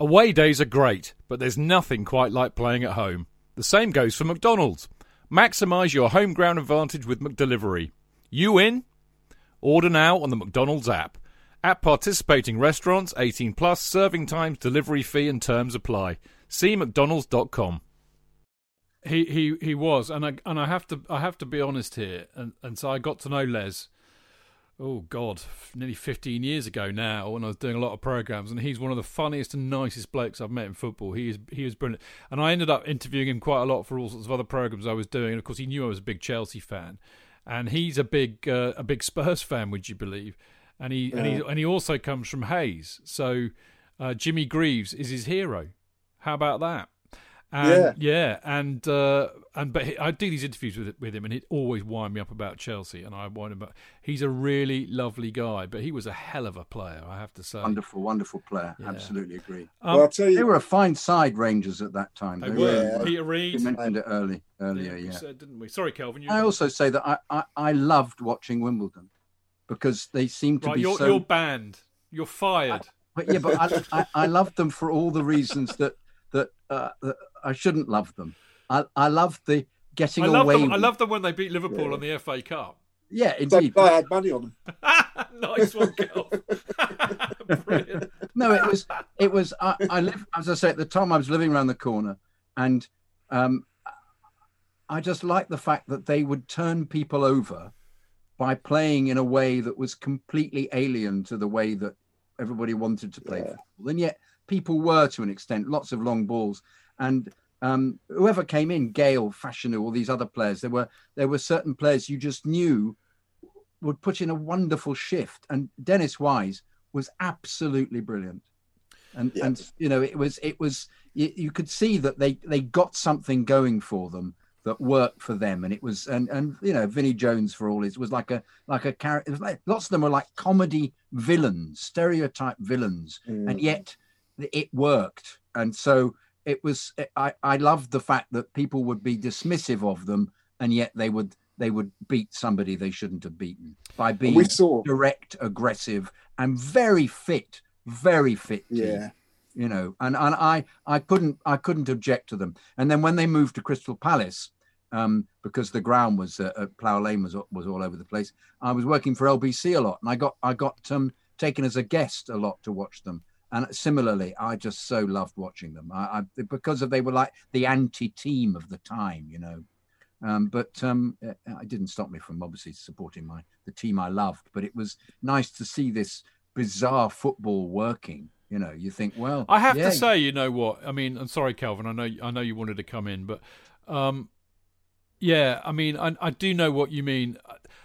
Away 0.00 0.30
days 0.30 0.60
are 0.60 0.64
great, 0.64 1.14
but 1.26 1.40
there's 1.40 1.58
nothing 1.58 2.04
quite 2.04 2.30
like 2.30 2.54
playing 2.54 2.84
at 2.84 2.92
home. 2.92 3.26
The 3.56 3.64
same 3.64 3.90
goes 3.90 4.14
for 4.14 4.22
McDonald's. 4.22 4.88
Maximise 5.28 5.92
your 5.92 6.10
home 6.10 6.34
ground 6.34 6.60
advantage 6.60 7.04
with 7.04 7.18
McDelivery. 7.18 7.90
You 8.30 8.58
in? 8.58 8.84
Order 9.60 9.90
now 9.90 10.18
on 10.20 10.30
the 10.30 10.36
McDonald's 10.36 10.88
app. 10.88 11.18
At 11.64 11.82
participating 11.82 12.60
restaurants, 12.60 13.12
18 13.18 13.54
plus, 13.54 13.80
serving 13.80 14.26
times, 14.26 14.58
delivery 14.58 15.02
fee 15.02 15.28
and 15.28 15.42
terms 15.42 15.74
apply. 15.74 16.18
See 16.46 16.76
mcdonalds.com. 16.76 17.80
He 19.04 19.24
he 19.24 19.56
he 19.60 19.74
was, 19.74 20.10
and 20.10 20.24
I 20.24 20.34
and 20.46 20.60
I 20.60 20.66
have 20.66 20.86
to 20.88 21.02
I 21.10 21.20
have 21.20 21.38
to 21.38 21.46
be 21.46 21.60
honest 21.60 21.96
here, 21.96 22.26
and 22.34 22.52
and 22.62 22.78
so 22.78 22.90
I 22.90 22.98
got 22.98 23.18
to 23.20 23.28
know 23.28 23.44
Les. 23.44 23.88
Oh 24.80 25.00
God, 25.00 25.42
nearly 25.74 25.94
fifteen 25.94 26.44
years 26.44 26.68
ago 26.68 26.92
now, 26.92 27.30
when 27.30 27.42
I 27.42 27.48
was 27.48 27.56
doing 27.56 27.74
a 27.74 27.80
lot 27.80 27.92
of 27.92 28.00
programs, 28.00 28.52
and 28.52 28.60
he's 28.60 28.78
one 28.78 28.92
of 28.92 28.96
the 28.96 29.02
funniest 29.02 29.52
and 29.52 29.68
nicest 29.68 30.12
blokes 30.12 30.40
I've 30.40 30.52
met 30.52 30.66
in 30.66 30.74
football. 30.74 31.14
He 31.14 31.30
is 31.30 31.38
he 31.50 31.64
is 31.64 31.74
brilliant, 31.74 32.00
and 32.30 32.40
I 32.40 32.52
ended 32.52 32.70
up 32.70 32.86
interviewing 32.86 33.26
him 33.26 33.40
quite 33.40 33.62
a 33.62 33.64
lot 33.64 33.86
for 33.86 33.98
all 33.98 34.08
sorts 34.08 34.26
of 34.26 34.30
other 34.32 34.44
programs 34.44 34.86
I 34.86 34.92
was 34.92 35.08
doing. 35.08 35.30
And 35.30 35.38
of 35.38 35.44
course, 35.44 35.58
he 35.58 35.66
knew 35.66 35.84
I 35.84 35.88
was 35.88 35.98
a 35.98 36.02
big 36.02 36.20
Chelsea 36.20 36.60
fan, 36.60 36.98
and 37.44 37.70
he's 37.70 37.98
a 37.98 38.04
big 38.04 38.48
uh, 38.48 38.74
a 38.76 38.84
big 38.84 39.02
Spurs 39.02 39.42
fan. 39.42 39.72
Would 39.72 39.88
you 39.88 39.96
believe? 39.96 40.36
And 40.78 40.92
he 40.92 41.12
and 41.12 41.26
he 41.26 41.34
and 41.34 41.58
he 41.58 41.64
also 41.64 41.98
comes 41.98 42.28
from 42.28 42.42
Hayes, 42.42 43.00
so 43.02 43.48
uh, 43.98 44.14
Jimmy 44.14 44.44
Greaves 44.44 44.94
is 44.94 45.10
his 45.10 45.24
hero. 45.24 45.70
How 46.18 46.34
about 46.34 46.60
that? 46.60 46.88
And 47.50 48.02
yeah, 48.02 48.40
and 48.44 48.86
uh, 48.86 49.28
and 49.54 49.72
but 49.72 49.84
he, 49.84 49.98
I 49.98 50.10
do 50.10 50.28
these 50.28 50.44
interviews 50.44 50.76
with 50.76 50.94
with 51.00 51.14
him, 51.16 51.24
and 51.24 51.32
he'd 51.32 51.46
always 51.48 51.82
wind 51.82 52.12
me 52.12 52.20
up 52.20 52.30
about 52.30 52.58
Chelsea, 52.58 53.02
and 53.02 53.14
I 53.14 53.26
wind 53.26 53.52
him 53.52 53.62
up. 53.62 53.72
He's 54.02 54.20
a 54.20 54.28
really 54.28 54.86
lovely 54.86 55.30
guy, 55.30 55.64
but 55.64 55.80
he 55.80 55.90
was 55.90 56.06
a 56.06 56.12
hell 56.12 56.46
of 56.46 56.58
a 56.58 56.64
player, 56.64 57.02
I 57.08 57.18
have 57.18 57.32
to 57.34 57.42
say. 57.42 57.62
Wonderful, 57.62 58.02
wonderful 58.02 58.42
player. 58.46 58.76
Yeah. 58.78 58.88
Absolutely 58.90 59.36
agree. 59.36 59.68
Um, 59.80 59.94
well, 59.94 60.02
I'll 60.02 60.08
tell 60.08 60.26
They 60.26 60.32
you, 60.32 60.46
were 60.46 60.56
a 60.56 60.60
fine 60.60 60.94
side, 60.94 61.38
Rangers, 61.38 61.80
at 61.80 61.94
that 61.94 62.14
time. 62.14 62.40
they 62.40 62.50
They 62.50 62.62
were 62.62 62.82
Yeah. 62.82 62.98
Peter 62.98 63.10
You 63.10 63.22
Reid. 63.22 63.60
mentioned 63.62 63.96
it 63.96 64.04
early, 64.06 64.42
earlier, 64.60 64.94
we 64.96 65.06
yeah. 65.06 65.10
said, 65.12 65.38
didn't 65.38 65.58
we? 65.58 65.68
Sorry, 65.68 65.92
Kelvin. 65.92 66.22
You 66.22 66.28
I 66.30 66.42
also 66.42 66.68
say 66.68 66.90
that 66.90 67.02
I, 67.08 67.16
I, 67.30 67.44
I 67.56 67.72
loved 67.72 68.20
watching 68.20 68.60
Wimbledon 68.60 69.08
because 69.68 70.08
they 70.12 70.26
seemed 70.26 70.62
to 70.62 70.68
right. 70.68 70.74
be 70.76 70.82
You're 70.82 70.98
so. 70.98 71.06
you're 71.06 71.20
banned. 71.20 71.80
You're 72.10 72.26
fired. 72.26 72.88
But 73.14 73.32
yeah, 73.32 73.38
but 73.38 73.58
I, 73.58 74.00
I, 74.00 74.06
I 74.14 74.26
loved 74.26 74.56
them 74.56 74.68
for 74.70 74.90
all 74.90 75.10
the 75.10 75.24
reasons 75.24 75.76
that 75.76 75.96
that, 76.30 76.50
uh, 76.68 76.90
that 77.00 77.16
I 77.44 77.52
shouldn't 77.52 77.88
love 77.88 78.14
them. 78.16 78.34
I, 78.70 78.84
I 78.96 79.08
loved 79.08 79.46
the 79.46 79.66
getting 79.94 80.24
I 80.24 80.26
love 80.28 80.44
away. 80.46 80.60
them. 80.60 80.72
I 80.72 80.76
love 80.76 80.98
them 80.98 81.08
when 81.10 81.22
they 81.22 81.32
beat 81.32 81.52
Liverpool 81.52 81.86
Yeah. 81.88 81.92
on 81.94 82.00
the 82.00 82.18
FA 82.18 82.42
Cup. 82.42 82.78
Yeah, 83.10 83.34
indeed. 83.38 83.72
I 83.76 83.92
had 83.92 84.04
money 84.10 84.30
on 84.30 84.42
them. 84.42 84.56
nice 85.40 85.74
one, 85.74 85.94
Kelvin. 85.94 86.42
Brilliant. 87.64 88.10
no, 88.34 88.52
it 88.52 88.66
was 88.66 88.86
it 89.18 89.32
was. 89.32 89.54
I, 89.60 89.76
I 89.88 90.00
live 90.02 90.26
as 90.36 90.48
I 90.48 90.54
say 90.54 90.68
at 90.68 90.76
the 90.76 90.84
time. 90.84 91.12
I 91.12 91.16
was 91.16 91.30
living 91.30 91.52
around 91.52 91.68
the 91.68 91.74
corner, 91.74 92.18
and 92.58 92.86
um, 93.30 93.64
I 94.88 95.00
just 95.00 95.24
liked 95.24 95.48
the 95.50 95.56
fact 95.58 95.88
that 95.88 96.04
they 96.06 96.22
would 96.22 96.48
turn 96.48 96.84
people 96.86 97.24
over 97.24 97.72
by 98.36 98.54
playing 98.54 99.08
in 99.08 99.16
a 99.18 99.24
way 99.24 99.60
that 99.60 99.76
was 99.78 99.94
completely 99.94 100.68
alien 100.72 101.24
to 101.24 101.36
the 101.36 101.48
way 101.48 101.74
that 101.74 101.94
everybody 102.38 102.74
wanted 102.74 103.12
to 103.14 103.20
play 103.22 103.38
Yeah. 103.38 103.44
football, 103.76 103.88
and 103.88 103.98
yet 104.00 104.18
people 104.46 104.80
were 104.80 105.08
to 105.08 105.22
an 105.22 105.30
extent. 105.30 105.68
Lots 105.68 105.92
of 105.92 106.02
long 106.02 106.26
balls, 106.26 106.62
and 106.98 107.32
um, 107.60 107.98
whoever 108.08 108.44
came 108.44 108.70
in, 108.70 108.92
Gale, 108.92 109.30
Fashanu, 109.30 109.80
all 109.80 109.90
these 109.90 110.08
other 110.10 110.26
players, 110.26 110.60
there 110.60 110.70
were 110.70 110.88
there 111.16 111.28
were 111.28 111.38
certain 111.38 111.74
players 111.74 112.08
you 112.08 112.16
just 112.18 112.46
knew 112.46 112.96
would 113.80 114.00
put 114.00 114.20
in 114.20 114.30
a 114.30 114.34
wonderful 114.34 114.94
shift, 114.94 115.46
and 115.50 115.68
Dennis 115.82 116.18
Wise 116.20 116.62
was 116.92 117.10
absolutely 117.20 118.00
brilliant. 118.00 118.42
And 119.14 119.32
Yeah. 119.34 119.46
and 119.46 119.72
you 119.78 119.88
know 119.88 120.02
it 120.02 120.16
was 120.16 120.38
it 120.42 120.58
was 120.60 120.88
you, 121.14 121.32
you 121.36 121.50
could 121.50 121.68
see 121.68 121.98
that 121.98 122.18
they 122.18 122.34
they 122.46 122.60
got 122.60 122.94
something 122.94 123.44
going 123.44 123.80
for 123.80 124.10
them 124.10 124.34
that 124.64 124.80
worked 124.80 125.22
for 125.22 125.34
them, 125.34 125.64
and 125.64 125.72
it 125.72 125.82
was 125.82 126.06
and 126.06 126.28
and 126.28 126.56
you 126.62 126.72
know 126.72 126.86
Vinnie 126.86 127.14
Jones 127.14 127.54
for 127.54 127.68
all 127.68 127.82
his 127.82 127.98
was 127.98 128.12
like 128.12 128.30
a 128.30 128.42
like 128.66 128.84
a 128.84 128.92
character. 128.92 129.36
Like, 129.36 129.60
lots 129.66 129.86
of 129.86 129.90
them 129.90 130.02
were 130.02 130.10
like 130.10 130.26
comedy 130.36 130.92
villains, 131.12 131.80
stereotype 131.80 132.56
villains, 132.58 133.20
Mm. 133.28 133.50
and 133.50 133.60
yet 133.60 133.96
it 134.52 134.72
worked. 134.72 135.38
And 135.54 135.74
so 135.74 136.14
it 136.48 136.64
was. 136.64 136.94
I 137.14 137.34
I 137.42 137.58
loved 137.58 137.90
the 137.90 138.00
fact 138.00 138.32
that 138.32 138.52
people 138.54 138.84
would 138.84 139.02
be 139.02 139.16
dismissive 139.16 139.88
of 139.88 140.06
them, 140.06 140.32
and 140.58 140.72
yet 140.72 140.92
they 140.94 141.10
would 141.10 141.36
they 141.58 141.70
would 141.70 141.92
beat 142.08 142.32
somebody 142.32 142.74
they 142.74 142.90
shouldn't 142.90 143.24
have 143.24 143.36
beaten 143.36 143.76
by 143.96 144.12
being 144.12 144.34
direct, 144.84 145.36
aggressive, 145.40 146.10
and 146.38 146.58
very 146.58 147.06
fit, 147.06 147.60
very 147.86 148.34
fit. 148.34 148.66
team, 148.68 148.78
yeah, 148.78 149.10
you 149.54 149.68
know, 149.68 149.94
and 150.00 150.16
and 150.16 150.34
I 150.34 150.64
I 150.86 151.00
couldn't 151.00 151.38
I 151.44 151.58
couldn't 151.58 151.90
object 151.90 152.30
to 152.30 152.36
them. 152.36 152.54
And 152.78 152.90
then 152.90 153.02
when 153.02 153.16
they 153.16 153.26
moved 153.26 153.54
to 153.56 153.62
Crystal 153.62 153.94
Palace, 153.94 154.50
um, 154.92 155.26
because 155.42 155.70
the 155.70 155.82
ground 155.82 156.18
was 156.18 156.40
uh, 156.40 156.52
at 156.58 156.76
Plough 156.78 157.00
Lane 157.00 157.22
was 157.22 157.36
was 157.52 157.66
all 157.66 157.82
over 157.82 157.96
the 157.96 158.04
place. 158.04 158.32
I 158.62 158.72
was 158.72 158.86
working 158.86 159.14
for 159.14 159.26
LBC 159.26 159.76
a 159.76 159.80
lot, 159.80 159.98
and 160.00 160.10
I 160.10 160.16
got 160.16 160.36
I 160.42 160.54
got 160.54 160.90
um, 160.90 161.12
taken 161.36 161.66
as 161.66 161.76
a 161.76 161.82
guest 161.82 162.30
a 162.30 162.36
lot 162.36 162.62
to 162.62 162.72
watch 162.72 163.02
them. 163.02 163.22
And 163.50 163.66
similarly, 163.74 164.34
I 164.38 164.56
just 164.56 164.86
so 164.86 165.00
loved 165.00 165.36
watching 165.36 165.72
them. 165.74 165.90
I, 165.92 166.20
I 166.36 166.42
because 166.42 166.82
of 166.82 166.90
they 166.90 167.00
were 167.00 167.12
like 167.12 167.32
the 167.52 167.66
anti-team 167.66 168.56
of 168.56 168.68
the 168.68 168.78
time, 168.78 169.26
you 169.28 169.38
know. 169.38 169.64
Um, 170.22 170.46
but 170.46 170.82
um, 170.82 171.16
uh, 171.26 171.34
it 171.62 171.68
didn't 171.68 171.86
stop 171.86 172.10
me 172.10 172.18
from 172.18 172.42
obviously 172.42 172.72
supporting 172.72 173.26
my 173.26 173.42
the 173.66 173.72
team 173.72 173.98
I 173.98 174.08
loved. 174.08 174.48
But 174.52 174.64
it 174.64 174.74
was 174.74 174.96
nice 175.22 175.50
to 175.52 175.64
see 175.64 175.90
this 175.90 176.22
bizarre 176.54 177.08
football 177.08 177.68
working. 177.68 178.30
You 178.50 178.58
know, 178.58 178.72
you 178.72 178.90
think, 178.90 179.14
well, 179.16 179.44
I 179.48 179.58
have 179.58 179.76
yeah, 179.76 179.90
to 179.90 179.92
say, 179.92 180.16
you 180.16 180.32
know 180.32 180.50
what? 180.50 180.86
I 180.86 180.90
mean, 180.92 181.18
I'm 181.18 181.28
sorry, 181.28 181.52
Kelvin. 181.52 181.86
I 181.86 181.92
know, 181.92 182.08
I 182.22 182.30
know 182.30 182.40
you 182.40 182.56
wanted 182.56 182.78
to 182.78 182.82
come 182.82 183.06
in, 183.06 183.26
but 183.26 183.40
um, 183.86 184.30
yeah, 185.20 185.60
I 185.64 185.72
mean, 185.72 185.96
I, 185.96 186.16
I 186.20 186.30
do 186.30 186.54
know 186.54 186.70
what 186.70 186.90
you 186.90 187.02
mean. 187.02 187.36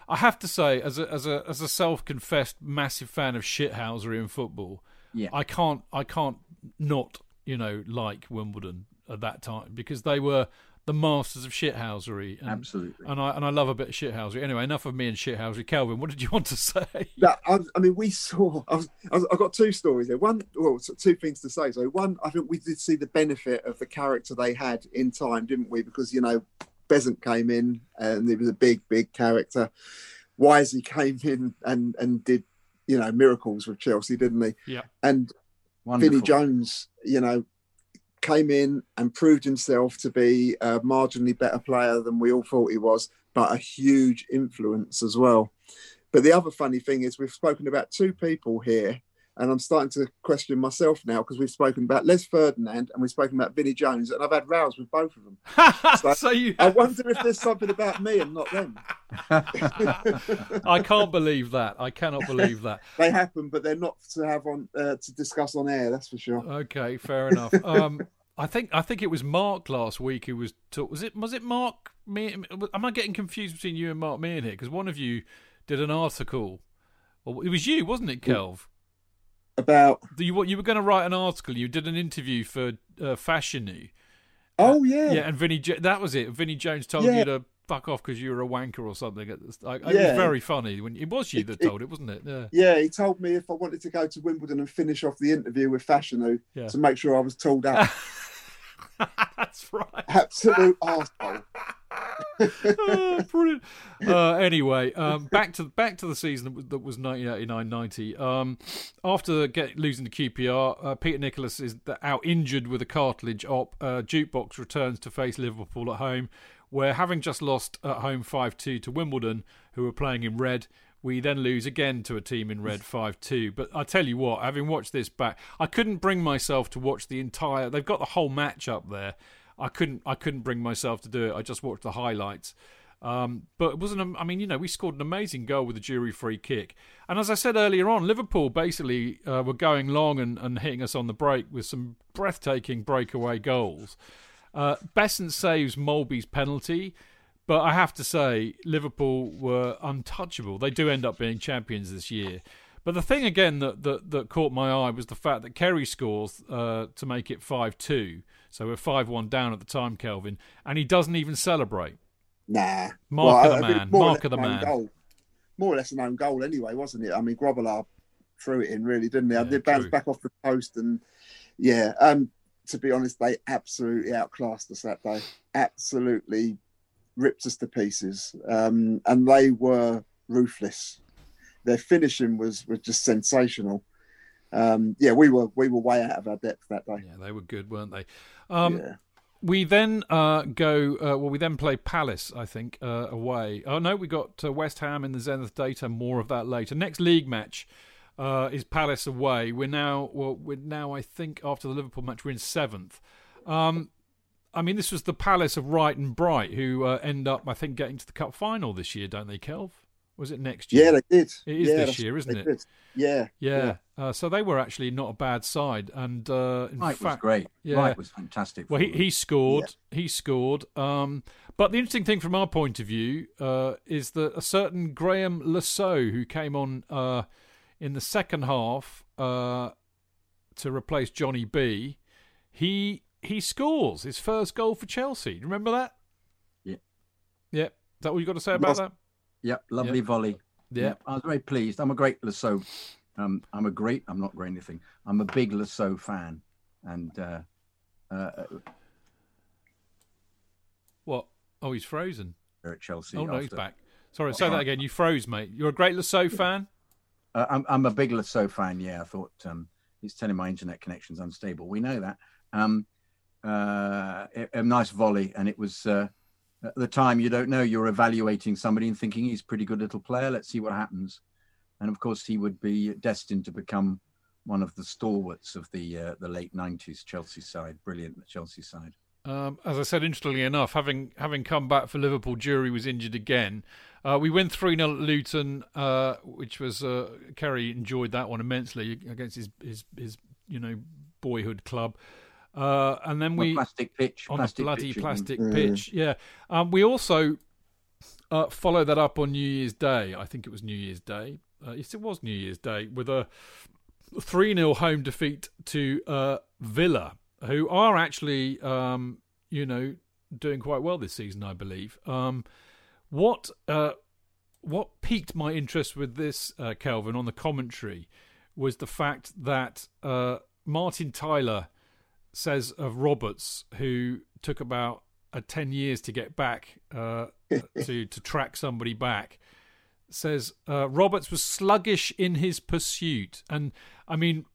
I 0.07 0.18
have 0.18 0.40
to 0.40 0.48
say, 0.48 0.81
as 0.81 0.99
a 0.99 1.11
as 1.11 1.26
a 1.26 1.44
as 1.48 1.61
a 1.61 1.68
self-confessed 1.68 2.61
massive 2.61 3.10
fan 3.10 3.35
of 3.35 3.44
shithousery 3.44 4.19
in 4.19 4.27
football, 4.27 4.84
Yeah. 5.14 5.30
I 5.34 5.44
can't 5.44 5.81
I 5.91 6.03
can't 6.03 6.38
not 6.80 7.19
you 7.45 7.57
know 7.57 7.84
like 7.88 8.26
Wimbledon 8.30 8.85
at 9.10 9.22
that 9.22 9.41
time 9.41 9.72
because 9.73 10.03
they 10.03 10.19
were 10.19 10.48
the 10.85 10.94
masters 10.94 11.45
of 11.45 11.52
shithousery. 11.52 12.40
And, 12.41 12.49
absolutely. 12.49 13.06
And 13.07 13.19
I 13.19 13.35
and 13.35 13.45
I 13.45 13.49
love 13.49 13.69
a 13.69 13.73
bit 13.73 13.90
of 13.90 13.94
shithousery. 13.94 14.44
Anyway, 14.44 14.64
enough 14.64 14.85
of 14.85 14.94
me 14.94 15.07
and 15.07 15.15
shithousery. 15.15 15.65
Kelvin, 15.65 15.99
what 15.99 16.10
did 16.10 16.22
you 16.22 16.30
want 16.31 16.48
to 16.48 16.57
say? 16.57 16.85
That, 17.19 17.40
I, 17.45 17.60
I 17.76 17.80
mean, 17.80 17.95
we 17.95 18.10
saw. 18.10 18.64
I 18.68 18.76
was, 18.76 18.90
I 19.11 19.15
was, 19.15 19.27
I've 19.31 19.40
got 19.40 19.53
two 19.53 19.72
stories 19.72 20.07
there. 20.07 20.18
One, 20.18 20.41
well, 20.56 20.77
two 20.98 21.15
things 21.15 21.40
to 21.41 21.49
say. 21.49 21.72
So, 21.72 21.85
one, 21.85 22.18
I 22.23 22.30
think 22.30 22.49
we 22.49 22.60
did 22.60 22.80
see 22.80 22.95
the 22.95 23.07
benefit 23.07 23.64
of 23.65 23.80
the 23.80 23.85
character 23.85 24.35
they 24.35 24.53
had 24.53 24.85
in 24.94 25.11
time, 25.11 25.45
didn't 25.45 25.69
we? 25.69 25.84
Because 25.84 26.14
you 26.14 26.22
know, 26.22 26.44
Beasant 26.88 27.22
came 27.22 27.49
in 27.49 27.81
and 27.98 28.27
he 28.27 28.35
was 28.35 28.49
a 28.49 28.53
big, 28.53 28.81
big 28.90 29.14
character. 29.14 29.69
Wisely 30.38 30.81
came 30.81 31.19
in 31.23 31.53
and 31.64 31.95
and 31.99 32.23
did 32.23 32.44
you 32.88 32.99
know 32.99 33.11
miracles 33.11 33.68
with 33.68 33.80
Chelsea, 33.80 34.18
didn't 34.18 34.41
he? 34.41 34.73
Yeah. 34.73 34.81
And 35.01 35.31
Wonderful. 35.85 36.11
Vinnie 36.11 36.22
Jones, 36.23 36.88
you 37.03 37.19
know, 37.19 37.45
came 38.22 38.49
in 38.49 38.81
and 38.97 39.14
proved 39.14 39.43
himself 39.43 39.97
to 39.97 40.10
be 40.10 40.55
a 40.61 40.80
marginally 40.80 41.38
better 41.38 41.60
player 41.60 42.01
than 42.01 42.19
we 42.19 42.31
all 42.31 42.43
thought 42.43 42.72
he 42.72 42.77
was, 42.77 43.10
but 43.34 43.51
a 43.51 43.57
huge 43.57 44.26
influence 44.31 45.03
as 45.03 45.18
well. 45.18 45.51
But 46.11 46.23
the 46.23 46.31
other 46.31 46.51
funny 46.51 46.80
thing 46.80 47.03
is, 47.03 47.19
we've 47.19 47.31
spoken 47.31 47.68
about 47.68 47.91
two 47.91 48.14
people 48.14 48.60
here, 48.60 49.01
and 49.38 49.51
I'm 49.51 49.60
starting 49.60 49.89
to 49.91 50.07
question 50.22 50.60
myself 50.60 51.01
now 51.05 51.19
because 51.19 51.39
we've 51.39 51.49
spoken 51.49 51.85
about 51.85 52.05
Les 52.05 52.26
Ferdinand 52.26 52.91
and 52.93 53.01
we've 53.01 53.10
spoken 53.10 53.39
about 53.39 53.55
Vinnie 53.55 53.73
Jones, 53.73 54.11
and 54.11 54.23
I've 54.23 54.31
had 54.31 54.47
rows 54.47 54.77
with 54.77 54.91
both 54.91 55.11
of 55.18 55.23
them. 55.23 56.15
so 56.15 56.31
you, 56.31 56.55
I 56.60 56.69
wonder 56.69 57.10
if 57.10 57.22
there's 57.23 57.39
something 57.39 57.69
about 57.69 58.01
me 58.01 58.19
and 58.19 58.34
not 58.34 58.51
them. 58.51 58.77
I 59.30 60.81
can't 60.84 61.11
believe 61.11 61.51
that. 61.51 61.76
I 61.80 61.89
cannot 61.89 62.27
believe 62.27 62.61
that. 62.64 62.81
They 62.97 63.11
happen, 63.11 63.49
but 63.49 63.64
they're 63.64 63.76
not 63.76 63.97
to 64.14 64.22
have 64.22 64.45
on 64.45 64.69
uh, 64.77 64.95
to 65.01 65.14
discuss 65.14 65.55
on 65.55 65.69
air. 65.69 65.89
That's 65.89 66.07
for 66.07 66.18
sure. 66.18 66.39
Okay, 66.45 66.97
fair 66.97 67.30
enough. 67.30 67.53
Um, 67.64 68.07
I 68.38 68.47
think 68.47 68.69
I 68.72 68.81
think 68.81 69.01
it 69.01 69.07
was 69.07 69.23
Mark 69.23 69.69
last 69.69 69.99
week 69.99 70.26
who 70.26 70.38
was 70.38 70.53
talk. 70.72 70.91
Was 70.91 71.03
it 71.03 71.15
was 71.15 71.34
it 71.34 71.43
Mark? 71.43 71.91
Me? 72.05 72.35
Am 72.73 72.85
I 72.85 72.91
getting 72.91 73.14
confused 73.14 73.55
between 73.55 73.76
you 73.76 73.91
and 73.91 73.99
Mark 73.99 74.19
Meehan 74.19 74.43
here? 74.43 74.51
Because 74.51 74.69
one 74.69 74.88
of 74.88 74.97
you 74.97 75.23
did 75.68 75.80
an 75.80 75.91
article. 75.91 76.61
Well, 77.26 77.41
it 77.41 77.49
was 77.49 77.65
you, 77.68 77.85
wasn't 77.85 78.10
it, 78.10 78.22
Kelv? 78.22 78.68
About 79.57 79.99
You 80.17 80.34
What 80.34 80.47
you 80.47 80.57
were 80.57 80.63
going 80.63 80.77
to 80.77 80.81
write 80.81 81.05
an 81.05 81.13
article. 81.13 81.55
You 81.57 81.67
did 81.67 81.88
an 81.88 81.95
interview 81.95 82.43
for 82.43 82.69
uh, 82.99 83.15
Fashanu. 83.15 83.89
oh 84.59 84.84
yeah, 84.84 85.11
Yeah, 85.11 85.21
and 85.27 85.38
Vinnie 85.38 85.61
that 85.80 86.01
was 86.01 86.15
it. 86.15 86.30
Vinnie 86.30 86.55
Jones 86.55 86.88
told 86.88 87.05
Yeah. 87.05 87.19
you 87.19 87.25
to 87.25 87.45
fuck 87.67 87.88
off 87.88 88.03
because 88.03 88.21
you 88.21 88.31
were 88.31 88.41
a 88.41 88.47
wanker 88.47 88.80
or 88.80 88.95
something. 88.95 89.30
At 89.30 89.39
the, 89.39 89.55
like, 89.61 89.81
It 89.81 89.85
was 89.85 89.95
very 89.95 90.39
funny 90.39 90.81
when 90.81 90.97
it 90.97 91.09
was 91.09 91.34
you 91.34 91.43
that 91.45 91.61
it- 91.61 91.65
told 91.67 91.81
it, 91.81 91.89
wasn't 91.89 92.09
it? 92.09 92.23
Yeah. 92.25 92.47
Yeah, 92.51 92.80
he 92.80 92.89
told 92.89 93.19
me 93.21 93.35
if 93.35 93.49
I 93.49 93.53
wanted 93.53 93.80
to 93.81 93.89
go 93.89 94.07
to 94.07 94.19
Wimbledon 94.21 94.59
and 94.59 94.69
finish 94.69 95.03
off 95.03 95.17
the 95.19 95.31
interview 95.31 95.69
with 95.69 95.85
Fashanu 95.85 96.39
Yeah. 96.55 96.67
to 96.67 96.77
make 96.77 96.97
sure 96.97 97.15
I 97.15 97.19
was 97.21 97.35
told 97.35 97.65
out. 97.65 97.88
That's 99.38 99.71
right. 99.71 100.03
Absolute 100.07 100.80
arsehole. 100.84 101.43
Oh, 102.40 103.22
brilliant. 103.32 103.64
Uh, 104.06 104.34
anyway, 104.34 104.94
um, 104.94 105.26
back 105.26 105.53
to 105.53 105.65
back 105.65 105.98
to 105.99 106.07
the 106.07 106.15
season 106.15 106.45
that 106.45 106.53
was, 106.53 106.65
that 106.65 106.80
was 106.80 106.98
1989-90. 106.98 108.20
Um, 108.20 108.57
after 109.03 109.48
get, 109.48 109.78
losing 109.78 110.06
to 110.06 110.11
QPR, 110.11 110.86
uh, 110.86 110.95
Peter 110.95 111.18
Nicholas 111.18 111.60
is 111.60 111.76
out 112.02 112.26
injured 112.26 112.68
with 112.68 112.82
a 112.82 112.86
cartilage 112.86 113.45
op. 113.45 113.76
Uh, 113.82 114.02
Jukebox 114.02 114.57
returns 114.57 114.99
to 114.99 115.11
face 115.11 115.38
Liverpool 115.38 115.91
at 115.91 115.99
home, 115.99 116.30
where 116.70 116.94
having 116.94 117.22
just 117.22 117.41
lost 117.41 117.78
at 117.84 117.98
home 117.98 118.24
5-2 118.24 118.82
to 118.84 118.91
Wimbledon, 118.91 119.44
who 119.74 119.84
were 119.84 119.94
playing 119.94 120.24
in 120.24 120.38
red, 120.38 120.68
we 121.02 121.20
then 121.20 121.40
lose 121.40 121.65
again 121.65 122.02
to 122.03 122.15
a 122.15 122.22
team 122.22 122.49
in 122.49 122.61
red 122.61 122.80
5-2. 122.82 123.53
But 123.53 123.70
I 123.76 123.84
tell 123.84 124.07
you 124.07 124.18
what, 124.18 124.41
having 124.41 124.68
watched 124.68 124.94
this 124.94 125.10
back, 125.10 125.38
I 125.60 125.65
couldn't 125.65 125.98
bring 125.98 126.22
myself 126.22 126.70
to 126.72 126.80
watch 126.80 127.07
the 127.07 127.20
entire. 127.20 127.70
They've 127.70 127.84
got 127.84 127.99
the 127.99 128.06
whole 128.06 128.30
match 128.30 128.70
up 128.70 128.90
there. 128.90 129.15
I 129.57 129.69
couldn't. 129.69 130.01
I 130.05 130.15
couldn't 130.15 130.41
bring 130.41 130.59
myself 130.59 131.01
to 131.01 131.09
do 131.09 131.25
it. 131.25 131.35
I 131.35 131.41
just 131.41 131.63
watched 131.63 131.84
the 131.84 131.91
highlights. 131.91 132.55
Um, 133.01 133.47
but 133.57 133.71
it 133.71 133.80
wasn't. 133.80 134.15
I 134.17 134.23
mean, 134.23 134.39
you 134.39 134.47
know, 134.47 134.57
we 134.57 134.67
scored 134.67 134.95
an 134.95 135.01
amazing 135.01 135.45
goal 135.45 135.65
with 135.65 135.75
a 135.75 135.81
Durie-free 135.81 136.38
kick. 136.38 136.75
And 137.09 137.19
as 137.19 137.30
I 137.30 137.34
said 137.34 137.57
earlier 137.57 137.89
on, 137.89 138.07
Liverpool 138.07 138.49
basically 138.49 139.19
uh, 139.27 139.43
were 139.45 139.53
going 139.53 139.89
long 139.89 140.19
and, 140.19 140.39
and 140.39 140.59
hitting 140.59 140.81
us 140.81 140.95
on 140.95 141.07
the 141.07 141.13
break 141.13 141.45
with 141.51 141.65
some 141.65 141.97
breathtaking 142.13 142.84
breakaway 142.84 143.39
goals. 143.39 143.97
Uh, 144.53 144.77
Beasant 144.93 145.34
saves 145.34 145.75
Molby's 145.75 146.25
penalty, 146.25 146.95
but 147.45 147.61
I 147.61 147.73
have 147.73 147.93
to 147.95 148.03
say 148.03 148.53
Liverpool 148.63 149.31
were 149.31 149.77
untouchable. 149.81 150.57
They 150.57 150.69
do 150.69 150.89
end 150.89 151.05
up 151.05 151.17
being 151.17 151.39
champions 151.39 151.91
this 151.91 152.09
year. 152.09 152.41
But 152.85 152.93
the 152.93 153.01
thing 153.01 153.25
again 153.25 153.59
that, 153.59 153.84
that, 153.84 154.11
that 154.11 154.30
caught 154.30 154.51
my 154.51 154.71
eye 154.71 154.89
was 154.91 155.07
the 155.07 155.15
fact 155.15 155.41
that 155.41 155.55
Kerry 155.55 155.85
scores 155.85 156.43
uh, 156.49 156.88
to 156.95 157.05
make 157.05 157.31
it 157.31 157.41
5 157.41 157.77
2. 157.77 158.21
So 158.53 158.67
we're 158.67 158.77
5 158.77 159.09
1 159.09 159.30
down 159.30 159.51
at 159.51 159.57
the 159.57 159.65
time, 159.65 159.97
Kelvin. 159.97 160.38
And 160.63 160.77
he 160.77 160.84
doesn't 160.84 161.15
even 161.15 161.35
celebrate. 161.35 161.95
Nah. 162.47 162.89
Mark 163.09 163.45
Well, 163.45 163.53
of 163.53 163.61
the 163.61 163.67
man. 163.67 163.89
Mark 163.89 164.23
of 164.25 164.30
the 164.30 164.38
an 164.38 164.43
man. 164.43 164.63
Goal. 164.63 164.89
More 165.57 165.73
or 165.73 165.77
less 165.77 165.91
an 165.91 165.99
own 165.99 166.15
goal 166.15 166.43
anyway, 166.43 166.75
wasn't 166.75 167.05
it? 167.05 167.13
I 167.13 167.21
mean, 167.21 167.35
Grobbelaar 167.35 167.88
threw 168.39 168.61
it 168.61 168.69
in, 168.69 168.84
really, 168.84 169.09
didn't 169.09 169.31
he? 169.31 169.35
Yeah, 169.35 169.43
they 169.43 169.57
bounced 169.57 169.85
true. 169.85 169.89
back 169.89 170.07
off 170.07 170.21
the 170.21 170.30
post, 170.43 170.77
and 170.77 170.99
yeah. 171.57 171.93
Um, 171.99 172.30
to 172.67 172.77
be 172.77 172.91
honest, 172.91 173.19
they 173.19 173.38
absolutely 173.47 174.13
outclassed 174.13 174.69
us 174.69 174.84
that 174.84 175.01
day. 175.01 175.21
Absolutely 175.55 176.59
ripped 177.17 177.47
us 177.47 177.57
to 177.57 177.67
pieces, 177.67 178.35
um, 178.47 179.01
and 179.07 179.27
they 179.27 179.49
were 179.49 180.03
ruthless. 180.27 181.01
Their 181.63 181.80
finishing 181.80 182.38
was 182.38 182.67
was 182.67 182.80
just 182.80 183.03
sensational. 183.03 183.84
Um, 184.53 184.95
yeah, 184.99 185.11
we 185.13 185.30
were 185.30 185.47
we 185.55 185.67
were 185.67 185.80
way 185.80 186.01
out 186.01 186.11
of 186.11 186.27
our 186.27 186.38
depth 186.38 186.67
that 186.69 186.85
day. 186.85 187.03
Yeah, 187.05 187.15
they 187.19 187.31
were 187.31 187.41
good, 187.41 187.69
weren't 187.69 187.91
they? 187.91 188.05
Um, 188.49 188.77
yeah. 188.77 188.95
We 189.41 189.65
then 189.65 190.03
uh, 190.09 190.43
go. 190.43 190.93
Uh, 190.95 191.17
well, 191.17 191.30
we 191.30 191.38
then 191.38 191.57
play 191.57 191.75
Palace, 191.75 192.31
I 192.35 192.45
think, 192.45 192.77
uh, 192.81 193.07
away. 193.09 193.63
Oh 193.65 193.80
no, 193.80 193.95
we 193.95 194.07
got 194.07 194.41
uh, 194.43 194.53
West 194.53 194.80
Ham 194.80 195.03
in 195.03 195.11
the 195.11 195.19
Zenith 195.19 195.53
Data. 195.53 195.89
More 195.89 196.19
of 196.19 196.30
that 196.30 196.47
later. 196.47 196.75
Next 196.75 197.01
league 197.01 197.27
match 197.27 197.67
uh, 198.17 198.49
is 198.51 198.63
Palace 198.63 199.05
away. 199.05 199.51
We're 199.51 199.67
now. 199.67 200.09
Well, 200.13 200.35
we're 200.35 200.57
now. 200.57 200.93
I 200.93 201.01
think 201.01 201.41
after 201.43 201.67
the 201.67 201.73
Liverpool 201.73 202.03
match, 202.03 202.23
we're 202.23 202.31
in 202.31 202.38
seventh. 202.38 203.01
Um, 203.45 203.89
I 204.53 204.61
mean, 204.61 204.75
this 204.75 204.91
was 204.91 205.03
the 205.03 205.13
Palace 205.13 205.57
of 205.57 205.67
Wright 205.67 205.97
and 205.97 206.15
Bright 206.15 206.53
who 206.53 206.85
uh, 206.85 206.99
end 207.01 207.27
up, 207.27 207.43
I 207.47 207.53
think, 207.53 207.75
getting 207.75 207.97
to 207.97 208.05
the 208.05 208.11
cup 208.11 208.35
final 208.35 208.71
this 208.71 208.93
year, 208.93 209.07
don't 209.07 209.27
they, 209.27 209.39
Kelv? 209.39 209.71
Was 210.15 210.31
it 210.31 210.40
next 210.40 210.72
year? 210.72 210.85
Yeah, 210.85 210.91
they 210.91 211.02
did. 211.18 211.31
It 211.45 211.56
is 211.61 211.68
yeah, 211.68 211.76
this 211.76 211.77
that's- 211.77 211.99
year, 211.99 212.18
isn't 212.18 212.34
they 212.34 212.40
it? 212.41 212.45
did. 212.45 212.65
Yeah, 212.95 213.27
Yeah. 213.40 213.76
Uh, 213.98 214.11
so 214.11 214.27
they 214.30 214.41
were 214.44 214.60
actually 214.60 214.90
not 214.91 215.10
a 215.10 215.14
bad 215.14 215.44
side, 215.45 215.90
and 215.94 216.27
uh, 216.30 216.68
in 216.72 216.80
Wright 216.80 216.99
was 216.99 217.15
great. 217.18 217.48
Yeah. 217.64 217.77
Wright 217.77 217.98
was 217.98 218.10
fantastic. 218.11 218.68
Well, 218.69 218.80
he, 218.81 218.91
he 218.91 219.10
scored. 219.10 219.76
He 219.91 220.07
scored. 220.07 220.65
Um, 220.76 221.23
but 221.57 221.72
the 221.72 221.77
interesting 221.80 222.03
thing 222.03 222.19
from 222.19 222.34
our 222.35 222.48
point 222.48 222.80
of 222.80 222.88
view 222.88 223.27
uh, 223.40 223.73
is 223.85 224.11
that 224.11 224.35
a 224.35 224.41
certain 224.41 224.94
Graeme 224.94 225.41
Le 225.44 225.61
Saux, 225.61 226.11
who 226.11 226.26
came 226.26 226.56
on 226.56 226.84
uh, 226.90 227.23
in 227.80 227.94
the 227.94 228.02
second 228.02 228.44
half 228.45 229.03
uh, 229.18 229.69
to 230.56 230.72
replace 230.72 231.10
Johnny 231.11 231.45
B, 231.45 231.98
he 232.52 233.03
he 233.22 233.40
scores 233.40 234.03
his 234.03 234.18
first 234.19 234.53
goal 234.56 234.73
for 234.76 234.85
Chelsea. 234.88 235.40
Remember 235.44 235.69
that? 235.72 235.94
Yeah. 236.64 236.76
Yeah. 237.52 237.65
Is 237.65 237.72
that 238.02 238.14
what 238.14 238.19
you 238.19 238.26
got 238.26 238.34
to 238.34 238.40
say 238.40 238.53
about 238.53 238.69
Yes. 238.69 238.77
that? 238.80 238.91
Yep, 239.44 239.64
lovely 239.70 240.02
volley. 240.02 240.38
Yeah. 240.72 240.84
Yep, 240.84 241.02
I 241.06 241.14
was 241.14 241.22
very 241.24 241.40
pleased. 241.40 241.80
I'm 241.80 241.91
a 241.91 241.95
great 241.95 242.24
Le 242.24 242.32
Saux. 242.32 242.98
Um, 243.18 243.44
I'm 243.53 243.65
a 243.65 243.72
great. 243.72 244.03
I'm 244.07 244.20
not 244.20 244.36
great 244.36 244.49
anything. 244.52 244.80
I'm 245.06 245.22
a 245.22 245.26
big 245.26 245.53
Le 245.53 245.65
Saux 245.65 246.02
fan, 246.02 246.41
and 246.84 247.18
uh, 247.20 247.40
uh, 248.10 248.32
What? 251.06 251.28
Oh, 251.61 251.72
he's 251.72 251.86
frozen. 251.86 252.36
at 252.65 252.82
Chelsea. 252.82 253.18
Oh 253.18 253.26
no, 253.26 253.40
he's 253.40 253.49
back. 253.49 253.76
Sorry, 254.11 254.34
say 254.34 254.49
that 254.49 254.60
again. 254.60 254.80
You 254.80 254.90
froze, 254.90 255.28
mate. 255.28 255.49
You're 255.56 255.70
a 255.70 255.74
great 255.74 255.95
Le 255.95 256.03
Saux 256.03 256.34
fan. 256.34 256.68
Uh, 257.36 257.45
I'm, 257.49 257.65
I'm 257.68 257.86
a 257.86 257.91
big 257.91 258.11
Le 258.11 258.24
Saux 258.24 258.52
fan. 258.53 258.80
Yeah, 258.80 259.02
I 259.02 259.06
thought 259.06 259.32
um, 259.45 259.68
he's 260.02 260.14
telling 260.14 260.36
my 260.36 260.49
internet 260.49 260.82
connection's 260.82 261.20
unstable. 261.20 261.68
We 261.68 261.80
know 261.80 261.99
that. 261.99 262.18
Um, 262.52 262.86
uh, 263.44 264.28
a, 264.36 264.48
a 264.53 264.64
nice 264.64 264.91
volley, 264.91 265.34
and 265.36 265.49
it 265.49 265.57
was 265.57 265.86
uh, 265.86 266.07
at 266.64 266.76
the 266.76 266.88
time 266.88 267.19
you 267.19 267.30
don't 267.30 267.49
know. 267.49 267.61
You're 267.61 267.88
evaluating 267.88 268.56
somebody 268.56 268.88
and 268.88 268.98
thinking 268.98 269.26
he's 269.26 269.41
a 269.41 269.45
pretty 269.45 269.65
good 269.65 269.80
little 269.80 269.99
player. 269.99 270.31
Let's 270.31 270.49
see 270.49 270.60
what 270.60 270.73
happens. 270.73 271.22
And 271.80 271.90
of 271.90 271.99
course, 271.99 272.26
he 272.26 272.38
would 272.38 272.60
be 272.60 272.94
destined 272.94 273.45
to 273.45 273.52
become 273.52 273.99
one 274.45 274.64
of 274.64 274.73
the 274.76 274.84
stalwarts 274.84 275.56
of 275.56 275.69
the 275.72 275.98
uh, 275.98 276.15
the 276.19 276.27
late 276.27 276.56
'90s 276.56 277.03
Chelsea 277.06 277.41
side. 277.41 277.77
Brilliant 277.84 278.26
Chelsea 278.27 278.61
side. 278.61 278.94
Um, 279.26 279.57
as 279.64 279.80
I 279.80 279.84
said, 279.84 280.03
interestingly 280.03 280.44
enough, 280.44 280.73
having 280.73 281.14
having 281.18 281.44
come 281.44 281.68
back 281.68 281.88
for 281.88 281.98
Liverpool, 281.98 282.35
Durie 282.35 282.72
was 282.72 282.85
injured 282.85 283.15
again. 283.15 283.64
Uh, 284.06 284.18
we 284.19 284.30
win 284.30 284.49
3 284.49 284.76
0 284.76 284.91
at 284.91 284.99
Luton, 284.99 285.64
uh, 285.76 286.15
which 286.23 286.60
was. 286.60 286.84
Uh, 286.84 287.10
Kerry 287.35 287.72
enjoyed 287.72 288.11
that 288.11 288.27
one 288.30 288.41
immensely 288.41 288.99
against 289.10 289.38
his, 289.38 289.49
his, 289.64 289.85
his 289.98 290.18
you 290.48 290.60
know, 290.60 290.80
boyhood 291.22 291.64
club. 291.64 291.95
Uh, 292.55 292.97
and 293.05 293.21
then 293.21 293.31
On 293.31 293.38
we. 293.38 293.51
a 293.51 293.55
plastic 293.55 293.95
pitch, 293.97 294.27
on 294.30 294.38
plastic 294.38 294.57
the 294.57 294.63
bloody 294.63 294.93
pitch, 294.93 295.01
plastic 295.01 295.39
mean. 295.39 295.53
pitch, 295.53 295.91
yeah. 295.93 296.13
Um, 296.49 296.69
we 296.71 296.84
also 296.84 297.38
uh, 298.31 298.47
followed 298.49 298.85
that 298.85 298.97
up 298.97 299.17
on 299.17 299.31
New 299.31 299.47
Year's 299.47 299.73
Day. 299.73 300.13
I 300.15 300.25
think 300.25 300.45
it 300.45 300.49
was 300.49 300.63
New 300.63 300.75
Year's 300.75 300.99
Day. 300.99 301.39
Uh, 301.65 301.71
yes, 301.71 301.93
it 301.93 302.01
was 302.01 302.21
New 302.21 302.31
Year's 302.31 302.57
Day 302.57 302.88
with 302.88 303.09
a 303.09 303.27
3 304.21 304.55
0 304.55 304.73
home 304.75 305.01
defeat 305.01 305.49
to 305.65 306.01
uh, 306.07 306.38
Villa, 306.59 307.13
who 307.45 307.67
are 307.69 307.97
actually, 307.97 308.59
um, 308.61 309.19
you 309.49 309.65
know, 309.65 309.95
doing 310.38 310.59
quite 310.59 310.81
well 310.81 310.97
this 310.97 311.13
season, 311.13 311.43
I 311.43 311.53
believe. 311.53 311.97
Um, 312.05 312.43
what 313.09 313.49
uh, 313.67 313.91
what 314.61 315.01
piqued 315.01 315.35
my 315.35 315.51
interest 315.51 315.95
with 315.95 316.15
this, 316.15 316.51
uh, 316.57 316.73
Kelvin, 316.80 317.15
on 317.15 317.25
the 317.25 317.31
commentary 317.31 318.07
was 318.55 318.77
the 318.77 318.88
fact 318.88 319.31
that 319.43 319.88
uh, 320.01 320.38
Martin 320.65 321.11
Tyler 321.11 321.67
says 322.34 322.72
of 322.72 322.97
Roberts, 322.97 323.65
who 323.76 324.19
took 324.41 324.60
about 324.60 325.03
uh, 325.31 325.41
10 325.47 325.72
years 325.72 326.01
to 326.01 326.11
get 326.11 326.35
back, 326.35 326.80
uh, 326.93 327.27
to, 327.84 328.05
to 328.05 328.22
track 328.22 328.57
somebody 328.57 328.93
back, 328.93 329.39
says 330.10 330.53
uh, 330.68 330.89
Roberts 330.89 331.31
was 331.31 331.43
sluggish 331.43 332.11
in 332.18 332.35
his 332.35 332.60
pursuit. 332.60 333.43
And 333.49 333.72
I 334.07 334.15
mean, 334.15 334.45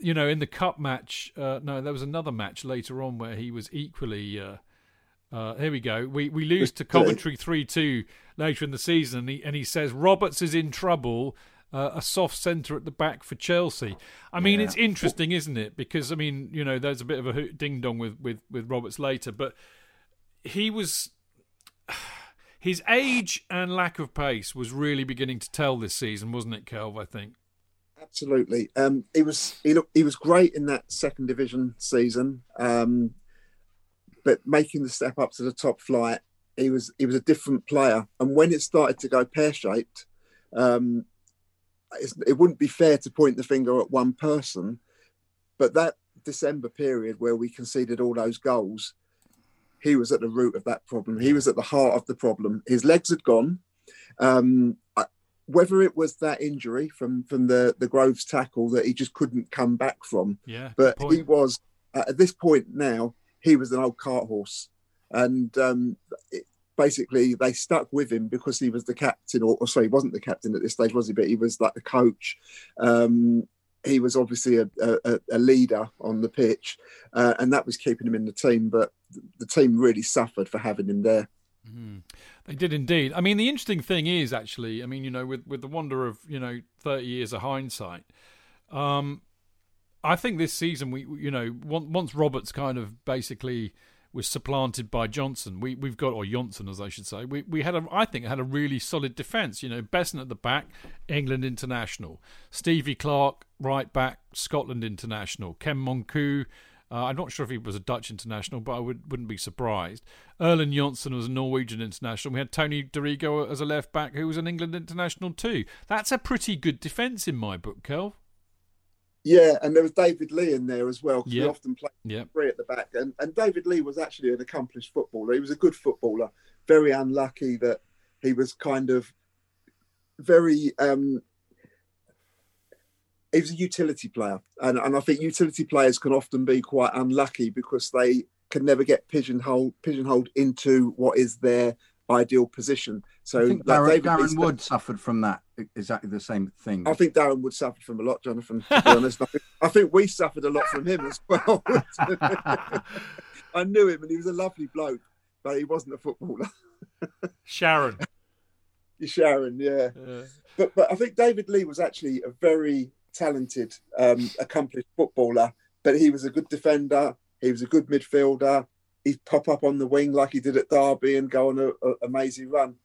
you 0.00 0.14
know, 0.14 0.28
in 0.28 0.38
the 0.38 0.46
cup 0.46 0.78
match, 0.78 1.32
uh, 1.36 1.60
no, 1.62 1.80
there 1.80 1.92
was 1.92 2.02
another 2.02 2.32
match 2.32 2.64
later 2.64 3.02
on 3.02 3.18
where 3.18 3.36
he 3.36 3.50
was 3.50 3.68
equally. 3.72 4.38
Uh, 4.40 4.56
uh, 5.32 5.54
here 5.54 5.72
we 5.72 5.80
go. 5.80 6.06
We 6.06 6.28
we 6.28 6.44
lose 6.44 6.72
to 6.72 6.84
Coventry 6.84 7.36
three 7.36 7.64
two 7.64 8.04
later 8.36 8.64
in 8.64 8.70
the 8.70 8.78
season, 8.78 9.20
and 9.20 9.28
he 9.28 9.42
and 9.44 9.56
he 9.56 9.64
says 9.64 9.92
Roberts 9.92 10.42
is 10.42 10.54
in 10.54 10.70
trouble. 10.70 11.36
Uh, 11.72 11.90
a 11.94 12.02
soft 12.02 12.36
centre 12.36 12.76
at 12.76 12.84
the 12.84 12.90
back 12.90 13.22
for 13.24 13.34
Chelsea. 13.34 13.96
I 14.30 14.40
mean, 14.40 14.60
Yeah. 14.60 14.66
it's 14.66 14.76
interesting, 14.76 15.32
isn't 15.32 15.56
it? 15.56 15.74
Because 15.74 16.12
I 16.12 16.16
mean, 16.16 16.50
you 16.52 16.64
know, 16.64 16.78
there's 16.78 17.00
a 17.00 17.04
bit 17.06 17.18
of 17.18 17.26
a 17.26 17.50
ding 17.50 17.80
dong 17.80 17.96
with, 17.98 18.18
with 18.20 18.40
with 18.50 18.68
Roberts 18.70 18.98
later, 18.98 19.32
but 19.32 19.54
he 20.44 20.68
was 20.70 21.10
his 22.60 22.82
age 22.88 23.44
and 23.50 23.74
lack 23.74 23.98
of 23.98 24.12
pace 24.14 24.54
was 24.54 24.70
really 24.70 25.04
beginning 25.04 25.38
to 25.38 25.50
tell 25.50 25.76
this 25.78 25.94
season, 25.94 26.30
wasn't 26.30 26.54
it, 26.54 26.66
Kelv? 26.66 27.00
I 27.00 27.04
think. 27.06 27.34
Absolutely. 28.00 28.68
Um, 28.76 29.04
he 29.14 29.22
was 29.22 29.58
he 29.62 29.72
looked 29.72 29.96
he 29.96 30.02
was 30.04 30.16
great 30.16 30.54
in 30.54 30.66
that 30.66 30.90
second 30.92 31.26
division 31.26 31.74
season, 31.78 32.42
um, 32.58 33.12
but 34.24 34.40
making 34.44 34.82
the 34.82 34.88
step 34.88 35.18
up 35.18 35.30
to 35.32 35.42
the 35.42 35.52
top 35.52 35.80
flight, 35.80 36.20
he 36.56 36.68
was 36.68 36.92
he 36.98 37.06
was 37.06 37.14
a 37.14 37.20
different 37.20 37.66
player. 37.66 38.08
And 38.20 38.34
when 38.36 38.52
it 38.52 38.60
started 38.60 38.98
to 38.98 39.08
go 39.08 39.24
pear 39.24 39.52
shaped, 39.52 40.04
um, 40.54 41.06
it 42.26 42.38
wouldn't 42.38 42.58
be 42.58 42.68
fair 42.68 42.98
to 42.98 43.10
point 43.10 43.36
the 43.36 43.42
finger 43.42 43.80
at 43.80 43.90
one 43.90 44.12
person, 44.12 44.78
but 45.58 45.74
that 45.74 45.94
December 46.24 46.68
period 46.68 47.16
where 47.18 47.36
we 47.36 47.48
conceded 47.48 48.00
all 48.00 48.14
those 48.14 48.38
goals, 48.38 48.94
he 49.80 49.96
was 49.96 50.12
at 50.12 50.20
the 50.20 50.28
root 50.28 50.54
of 50.54 50.64
that 50.64 50.86
problem. 50.86 51.18
He 51.18 51.32
was 51.32 51.48
at 51.48 51.56
the 51.56 51.62
heart 51.62 51.94
of 51.94 52.06
the 52.06 52.14
problem. 52.14 52.62
His 52.66 52.84
legs 52.84 53.10
had 53.10 53.24
gone. 53.24 53.58
Um, 54.18 54.76
I, 54.96 55.06
whether 55.46 55.82
it 55.82 55.96
was 55.96 56.16
that 56.16 56.40
injury 56.40 56.88
from 56.88 57.24
from 57.24 57.48
the 57.48 57.74
the 57.78 57.88
Groves 57.88 58.24
tackle 58.24 58.70
that 58.70 58.86
he 58.86 58.94
just 58.94 59.12
couldn't 59.12 59.50
come 59.50 59.76
back 59.76 59.98
from, 60.04 60.38
Yeah, 60.46 60.70
but 60.76 60.96
he 61.10 61.22
was 61.22 61.58
at 61.94 62.16
this 62.16 62.32
point 62.32 62.66
now 62.72 63.14
he 63.40 63.56
was 63.56 63.72
an 63.72 63.82
old 63.82 63.98
cart 63.98 64.28
horse, 64.28 64.68
and 65.10 65.56
um, 65.58 65.96
it, 66.30 66.46
basically 66.76 67.34
they 67.34 67.52
stuck 67.52 67.88
with 67.92 68.10
him 68.10 68.28
because 68.28 68.58
he 68.58 68.70
was 68.70 68.84
the 68.84 68.94
captain, 68.94 69.42
or, 69.42 69.56
or 69.60 69.66
sorry, 69.66 69.86
he 69.86 69.90
wasn't 69.90 70.12
the 70.12 70.20
captain 70.20 70.54
at 70.54 70.62
this 70.62 70.72
stage, 70.72 70.94
was 70.94 71.06
he? 71.06 71.12
But 71.12 71.28
he 71.28 71.36
was 71.36 71.60
like 71.60 71.74
the 71.74 71.80
coach. 71.80 72.36
Um, 72.78 73.46
he 73.84 73.98
was 73.98 74.14
obviously 74.14 74.58
a, 74.58 74.68
a, 74.80 75.18
a 75.32 75.38
leader 75.38 75.90
on 76.00 76.20
the 76.20 76.28
pitch, 76.28 76.78
uh, 77.12 77.34
and 77.38 77.52
that 77.52 77.66
was 77.66 77.76
keeping 77.76 78.06
him 78.06 78.14
in 78.14 78.24
the 78.24 78.32
team. 78.32 78.68
But 78.68 78.92
the 79.38 79.46
team 79.46 79.78
really 79.78 80.02
suffered 80.02 80.48
for 80.48 80.58
having 80.58 80.88
him 80.88 81.02
there. 81.02 81.28
Mm. 81.68 82.02
They 82.44 82.54
did 82.54 82.72
indeed. 82.72 83.12
I 83.14 83.20
mean, 83.20 83.36
the 83.36 83.48
interesting 83.48 83.80
thing 83.80 84.06
is 84.06 84.32
actually, 84.32 84.82
I 84.82 84.86
mean, 84.86 85.04
you 85.04 85.10
know, 85.10 85.26
with 85.26 85.46
with 85.46 85.60
the 85.60 85.68
wonder 85.68 86.06
of 86.06 86.18
you 86.28 86.40
know 86.40 86.60
thirty 86.80 87.06
years 87.06 87.32
of 87.32 87.42
hindsight, 87.42 88.04
um, 88.70 89.22
I 90.04 90.16
think 90.16 90.38
this 90.38 90.52
season 90.52 90.90
we 90.90 91.06
you 91.18 91.30
know 91.30 91.54
on- 91.70 91.92
once 91.92 92.14
Roberts 92.14 92.52
kind 92.52 92.78
of 92.78 93.04
basically 93.04 93.74
was 94.12 94.26
supplanted 94.26 94.90
by 94.90 95.06
Johnson, 95.06 95.60
we 95.60 95.74
we've 95.74 95.96
got 95.96 96.12
or 96.12 96.24
Johnsen 96.24 96.68
as 96.68 96.80
I 96.80 96.88
should 96.88 97.06
say, 97.06 97.24
we 97.24 97.42
we 97.42 97.62
had 97.62 97.74
a 97.74 97.84
I 97.90 98.04
think 98.04 98.26
had 98.26 98.38
a 98.38 98.44
really 98.44 98.78
solid 98.78 99.14
defence. 99.14 99.62
You 99.62 99.68
know, 99.68 99.82
Beasant 99.82 100.20
at 100.20 100.28
the 100.28 100.34
back, 100.34 100.66
England 101.08 101.44
international, 101.44 102.22
Stevie 102.50 102.94
Clarke 102.94 103.46
right 103.58 103.92
back, 103.92 104.20
Scotland 104.32 104.84
international, 104.84 105.54
Ken 105.54 105.76
Monkou. 105.76 106.46
Uh, 106.90 107.06
I'm 107.06 107.16
not 107.16 107.32
sure 107.32 107.44
if 107.44 107.48
he 107.48 107.56
was 107.56 107.74
a 107.74 107.80
Dutch 107.80 108.10
international, 108.10 108.60
but 108.60 108.72
I 108.72 108.78
would, 108.78 109.10
wouldn't 109.10 109.28
be 109.28 109.38
surprised. 109.38 110.04
Erland 110.38 110.74
Johnsen 110.74 111.14
was 111.14 111.26
a 111.26 111.30
Norwegian 111.30 111.80
international. 111.80 112.34
We 112.34 112.40
had 112.40 112.52
Tony 112.52 112.82
Dorigo 112.82 113.50
as 113.50 113.62
a 113.62 113.64
left 113.64 113.94
back 113.94 114.14
who 114.14 114.26
was 114.26 114.36
an 114.36 114.46
England 114.46 114.74
international 114.74 115.32
too. 115.32 115.64
That's 115.86 116.12
a 116.12 116.18
pretty 116.18 116.54
good 116.54 116.80
defence 116.80 117.26
in 117.26 117.34
my 117.34 117.56
book, 117.56 117.82
Kel. 117.82 118.16
Yeah, 119.24 119.56
and 119.62 119.74
there 119.74 119.82
was 119.84 119.92
David 119.92 120.32
Lee 120.32 120.52
in 120.52 120.66
there 120.66 120.88
as 120.88 121.02
well. 121.02 121.22
'cause 121.22 121.32
Yep. 121.32 121.42
We 121.44 121.48
often 121.48 121.74
played 121.76 121.92
Yep. 122.04 122.32
three 122.32 122.48
at 122.48 122.56
the 122.56 122.64
back, 122.64 122.88
and 122.94 123.14
and 123.20 123.34
David 123.34 123.66
Lee 123.66 123.80
was 123.80 123.98
actually 123.98 124.32
an 124.32 124.40
accomplished 124.40 124.92
footballer. 124.92 125.34
He 125.34 125.40
was 125.40 125.50
a 125.50 125.56
good 125.56 125.76
footballer. 125.76 126.30
Very 126.66 126.90
unlucky 126.90 127.56
that 127.58 127.80
he 128.20 128.32
was 128.32 128.52
kind 128.52 128.90
of 128.90 129.12
very. 130.18 130.72
um 130.78 131.22
he 133.32 133.40
was 133.40 133.50
a 133.50 133.56
utility 133.56 134.08
player, 134.08 134.40
and 134.60 134.76
and 134.78 134.96
I 134.96 135.00
think 135.00 135.20
utility 135.20 135.64
players 135.64 135.98
can 135.98 136.12
often 136.12 136.44
be 136.44 136.60
quite 136.60 136.90
unlucky 136.94 137.48
because 137.50 137.90
they 137.90 138.24
can 138.50 138.64
never 138.64 138.84
get 138.84 139.08
pigeonholed 139.08 139.72
pigeonholed 139.82 140.28
into 140.34 140.90
what 140.96 141.16
is 141.16 141.38
their 141.38 141.76
ideal 142.10 142.46
position. 142.46 143.04
So 143.24 143.42
I 143.42 143.48
think 143.48 143.62
like 143.66 143.78
Darren, 143.78 144.00
Darren 144.00 144.38
Wood 144.38 144.60
suffered 144.60 145.00
from 145.00 145.20
that 145.22 145.42
exactly 145.76 146.10
the 146.10 146.20
same 146.20 146.52
thing. 146.60 146.86
I 146.86 146.94
think 146.94 147.14
Darren 147.14 147.40
Wood 147.40 147.54
suffered 147.54 147.82
from 147.82 148.00
a 148.00 148.02
lot, 148.02 148.22
Jonathan. 148.22 148.64
To 148.70 148.82
be 148.82 148.90
honest, 148.90 149.22
I 149.22 149.26
think, 149.26 149.42
I 149.62 149.68
think 149.68 149.92
we 149.92 150.06
suffered 150.06 150.44
a 150.44 150.50
lot 150.50 150.64
from 150.66 150.86
him 150.86 151.06
as 151.06 151.20
well. 151.28 151.62
I 153.54 153.64
knew 153.64 153.88
him, 153.88 154.02
and 154.02 154.10
he 154.10 154.16
was 154.16 154.26
a 154.26 154.32
lovely 154.32 154.68
bloke, 154.74 155.00
but 155.42 155.56
he 155.58 155.64
wasn't 155.64 155.94
a 155.94 155.98
footballer. 155.98 156.48
Sharon. 157.44 157.98
Sharon, 159.04 159.58
yeah. 159.58 159.90
Uh, 159.96 160.22
But 160.56 160.74
but 160.74 160.92
I 160.92 160.94
think 160.94 161.16
David 161.16 161.48
Lee 161.48 161.64
was 161.64 161.80
actually 161.80 162.22
a 162.26 162.30
very 162.30 162.92
talented, 163.12 163.74
um, 163.98 164.30
accomplished 164.38 164.88
footballer. 164.96 165.52
But 165.82 165.98
he 165.98 166.10
was 166.10 166.24
a 166.24 166.30
good 166.30 166.48
defender. 166.48 167.16
He 167.40 167.50
was 167.50 167.62
a 167.62 167.66
good 167.66 167.86
midfielder. 167.86 168.66
He'd 169.04 169.24
pop 169.24 169.48
up 169.48 169.64
on 169.64 169.78
the 169.78 169.86
wing 169.86 170.12
like 170.12 170.32
he 170.32 170.40
did 170.40 170.56
at 170.56 170.68
Derby 170.68 171.16
and 171.16 171.30
go 171.30 171.48
on 171.48 171.58
a, 171.58 171.68
a 171.68 171.94
amazing 172.04 172.50
run. 172.50 172.76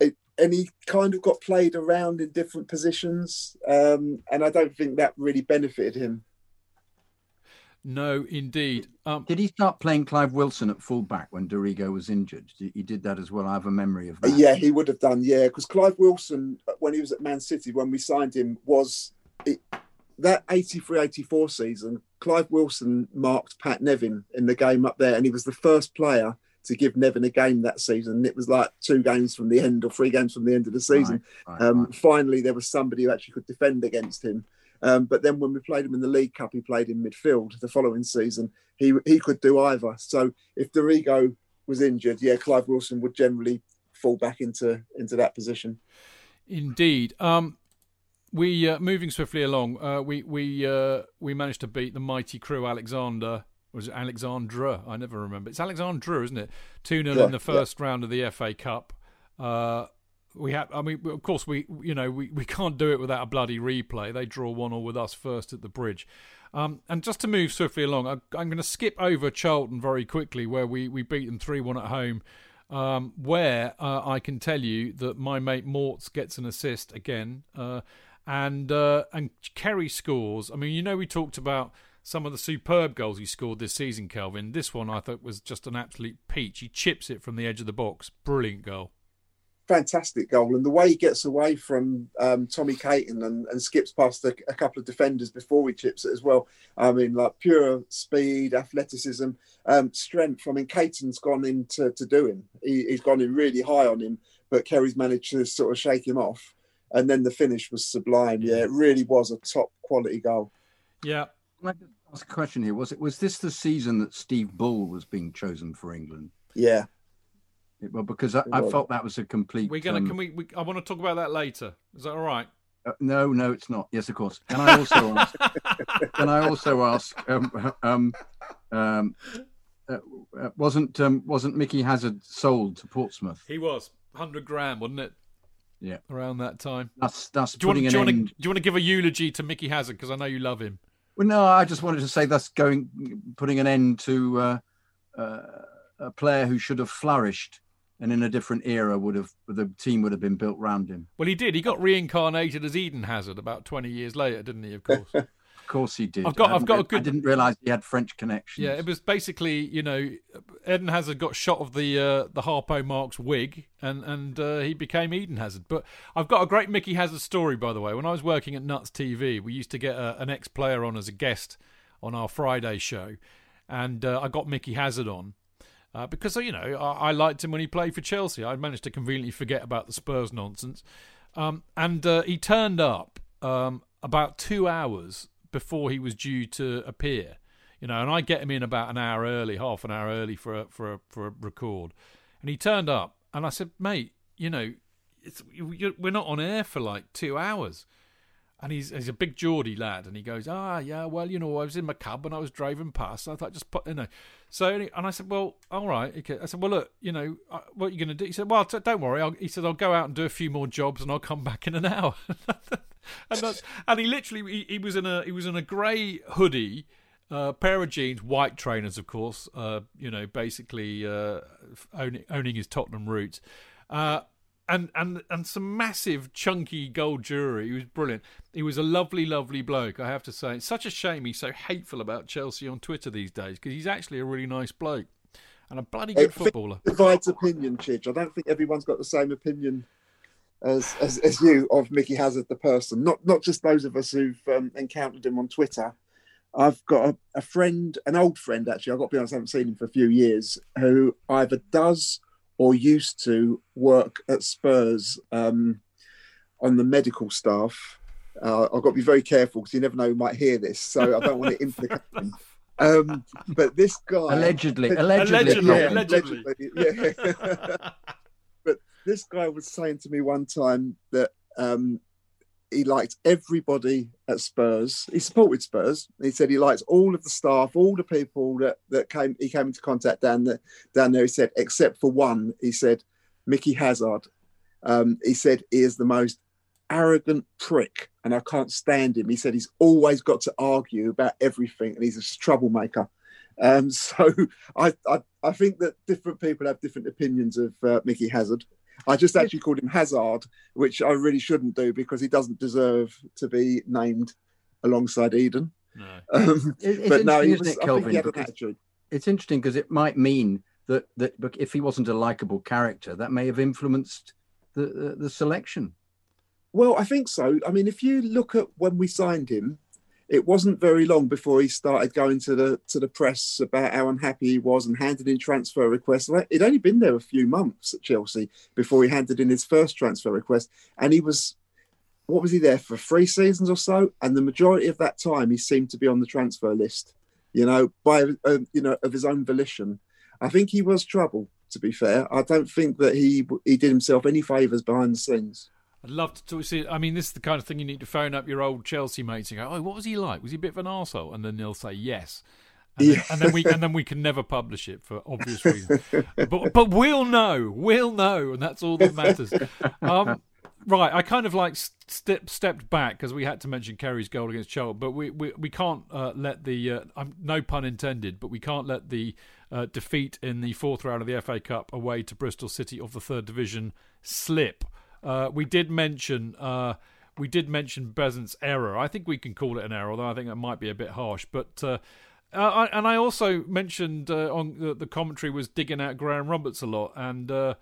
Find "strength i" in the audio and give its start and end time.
99.92-100.52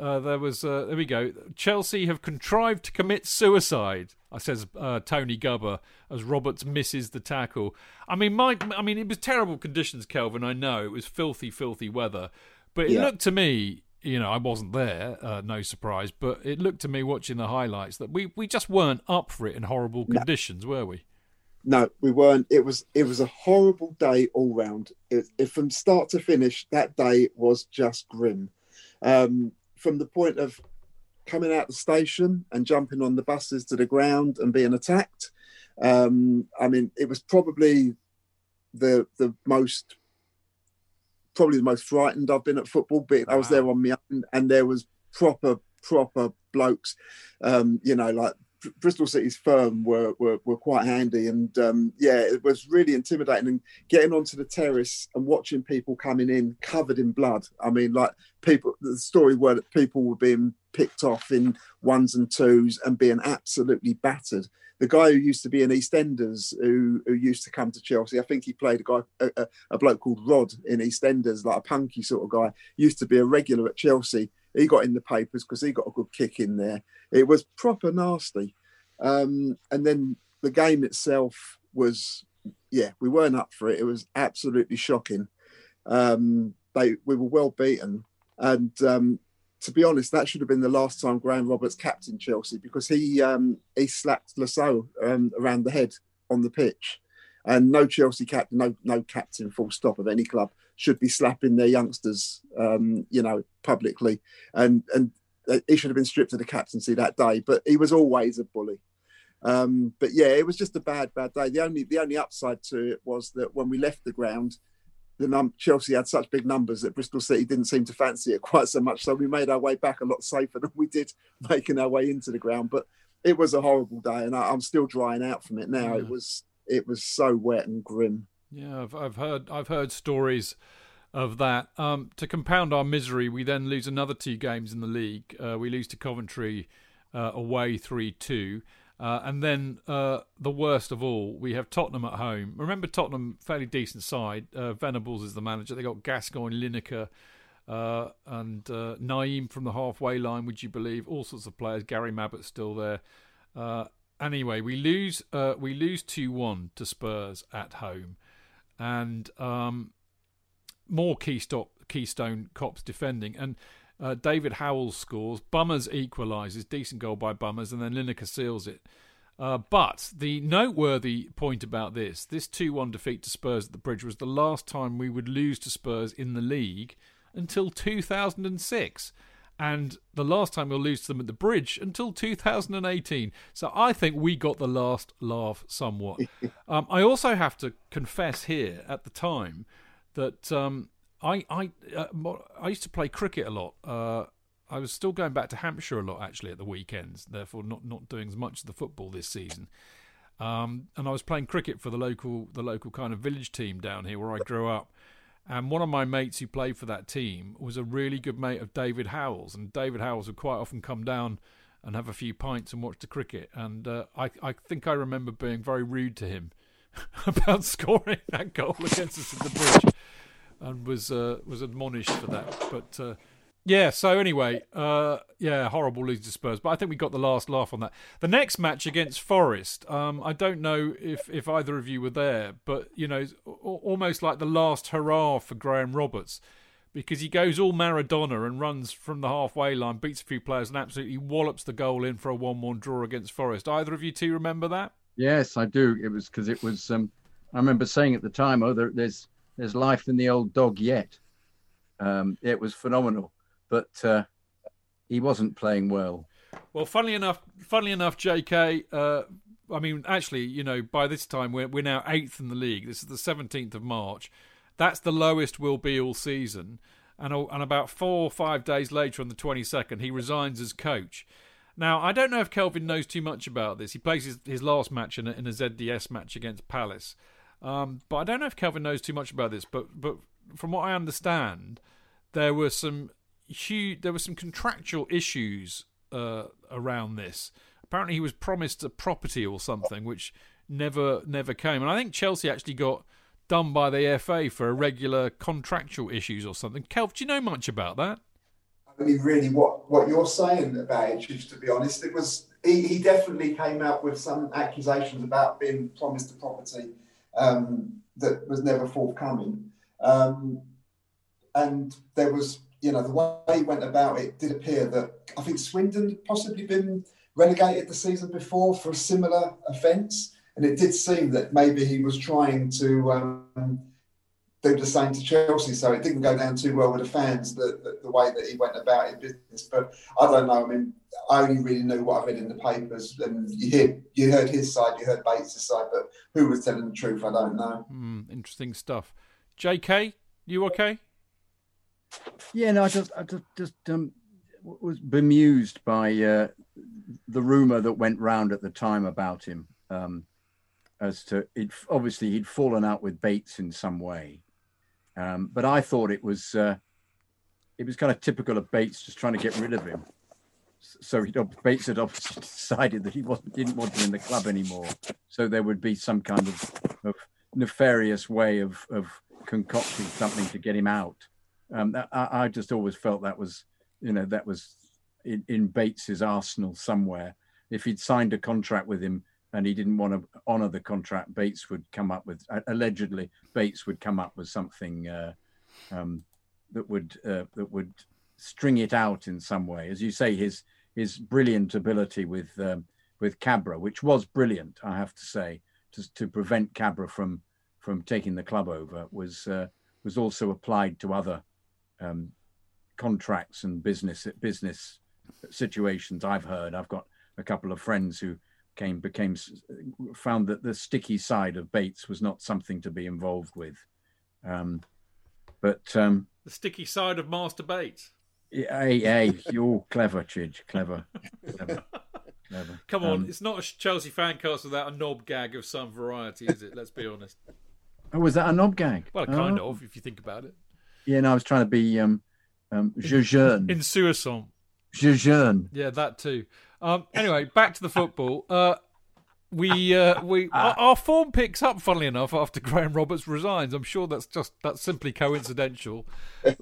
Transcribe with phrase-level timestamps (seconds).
[0.00, 1.32] uh, there was uh, there we go.
[1.54, 4.14] Chelsea have contrived to commit suicide.
[4.32, 5.78] I says uh, Tony Gubba
[6.10, 7.74] as Roberts misses the tackle.
[8.08, 10.42] I mean, my I mean it was terrible conditions, Kelvin.
[10.42, 12.30] I know it was filthy, filthy weather,
[12.74, 13.04] but it Yeah.
[13.04, 13.82] looked to me.
[14.02, 17.48] You know, I wasn't there, uh, no surprise, but it looked to me watching the
[17.48, 21.04] highlights that we, we just weren't up for it in horrible conditions, were we?
[21.64, 22.46] No, we weren't.
[22.48, 24.92] It was it was a horrible day all round.
[25.10, 28.50] It, it from start to finish, that day was just grim.
[29.02, 30.60] Um, from the point of
[31.26, 35.30] coming out the station and jumping on the buses to the ground and being attacked.
[35.80, 37.96] Um, I mean, it was probably
[38.74, 39.96] the the most
[41.38, 43.06] probably the most frightened I've been at football.
[43.08, 46.96] But I was there on my own, and there was proper proper blokes,
[47.42, 48.34] um, you know, like
[48.80, 53.46] Bristol City's firm were, were were quite handy, and um, yeah, it was really intimidating.
[53.46, 57.46] And getting onto the terrace and watching people coming in covered in blood.
[57.64, 58.10] I mean, like
[58.42, 58.74] people.
[58.80, 63.20] The story were that people were being picked off in ones and twos and being
[63.24, 64.46] absolutely battered.
[64.78, 68.20] The guy who used to be in EastEnders, who who used to come to Chelsea,
[68.20, 71.62] I think he played a guy, a, a, bloke called Rod in EastEnders, like a
[71.62, 72.52] punky sort of guy.
[72.76, 74.30] Used to be a regular at Chelsea.
[74.54, 76.82] He got in the papers because he got a good kick in there.
[77.10, 78.54] It was proper nasty.
[79.00, 82.24] Um, and then the game itself was,
[82.70, 83.80] yeah, we weren't up for it.
[83.80, 85.28] It was absolutely shocking.
[85.86, 88.04] Um, they we were well beaten,
[88.36, 89.18] and um,
[89.60, 92.88] to be honest, that should have been the last time Graham Roberts captained Chelsea because
[92.88, 95.94] he um, he slapped Le Saux um, around the head
[96.30, 97.00] on the pitch,
[97.44, 101.56] and no Chelsea captain, no no captain, full stop of any club should be slapping
[101.56, 104.20] their youngsters, um, you know, publicly,
[104.54, 105.10] and and
[105.66, 107.40] he should have been stripped of the captaincy that day.
[107.40, 108.78] But he was always a bully.
[109.42, 111.48] Um, but yeah, it was just a bad, bad day.
[111.48, 114.56] The only the only upside to it was that when we left the ground,
[115.18, 118.42] the num- Chelsea had such big numbers that Bristol City didn't seem to fancy it
[118.42, 119.04] quite so much.
[119.04, 121.12] So we made our way back a lot safer than we did
[121.48, 122.70] making our way into the ground.
[122.70, 122.86] But
[123.24, 125.96] it was a horrible day, and I, I'm still drying out from it now.
[125.96, 128.26] It was it was so wet and grim.
[128.50, 130.54] Yeah, I've, I've heard I've heard stories
[131.12, 131.68] of that.
[131.76, 135.36] Um, to compound our misery, we then lose another two games in the league.
[135.42, 136.68] Uh, we lose to Coventry
[137.14, 138.62] uh, away 3 2.
[139.00, 142.54] Uh, and then uh, the worst of all, we have Tottenham at home.
[142.56, 144.48] Remember, Tottenham, fairly decent side.
[144.52, 145.76] Uh, Venables is the manager.
[145.76, 147.08] They got Gascoigne, Lineker,
[147.68, 150.46] uh, and uh, Nayim from the halfway line.
[150.46, 151.06] Would you believe?
[151.06, 151.84] All sorts of players.
[151.84, 153.00] Gary Mabbutt's still there.
[153.54, 153.84] Uh,
[154.20, 155.22] anyway, we lose.
[155.58, 158.16] we lose two one to Spurs at home,
[158.80, 159.92] and um,
[160.88, 163.54] more keystone Keystone Cops defending and.
[164.00, 165.40] Uh, David Howells scores.
[165.40, 166.68] Bummers equalises.
[166.68, 168.80] Decent goal by Bummers, and then Lineker seals it.
[169.38, 173.78] Uh, but the noteworthy point about this this 2 1 defeat to Spurs at the
[173.78, 176.96] Bridge was the last time we would lose to Spurs in the league
[177.34, 179.12] until 2006.
[179.60, 183.32] And the last time we'll lose to them at the Bridge until 2018.
[183.52, 186.20] So I think we got the last laugh somewhat.
[186.68, 189.66] um, I also have to confess here at the time
[190.14, 190.90] that um,
[191.22, 192.06] I I uh,
[192.60, 193.74] I used to play cricket a lot.
[193.84, 194.24] Uh,
[194.70, 197.26] I was still going back to Hampshire a lot actually at the weekends.
[197.26, 199.68] Therefore, not not doing as much of the football this season.
[200.40, 203.80] Um, and I was playing cricket for the local the local kind of village team
[203.80, 204.92] down here where I grew up.
[205.48, 208.60] And one of my mates who played for that team was a really good mate
[208.60, 211.38] of David Howells, and David Howells would quite often come down
[211.82, 213.48] and have a few pints and watch the cricket.
[213.54, 216.52] And uh, I I think I remember being very rude to him
[217.26, 219.94] about scoring that goal against us at the bridge
[220.60, 222.66] and was uh, was admonished for that.
[222.70, 223.14] But uh,
[223.64, 226.60] yeah, so anyway, uh, yeah, horrible lose to Spurs.
[226.60, 227.92] But I think we got the last laugh on that.
[228.20, 232.10] The next match against Forest, um, I don't know if if either of you were
[232.10, 236.40] there, but you know, almost like the last hurrah for Graham Roberts.
[236.94, 240.70] Because he goes all Maradona and runs from the halfway line, beats a few players,
[240.70, 243.68] and absolutely wallops the goal in for a one-one draw against Forest.
[243.68, 244.92] Either of you two remember that?
[245.14, 245.96] Yes, I do.
[246.02, 246.90] It was because it was.
[246.90, 247.10] Um,
[247.52, 249.28] I remember saying at the time, "Oh, there, there's
[249.58, 251.18] there's life in the old dog yet.
[252.00, 253.32] Um, it was phenomenal,
[253.68, 254.22] but uh,
[255.08, 256.26] he wasn't playing well.
[256.72, 258.84] Well, funnily enough, funnily enough, J.K.
[258.90, 259.22] Uh,
[259.70, 262.86] I mean, actually, you know, by this time we're we're now eighth in the league.
[262.86, 264.30] This is the seventeenth of March.
[264.76, 266.78] That's the lowest we'll be all season.
[267.18, 270.72] And and about four or five days later, on the twenty second, he resigns as
[270.72, 271.26] coach.
[271.76, 273.92] Now, I don't know if Kelvin knows too much about this.
[273.92, 277.14] He plays his, his last match in a, in a ZDS match against Palace.
[277.60, 279.64] Um, but I don't know if Kelvin knows too much about this.
[279.64, 280.16] But but
[280.56, 281.80] from what I understand,
[282.32, 283.10] there were some
[283.46, 287.52] huge, there were some contractual issues uh, around this.
[287.82, 290.32] Apparently, he was promised a property or something, which
[290.68, 291.82] never never came.
[291.82, 293.04] And I think Chelsea actually got
[293.48, 296.84] done by the FA for irregular contractual issues or something.
[296.84, 298.20] Kelv, do you know much about that?
[299.00, 302.86] I mean, really, what what you're saying about it, to be honest, it was he,
[302.86, 306.90] he definitely came out with some accusations about being promised a property
[307.36, 309.70] um, that was never forthcoming.
[310.00, 310.62] Um,
[311.54, 315.42] and there was, you know, the way he went about it did appear that I
[315.42, 320.36] think Swindon had possibly been relegated the season before for a similar offence.
[320.56, 323.78] And it did seem that maybe he was trying to um,
[324.62, 325.72] do the same to Chelsea.
[325.74, 328.46] So it didn't go down too well with the fans, the, the, the, way that
[328.50, 329.68] he went about his business.
[329.70, 330.64] But I don't know.
[330.64, 330.92] I mean,
[331.30, 334.50] I only really knew what I read in the papers, and you hear, you heard
[334.50, 337.86] his side, you heard Bates' side, but who was telling the truth, I don't know.
[337.92, 339.14] Mm, interesting stuff.
[339.56, 340.14] J.K.,
[340.46, 340.98] you okay?
[342.52, 344.12] Yeah, no, I just, I just, just um,
[344.62, 346.48] was bemused by uh,
[347.26, 349.68] the rumor that went round at the time about him.
[349.90, 350.24] Um,
[351.00, 354.42] as to it, obviously he'd fallen out with Bates in some way,
[355.18, 356.76] um, but I thought it was uh,
[357.76, 360.04] it was kind of typical of Bates just trying to get rid of him.
[360.80, 361.34] So he,
[361.64, 364.86] Bates had obviously decided that he wasn't didn't want him in the club anymore.
[365.28, 366.72] So there would be some kind of,
[367.04, 367.14] of
[367.54, 369.10] nefarious way of of
[369.46, 371.16] concocting something to get him out.
[371.74, 373.64] Um, I, I, just always felt that was
[374.00, 374.76] you know that was
[375.24, 377.34] in, in Bates's arsenal somewhere.
[377.70, 381.34] If he'd signed a contract with him and he didn't want to honor the contract,
[381.34, 385.32] Bates would come up with allegedly Bates would come up with something uh,
[385.90, 386.22] um,
[386.72, 387.92] that would uh, that would
[388.36, 389.88] string it out in some way.
[389.88, 390.62] As you say, his
[390.94, 392.84] his brilliant ability with um,
[393.20, 395.60] with Cabra, which was brilliant, I have to say,
[395.92, 397.42] to to prevent Cabra from
[397.78, 399.68] from taking the club over, was uh,
[400.04, 401.42] was also applied to other
[402.00, 402.32] um,
[402.96, 404.98] contracts and business business
[405.50, 406.24] situations.
[406.24, 406.74] I've heard.
[406.74, 407.06] I've got
[407.38, 408.36] a couple of friends who
[408.78, 409.36] came became
[410.14, 413.76] found that the sticky side of Bates was not something to be involved with.
[414.46, 414.80] Um,
[415.60, 418.12] but um, the sticky side of Master Bates.
[418.50, 420.66] Hey, hey, you're clever, Chidge.
[420.66, 421.04] Clever.
[421.56, 421.84] clever.
[422.48, 422.80] clever.
[422.86, 425.92] Come on, um, it's not a Chelsea fan cast without a knob gag of some
[425.92, 426.74] variety, is it?
[426.74, 427.36] Let's be honest.
[428.14, 429.04] Oh, was that a knob gag?
[429.12, 429.70] Well, kind oh.
[429.70, 430.54] of, if you think about it.
[431.04, 432.22] Yeah, no, I was trying to be um,
[432.70, 433.68] um, je jeune.
[433.68, 434.44] In Suicide.
[434.92, 435.68] Je jeune.
[435.72, 436.46] Yeah, that too.
[436.80, 438.46] Um, anyway, back to the football.
[438.48, 438.76] Uh,
[439.50, 443.74] we uh, we our, our form picks up, funnily enough, after Graham Roberts resigns.
[443.74, 446.06] I'm sure that's just that's simply coincidental.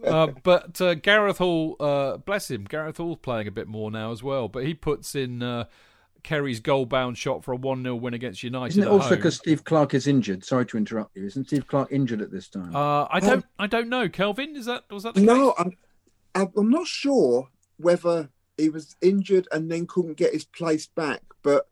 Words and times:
Uh, 0.07 0.29
but 0.43 0.81
uh, 0.81 0.95
Gareth 0.95 1.39
Hall, 1.39 1.77
uh, 1.81 2.17
bless 2.17 2.51
him, 2.51 2.65
Gareth 2.65 2.97
Hall's 2.97 3.19
playing 3.19 3.47
a 3.47 3.51
bit 3.51 3.69
more 3.69 3.91
now 3.91 4.11
as 4.11 4.23
well. 4.23 4.49
But 4.49 4.65
he 4.65 4.73
puts 4.73 5.15
in 5.15 5.43
uh, 5.43 5.65
Kerry's 6.23 6.61
goal-bound 6.61 7.19
shot 7.19 7.45
for 7.45 7.53
a 7.53 7.57
one-0 7.57 8.01
win 8.01 8.15
against 8.15 8.43
United. 8.43 8.73
Isn't 8.73 8.85
it 8.85 8.89
also 8.89 9.17
because 9.17 9.37
Steve 9.37 9.65
Clarke 9.65 9.95
is 9.95 10.07
injured? 10.07 10.45
Sorry 10.45 10.65
to 10.67 10.77
interrupt 10.77 11.15
you. 11.15 11.27
Isn't 11.27 11.47
Steve 11.47 11.67
Clarke 11.67 11.93
injured 11.93 12.23
at 12.23 12.31
this 12.31 12.49
time? 12.49 12.75
Uh, 12.75 13.07
I 13.11 13.21
don't 13.21 13.45
I 13.59 13.67
don't 13.67 13.89
know. 13.89 14.09
Kelvin, 14.09 14.57
is 14.57 14.65
that 14.67 14.85
was 14.91 15.03
that 15.03 15.15
the 15.15 15.21
No, 15.21 15.53
case? 15.53 15.73
I'm, 16.35 16.53
I'm 16.57 16.71
not 16.71 16.87
sure 16.87 17.49
whether 17.79 18.31
he 18.57 18.69
was 18.69 18.97
injured 19.01 19.47
and 19.53 19.71
then 19.71 19.87
couldn't 19.87 20.17
get 20.17 20.33
his 20.33 20.45
place 20.45 20.87
back, 20.87 21.23
but 21.43 21.69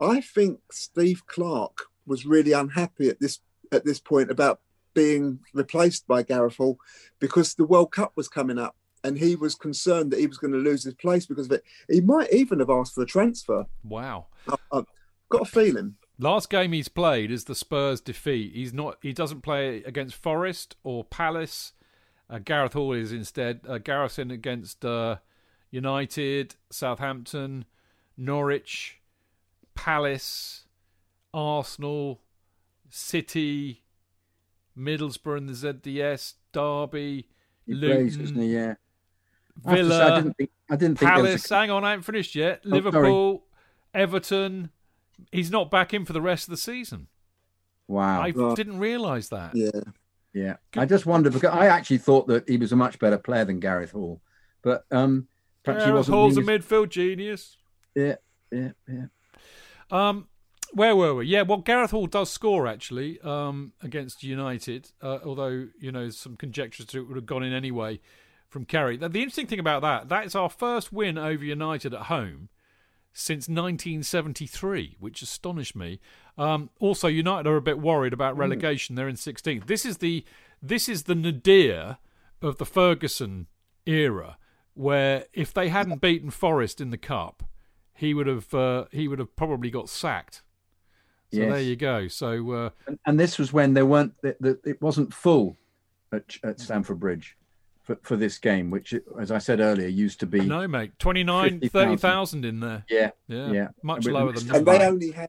I 0.00 0.20
think 0.20 0.60
Steve 0.70 1.26
Clarke 1.26 1.86
was 2.06 2.24
really 2.24 2.52
unhappy 2.52 3.08
at 3.08 3.20
this 3.20 3.40
at 3.72 3.84
this 3.84 4.00
point 4.00 4.30
about 4.30 4.60
being 4.94 5.40
replaced 5.52 6.06
by 6.06 6.22
Gareth 6.22 6.56
Hall 6.56 6.78
because 7.20 7.54
the 7.54 7.64
World 7.64 7.92
Cup 7.92 8.12
was 8.16 8.28
coming 8.28 8.58
up 8.58 8.76
and 9.04 9.18
he 9.18 9.36
was 9.36 9.54
concerned 9.54 10.10
that 10.10 10.20
he 10.20 10.26
was 10.26 10.38
going 10.38 10.52
to 10.52 10.58
lose 10.58 10.84
his 10.84 10.94
place 10.94 11.26
because 11.26 11.46
of 11.46 11.52
it. 11.52 11.64
He 11.88 12.00
might 12.00 12.32
even 12.32 12.58
have 12.58 12.70
asked 12.70 12.94
for 12.94 13.02
a 13.02 13.06
transfer. 13.06 13.66
Wow. 13.84 14.26
I've 14.72 14.86
got 15.28 15.42
a 15.42 15.44
feeling. 15.44 15.96
Last 16.18 16.50
game 16.50 16.72
he's 16.72 16.88
played 16.88 17.30
is 17.30 17.44
the 17.44 17.54
Spurs 17.54 18.00
defeat. 18.00 18.52
He's 18.54 18.72
not. 18.72 18.98
He 19.02 19.12
doesn't 19.12 19.42
play 19.42 19.84
against 19.84 20.16
Forest 20.16 20.74
or 20.82 21.04
Palace. 21.04 21.72
Uh, 22.28 22.38
Gareth 22.38 22.72
Hall 22.72 22.92
is 22.92 23.12
instead. 23.12 23.60
Uh, 23.68 23.78
Gareth's 23.78 24.18
in 24.18 24.32
against 24.32 24.84
uh, 24.84 25.18
United, 25.70 26.54
Southampton, 26.70 27.64
Norwich, 28.16 29.00
Palace, 29.74 30.64
Arsenal, 31.34 32.20
City, 32.90 33.84
Middlesbrough 34.76 35.36
and 35.38 35.48
the 35.48 35.52
ZDS, 35.52 36.34
Derby, 36.52 37.28
he 37.66 37.74
Luton, 37.74 38.06
isn't 38.22 38.36
he? 38.36 38.54
Yeah. 38.54 38.74
I 39.66 39.70
say, 39.74 39.82
Villa, 39.82 40.04
I 40.12 40.16
didn't 40.20 40.36
think. 40.36 40.50
I 40.70 40.76
didn't 40.76 40.98
think 40.98 41.10
Palace. 41.10 41.50
a- 41.50 41.54
Hang 41.56 41.70
on, 41.70 41.84
I 41.84 41.90
haven't 41.90 42.04
finished 42.04 42.34
yet. 42.34 42.60
Oh, 42.64 42.68
sorry. 42.70 42.82
Liverpool, 42.82 43.44
Everton. 43.94 44.70
He's 45.32 45.50
not 45.50 45.70
back 45.70 45.92
in 45.92 46.04
for 46.04 46.12
the 46.12 46.20
rest 46.22 46.44
of 46.46 46.50
the 46.50 46.56
season. 46.56 47.08
Wow. 47.88 48.20
I 48.22 48.30
Right. 48.30 48.56
didn't 48.56 48.78
realise 48.78 49.28
that. 49.30 49.54
Yeah. 49.56 49.70
Yeah, 50.34 50.56
I 50.76 50.84
just 50.84 51.06
wondered 51.06 51.32
because 51.32 51.50
I 51.52 51.66
actually 51.66 51.98
thought 51.98 52.28
that 52.28 52.48
he 52.48 52.58
was 52.58 52.70
a 52.70 52.76
much 52.76 52.98
better 53.00 53.18
player 53.18 53.44
than 53.46 53.58
Gareth 53.60 53.90
Hall, 53.92 54.20
but 54.62 54.84
um, 54.92 55.26
perhaps 55.68 55.86
he 55.86 55.92
wasn't. 55.92 56.14
Hall's 56.14 56.36
a 56.36 56.42
midfield 56.42 56.90
genius. 56.90 57.56
Yeah, 57.94 58.16
yeah, 58.50 58.70
yeah. 58.88 59.06
Um, 59.90 60.28
where 60.72 60.94
were 60.94 61.14
we? 61.14 61.26
Yeah, 61.26 61.42
well, 61.42 61.58
Gareth 61.58 61.90
Hall 61.90 62.06
does 62.06 62.30
score 62.30 62.66
actually 62.66 63.20
um, 63.22 63.72
against 63.82 64.22
United, 64.22 64.90
uh, 65.02 65.18
although 65.24 65.68
you 65.80 65.92
know 65.92 66.10
some 66.10 66.36
conjectures 66.36 66.86
to 66.86 66.98
it 67.00 67.08
would 67.08 67.16
have 67.16 67.26
gone 67.26 67.42
in 67.42 67.52
anyway 67.52 68.00
from 68.48 68.64
Kerry. 68.64 68.96
The 68.96 69.08
the 69.08 69.20
interesting 69.20 69.46
thing 69.46 69.60
about 69.60 69.82
that 69.82 70.08
that 70.08 70.26
is 70.26 70.34
our 70.34 70.50
first 70.50 70.92
win 70.92 71.18
over 71.18 71.44
United 71.44 71.94
at 71.94 72.02
home 72.02 72.48
since 73.12 73.48
1973, 73.48 74.96
which 75.00 75.22
astonished 75.22 75.74
me. 75.74 76.00
Um, 76.36 76.70
also, 76.78 77.08
United 77.08 77.48
are 77.48 77.56
a 77.56 77.62
bit 77.62 77.80
worried 77.80 78.12
about 78.12 78.36
relegation. 78.36 78.94
They're 78.94 79.08
in 79.08 79.16
16th. 79.16 79.66
This 79.66 79.84
is 79.84 79.98
the 79.98 80.24
this 80.62 80.88
is 80.88 81.04
the 81.04 81.14
nadir 81.14 81.98
of 82.42 82.58
the 82.58 82.66
Ferguson 82.66 83.46
era, 83.86 84.38
where 84.78 85.24
if 85.32 85.52
they 85.52 85.68
hadn't 85.68 86.00
beaten 86.00 86.30
Forest 86.30 86.80
in 86.80 86.90
the 86.90 86.96
cup, 86.98 87.42
he 87.94 88.14
would 88.14 88.26
have 88.28 88.54
uh, 88.54 88.84
he 88.92 89.08
would 89.08 89.18
have 89.18 89.34
probably 89.36 89.70
got 89.70 89.88
sacked. 89.88 90.42
So 91.32 91.40
Yes. 91.40 91.52
there 91.52 91.60
you 91.62 91.76
go. 91.76 92.08
So 92.08 92.50
uh, 92.52 92.70
And, 92.86 92.98
and 93.04 93.20
this 93.20 93.38
was 93.38 93.52
when 93.52 93.74
there 93.74 93.84
weren't. 93.84 94.14
The, 94.22 94.36
the, 94.40 94.58
it 94.64 94.80
wasn't 94.80 95.12
full 95.12 95.56
at, 96.12 96.36
at 96.42 96.58
Stamford 96.60 96.98
Bridge 97.00 97.36
for, 97.82 97.98
for 98.02 98.16
this 98.16 98.38
game, 98.38 98.70
which, 98.70 98.94
as 99.20 99.30
I 99.30 99.38
said 99.38 99.60
earlier, 99.60 99.88
used 99.88 100.20
to 100.20 100.26
be. 100.26 100.40
no, 100.40 100.66
mate, 100.68 100.92
29, 100.98 101.60
50,000. 101.60 101.70
30,000 101.98 102.44
in 102.46 102.60
there. 102.60 102.84
Yeah, 102.88 103.10
Yeah, 103.26 103.52
yeah. 103.52 103.68
much 103.82 104.06
And 104.06 104.14
lower 104.14 104.26
we- 104.28 104.32
than 104.38 104.54
And 104.56 104.66
this. 104.66 104.78
they 104.78 104.86
only 104.86 105.10
had, 105.10 105.28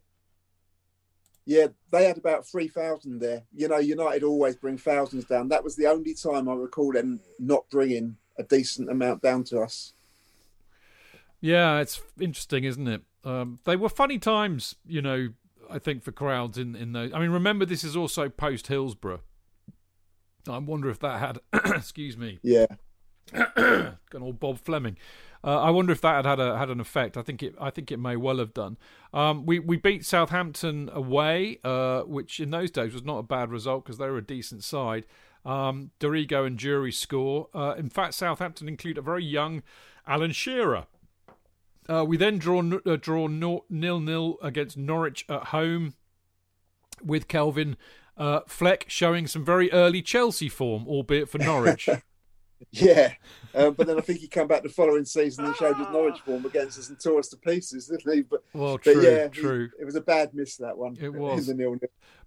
yeah, 1.46 1.68
they 1.92 2.06
had 2.06 2.18
about 2.18 2.46
3,000 2.46 3.20
there. 3.20 3.44
You 3.54 3.68
know, 3.68 3.78
United 3.80 4.24
always 4.24 4.56
bring 4.56 4.78
thousands 4.78 5.26
down. 5.26 5.50
That 5.50 5.64
was 5.64 5.76
the 5.76 5.88
only 5.88 6.14
time 6.14 6.48
I 6.48 6.54
recall 6.54 6.94
them 6.94 7.20
not 7.40 7.70
bringing 7.70 8.16
a 8.40 8.44
decent 8.44 8.90
amount 8.90 9.22
down 9.22 9.44
to 9.46 9.60
us. 9.60 9.94
Yeah, 11.42 11.80
it's 11.80 12.02
interesting, 12.20 12.64
isn't 12.64 12.88
it? 12.88 13.02
Um, 13.24 13.60
they 13.66 13.76
were 13.76 13.90
funny 13.90 14.18
times, 14.18 14.76
you 14.86 15.02
know. 15.02 15.30
I 15.72 15.78
think 15.78 16.02
for 16.02 16.12
crowds 16.12 16.58
in 16.58 16.76
in 16.76 16.94
those. 16.94 17.14
I 17.14 17.20
mean, 17.20 17.30
remember 17.30 17.64
this 17.64 17.84
is 17.84 17.96
also 17.96 18.28
post 18.28 18.68
Hillsborough. 18.68 19.22
I 20.50 20.58
wonder 20.58 20.90
if 20.90 21.00
that 21.00 21.20
had, 21.20 21.40
excuse 21.76 22.18
me, 22.18 22.40
Yeah. 22.42 22.66
Got 23.34 24.22
old 24.22 24.40
Bob 24.40 24.58
Fleming. 24.58 24.98
Uh, 25.44 25.60
I 25.62 25.70
wonder 25.70 25.94
if 25.94 26.02
that 26.02 26.16
had 26.16 26.26
had, 26.26 26.40
a, 26.40 26.58
had 26.58 26.70
an 26.70 26.80
effect. 26.80 27.16
I 27.16 27.22
think 27.22 27.44
it. 27.44 27.56
I 27.62 27.70
think 27.70 27.92
it 27.92 27.98
may 27.98 28.16
well 28.16 28.40
have 28.40 28.54
done. 28.54 28.78
Um, 29.14 29.46
we 29.46 29.60
we 29.60 29.78
beat 29.78 30.06
Southampton 30.06 30.90
away, 30.92 31.60
uh, 31.64 32.02
which 32.02 32.40
in 32.40 32.50
those 32.50 32.72
days 32.72 32.94
was 32.94 33.04
not 33.04 33.20
a 33.20 33.24
bad 33.24 33.52
result 33.52 33.86
because 33.86 34.00
they 34.00 34.10
were 34.10 34.18
a 34.18 34.26
decent 34.26 34.64
side. 34.64 35.06
Um, 35.50 35.90
Dorigo 36.00 36.46
and 36.46 36.60
Durie 36.60 36.92
score. 36.92 37.48
Uh, 37.56 37.74
in 37.76 37.90
fact, 37.90 38.14
Southampton 38.14 38.68
include 38.68 39.00
a 39.00 39.02
very 39.02 39.26
young 39.26 39.64
Alan 40.06 40.32
Shearer. 40.32 40.86
Uh, 41.90 42.06
we 42.06 42.18
then 42.18 42.38
draw 42.38 42.62
uh, 42.86 42.98
draw 42.98 43.26
nil 43.26 43.66
nil 43.68 44.38
against 44.44 44.78
Norwich 44.78 45.26
at 45.28 45.46
home, 45.46 45.96
with 47.04 47.28
Kelvin 47.28 47.78
uh, 48.16 48.42
Fleck 48.48 48.86
showing 48.90 49.26
some 49.26 49.44
very 49.44 49.72
early 49.72 50.04
Chelsea 50.04 50.50
form, 50.50 50.88
albeit 50.88 51.30
for 51.30 51.40
Norwich. 51.40 51.90
Yeah. 52.72 53.14
Um, 53.56 53.74
but 53.74 53.88
then 53.88 53.98
I 53.98 54.02
think 54.02 54.20
he 54.20 54.28
came 54.28 54.48
back 54.48 54.64
the 54.64 54.70
following 54.70 55.06
season 55.06 55.46
and 55.46 55.56
showed 55.56 55.78
his 55.78 55.88
Norwich 55.90 56.20
form 56.20 56.46
against 56.46 56.78
us 56.78 56.90
and 56.90 57.00
tore 57.00 57.20
us 57.20 57.30
to 57.30 57.38
pieces, 57.38 57.88
didn't 57.88 58.14
he? 58.14 58.22
But, 58.22 58.44
well, 58.54 58.80
but 58.84 58.84
true, 58.94 59.02
yeah, 59.02 59.24
he- 59.24 59.42
true. 59.42 59.70
it 59.80 59.86
was 59.86 59.96
a 59.96 60.02
bad 60.02 60.34
miss, 60.34 60.58
that 60.58 60.78
one. 60.78 60.98
It 61.00 61.14
was. 61.14 61.52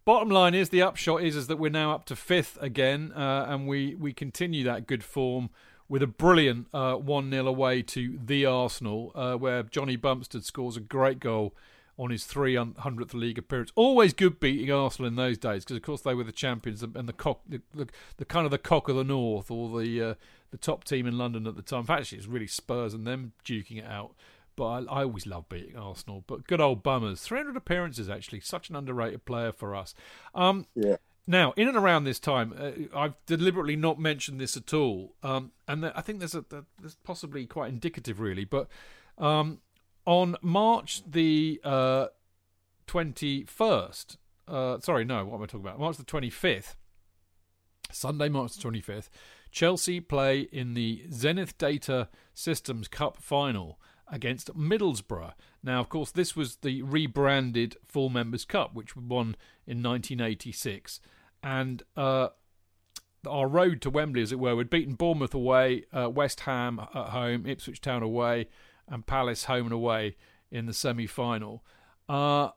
Bottom 0.05 0.31
line 0.31 0.55
is 0.55 0.71
the 0.71 0.83
upshot 0.83 1.23
is 1.23 1.37
is 1.37 1.47
that 1.47 1.59
we're 1.59 1.71
now 1.71 1.93
up 1.93 2.07
to 2.07 2.17
fifth 2.17 2.59
again, 2.61 3.13
uh, 3.15 3.47
and 3.49 3.69
we 3.69 3.95
we 3.95 4.13
continue 4.13 4.65
that 4.65 4.89
good 4.89 5.05
form 5.05 5.51
with 5.89 6.03
a 6.03 6.09
brilliant 6.09 6.67
uh, 6.75 6.95
one 6.95 7.31
0 7.31 7.47
away 7.47 7.83
to 7.83 8.19
the 8.25 8.45
Arsenal, 8.45 9.13
uh, 9.15 9.35
where 9.35 9.63
Johnny 9.63 9.95
Bumstead 9.95 10.45
scores 10.45 10.77
a 10.77 10.81
great 10.81 11.21
goal 11.21 11.55
on 11.99 12.11
his 12.11 12.25
300th 12.25 13.15
league 13.15 13.39
appearance. 13.39 13.71
Always 13.75 14.13
good 14.13 14.41
beating 14.41 14.71
Arsenal 14.73 15.09
in 15.09 15.17
those 15.17 15.39
days 15.39 15.65
because 15.65 15.77
of 15.77 15.83
course 15.83 16.01
they 16.01 16.15
were 16.15 16.25
the 16.25 16.33
champions 16.33 16.83
and 16.83 16.95
the 17.09 17.13
cock, 17.13 17.41
the, 17.49 17.61
the, 17.75 17.89
the 18.17 18.25
kind 18.25 18.45
of 18.45 18.51
the 18.51 18.59
cock 18.59 18.89
of 18.89 18.97
the 18.97 19.05
north 19.05 19.51
or 19.51 19.79
the 19.81 20.03
uh, 20.03 20.15
the 20.51 20.57
top 20.59 20.85
team 20.85 21.07
in 21.07 21.17
London 21.19 21.47
at 21.47 21.57
the 21.57 21.63
time. 21.63 21.81
In 21.81 21.87
fact, 21.87 22.01
actually, 22.03 22.19
it 22.19 22.23
was 22.23 22.29
really 22.29 22.47
Spurs 22.47 22.95
and 22.95 23.07
them 23.07 23.33
duking 23.45 23.79
it 23.79 23.87
out. 23.87 24.15
But 24.55 24.65
I, 24.65 24.79
I 25.01 25.03
always 25.05 25.27
love 25.27 25.49
beating 25.49 25.77
Arsenal. 25.79 26.25
But 26.27 26.47
good 26.47 26.61
old 26.61 26.83
Bummers, 26.83 27.23
300 27.23 27.57
appearances 27.57 28.11
actually, 28.11 28.41
such 28.41 28.69
an 28.69 28.77
underrated 28.77 29.25
player 29.25 29.51
for 29.53 29.75
us. 29.75 29.95
Um, 30.35 30.67
Yeah. 30.75 30.97
now, 31.27 31.53
in 31.57 31.69
and 31.69 31.77
around 31.77 32.05
this 32.05 32.19
time, 32.19 32.55
uh, 32.59 32.73
I've 32.95 33.15
deliberately 33.25 33.77
not 33.77 33.99
mentioned 33.99 34.39
this 34.41 34.57
at 34.57 34.75
all, 34.75 35.15
um, 35.23 35.53
and 35.67 35.87
I 35.87 36.01
think 36.03 36.19
there's 36.19 36.35
a 36.35 36.43
th- 36.43 36.65
there's 36.81 36.97
possibly 36.97 37.47
quite 37.47 37.71
indicative, 37.71 38.21
really. 38.21 38.45
But 38.45 38.69
um, 39.17 39.61
on 40.07 40.37
March 40.43 41.03
the 41.07 41.61
twenty 42.87 43.45
first, 43.45 44.19
uh, 44.49 44.79
sorry, 44.81 45.05
no, 45.05 45.25
what 45.25 45.37
am 45.37 45.43
I 45.43 45.47
talking 45.47 45.61
about? 45.61 45.79
March 45.79 45.97
the 45.97 46.05
twenty 46.05 46.31
fifth, 46.31 46.77
Sunday, 47.91 48.29
March 48.29 48.55
the 48.55 48.63
twenty 48.63 48.81
fifth, 48.81 49.11
Chelsea 49.51 50.01
play 50.01 50.41
in 50.53 50.75
the 50.75 51.05
Zenith 51.13 51.57
Data 51.59 52.09
Systems 52.35 52.89
Cup 52.89 53.19
final 53.23 53.79
against 54.13 54.55
Middlesbrough. 54.57 55.33
Now, 55.63 55.81
of 55.81 55.89
course, 55.89 56.11
this 56.11 56.37
was 56.37 56.57
the 56.57 56.83
rebranded 56.83 57.77
Full 57.87 58.11
Members 58.11 58.45
Cup, 58.45 58.75
which 58.75 58.97
we 58.97 59.03
won 59.03 59.37
in 59.67 59.83
1986. 59.83 61.01
And 61.43 61.83
uh, 61.97 62.29
our 63.27 63.49
road 63.49 63.81
to 63.83 63.91
Wembley, 63.91 64.23
as 64.23 64.33
it 64.33 64.39
were, 64.39 64.55
we'd 64.55 64.71
beaten 64.71 64.95
Bournemouth 64.95 65.35
away, 65.35 65.85
uh, 65.93 66.11
West 66.11 66.41
Ham 66.41 66.81
at 66.81 67.09
home, 67.11 67.47
Ipswich 67.47 67.81
Town 67.81 68.03
away, 68.03 68.49
and 68.93 69.07
Palace 69.07 69.45
home 69.45 69.65
and 69.65 69.73
away 69.73 70.17
in 70.51 70.67
the 70.67 70.75
semi 70.75 71.07
final. 71.07 71.65
Uh, 72.09 72.51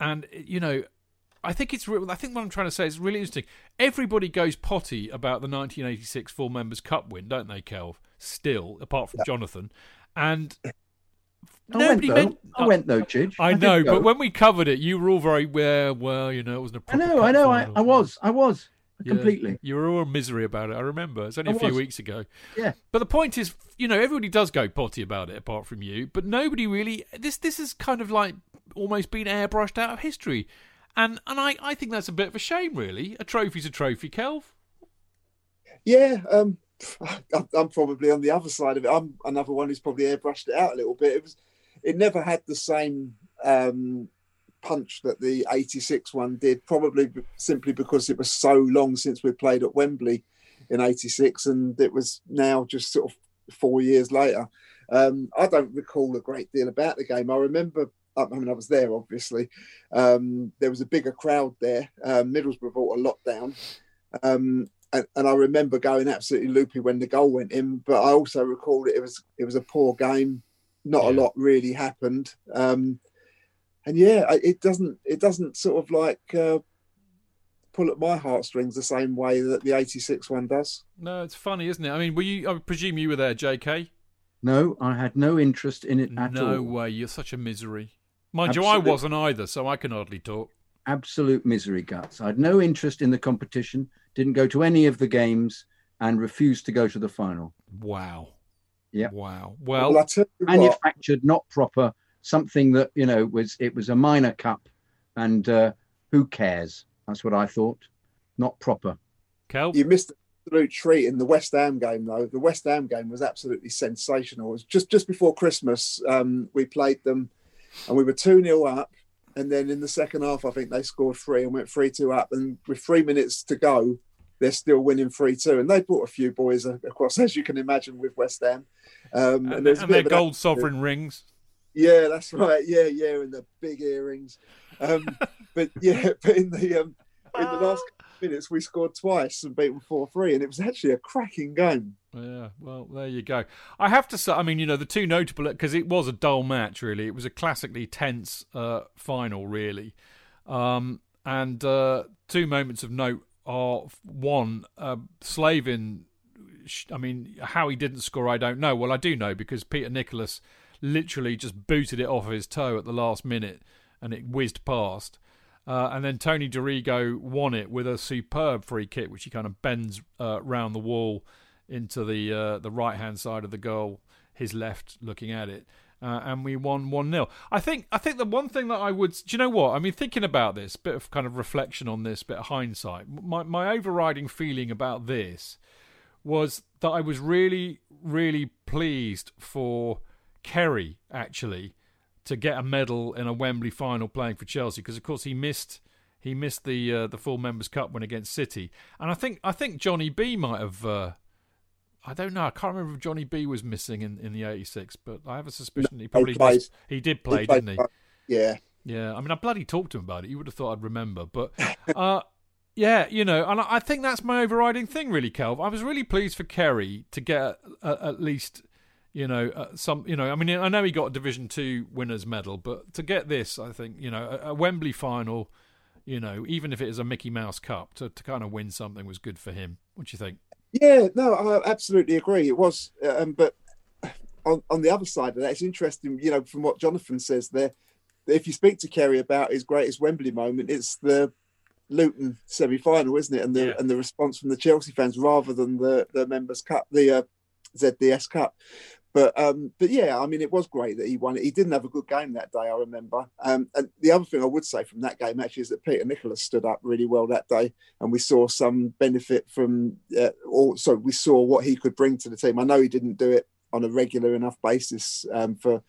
and, 0.00 0.26
you 0.32 0.60
know, 0.60 0.82
I 1.42 1.52
think 1.52 1.72
it's. 1.72 1.86
Re- 1.86 2.04
I 2.08 2.16
think 2.16 2.34
what 2.34 2.42
I'm 2.42 2.50
trying 2.50 2.66
to 2.66 2.72
say 2.72 2.86
is 2.86 2.98
really 2.98 3.20
interesting. 3.20 3.44
Everybody 3.78 4.28
goes 4.28 4.56
potty 4.56 5.08
about 5.08 5.40
the 5.40 5.48
1986 5.48 6.32
Full 6.32 6.48
Members 6.48 6.80
Cup 6.80 7.10
win, 7.10 7.28
don't 7.28 7.46
they, 7.46 7.62
Kelv? 7.62 7.94
Still, 8.18 8.78
apart 8.80 9.10
from 9.10 9.20
Jonathan, 9.24 9.70
and 10.16 10.58
I 10.64 10.72
nobody 11.78 12.08
went, 12.08 12.16
meant. 12.16 12.38
I 12.56 12.66
went 12.66 12.86
though, 12.86 13.02
Chidge. 13.02 13.34
I 13.38 13.52
did 13.52 13.60
know, 13.60 13.84
but 13.84 14.02
when 14.02 14.18
we 14.18 14.30
covered 14.30 14.66
it, 14.66 14.80
you 14.80 14.98
were 14.98 15.08
all 15.08 15.20
very 15.20 15.46
well. 15.46 15.94
Well, 15.94 16.32
you 16.32 16.42
know, 16.42 16.56
it 16.56 16.60
wasn't 16.60 16.82
a 16.88 16.92
I 16.92 16.96
know, 16.96 17.22
I 17.22 17.30
know, 17.30 17.50
I. 17.50 17.68
I 17.76 17.80
was, 17.80 18.18
I 18.22 18.30
was. 18.30 18.68
Yeah. 19.04 19.14
completely. 19.14 19.58
You 19.62 19.76
were 19.76 19.88
all 19.88 20.04
misery 20.04 20.44
about 20.44 20.70
it. 20.70 20.74
I 20.74 20.80
remember. 20.80 21.26
It's 21.26 21.38
only 21.38 21.52
I 21.52 21.56
a 21.56 21.58
few 21.58 21.74
weeks 21.74 21.98
ago. 21.98 22.24
Yeah. 22.56 22.72
But 22.92 23.00
the 23.00 23.06
point 23.06 23.36
is, 23.36 23.54
you 23.76 23.88
know, 23.88 23.98
everybody 23.98 24.28
does 24.28 24.50
go 24.50 24.68
potty 24.68 25.02
about 25.02 25.28
it, 25.30 25.36
apart 25.36 25.66
from 25.66 25.82
you. 25.82 26.06
But 26.06 26.24
nobody 26.24 26.66
really. 26.66 27.04
This 27.18 27.36
this 27.36 27.60
is 27.60 27.74
kind 27.74 28.00
of 28.00 28.10
like 28.10 28.34
almost 28.74 29.10
been 29.10 29.26
airbrushed 29.26 29.78
out 29.78 29.90
of 29.90 29.98
history, 30.00 30.48
and 30.96 31.20
and 31.26 31.38
I 31.38 31.56
I 31.60 31.74
think 31.74 31.92
that's 31.92 32.08
a 32.08 32.12
bit 32.12 32.28
of 32.28 32.34
a 32.34 32.38
shame, 32.38 32.74
really. 32.74 33.16
A 33.20 33.24
trophy's 33.24 33.66
a 33.66 33.70
trophy, 33.70 34.08
Kelv. 34.08 34.44
Yeah, 35.84 36.22
um, 36.30 36.58
I'm 37.54 37.68
probably 37.68 38.10
on 38.10 38.20
the 38.20 38.30
other 38.30 38.48
side 38.48 38.76
of 38.76 38.84
it. 38.84 38.90
I'm 38.90 39.14
another 39.24 39.52
one 39.52 39.68
who's 39.68 39.80
probably 39.80 40.04
airbrushed 40.04 40.48
it 40.48 40.54
out 40.54 40.72
a 40.72 40.76
little 40.76 40.94
bit. 40.94 41.12
It 41.16 41.22
was, 41.22 41.36
it 41.82 41.96
never 41.96 42.22
had 42.22 42.42
the 42.46 42.54
same 42.54 43.14
um, 43.44 44.08
punch 44.62 45.00
that 45.04 45.20
the 45.20 45.46
'86 45.50 46.12
one 46.14 46.36
did. 46.36 46.64
Probably 46.66 47.10
simply 47.36 47.72
because 47.72 48.10
it 48.10 48.18
was 48.18 48.30
so 48.30 48.54
long 48.54 48.96
since 48.96 49.22
we 49.22 49.32
played 49.32 49.62
at 49.62 49.74
Wembley 49.74 50.24
in 50.70 50.80
'86, 50.80 51.46
and 51.46 51.80
it 51.80 51.92
was 51.92 52.20
now 52.28 52.64
just 52.64 52.92
sort 52.92 53.10
of 53.10 53.54
four 53.54 53.80
years 53.80 54.10
later. 54.10 54.48
Um, 54.90 55.28
I 55.36 55.46
don't 55.46 55.74
recall 55.74 56.16
a 56.16 56.20
great 56.20 56.50
deal 56.52 56.68
about 56.68 56.96
the 56.96 57.04
game. 57.04 57.30
I 57.30 57.36
remember. 57.36 57.90
I 58.18 58.24
mean, 58.30 58.48
I 58.48 58.54
was 58.54 58.68
there. 58.68 58.94
Obviously, 58.94 59.50
um, 59.92 60.50
there 60.58 60.70
was 60.70 60.80
a 60.80 60.86
bigger 60.86 61.12
crowd 61.12 61.54
there. 61.60 61.90
Um, 62.02 62.32
Middlesbrough 62.32 62.72
brought 62.72 62.98
a 62.98 63.02
lot 63.02 63.18
down. 63.26 63.54
Um, 64.22 64.70
and, 64.92 65.06
and 65.16 65.28
I 65.28 65.34
remember 65.34 65.78
going 65.78 66.08
absolutely 66.08 66.48
loopy 66.48 66.80
when 66.80 66.98
the 66.98 67.06
goal 67.06 67.30
went 67.30 67.52
in. 67.52 67.78
But 67.78 68.02
I 68.02 68.12
also 68.12 68.42
recall 68.42 68.84
that 68.84 68.96
it 68.96 69.00
was 69.00 69.22
it 69.38 69.44
was 69.44 69.54
a 69.54 69.60
poor 69.60 69.94
game. 69.94 70.42
Not 70.84 71.04
a 71.04 71.10
lot 71.10 71.32
really 71.34 71.72
happened. 71.72 72.34
Um, 72.54 73.00
and 73.86 73.96
yeah, 73.96 74.24
it 74.42 74.60
doesn't 74.60 74.98
it 75.04 75.20
doesn't 75.20 75.56
sort 75.56 75.82
of 75.82 75.90
like 75.90 76.20
uh, 76.34 76.58
pull 77.72 77.90
at 77.90 77.98
my 77.98 78.16
heartstrings 78.16 78.74
the 78.74 78.82
same 78.82 79.16
way 79.16 79.40
that 79.40 79.62
the 79.62 79.72
'86 79.72 80.28
one 80.28 80.48
does. 80.48 80.84
No, 80.98 81.22
it's 81.22 81.34
funny, 81.34 81.68
isn't 81.68 81.84
it? 81.84 81.90
I 81.90 81.98
mean, 81.98 82.14
were 82.14 82.22
you? 82.22 82.50
I 82.50 82.58
presume 82.58 82.98
you 82.98 83.08
were 83.08 83.16
there, 83.16 83.34
J.K. 83.34 83.90
No, 84.42 84.76
I 84.80 84.96
had 84.96 85.16
no 85.16 85.38
interest 85.38 85.84
in 85.84 86.00
it 86.00 86.10
at 86.18 86.32
no 86.32 86.46
all. 86.46 86.52
No 86.54 86.62
way. 86.62 86.90
You're 86.90 87.08
such 87.08 87.32
a 87.32 87.36
misery. 87.36 87.92
Mind 88.32 88.54
you, 88.54 88.64
I 88.64 88.76
wasn't 88.76 89.14
either, 89.14 89.46
so 89.46 89.66
I 89.66 89.76
can 89.76 89.92
hardly 89.92 90.18
talk. 90.18 90.50
Absolute 90.86 91.46
misery 91.46 91.82
guts. 91.82 92.20
I 92.20 92.26
had 92.26 92.38
no 92.38 92.60
interest 92.60 93.00
in 93.02 93.10
the 93.10 93.18
competition. 93.18 93.88
Didn't 94.14 94.34
go 94.34 94.46
to 94.48 94.62
any 94.62 94.86
of 94.86 94.98
the 94.98 95.06
games 95.06 95.64
and 96.00 96.20
refused 96.20 96.66
to 96.66 96.72
go 96.72 96.86
to 96.86 96.98
the 96.98 97.08
final. 97.08 97.54
Wow. 97.80 98.34
Yeah. 98.92 99.08
Wow. 99.10 99.56
Well, 99.60 99.92
Well, 99.92 99.98
I 99.98 100.02
what, 100.02 100.28
Manufactured, 100.40 101.24
not 101.24 101.48
proper. 101.48 101.92
Something 102.26 102.72
that 102.72 102.90
you 102.96 103.06
know 103.06 103.24
was 103.24 103.56
it 103.60 103.72
was 103.72 103.88
a 103.88 103.94
minor 103.94 104.32
cup, 104.32 104.68
and 105.16 105.48
uh, 105.48 105.72
who 106.10 106.26
cares? 106.26 106.84
That's 107.06 107.22
what 107.22 107.32
I 107.32 107.46
thought. 107.46 107.78
Not 108.36 108.58
proper. 108.58 108.98
Kelv. 109.48 109.76
you 109.76 109.84
missed 109.84 110.10
an 110.10 110.16
absolute 110.44 110.72
treat 110.72 111.06
in 111.06 111.18
the 111.18 111.24
West 111.24 111.52
Ham 111.52 111.78
game, 111.78 112.04
though. 112.04 112.26
The 112.26 112.40
West 112.40 112.64
Ham 112.64 112.88
game 112.88 113.08
was 113.08 113.22
absolutely 113.22 113.68
sensational. 113.68 114.48
It 114.48 114.52
was 114.52 114.64
just 114.64 114.90
just 114.90 115.06
before 115.06 115.36
Christmas. 115.36 116.02
Um, 116.08 116.48
we 116.52 116.64
played 116.64 116.98
them, 117.04 117.30
and 117.86 117.96
we 117.96 118.02
were 118.02 118.12
two 118.12 118.42
0 118.42 118.64
up. 118.64 118.90
And 119.36 119.52
then 119.52 119.70
in 119.70 119.78
the 119.78 119.86
second 119.86 120.22
half, 120.22 120.44
I 120.44 120.50
think 120.50 120.70
they 120.70 120.82
scored 120.82 121.16
three 121.16 121.44
and 121.44 121.54
went 121.54 121.70
three 121.70 121.92
two 121.92 122.12
up. 122.12 122.30
And 122.32 122.58
with 122.66 122.80
three 122.80 123.04
minutes 123.04 123.44
to 123.44 123.54
go, 123.54 124.00
they're 124.40 124.50
still 124.50 124.80
winning 124.80 125.10
three 125.10 125.36
two. 125.36 125.60
And 125.60 125.70
they 125.70 125.80
brought 125.80 126.08
a 126.08 126.12
few 126.12 126.32
boys 126.32 126.66
across, 126.66 127.18
as 127.20 127.36
you 127.36 127.44
can 127.44 127.56
imagine, 127.56 127.98
with 127.98 128.16
West 128.16 128.42
Ham. 128.42 128.66
Um, 129.14 129.52
and, 129.52 129.64
there's 129.64 129.78
a 129.78 129.82
and 129.82 129.92
bit 129.92 129.94
their 129.94 130.02
of 130.06 130.08
gold 130.08 130.34
sovereign 130.34 130.80
rings. 130.80 131.22
Yeah, 131.76 132.08
that's 132.08 132.32
right. 132.32 132.64
Yeah, 132.66 132.86
yeah, 132.86 133.20
and 133.20 133.32
the 133.32 133.44
big 133.60 133.82
earrings. 133.82 134.38
Um, 134.80 135.06
but 135.54 135.70
yeah, 135.82 136.10
but 136.22 136.36
in 136.36 136.48
the 136.48 136.80
um, 136.80 136.96
in 137.38 137.44
the 137.44 137.58
last 137.60 137.84
minutes, 138.22 138.50
we 138.50 138.62
scored 138.62 138.94
twice 138.94 139.44
and 139.44 139.54
beat 139.54 139.68
them 139.68 139.80
four 139.80 140.08
three, 140.10 140.32
and 140.32 140.42
it 140.42 140.46
was 140.46 140.58
actually 140.58 140.92
a 140.92 140.98
cracking 140.98 141.52
game. 141.52 141.96
Yeah, 142.14 142.48
well, 142.58 142.86
there 142.86 143.06
you 143.06 143.20
go. 143.20 143.44
I 143.78 143.90
have 143.90 144.08
to 144.08 144.16
say, 144.16 144.32
I 144.32 144.42
mean, 144.42 144.58
you 144.58 144.64
know, 144.64 144.78
the 144.78 144.86
two 144.86 145.06
notable 145.06 145.44
because 145.44 145.74
it 145.74 145.86
was 145.86 146.08
a 146.08 146.12
dull 146.12 146.42
match. 146.42 146.80
Really, 146.80 147.06
it 147.06 147.14
was 147.14 147.26
a 147.26 147.30
classically 147.30 147.86
tense 147.86 148.46
uh, 148.54 148.80
final, 148.96 149.46
really. 149.46 149.94
Um, 150.46 151.00
and 151.26 151.62
uh, 151.62 152.04
two 152.26 152.46
moments 152.46 152.84
of 152.84 152.90
note 152.90 153.26
are 153.44 153.82
one, 154.02 154.64
uh, 154.78 154.96
Slavin. 155.20 156.06
I 156.90 156.96
mean, 156.96 157.36
how 157.40 157.68
he 157.68 157.76
didn't 157.76 158.00
score, 158.00 158.28
I 158.28 158.38
don't 158.38 158.58
know. 158.58 158.74
Well, 158.74 158.92
I 158.92 158.96
do 158.96 159.14
know 159.14 159.34
because 159.34 159.62
Peter 159.62 159.90
Nicholas 159.90 160.40
literally 160.80 161.36
just 161.36 161.66
booted 161.66 162.00
it 162.00 162.06
off 162.06 162.26
of 162.26 162.32
his 162.32 162.46
toe 162.46 162.78
at 162.78 162.84
the 162.84 162.92
last 162.92 163.24
minute, 163.24 163.62
and 164.00 164.12
it 164.12 164.28
whizzed 164.28 164.64
past. 164.64 165.18
Uh, 165.66 165.90
and 165.92 166.04
then 166.04 166.16
Tony 166.18 166.48
Dorigo 166.48 167.18
won 167.18 167.52
it 167.52 167.70
with 167.70 167.86
a 167.86 167.98
superb 167.98 168.64
free 168.64 168.86
kick, 168.86 169.10
which 169.10 169.24
he 169.24 169.30
kind 169.30 169.46
of 169.46 169.60
bends 169.62 170.00
uh, 170.20 170.40
round 170.42 170.74
the 170.74 170.80
wall 170.80 171.24
into 171.68 172.04
the 172.04 172.32
uh, 172.32 172.58
the 172.58 172.70
right 172.70 172.96
hand 172.96 173.18
side 173.18 173.44
of 173.44 173.50
the 173.50 173.58
goal, 173.58 174.00
his 174.32 174.54
left 174.54 174.96
looking 175.00 175.32
at 175.32 175.48
it, 175.48 175.66
uh, 176.00 176.20
and 176.24 176.44
we 176.44 176.54
won 176.56 176.90
one 176.90 177.10
0 177.10 177.28
I 177.50 177.58
think 177.58 177.86
I 177.90 177.98
think 177.98 178.18
the 178.18 178.24
one 178.24 178.48
thing 178.48 178.68
that 178.68 178.76
I 178.76 178.92
would, 178.92 179.12
do 179.12 179.22
you 179.30 179.38
know 179.38 179.48
what? 179.48 179.74
I 179.74 179.78
mean, 179.78 179.92
thinking 179.92 180.24
about 180.24 180.54
this, 180.54 180.76
bit 180.76 180.94
of 180.94 181.10
kind 181.10 181.26
of 181.26 181.36
reflection 181.36 181.88
on 181.88 182.02
this, 182.02 182.22
bit 182.22 182.38
of 182.38 182.46
hindsight. 182.46 183.06
My 183.08 183.42
my 183.42 183.72
overriding 183.72 184.28
feeling 184.28 184.70
about 184.70 185.06
this 185.06 185.58
was 186.22 186.62
that 186.80 186.90
I 186.90 187.00
was 187.00 187.18
really 187.18 187.80
really 188.02 188.50
pleased 188.66 189.32
for 189.38 190.00
Kerry 190.46 190.98
actually 191.12 191.74
to 192.24 192.36
get 192.36 192.56
a 192.56 192.62
medal 192.62 193.12
in 193.14 193.26
a 193.26 193.32
Wembley 193.32 193.70
final 193.70 194.08
playing 194.08 194.36
for 194.36 194.44
Chelsea 194.44 194.80
because 194.80 194.96
of 194.96 195.02
course 195.02 195.24
he 195.24 195.34
missed 195.34 195.80
he 196.20 196.34
missed 196.34 196.64
the 196.64 196.94
uh, 196.94 197.06
the 197.06 197.18
full 197.18 197.36
members 197.38 197.68
cup 197.68 197.92
win 197.92 198.02
against 198.02 198.32
City 198.32 198.70
and 198.98 199.10
I 199.10 199.14
think 199.14 199.40
I 199.44 199.52
think 199.52 199.76
Johnny 199.78 200.08
B 200.08 200.36
might 200.36 200.60
have 200.60 200.86
uh, 200.86 201.10
I 202.06 202.14
don't 202.14 202.32
know 202.32 202.46
I 202.46 202.50
can't 202.50 202.74
remember 202.74 202.94
if 202.96 203.00
Johnny 203.00 203.24
B 203.24 203.44
was 203.46 203.62
missing 203.62 204.02
in, 204.02 204.18
in 204.18 204.32
the 204.32 204.44
86 204.44 204.96
but 204.96 205.20
I 205.26 205.36
have 205.36 205.46
a 205.46 205.50
suspicion 205.50 205.98
he 205.98 206.08
probably 206.08 206.34
played. 206.34 206.54
missed- 206.54 206.72
he 206.88 207.00
did 207.00 207.22
play 207.24 207.42
He 207.42 207.46
didn't 207.46 207.70
he 207.70 207.78
Yeah, 208.28 208.56
yeah, 208.86 209.14
I 209.14 209.20
mean, 209.20 209.32
I 209.32 209.34
bloody 209.34 209.64
talked 209.64 209.92
to 209.92 209.98
him 209.98 210.04
about 210.04 210.24
it. 210.24 210.30
You 210.30 210.38
would 210.38 210.46
have 210.46 210.54
thought 210.54 210.72
I'd 210.72 210.82
remember, 210.84 211.26
but 211.26 211.52
uh, 211.96 212.20
yeah, 212.76 213.06
you 213.10 213.24
know, 213.24 213.44
and 213.44 213.60
I 213.60 213.80
think 213.80 214.02
that's 214.02 214.22
my 214.22 214.42
overriding 214.42 214.86
thing, 214.86 215.10
really, 215.10 215.30
Kelv. 215.30 215.64
I 215.64 215.68
was 215.68 215.82
really 215.82 216.04
pleased 216.04 216.36
for 216.36 216.44
Kerry 216.44 217.04
to 217.10 217.20
get 217.20 217.58
at 217.82 218.22
least, 218.22 218.62
you 219.16 219.26
know, 219.26 219.48
uh, 219.48 219.68
some, 219.74 220.04
you 220.06 220.14
know, 220.14 220.30
I 220.30 220.34
mean, 220.34 220.50
I 220.50 220.68
know 220.68 220.84
he 220.84 220.90
got 220.90 221.06
a 221.06 221.10
Division 221.10 221.48
Two 221.48 221.86
winners 221.90 222.26
medal, 222.26 222.58
but 222.58 222.92
to 222.92 223.02
get 223.02 223.28
this, 223.28 223.58
I 223.58 223.72
think, 223.72 223.96
you 223.98 224.10
know, 224.10 224.38
a, 224.42 224.50
a 224.50 224.54
Wembley 224.54 224.92
final, 224.92 225.50
you 226.04 226.20
know, 226.20 226.44
even 226.46 226.70
if 226.70 226.82
it 226.82 226.88
is 226.88 226.98
a 226.98 227.04
Mickey 227.04 227.30
Mouse 227.30 227.58
Cup, 227.58 227.94
to 227.94 228.10
to 228.10 228.22
kind 228.22 228.44
of 228.44 228.52
win 228.52 228.70
something 228.70 229.06
was 229.06 229.16
good 229.16 229.38
for 229.38 229.52
him. 229.52 229.78
What 229.94 230.08
do 230.08 230.14
you 230.14 230.18
think? 230.18 230.36
yeah. 230.70 231.08
No, 231.14 231.32
I 231.32 231.66
absolutely 231.66 232.16
agree. 232.16 232.46
It 232.46 232.58
was, 232.58 232.90
um, 233.02 233.32
but 233.32 233.54
on 234.44 234.62
on 234.68 234.82
the 234.82 234.90
other 234.90 235.06
side 235.06 235.30
of 235.30 235.36
that, 235.42 235.52
it's 235.52 235.62
interesting. 235.62 236.18
You 236.22 236.32
know, 236.32 236.42
from 236.42 236.60
what 236.60 236.78
Jonathan 236.78 237.18
says 237.18 237.48
there, 237.48 237.70
if 238.26 238.46
you 238.46 238.52
speak 238.52 238.78
to 238.80 238.88
Kerry 238.88 239.18
about 239.18 239.50
his 239.50 239.64
greatest 239.64 239.98
Wembley 239.98 240.30
moment, 240.30 240.68
it's 240.70 240.96
the 240.96 241.32
Luton 241.88 242.36
semi-final, 242.44 243.16
isn't 243.16 243.34
it? 243.38 243.44
And 243.44 243.56
the 243.56 243.68
Yeah. 243.68 243.74
and 243.78 243.88
the 243.88 243.96
response 243.96 244.38
from 244.38 244.50
the 244.50 244.58
Chelsea 244.58 244.92
fans 244.92 245.16
rather 245.16 245.54
than 245.54 245.78
the 245.78 246.06
the 246.12 246.26
Members 246.26 246.60
Cup, 246.60 246.86
the 246.92 247.10
uh, 247.10 247.22
ZDS 247.78 248.28
Cup. 248.28 248.54
But 249.16 249.32
um, 249.40 249.72
but 249.78 249.88
yeah, 249.88 250.20
I 250.20 250.26
mean, 250.26 250.42
it 250.42 250.52
was 250.52 250.66
great 250.66 250.98
that 250.98 251.08
he 251.08 251.16
won. 251.16 251.36
He 251.36 251.50
didn't 251.50 251.72
have 251.72 251.86
a 251.86 251.88
good 251.88 252.06
game 252.06 252.34
that 252.34 252.52
day, 252.52 252.68
I 252.68 252.76
remember. 252.76 253.24
Um, 253.42 253.66
and 253.74 253.88
the 254.02 254.10
other 254.10 254.26
thing 254.26 254.42
I 254.42 254.44
would 254.44 254.66
say 254.66 254.84
from 254.84 255.00
that 255.00 255.18
game 255.18 255.40
actually 255.40 255.62
is 255.62 255.70
that 255.70 255.82
Peter 255.84 256.04
Nicholas 256.04 256.42
stood 256.42 256.66
up 256.66 256.80
really 256.82 257.06
well 257.06 257.26
that 257.28 257.48
day, 257.48 257.72
and 257.98 258.12
we 258.12 258.18
saw 258.18 258.46
some 258.46 258.88
benefit 258.98 259.48
from. 259.48 259.96
Uh, 260.14 260.32
also, 260.46 260.96
we 260.96 261.12
saw 261.12 261.40
what 261.40 261.64
he 261.64 261.76
could 261.76 261.96
bring 261.96 262.18
to 262.18 262.28
the 262.28 262.36
team. 262.36 262.58
I 262.58 262.64
know 262.64 262.78
he 262.78 262.88
didn't 262.88 263.16
do 263.16 263.30
it 263.30 263.48
on 263.72 263.84
a 263.84 263.88
regular 263.88 264.34
enough 264.34 264.58
basis 264.62 265.24
um, 265.32 265.54
for 265.54 265.82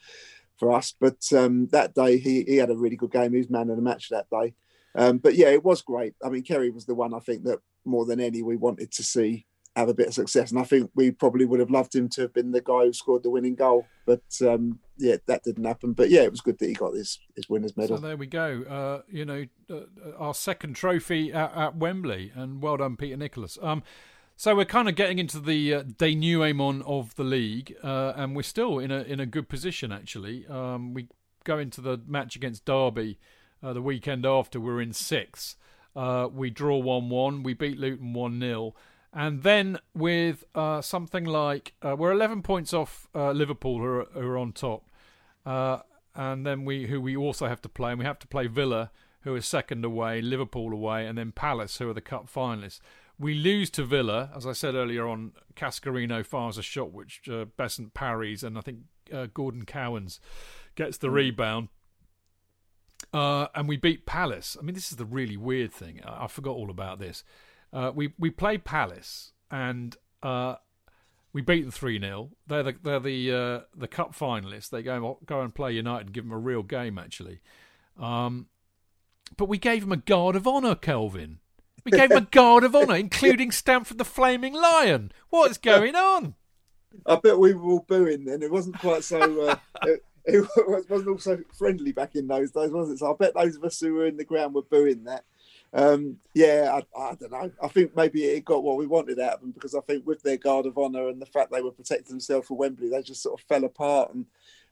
for 0.55 0.71
us, 0.71 0.95
but 0.97 1.21
um, 1.33 1.67
that 1.73 1.95
day 1.95 2.19
he 2.19 2.43
he 2.43 2.55
had 2.55 2.69
a 2.69 2.77
really 2.77 2.95
good 2.95 3.11
game. 3.11 3.33
He 3.33 3.39
was 3.39 3.49
man 3.49 3.69
of 3.69 3.75
the 3.75 3.81
match 3.81 4.07
that 4.07 4.29
day. 4.29 4.53
Um, 4.95 5.17
but 5.17 5.35
yeah, 5.35 5.49
it 5.49 5.65
was 5.65 5.81
great. 5.81 6.13
I 6.23 6.29
mean, 6.29 6.43
Kerry 6.43 6.69
was 6.69 6.85
the 6.85 6.95
one 6.95 7.13
I 7.13 7.19
think 7.19 7.43
that 7.43 7.59
more 7.83 8.05
than 8.05 8.21
any 8.21 8.41
we 8.41 8.55
wanted 8.55 8.93
to 8.93 9.03
see 9.03 9.45
have 9.77 9.89
a 9.89 9.93
bit 9.93 10.07
of 10.07 10.13
success, 10.13 10.51
and 10.51 10.59
I 10.59 10.63
think 10.63 10.89
we 10.95 11.11
probably 11.11 11.45
would 11.45 11.59
have 11.59 11.69
loved 11.69 11.93
him 11.93 12.09
to 12.09 12.21
have 12.21 12.33
been 12.33 12.51
the 12.51 12.61
guy 12.61 12.85
who 12.85 12.93
scored 12.93 13.21
the 13.21 13.29
winning 13.29 13.55
goal. 13.55 13.85
But 14.05 14.23
um, 14.41 14.79
yeah, 14.97 15.17
that 15.27 15.43
didn't 15.43 15.65
happen. 15.65 15.93
But 15.93 16.09
yeah, 16.09 16.21
it 16.21 16.31
was 16.31 16.41
good 16.41 16.57
that 16.57 16.67
he 16.67 16.73
got 16.73 16.95
his 16.95 17.19
his 17.35 17.47
winners 17.47 17.77
medal. 17.77 17.97
So 17.97 18.07
there 18.07 18.17
we 18.17 18.25
go. 18.25 18.63
Uh, 18.63 19.01
you 19.07 19.23
know, 19.23 19.45
uh, 19.69 19.81
our 20.17 20.33
second 20.33 20.75
trophy 20.75 21.31
at, 21.31 21.55
at 21.55 21.75
Wembley, 21.77 22.31
and 22.35 22.61
well 22.61 22.77
done, 22.77 22.97
Peter 22.97 23.17
Nicholas. 23.17 23.59
Um, 23.61 23.83
so 24.35 24.55
we're 24.55 24.65
kind 24.65 24.89
of 24.89 24.95
getting 24.95 25.19
into 25.19 25.39
the 25.39 25.73
uh, 25.73 25.83
denouement 25.83 26.83
of 26.85 27.15
the 27.15 27.23
league, 27.23 27.75
uh, 27.83 28.13
and 28.15 28.35
we're 28.35 28.41
still 28.41 28.79
in 28.79 28.91
a 28.91 29.01
in 29.01 29.19
a 29.19 29.27
good 29.27 29.47
position 29.47 29.91
actually. 29.91 30.47
Um, 30.47 30.95
we 30.95 31.07
go 31.43 31.59
into 31.59 31.81
the 31.81 32.01
match 32.07 32.35
against 32.35 32.65
Derby 32.65 33.19
uh, 33.61 33.73
the 33.73 33.81
weekend 33.81 34.25
after. 34.25 34.59
We're 34.59 34.81
in 34.81 34.93
sixth. 34.93 35.55
Uh, 35.95 36.27
we 36.31 36.49
draw 36.49 36.77
one 36.77 37.09
one. 37.09 37.43
We 37.43 37.53
beat 37.53 37.77
Luton 37.77 38.13
one 38.13 38.39
0 38.39 38.73
and 39.17 39.41
then 39.41 39.79
with 39.95 40.43
uh, 40.53 40.79
something 40.79 41.25
like 41.25 41.73
uh, 41.81 41.95
we're 41.95 42.11
11 42.11 42.43
points 42.43 42.71
off 42.71 43.07
uh, 43.15 43.31
Liverpool, 43.31 43.79
who 43.79 43.85
are, 43.85 44.07
who 44.13 44.27
are 44.27 44.37
on 44.37 44.53
top. 44.53 44.91
Uh, 45.43 45.79
and 46.13 46.45
then 46.45 46.65
we 46.65 46.85
who 46.85 47.01
we 47.01 47.17
also 47.17 47.47
have 47.47 47.59
to 47.63 47.69
play, 47.69 47.89
and 47.89 47.99
we 47.99 48.05
have 48.05 48.19
to 48.19 48.27
play 48.27 48.45
Villa, 48.45 48.91
who 49.21 49.33
are 49.33 49.41
second 49.41 49.83
away, 49.83 50.21
Liverpool 50.21 50.71
away, 50.71 51.07
and 51.07 51.17
then 51.17 51.31
Palace, 51.31 51.77
who 51.77 51.89
are 51.89 51.95
the 51.95 52.01
cup 52.01 52.31
finalists. 52.31 52.79
We 53.17 53.33
lose 53.33 53.71
to 53.71 53.83
Villa, 53.83 54.29
as 54.35 54.45
I 54.45 54.53
said 54.53 54.75
earlier 54.75 55.07
on. 55.07 55.31
Cascarino 55.55 56.23
fires 56.23 56.59
a 56.59 56.61
shot 56.61 56.91
which 56.91 57.21
uh, 57.27 57.45
Beasant 57.45 57.95
parries, 57.95 58.43
and 58.43 58.55
I 58.55 58.61
think 58.61 58.81
uh, 59.11 59.25
Gordon 59.33 59.65
Cowans 59.65 60.19
gets 60.75 60.99
the 60.99 61.07
mm. 61.07 61.13
rebound. 61.13 61.69
Uh, 63.11 63.47
and 63.55 63.67
we 63.67 63.77
beat 63.77 64.05
Palace. 64.05 64.55
I 64.59 64.63
mean, 64.63 64.75
this 64.75 64.91
is 64.91 64.97
the 64.97 65.05
really 65.05 65.37
weird 65.37 65.71
thing. 65.71 66.01
I, 66.05 66.25
I 66.25 66.27
forgot 66.27 66.51
all 66.55 66.69
about 66.69 66.99
this. 66.99 67.23
Uh, 67.73 67.91
we 67.93 68.13
we 68.17 68.29
played 68.29 68.63
Palace 68.63 69.31
and 69.51 69.95
uh, 70.23 70.55
we 71.33 71.41
beat 71.41 71.61
them 71.61 71.71
three 71.71 71.99
0 71.99 72.31
They're 72.47 72.63
the 72.63 72.75
they're 72.81 72.99
the 72.99 73.31
uh, 73.31 73.59
the 73.75 73.87
cup 73.87 74.15
finalists. 74.15 74.69
They 74.69 74.83
go 74.83 75.19
go 75.25 75.41
and 75.41 75.53
play 75.53 75.73
United 75.73 76.07
and 76.07 76.13
give 76.13 76.23
them 76.23 76.33
a 76.33 76.37
real 76.37 76.63
game 76.63 76.97
actually. 76.97 77.39
Um, 77.99 78.47
but 79.35 79.49
we 79.49 79.57
gave 79.57 79.81
them 79.81 79.91
a 79.91 79.97
guard 79.97 80.35
of 80.35 80.47
honour, 80.47 80.75
Kelvin. 80.75 81.39
We 81.83 81.91
gave 81.91 82.09
them 82.09 82.23
a 82.23 82.27
guard 82.31 82.63
of 82.63 82.75
honour, 82.75 82.95
including 82.95 83.51
Stamford 83.51 83.97
the 83.97 84.05
Flaming 84.05 84.53
Lion. 84.53 85.11
What's 85.29 85.57
going 85.57 85.95
on? 85.95 86.35
I 87.05 87.15
bet 87.15 87.39
we 87.39 87.53
were 87.53 87.71
all 87.71 87.85
booing 87.87 88.25
then. 88.25 88.41
It 88.41 88.51
wasn't 88.51 88.79
quite 88.79 89.03
so. 89.03 89.41
Uh, 89.41 89.55
it, 89.85 90.03
it 90.25 90.89
wasn't 90.89 91.07
all 91.07 91.17
so 91.17 91.39
friendly 91.57 91.91
back 91.91 92.15
in 92.15 92.27
those 92.27 92.51
days, 92.51 92.71
was 92.71 92.89
it? 92.89 92.99
So 92.99 93.11
I 93.11 93.15
bet 93.17 93.35
those 93.35 93.55
of 93.55 93.63
us 93.63 93.79
who 93.79 93.93
were 93.93 94.07
in 94.07 94.17
the 94.17 94.25
ground 94.25 94.55
were 94.55 94.63
booing 94.63 95.03
that. 95.05 95.23
Um, 95.73 96.17
yeah, 96.33 96.79
I, 96.79 96.99
I, 96.99 97.15
don't 97.15 97.31
know. 97.31 97.51
I 97.61 97.67
think 97.67 97.95
maybe 97.95 98.23
it 98.23 98.45
got 98.45 98.63
what 98.63 98.77
we 98.77 98.87
wanted 98.87 99.19
out 99.19 99.35
of 99.35 99.41
them 99.41 99.51
because 99.51 99.75
I 99.75 99.81
think 99.81 100.07
with 100.07 100.21
their 100.23 100.37
guard 100.37 100.65
of 100.65 100.77
honour 100.77 101.09
and 101.09 101.21
the 101.21 101.25
fact 101.25 101.51
they 101.51 101.61
were 101.61 101.71
protecting 101.71 102.13
themselves 102.13 102.47
for 102.47 102.57
Wembley, 102.57 102.89
they 102.89 103.01
just 103.01 103.21
sort 103.21 103.39
of 103.39 103.45
fell 103.47 103.63
apart 103.65 104.13
and 104.13 104.25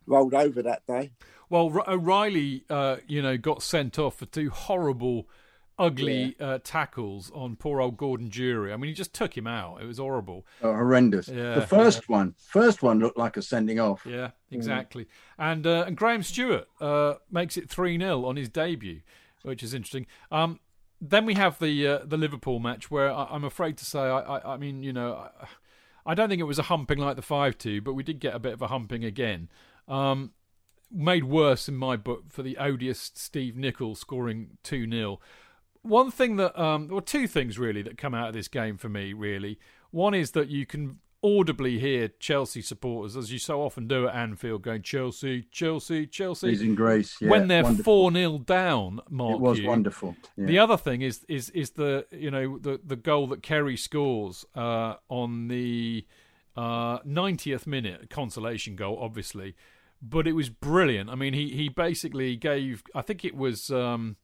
rolled 0.08 0.34
over 0.34 0.62
that 0.64 0.86
day. 0.88 1.12
Well, 1.50 1.84
O'Reilly, 1.88 2.64
uh, 2.70 2.98
you 3.08 3.22
know, 3.22 3.38
got 3.38 3.62
sent 3.62 4.00
off 4.00 4.18
for 4.18 4.26
two 4.26 4.50
horrible 4.50 5.28
ugly 5.78 6.36
yeah. 6.40 6.46
uh, 6.46 6.60
tackles 6.64 7.32
on 7.34 7.56
poor 7.56 7.82
old 7.82 7.98
Gordon 7.98 8.30
Durie. 8.30 8.72
I 8.72 8.78
mean, 8.78 8.88
he 8.88 8.94
just 8.94 9.14
took 9.14 9.36
him 9.36 9.48
out. 9.48 9.82
It 9.82 9.86
was 9.86 9.98
horrible. 9.98 10.46
Oh, 10.62 10.74
horrendous. 10.74 11.28
Yeah. 11.28 11.56
The 11.56 11.68
first 11.68 12.10
one, 12.10 12.36
first 12.38 12.82
one 12.82 13.00
looked 13.00 13.18
like 13.18 13.38
a 13.38 13.42
sending 13.42 13.80
off. 13.80 14.06
Yeah, 14.06 14.28
mm. 14.28 14.32
exactly. 14.52 15.06
Mm. 15.06 15.10
And 15.38 15.68
uh, 15.68 15.84
and 15.88 15.98
Graham 15.98 16.24
Stuart 16.24 16.68
uh, 16.80 17.16
makes 17.30 17.58
it 17.58 17.70
three 17.70 17.98
0 17.98 18.26
on 18.26 18.36
his 18.36 18.50
debut, 18.50 19.02
which 19.44 19.64
is 19.64 19.74
interesting. 19.74 20.08
Um, 20.32 20.60
then 21.10 21.26
we 21.26 21.36
have 21.36 21.60
the 21.60 21.88
uh, 21.88 22.00
the 22.06 22.18
Liverpool 22.18 22.60
match 22.60 22.90
where 22.90 23.12
I, 23.12 23.34
am 23.36 23.44
afraid 23.44 23.78
to 23.78 23.86
say, 23.86 24.00
I, 24.00 24.20
I, 24.20 24.54
I 24.54 24.58
mean, 24.58 24.84
you 24.84 24.94
know. 24.94 25.16
I, 25.42 25.48
I 26.08 26.14
don't 26.14 26.30
think 26.30 26.40
it 26.40 26.44
was 26.44 26.60
a 26.60 26.64
humping 26.64 27.00
like 27.00 27.16
the 27.16 27.24
5 27.24 27.58
2, 27.58 27.82
but 27.82 27.94
we 27.94 28.04
did 28.04 28.20
get 28.20 28.36
a 28.36 28.40
bit 28.40 28.54
of 28.54 28.62
a 28.62 28.68
humping 28.68 29.04
again. 29.04 29.50
Um, 29.88 30.34
made 30.92 31.24
worse 31.24 31.68
in 31.68 31.76
my 31.76 31.98
book 31.98 32.26
for 32.30 32.44
the 32.44 32.58
odious 32.58 33.12
Steve 33.16 33.56
Nicol 33.56 33.96
scoring 33.96 34.58
2 34.64 34.90
0 34.90 35.20
one 35.82 36.10
thing 36.10 36.36
that 36.38 36.60
um 36.60 36.88
well 36.88 37.02
two 37.02 37.28
things 37.28 37.60
really 37.60 37.82
that 37.82 37.98
come 37.98 38.14
out 38.14 38.28
of 38.28 38.34
this 38.34 38.48
game 38.48 38.78
for 38.78 38.90
me 38.90 39.14
really 39.14 39.60
one 39.92 40.14
is 40.14 40.32
that 40.32 40.48
you 40.48 40.66
can 40.66 41.00
audibly 41.26 41.80
hear 41.80 42.08
Chelsea 42.20 42.62
supporters 42.62 43.18
as 43.18 43.32
you 43.32 43.40
so 43.40 43.62
often 43.62 43.88
do 43.88 44.08
at 44.08 44.14
Anfield 44.16 44.62
going 44.62 44.82
Chelsea 44.84 45.48
Chelsea 45.52 46.06
Chelsea 46.06 46.50
Amazing 46.50 46.76
grace 46.76 47.18
yeah, 47.20 47.30
when 47.30 47.48
they're 47.48 47.64
4 47.64 48.12
0 48.12 48.38
down 48.40 49.02
Mark 49.10 49.36
it 49.36 49.40
was 49.40 49.58
Hugh. 49.58 49.68
wonderful 49.68 50.16
yeah. 50.38 50.46
the 50.46 50.60
other 50.60 50.78
thing 50.78 51.02
is 51.02 51.26
is 51.28 51.50
is 51.52 51.72
the 51.72 52.06
you 52.12 52.30
know 52.30 52.58
the 52.58 52.80
the 52.84 52.96
goal 52.96 53.28
that 53.28 53.42
Kerry 53.42 53.76
scores 53.76 54.46
uh, 54.56 54.96
on 55.10 55.48
the 55.48 56.06
uh, 56.56 57.00
90th 57.00 57.66
minute 57.66 58.10
consolation 58.10 58.76
goal 58.76 58.98
obviously 59.02 59.56
but 60.02 60.28
it 60.28 60.34
was 60.34 60.50
brilliant 60.50 61.10
I 61.10 61.16
mean 61.16 61.34
he 61.34 61.50
he 61.50 61.70
basically 61.70 62.36
gave 62.36 62.84
I 62.94 63.02
think 63.02 63.26
it 63.26 63.36
was 63.36 63.72
um, 63.72 64.18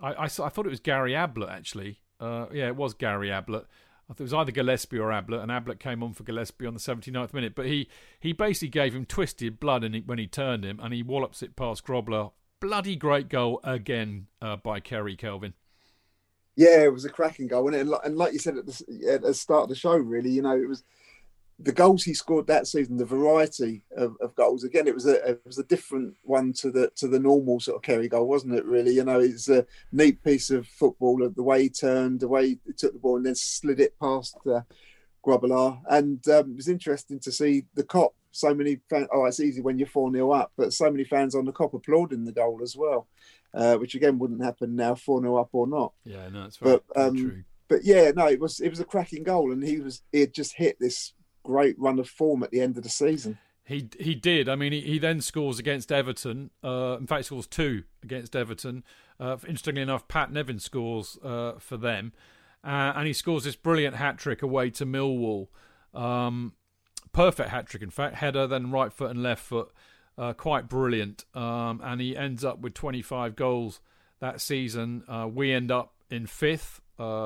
I, 0.00 0.12
I, 0.12 0.24
I 0.24 0.28
thought 0.28 0.66
it 0.66 0.70
was 0.70 0.80
Gary 0.80 1.14
Ablett 1.14 1.50
actually. 1.50 2.00
Uh, 2.18 2.46
yeah, 2.52 2.66
it 2.66 2.76
was 2.76 2.94
Gary 2.94 3.30
Ablett. 3.30 3.66
I 4.10 4.12
thought 4.12 4.20
it 4.20 4.24
was 4.24 4.34
either 4.34 4.50
Gillespie 4.50 4.98
or 4.98 5.12
Ablett, 5.12 5.40
and 5.40 5.52
Ablett 5.52 5.78
came 5.78 6.02
on 6.02 6.14
for 6.14 6.24
Gillespie 6.24 6.66
on 6.66 6.74
the 6.74 6.80
79th 6.80 7.32
minute. 7.32 7.54
But 7.54 7.66
he, 7.66 7.88
he 8.18 8.32
basically 8.32 8.68
gave 8.68 8.92
him 8.92 9.06
twisted 9.06 9.60
blood 9.60 9.84
he, 9.84 10.00
when 10.00 10.18
he 10.18 10.26
turned 10.26 10.64
him, 10.64 10.80
and 10.82 10.92
he 10.92 11.04
wallops 11.04 11.44
it 11.44 11.54
past 11.54 11.86
Grobbelaar. 11.86 12.32
Bloody 12.58 12.96
great 12.96 13.28
goal 13.28 13.60
again 13.62 14.26
uh, 14.42 14.56
by 14.56 14.80
Kerry 14.80 15.14
Kelvin. 15.14 15.54
Yeah, 16.56 16.82
it 16.82 16.92
was 16.92 17.04
a 17.04 17.08
cracking 17.08 17.46
goal, 17.46 17.72
and, 17.72 17.94
and 18.04 18.16
like 18.16 18.32
you 18.32 18.40
said 18.40 18.58
at 18.58 18.66
the, 18.66 19.08
at 19.08 19.22
the 19.22 19.32
start 19.32 19.62
of 19.62 19.68
the 19.68 19.76
show, 19.76 19.96
really, 19.96 20.30
you 20.30 20.42
know, 20.42 20.56
it 20.56 20.68
was 20.68 20.82
the 21.62 21.72
goals 21.72 22.04
he 22.04 22.14
scored 22.14 22.46
that 22.46 22.66
season, 22.66 22.96
the 22.96 23.04
variety 23.04 23.82
of, 23.96 24.16
of, 24.20 24.34
goals. 24.34 24.64
Again, 24.64 24.86
it 24.86 24.94
was 24.94 25.06
a 25.06 25.30
it 25.30 25.42
was 25.44 25.58
a 25.58 25.64
different 25.64 26.14
one 26.22 26.52
to 26.54 26.70
the 26.70 26.90
to 26.96 27.06
the 27.06 27.18
normal 27.18 27.60
sort 27.60 27.76
of 27.76 27.82
Kerry 27.82 28.08
goal, 28.08 28.26
wasn't 28.26 28.54
it? 28.54 28.64
Really, 28.64 28.94
you 28.94 29.04
know, 29.04 29.20
it's 29.20 29.48
a 29.48 29.66
neat 29.92 30.22
piece 30.24 30.50
of 30.50 30.66
football. 30.66 31.28
The 31.34 31.42
way 31.42 31.62
he 31.64 31.68
turned, 31.68 32.20
the 32.20 32.28
way 32.28 32.48
he 32.48 32.72
took 32.76 32.92
the 32.92 32.98
ball, 32.98 33.16
and 33.16 33.26
then 33.26 33.34
slid 33.34 33.80
it 33.80 33.98
past 33.98 34.36
uh. 34.46 34.62
And 35.26 36.26
um, 36.28 36.50
it 36.50 36.56
was 36.56 36.68
interesting 36.68 37.20
to 37.20 37.32
see 37.32 37.64
the 37.74 37.84
Kop. 37.84 38.10
So 38.32 38.54
many 38.54 38.78
fans. 38.88 39.08
Oh, 39.12 39.26
it's 39.26 39.40
easy 39.40 39.60
when 39.60 39.78
you're 39.78 39.88
four 39.88 40.10
0 40.10 40.30
up, 40.30 40.52
but 40.56 40.72
so 40.72 40.90
many 40.90 41.04
fans 41.04 41.34
on 41.34 41.44
the 41.44 41.52
Kop 41.52 41.74
applauding 41.74 42.24
the 42.24 42.32
goal 42.32 42.60
as 42.62 42.76
well, 42.76 43.06
uh, 43.52 43.76
which 43.76 43.94
again 43.94 44.18
wouldn't 44.18 44.42
happen 44.42 44.76
now, 44.76 44.94
four 44.94 45.20
0 45.20 45.36
up 45.36 45.50
or 45.52 45.66
not. 45.66 45.92
Yeah, 46.04 46.28
no, 46.28 46.44
it's 46.44 46.56
very, 46.56 46.78
but, 46.94 47.00
um, 47.00 47.16
true. 47.16 47.44
But 47.68 47.84
yeah, 47.84 48.12
no, 48.14 48.28
it 48.28 48.40
was 48.40 48.60
it 48.60 48.70
was 48.70 48.80
a 48.80 48.84
cracking 48.84 49.24
goal, 49.24 49.52
and 49.52 49.62
he 49.62 49.80
was 49.80 50.02
he 50.10 50.20
had 50.20 50.32
just 50.32 50.54
hit 50.54 50.78
this 50.80 51.12
great 51.50 51.76
run 51.80 51.98
of 51.98 52.08
form 52.08 52.44
at 52.44 52.50
the 52.52 52.60
end 52.60 52.76
of 52.76 52.84
the 52.84 52.88
season. 52.88 53.38
He 53.64 53.88
he 53.98 54.14
did. 54.14 54.48
I 54.48 54.54
mean, 54.54 54.72
he, 54.72 54.80
he 54.80 54.98
then 54.98 55.20
scores 55.20 55.58
against 55.58 55.90
Everton. 55.90 56.50
Uh, 56.62 56.96
in 56.98 57.06
fact, 57.06 57.26
scores 57.26 57.46
two 57.46 57.84
against 58.02 58.36
Everton. 58.36 58.84
Uh, 59.18 59.36
interestingly 59.42 59.82
enough, 59.82 60.08
Pat 60.08 60.32
Nevin 60.32 60.58
scores 60.58 61.18
uh, 61.22 61.54
for 61.58 61.76
them, 61.76 62.12
uh, 62.64 62.92
and 62.96 63.06
he 63.06 63.12
scores 63.12 63.44
this 63.44 63.56
brilliant 63.56 63.96
hat 63.96 64.18
trick 64.18 64.42
away 64.42 64.70
to 64.70 64.86
Millwall. 64.86 65.48
Um, 65.92 66.54
perfect 67.12 67.50
hat 67.50 67.66
trick, 67.66 67.82
in 67.82 67.90
fact, 67.90 68.16
header, 68.16 68.46
then 68.46 68.70
right 68.70 68.92
foot 68.92 69.10
and 69.10 69.22
left 69.22 69.42
foot. 69.42 69.70
Uh, 70.16 70.32
quite 70.32 70.68
brilliant, 70.68 71.24
um, 71.34 71.80
and 71.82 72.00
he 72.00 72.16
ends 72.16 72.44
up 72.44 72.60
with 72.60 72.74
25 72.74 73.36
goals 73.36 73.80
that 74.20 74.40
season. 74.40 75.02
Uh, 75.08 75.28
we 75.32 75.52
end 75.52 75.70
up 75.70 75.94
in 76.10 76.26
fifth, 76.26 76.80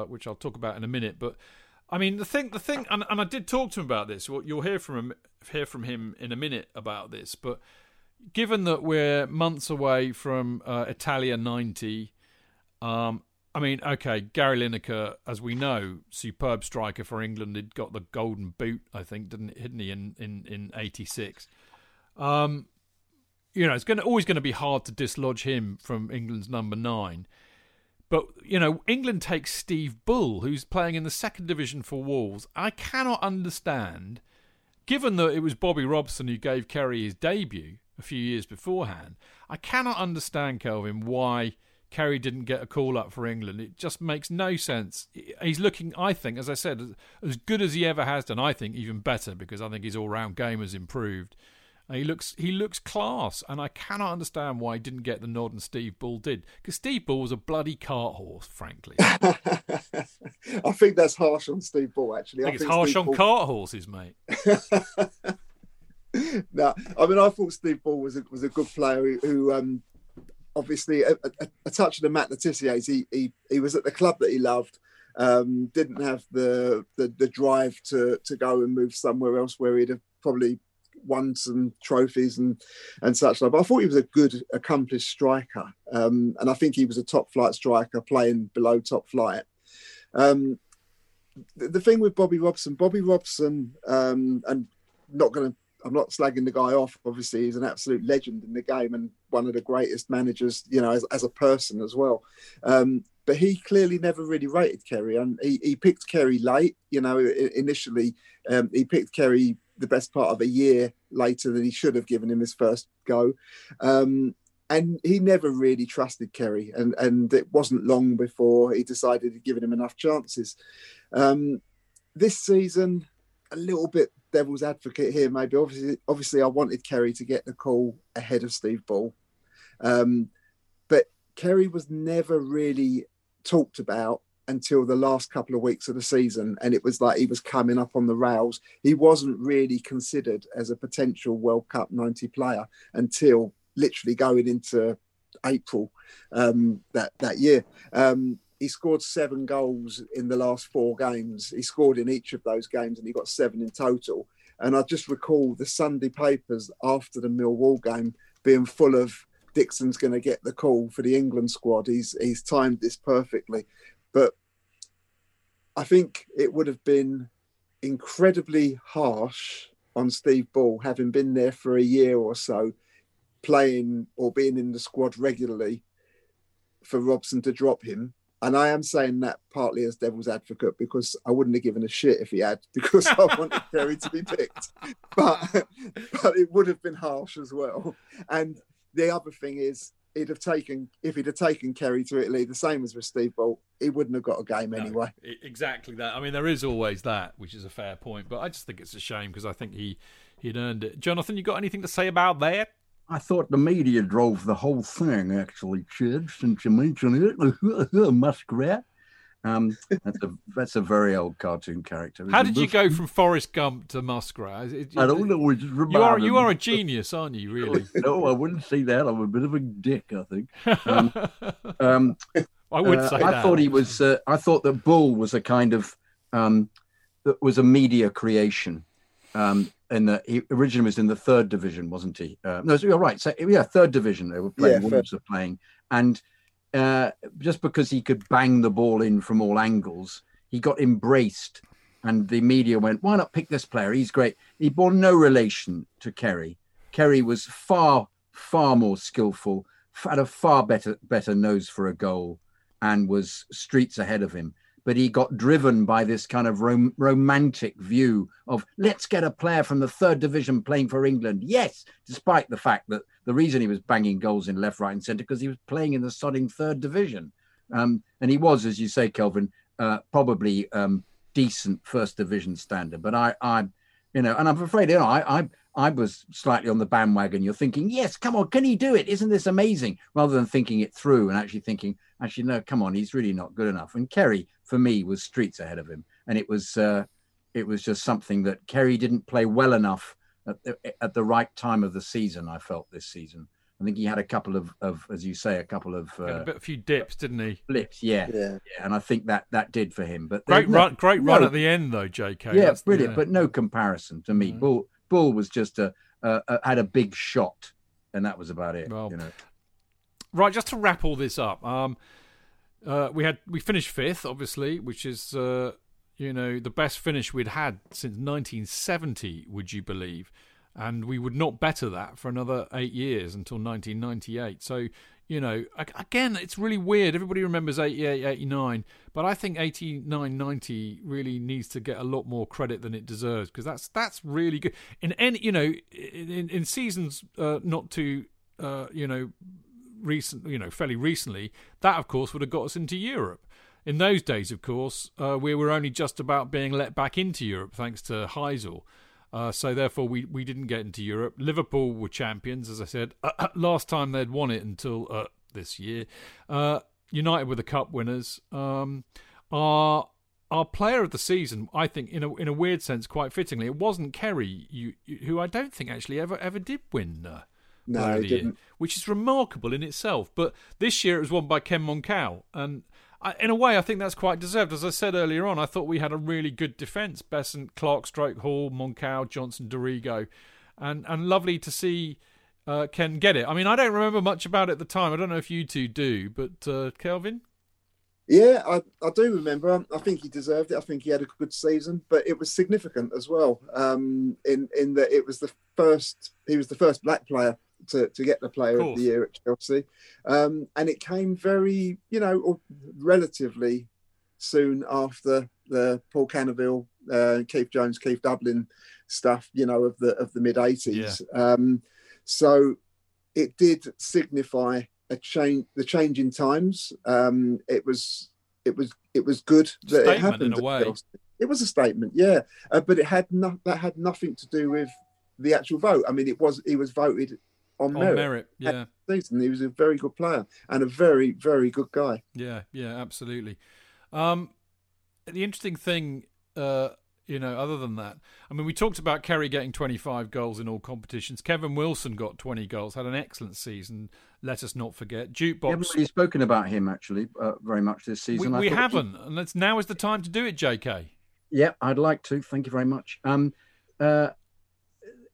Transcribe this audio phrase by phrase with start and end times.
[0.09, 1.37] which I'll talk about in a minute, but
[1.95, 4.29] I mean, the thing, the thing, and, and I did talk to him about this.
[4.29, 5.13] Well, you'll hear from him,
[5.53, 7.37] hear from him in a minute about this.
[7.37, 7.61] But
[8.33, 12.13] given that we're months away from uh, Italia '90,
[12.83, 13.23] um,
[13.55, 18.01] I mean, okay, Gary Lineker, as we know, superb striker for England, had got the
[18.11, 21.47] golden boot, I think, didn't didn't he in in in '86?
[22.17, 22.67] Um,
[23.53, 26.49] you know, it's going to, always going to be hard to dislodge him from England's
[26.49, 27.29] number nine.
[28.11, 32.47] But, you know, England takes Steve Bull, who's playing in the second division for Wolves.
[32.55, 34.21] I cannot understand,
[34.87, 39.17] given that it was Bobby Robson who gave Kerry his debut a few years beforehand,
[39.49, 41.55] I cannot understand, Kelvin, why
[41.91, 43.61] Kerry didn't get a call up for England.
[43.61, 45.07] It just makes no sense.
[45.41, 48.39] He's looking, I think, as I said, as good as he ever has done.
[48.39, 51.37] I think even better because I think his all round game has improved.
[51.93, 55.53] He looks he looks class, and I cannot understand why he didn't get the nod
[55.53, 56.47] and Steve Bull did.
[56.63, 58.97] Because Steve Bull was a bloody cart horse, frankly.
[59.01, 62.17] I think that's harsh on Steve Bull.
[62.17, 64.15] Actually, I think, I think it's harsh Steve on cart horses, mate.
[66.53, 69.53] no, I mean I thought Steve Bull was a, was a good player who, who
[69.53, 69.83] um,
[70.57, 72.31] obviously a, a, a, touch of the Matt
[72.87, 74.79] He, he he was at the club that he loved.
[75.17, 79.77] Um, didn't have the, the the drive to to go and move somewhere else where
[79.77, 80.59] he'd have probably
[81.07, 82.61] won some trophies and
[83.03, 83.53] and such like.
[83.53, 86.99] But I thought he was a good, accomplished striker, um, and I think he was
[86.99, 89.45] a top flight striker playing below top flight.
[90.15, 90.59] Um,
[91.57, 94.67] the, the, thing with Bobby Robson, Bobby Robson, um, and
[95.13, 95.57] not going to.
[95.87, 96.97] I'm not slagging the guy off.
[97.05, 100.81] Obviously, he's an absolute legend in the game and one of the greatest managers, you
[100.81, 102.23] know, as, as a person as well.
[102.63, 106.77] Um, but he clearly never really rated Kerry, and he, he picked Kerry late.
[106.91, 108.15] You know, initially
[108.51, 112.07] um, he picked Kerry the best part of a year later than he should have
[112.07, 113.33] given him his first go.
[113.81, 114.35] Um,
[114.71, 119.45] and he never really trusted Kerry, and and it wasn't long before he decided he'd
[119.45, 120.57] given him enough chances.
[121.13, 121.61] Um,
[122.15, 123.07] this season,
[123.53, 125.57] a little bit devil's advocate here, maybe.
[125.57, 129.15] Obviously, obviously, I wanted Kerry to get the call ahead of Steve Bull,
[129.81, 130.31] um,
[130.89, 131.05] but
[131.37, 133.05] Kerry was never really
[133.45, 137.19] talked about until the last couple of weeks of the season, and it was like
[137.19, 138.61] he was coming up on the rails.
[138.83, 144.97] He wasn't really considered as a potential World Cup 90 player until literally going into
[145.45, 145.91] April
[146.33, 147.65] um, that that year.
[147.93, 151.51] Um, he scored seven goals in the last four games.
[151.51, 154.27] He scored in each of those games, and he got seven in total.
[154.61, 159.97] And I just recall the Sunday papers after the Millwall game being full of Dixon's
[159.97, 161.87] going to get the call for the England squad.
[161.87, 163.67] He's he's timed this perfectly,
[164.15, 164.33] but
[165.77, 167.29] I think it would have been
[167.83, 169.67] incredibly harsh
[169.97, 172.73] on Steve Bull, having been there for a year or so,
[173.43, 175.83] playing or being in the squad regularly,
[176.83, 178.15] for Robson to drop him.
[178.41, 181.89] And I am saying that partly as devil's advocate because I wouldn't have given a
[181.89, 184.69] shit if he had, because I wanted Kerry to be picked.
[185.17, 185.49] But
[186.23, 187.97] but it would have been harsh as well.
[188.29, 188.61] And
[188.93, 192.55] the other thing is he'd have taken if he'd have taken Kerry to Italy, the
[192.55, 195.13] same as with Steve Bolt, he wouldn't have got a game no, anyway.
[195.43, 196.15] Exactly that.
[196.15, 198.81] I mean, there is always that, which is a fair point, but I just think
[198.81, 199.99] it's a shame because I think he
[200.39, 201.01] he'd earned it.
[201.01, 202.71] Jonathan, you got anything to say about that?
[203.09, 207.93] I thought the media drove the whole thing, actually, Chid, since you mentioned it.
[208.13, 208.85] Muskrat.
[209.45, 212.27] Um, that's a that's a very old cartoon character.
[212.31, 214.73] How did you go from Forrest Gump to Muskrat?
[214.73, 215.51] It, I don't know.
[215.51, 217.51] you are you are a genius, aren't you?
[217.53, 217.85] Really?
[217.95, 219.07] no, I wouldn't say that.
[219.07, 220.13] I'm a bit of a dick.
[220.13, 220.49] I think.
[220.87, 221.13] Um,
[221.81, 222.17] um,
[222.73, 223.43] I would uh, say I that.
[223.43, 224.01] thought he was.
[224.01, 225.95] Uh, I thought that Bull was a kind of
[226.33, 226.71] um,
[227.25, 228.85] that was a media creation.
[229.35, 232.39] Um, and the, he originally was in the third division, wasn't he?
[232.45, 233.21] Uh, no, you're right.
[233.21, 234.31] So yeah, third division.
[234.31, 234.83] They were playing.
[234.83, 235.59] Yeah, Wolves were playing,
[235.91, 236.21] and
[236.75, 241.63] uh, just because he could bang the ball in from all angles, he got embraced.
[242.03, 243.93] And the media went, why not pick this player?
[243.93, 244.37] He's great.
[244.59, 246.59] He bore no relation to Kerry.
[246.93, 252.41] Kerry was far, far more skillful, had a far better, better nose for a goal,
[252.83, 256.93] and was streets ahead of him but he got driven by this kind of rom-
[256.97, 261.43] romantic view of let's get a player from the third division playing for England.
[261.43, 265.03] Yes, despite the fact that the reason he was banging goals in left, right, and
[265.03, 267.33] centre because he was playing in the sodding third division,
[267.73, 271.03] um, and he was, as you say, Kelvin, uh, probably um,
[271.33, 273.03] decent first division standard.
[273.03, 273.65] But I, I,
[274.13, 277.43] you know, and I'm afraid, you know, I, I, I was slightly on the bandwagon.
[277.43, 279.09] You're thinking, yes, come on, can he do it?
[279.09, 279.99] Isn't this amazing?
[280.15, 283.55] Rather than thinking it through and actually thinking, actually, no, come on, he's really not
[283.55, 283.95] good enough.
[283.95, 287.05] And Kerry, for me, was streets ahead of him, and it was uh,
[287.53, 291.55] it was just something that Kerry didn't play well enough at the, at the right
[291.57, 292.49] time of the season.
[292.49, 293.49] I felt this season.
[293.81, 296.25] I think he had a couple of, of as you say, a couple of uh,
[296.25, 297.61] a, bit, a few dips, didn't he?
[297.67, 298.29] Blips, yeah.
[298.33, 298.85] yeah, yeah.
[298.85, 300.29] And I think that that did for him.
[300.29, 302.55] But great no, run, great no, run at the end though, J.K.
[302.55, 303.13] Yeah, That's, brilliant.
[303.13, 303.17] Yeah.
[303.17, 304.53] But no comparison to me.
[304.53, 304.61] Mm.
[304.61, 305.93] Bull Bull was just a,
[306.23, 307.73] a, a, had a big shot,
[308.15, 308.91] and that was about it.
[308.91, 309.33] Well, you know.
[310.35, 311.65] Right, just to wrap all this up.
[311.65, 311.97] Um,
[312.85, 315.73] uh, we had we finished fifth, obviously, which is uh,
[316.17, 319.47] you know the best finish we'd had since 1970.
[319.49, 320.33] Would you believe?
[320.75, 324.61] And we would not better that for another eight years until 1998.
[324.61, 324.89] So
[325.29, 325.65] you know,
[325.97, 327.15] again, it's really weird.
[327.15, 328.85] Everybody remembers 88, 89,
[329.15, 333.07] but I think 89, 90 really needs to get a lot more credit than it
[333.07, 334.75] deserves because that's that's really good.
[335.01, 338.27] In any, you know, in, in seasons uh, not too,
[338.59, 339.31] uh, you know,
[340.05, 343.47] recent, you know, fairly recently, that of course would have got us into Europe.
[343.87, 347.45] In those days, of course, uh, we were only just about being let back into
[347.45, 348.83] Europe thanks to Heysel.
[349.33, 351.35] Uh, so therefore, we, we didn't get into Europe.
[351.39, 353.15] Liverpool were champions, as I said.
[353.55, 356.07] last time they'd won it until uh, this year.
[356.49, 358.41] Uh, United were the cup winners.
[358.53, 359.05] Um,
[359.51, 360.09] our
[360.51, 363.67] our player of the season, I think, in a in a weird sense, quite fittingly,
[363.67, 367.43] it wasn't Kerry, you, you, who I don't think actually ever ever did win uh,
[367.87, 368.45] no, he didn't.
[368.45, 370.31] Year, which is remarkable in itself.
[370.35, 372.83] But this year it was won by Ken Monkou, and
[373.21, 374.73] I, in a way, I think that's quite deserved.
[374.73, 378.07] As I said earlier on, I thought we had a really good defence: Beasant, Clarke,
[378.07, 380.27] Stroke, Hall, Monkou, Johnsen, Dorigo,
[380.79, 382.19] and and lovely to see.
[382.67, 383.47] Uh, Ken get it.
[383.47, 385.13] I mean, I don't remember much about it at the time.
[385.13, 387.43] I don't know if you two do, but uh, Kelvin.
[388.27, 389.85] Yeah, I, I do remember.
[389.95, 390.77] I think he deserved it.
[390.77, 393.61] I think he had a good season, but it was significant as well.
[393.75, 397.59] Um, in in that it was the first he was the first black player
[397.89, 399.85] to, to get the player of, of the year at Chelsea,
[400.27, 402.61] um, and it came very you know
[402.99, 403.89] relatively
[404.39, 408.67] soon after the Paul Canoville, uh, Keith Jones, Keith Dublin
[409.07, 409.49] stuff.
[409.53, 411.23] You know of the of the mid eighties.
[411.33, 411.53] Yeah.
[411.53, 411.83] Um,
[412.25, 412.77] so
[413.35, 416.93] it did signify a change, the change in times.
[417.05, 418.31] Um, it was,
[418.65, 420.55] it was, it was good that statement it happened.
[420.55, 420.85] In a way.
[421.41, 424.71] It was a statement, yeah, uh, but it had no, that had nothing to do
[424.71, 424.89] with
[425.39, 426.05] the actual vote.
[426.09, 427.39] I mean, it was he was voted
[427.79, 428.17] on, on merit.
[428.17, 428.47] merit.
[428.59, 429.41] Yeah, season.
[429.41, 432.23] He was a very good player and a very, very good guy.
[432.35, 433.59] Yeah, yeah, absolutely.
[434.13, 434.51] Um,
[435.27, 436.25] the interesting thing
[436.57, 436.91] uh,
[437.27, 438.19] you know, other than that,
[438.51, 441.41] I mean, we talked about Kerry getting 25 goals in all competitions.
[441.41, 444.11] Kevin Wilson got 20 goals, had an excellent season.
[444.43, 445.33] Let us not forget.
[445.33, 445.63] Jukebox.
[445.63, 448.53] We haven't really spoken about him actually uh, very much this season.
[448.53, 449.27] We, we haven't, he...
[449.27, 451.13] and it's, now is the time to do it, J.K.
[451.51, 452.43] Yeah, I'd like to.
[452.43, 453.21] Thank you very much.
[453.25, 453.55] Um,
[453.99, 454.31] uh,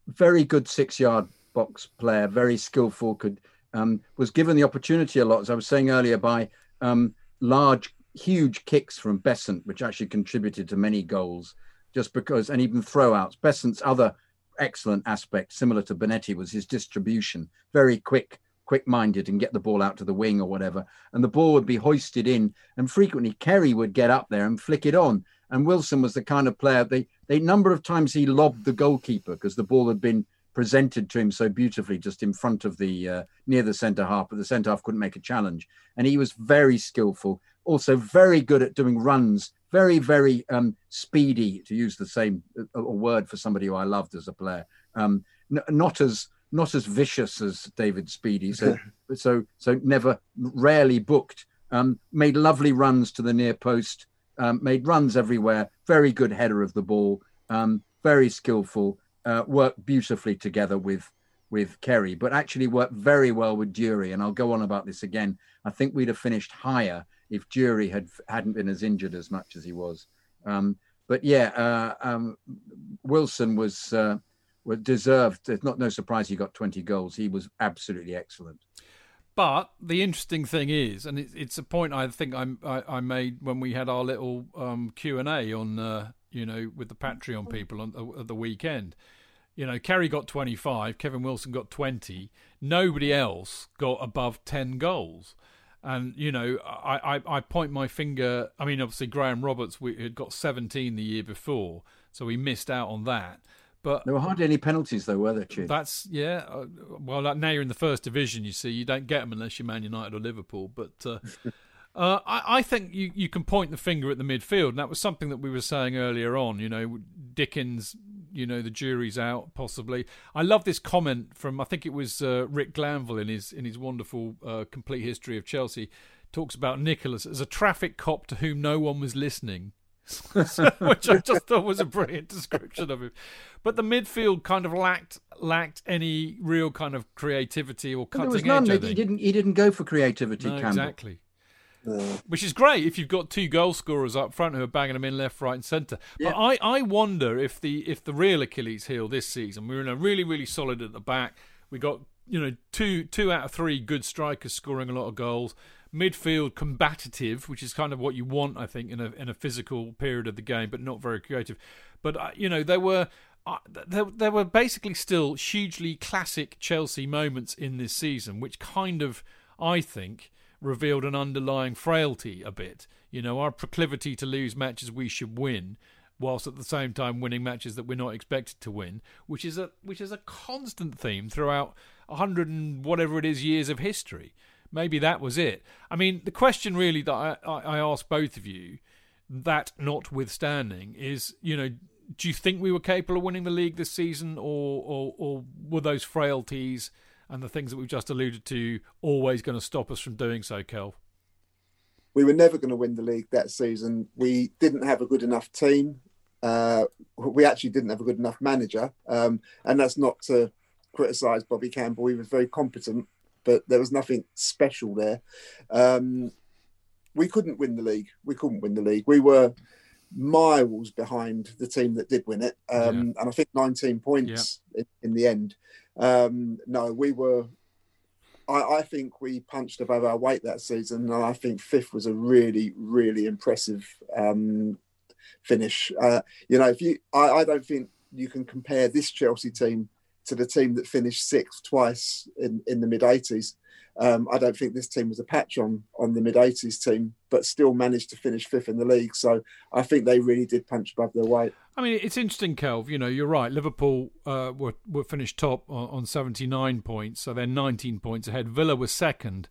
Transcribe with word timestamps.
very 0.07 0.45
good 0.45 0.69
six-yard 0.69 1.29
box 1.53 1.87
player, 1.87 2.29
very 2.29 2.57
skillful. 2.57 3.15
Could 3.15 3.41
um, 3.73 4.01
was 4.17 4.31
given 4.31 4.57
the 4.57 4.65
opportunity 4.65 5.21
a 5.21 5.25
lot, 5.25 5.41
as 5.41 5.51
I 5.51 5.55
was 5.55 5.67
saying 5.67 5.91
earlier, 5.91 6.19
by 6.19 6.49
um, 6.81 7.15
large, 7.41 7.95
huge 8.15 8.65
kicks 8.65 8.99
from 8.99 9.19
Beasant, 9.19 9.67
which 9.67 9.83
actually 9.83 10.07
contributed 10.07 10.69
to 10.69 10.77
many 10.77 11.03
goals 11.03 11.55
just 11.95 12.13
because, 12.13 12.51
and 12.51 12.61
even 12.61 12.83
throwouts. 12.83 13.37
Beasant's 13.41 13.83
other 13.85 14.15
excellent 14.59 15.03
aspect, 15.07 15.53
similar 15.53 15.83
to 15.83 15.95
Bonetti, 15.95 16.35
was 16.35 16.51
his 16.51 16.67
distribution. 16.67 17.49
Very 17.73 17.99
quick, 17.99 18.39
quick-minded, 18.67 19.29
and 19.29 19.41
get 19.41 19.53
the 19.53 19.61
ball 19.61 19.83
out 19.83 19.97
to 19.97 20.05
the 20.05 20.15
wing 20.15 20.41
or 20.41 20.49
whatever. 20.49 20.87
And 21.13 21.23
the 21.23 21.29
ball 21.29 21.53
would 21.55 21.67
be 21.67 21.77
hoisted 21.77 22.27
in, 22.27 22.55
and 22.77 22.91
frequently 22.91 23.33
Kerry 23.35 23.75
would 23.75 23.93
get 23.93 24.11
up 24.11 24.27
there 24.31 24.47
and 24.47 24.61
flick 24.61 24.87
it 24.87 24.95
on. 24.95 25.25
And 25.51 25.67
Wilson 25.67 26.01
was 26.01 26.15
the 26.15 26.23
kind 26.23 26.47
of 26.47 26.59
player. 26.59 26.85
They, 26.85 27.09
they 27.27 27.41
number 27.41 27.73
of 27.73 27.83
times 27.83 28.13
he 28.13 28.27
lobbed 28.27 28.65
the 28.65 28.73
goalkeeper 28.73 29.33
because 29.33 29.57
the 29.57 29.65
ball 29.65 29.89
had 29.89 30.01
been 30.01 30.25
presented 30.55 31.09
to 31.11 31.19
him 31.19 31.31
so 31.31 31.49
beautifully 31.49 31.99
just 31.99 32.23
in 32.23 32.33
front 32.33 32.65
of 32.65 32.79
the 32.79 33.09
uh, 33.09 33.23
near 33.47 33.63
the 33.63 33.75
centre 33.75 34.07
half, 34.07 34.29
but 34.29 34.39
the 34.39 34.45
centre 34.45 34.71
half 34.71 34.83
couldn't 34.83 35.01
make 35.01 35.17
a 35.17 35.21
challenge. 35.21 35.69
And 35.97 36.07
he 36.07 36.17
was 36.17 36.33
very 36.33 36.79
skillful, 36.79 37.41
also 37.65 37.97
very 37.97 38.41
good 38.41 38.63
at 38.63 38.75
doing 38.75 38.99
runs 38.99 39.53
very, 39.73 39.99
very 39.99 40.45
um, 40.49 40.77
speedy, 40.89 41.61
to 41.67 41.75
use 41.75 41.97
the 41.97 42.07
same 42.07 42.43
a, 42.75 42.81
a 42.81 42.83
word 42.83 43.29
for 43.29 43.37
somebody 43.37 43.67
who 43.67 43.75
I 43.75 43.85
loved 43.85 44.15
as 44.15 44.29
a 44.29 44.33
player. 44.33 44.67
Um, 44.95 45.25
n- 45.51 45.63
not 45.69 46.01
as 46.01 46.29
not 46.53 46.75
as 46.75 46.85
vicious 46.87 47.41
as 47.41 47.71
David 47.77 48.09
Speedie, 48.09 48.57
so 48.57 48.77
so 49.15 49.45
so 49.59 49.81
never, 49.83 50.19
rarely 50.37 50.99
booked. 50.99 51.47
Um, 51.71 52.01
made 52.13 52.37
lovely 52.37 52.73
runs 52.73 53.13
to 53.13 53.23
the 53.23 53.33
near 53.33 53.55
post. 53.55 54.07
Um, 54.39 54.59
made 54.63 54.87
runs 54.87 55.17
everywhere. 55.17 55.71
Very 55.87 56.13
good 56.13 56.33
header 56.33 56.63
of 56.63 56.73
the 56.73 56.83
ball. 56.83 57.23
Um, 57.49 57.83
very 58.03 58.29
skillful. 58.29 58.99
Uh, 59.25 59.45
worked 59.47 59.85
beautifully 59.85 60.35
together 60.35 60.79
with 60.79 61.11
with 61.51 61.81
Kerry, 61.81 62.15
but 62.15 62.33
actually 62.33 62.69
worked 62.69 62.93
very 62.93 63.33
well 63.33 63.57
with 63.57 63.73
Durie. 63.73 64.13
And 64.13 64.23
I'll 64.23 64.33
go 64.33 64.53
on 64.53 64.63
about 64.63 64.87
this 64.87 65.03
again. 65.03 65.37
I 65.65 65.71
think 65.71 65.95
we'd 65.95 66.09
have 66.09 66.19
finished 66.19 66.53
higher 66.53 67.05
if 67.29 67.49
Durie 67.49 67.89
had 67.89 68.09
hadn't 68.29 68.55
been 68.55 68.69
as 68.69 68.83
injured 68.83 69.15
as 69.15 69.31
much 69.31 69.57
as 69.57 69.65
he 69.65 69.73
was. 69.73 70.07
Um, 70.47 70.77
but 71.09 71.25
yeah, 71.25 71.49
uh, 71.57 71.95
um, 72.03 72.37
Wilson 73.03 73.57
was 73.57 73.93
uh, 73.93 74.19
was 74.65 74.79
deserved. 74.79 75.49
It's 75.49 75.65
not 75.65 75.79
no 75.79 75.89
surprise 75.89 76.29
he 76.29 76.37
got 76.37 76.55
20 76.55 76.83
goals. 76.83 77.17
He 77.17 77.29
was 77.29 77.49
absolutely 77.59 78.15
excellent. 78.15 78.61
But 79.35 79.71
the 79.81 80.03
interesting 80.03 80.45
thing 80.45 80.69
is, 80.69 81.07
and 81.07 81.19
it, 81.19 81.31
it's 81.35 81.59
a 81.59 81.63
point 81.63 81.93
I 81.93 82.09
think 82.09 82.35
I, 82.35 82.83
I, 82.87 83.01
made 83.01 83.39
when 83.41 83.59
we 83.59 83.73
had 83.73 83.89
our 83.89 84.05
little 84.05 84.47
um, 84.57 84.93
Q 84.95 85.19
and 85.19 85.29
A 85.29 85.53
on, 85.53 85.79
uh, 85.79 86.11
you 86.31 86.47
know, 86.47 86.71
with 86.75 86.89
the 86.89 86.95
Patreon 86.95 87.51
people 87.51 87.81
on 87.81 87.93
uh, 87.97 88.23
the 88.23 88.35
weekend. 88.35 88.95
You 89.57 89.67
know, 89.67 89.79
Kerry 89.79 90.09
got 90.09 90.27
25, 90.27 90.97
Kevin 90.97 91.23
Wilson 91.23 91.53
got 91.53 91.71
20. 91.71 92.31
Nobody 92.61 93.13
else 93.13 93.69
got 93.79 93.99
above 94.01 94.43
10 94.45 94.79
goals. 94.79 95.35
And 95.83 96.15
you 96.17 96.31
know, 96.31 96.59
I, 96.65 97.17
I, 97.17 97.37
I, 97.37 97.41
point 97.41 97.73
my 97.73 97.89
finger. 97.89 98.51
I 98.59 98.65
mean, 98.65 98.81
obviously 98.81 99.07
Graham 99.07 99.45
Roberts 99.45 99.81
we 99.81 99.97
had 99.97 100.15
got 100.15 100.33
17 100.33 100.95
the 100.95 101.03
year 101.03 101.23
before, 101.23 101.83
so 102.13 102.27
we 102.27 102.37
missed 102.37 102.71
out 102.71 102.89
on 102.89 103.05
that. 103.05 103.41
But 103.83 104.05
there 104.05 104.13
were 104.13 104.21
hardly 104.21 104.45
any 104.45 104.59
penalties, 104.59 105.07
though, 105.07 105.17
were 105.17 105.33
there? 105.33 105.47
Chief? 105.47 105.67
That's 105.67 106.07
yeah. 106.11 106.45
Uh, 106.49 106.67
well, 106.99 107.35
now 107.35 107.49
you're 107.49 107.63
in 107.63 107.69
the 107.69 107.75
first 107.75 108.03
division. 108.03 108.45
You 108.45 108.53
see, 108.53 108.69
you 108.69 108.85
don't 108.85 109.07
get 109.07 109.21
them 109.21 109.33
unless 109.33 109.59
you're 109.59 109.67
Man 109.67 109.83
United 109.83 110.15
or 110.15 110.21
Liverpool. 110.21 110.69
But 110.69 110.93
uh, 111.07 111.19
uh, 111.95 112.21
I, 112.27 112.43
I, 112.59 112.63
think 112.63 112.95
you, 112.95 113.11
you 113.15 113.29
can 113.29 113.45
point 113.45 113.71
the 113.71 113.77
finger 113.77 114.11
at 114.11 114.19
the 114.19 114.25
midfield, 114.25 114.71
and 114.71 114.79
that 114.79 114.89
was 114.89 115.01
something 115.01 115.29
that 115.31 115.39
we 115.39 115.51
were 115.51 115.61
saying 115.61 115.97
earlier 115.97 116.37
on. 116.37 116.59
You 116.59 116.69
know, 116.69 116.99
Dickens 117.35 117.97
you 118.33 118.47
know 118.47 118.63
the 118.63 118.71
jury's 118.71 119.19
out 119.19 119.55
possibly. 119.55 120.07
I 120.35 120.43
love 120.43 120.65
this 120.65 120.79
comment 120.79 121.37
from 121.37 121.61
I 121.61 121.65
think 121.65 121.85
it 121.87 121.93
was 121.93 122.23
uh, 122.23 122.47
Rick 122.49 122.75
Glanvill 122.75 123.21
in 123.21 123.29
his 123.29 123.53
in 123.53 123.65
his 123.65 123.79
wonderful 123.79 124.37
uh, 124.47 124.65
complete 124.71 125.03
history 125.03 125.37
of 125.37 125.45
Chelsea 125.45 125.91
talks 126.33 126.55
about 126.55 126.81
Nicholas 126.81 127.27
as 127.27 127.41
a 127.41 127.47
traffic 127.47 127.97
cop 127.97 128.27
to 128.29 128.37
whom 128.37 128.61
no 128.61 128.79
one 128.79 129.01
was 129.01 129.17
listening. 129.17 129.73
which 130.33 131.09
I 131.09 131.19
just 131.19 131.47
thought 131.47 131.63
was 131.63 131.79
a 131.79 131.85
brilliant 131.85 132.27
description 132.27 132.91
of 132.91 133.01
him. 133.01 133.13
But 133.63 133.77
the 133.77 133.83
midfield 133.83 134.43
kind 134.43 134.67
of 134.67 134.73
lacked 134.73 135.21
lacked 135.39 135.83
any 135.87 136.37
real 136.41 136.73
kind 136.73 136.97
of 136.97 137.13
creativity 137.15 137.95
or 137.95 138.09
cutting 138.09 138.31
there 138.31 138.33
was 138.33 138.43
edge. 138.43 138.69
None. 138.69 138.83
He 138.89 138.95
didn't 138.95 139.19
he 139.19 139.31
didn't 139.31 139.53
go 139.53 139.71
for 139.71 139.85
creativity. 139.85 140.49
No, 140.49 140.57
exactly. 140.57 141.21
Which 142.27 142.43
is 142.43 142.53
great 142.53 142.85
if 142.85 142.99
you've 142.99 143.09
got 143.09 143.31
two 143.31 143.49
goal 143.49 143.73
scorers 143.73 144.15
up 144.15 144.35
front 144.35 144.55
who 144.55 144.63
are 144.63 144.67
banging 144.67 144.95
them 144.95 145.05
in 145.05 145.17
left, 145.17 145.41
right, 145.41 145.55
and 145.55 145.65
centre. 145.65 145.99
Yeah. 146.19 146.31
But 146.31 146.39
I, 146.39 146.59
I 146.61 146.83
wonder 146.83 147.39
if 147.39 147.61
the 147.61 147.89
if 147.89 148.05
the 148.05 148.13
real 148.13 148.43
Achilles 148.43 148.87
heel 148.87 149.09
this 149.09 149.27
season, 149.27 149.67
we're 149.67 149.81
in 149.81 149.89
a 149.89 149.97
really 149.97 150.25
really 150.25 150.47
solid 150.47 150.83
at 150.83 150.93
the 150.93 151.01
back. 151.01 151.37
We 151.71 151.79
got 151.79 152.01
you 152.27 152.41
know 152.41 152.57
two 152.73 153.05
two 153.05 153.33
out 153.33 153.45
of 153.45 153.51
three 153.51 153.81
good 153.81 154.05
strikers 154.05 154.53
scoring 154.53 154.91
a 154.91 154.93
lot 154.93 155.07
of 155.07 155.15
goals. 155.15 155.55
Midfield 155.93 156.55
combative, 156.55 157.49
which 157.49 157.65
is 157.65 157.75
kind 157.75 157.93
of 157.93 157.99
what 157.99 158.15
you 158.15 158.25
want, 158.25 158.57
I 158.57 158.67
think, 158.67 158.93
in 158.93 159.01
a 159.01 159.13
in 159.17 159.29
a 159.29 159.35
physical 159.35 159.93
period 159.95 160.29
of 160.29 160.37
the 160.37 160.43
game, 160.43 160.71
but 160.71 160.81
not 160.81 161.01
very 161.01 161.21
creative. 161.21 161.57
But 162.03 162.17
uh, 162.17 162.31
you 162.37 162.49
know 162.49 162.63
there 162.63 162.79
were 162.79 163.09
uh, 163.47 163.59
there, 163.69 164.05
there 164.05 164.31
were 164.31 164.45
basically 164.45 164.95
still 164.95 165.35
hugely 165.35 165.97
classic 165.97 166.57
Chelsea 166.61 167.07
moments 167.07 167.55
in 167.55 167.79
this 167.79 167.93
season, 167.93 168.39
which 168.39 168.59
kind 168.59 169.03
of 169.03 169.25
I 169.59 169.81
think 169.81 170.31
revealed 170.61 171.05
an 171.05 171.15
underlying 171.15 171.75
frailty 171.75 172.43
a 172.43 172.51
bit. 172.51 172.87
You 173.11 173.23
know, 173.23 173.41
our 173.41 173.51
proclivity 173.51 174.15
to 174.17 174.27
lose 174.27 174.55
matches 174.55 174.93
we 174.93 175.09
should 175.09 175.39
win, 175.39 175.77
whilst 176.19 176.47
at 176.47 176.57
the 176.57 176.65
same 176.65 176.93
time 176.93 177.21
winning 177.21 177.43
matches 177.43 177.75
that 177.77 177.87
we're 177.87 177.97
not 177.97 178.15
expected 178.15 178.61
to 178.61 178.71
win, 178.71 179.01
which 179.27 179.45
is 179.45 179.59
a 179.59 179.71
which 179.83 180.01
is 180.01 180.13
a 180.13 180.19
constant 180.19 180.99
theme 180.99 181.29
throughout 181.29 181.75
a 182.09 182.17
hundred 182.17 182.49
and 182.49 182.85
whatever 182.85 183.19
it 183.19 183.25
is 183.25 183.45
years 183.45 183.69
of 183.69 183.79
history. 183.79 184.35
Maybe 184.73 184.99
that 185.01 185.21
was 185.21 185.37
it. 185.37 185.65
I 185.91 185.97
mean, 185.97 186.21
the 186.25 186.31
question 186.31 186.77
really 186.77 187.03
that 187.03 187.13
I, 187.13 187.37
I, 187.45 187.81
I 187.81 187.97
both 188.09 188.37
of 188.37 188.47
you, 188.47 188.79
that 189.29 189.73
notwithstanding, 189.79 190.95
is 190.97 191.35
you 191.41 191.57
know, 191.57 191.71
do 192.17 192.29
you 192.29 192.35
think 192.35 192.61
we 192.61 192.71
were 192.71 192.81
capable 192.81 193.17
of 193.17 193.25
winning 193.25 193.45
the 193.45 193.51
league 193.51 193.77
this 193.77 193.91
season, 193.91 194.39
or 194.39 194.83
or, 194.87 195.15
or 195.19 195.45
were 195.69 195.81
those 195.81 196.05
frailties? 196.05 196.91
And 197.31 197.43
the 197.43 197.49
things 197.49 197.71
that 197.71 197.77
we've 197.77 197.89
just 197.89 198.11
alluded 198.11 198.45
to 198.47 198.81
always 199.01 199.41
going 199.41 199.57
to 199.57 199.65
stop 199.65 199.91
us 199.91 200.01
from 200.01 200.17
doing 200.17 200.43
so, 200.43 200.63
Kel? 200.63 200.95
We 202.13 202.25
were 202.25 202.33
never 202.33 202.59
going 202.59 202.71
to 202.71 202.77
win 202.77 202.97
the 202.97 203.03
league 203.03 203.29
that 203.31 203.51
season. 203.51 204.09
We 204.17 204.51
didn't 204.59 204.85
have 204.85 205.01
a 205.01 205.07
good 205.07 205.23
enough 205.23 205.51
team. 205.53 206.01
Uh, 206.43 206.87
we 207.17 207.45
actually 207.45 207.71
didn't 207.71 207.91
have 207.91 208.01
a 208.01 208.05
good 208.05 208.19
enough 208.19 208.39
manager, 208.41 208.93
um, 209.09 209.41
and 209.65 209.79
that's 209.79 209.97
not 209.97 210.21
to 210.23 210.51
criticise 210.93 211.45
Bobby 211.45 211.69
Campbell. 211.69 212.07
He 212.07 212.15
was 212.15 212.29
very 212.29 212.49
competent, 212.49 213.07
but 213.45 213.63
there 213.69 213.79
was 213.79 213.93
nothing 213.93 214.25
special 214.35 214.95
there. 214.95 215.21
Um, 215.71 216.33
we 217.15 217.29
couldn't 217.29 217.59
win 217.59 217.77
the 217.77 217.83
league. 217.83 218.09
We 218.25 218.35
couldn't 218.35 218.61
win 218.61 218.75
the 218.75 218.83
league. 218.83 219.05
We 219.07 219.21
were 219.21 219.55
miles 220.17 220.91
behind 220.91 221.51
the 221.59 221.67
team 221.67 221.95
that 221.95 222.09
did 222.09 222.25
win 222.27 222.43
it, 222.43 222.57
um, 222.71 223.13
yeah. 223.15 223.21
and 223.21 223.29
I 223.29 223.31
think 223.31 223.49
19 223.55 224.01
points 224.01 224.61
yeah. 224.75 224.81
in, 224.81 225.11
in, 225.11 225.15
the 225.15 225.27
end. 225.27 225.57
Um, 226.01 226.59
no, 226.67 226.93
we 226.93 227.13
were 227.13 227.47
I, 228.51 228.79
I, 228.79 228.83
think 228.83 229.21
we 229.21 229.41
punched 229.41 229.81
above 229.81 230.05
our 230.05 230.17
weight 230.17 230.43
that 230.43 230.61
season, 230.61 231.13
and 231.13 231.25
I 231.25 231.33
think 231.33 231.61
fifth 231.61 231.93
was 231.93 232.07
a 232.07 232.13
really, 232.13 232.73
really 232.77 233.27
impressive 233.27 233.87
um, 234.17 234.79
finish. 235.43 235.93
Uh, 236.01 236.23
you 236.49 236.59
know, 236.59 236.69
if 236.69 236.81
you, 236.81 236.99
I, 237.15 237.31
I, 237.31 237.45
don't 237.45 237.65
think 237.65 237.89
you 238.13 238.29
can 238.29 238.45
compare 238.45 238.89
this 238.89 239.11
Chelsea 239.11 239.51
team 239.51 239.89
to 240.27 240.35
the 240.35 240.47
team 240.47 240.75
that 240.75 240.87
finished 240.87 241.29
sixth 241.29 241.63
twice 241.63 242.29
in, 242.37 242.61
in 242.67 242.81
the 242.81 242.87
mid 242.87 243.03
'80s. 243.03 243.55
Um, 243.99 244.29
I 244.33 244.39
don't 244.39 244.57
think 244.57 244.75
this 244.75 244.89
team 244.89 245.09
was 245.09 245.19
a 245.19 245.25
patch 245.25 245.59
on 245.59 245.83
on 245.99 246.15
the 246.15 246.21
mid 246.21 246.35
'80s 246.35 246.83
team, 246.83 247.15
but 247.29 247.45
still 247.45 247.75
managed 247.75 248.11
to 248.11 248.17
finish 248.17 248.47
fifth 248.47 248.69
in 248.69 248.79
the 248.79 248.85
league. 248.85 249.15
So 249.15 249.43
I 249.73 249.83
think 249.83 250.05
they 250.05 250.21
really 250.21 250.47
did 250.47 250.67
punch 250.67 250.95
above 250.97 251.13
their 251.15 251.25
weight. 251.25 251.53
I 251.77 251.83
mean, 251.83 251.99
it's 252.03 252.17
interesting, 252.17 252.57
Kelv. 252.57 252.89
You 252.89 252.99
know, 252.99 253.07
you're 253.07 253.27
right. 253.27 253.51
Liverpool 253.51 254.11
uh, 254.25 254.53
were 254.57 254.75
were 254.89 255.05
finished 255.05 255.39
top 255.39 255.65
on, 255.69 255.89
on 255.91 256.07
79 256.07 256.83
points, 256.83 257.21
so 257.21 257.33
they're 257.33 257.47
19 257.47 258.01
points 258.01 258.29
ahead. 258.29 258.49
Villa 258.49 258.77
was 258.77 258.93
second, 258.93 259.49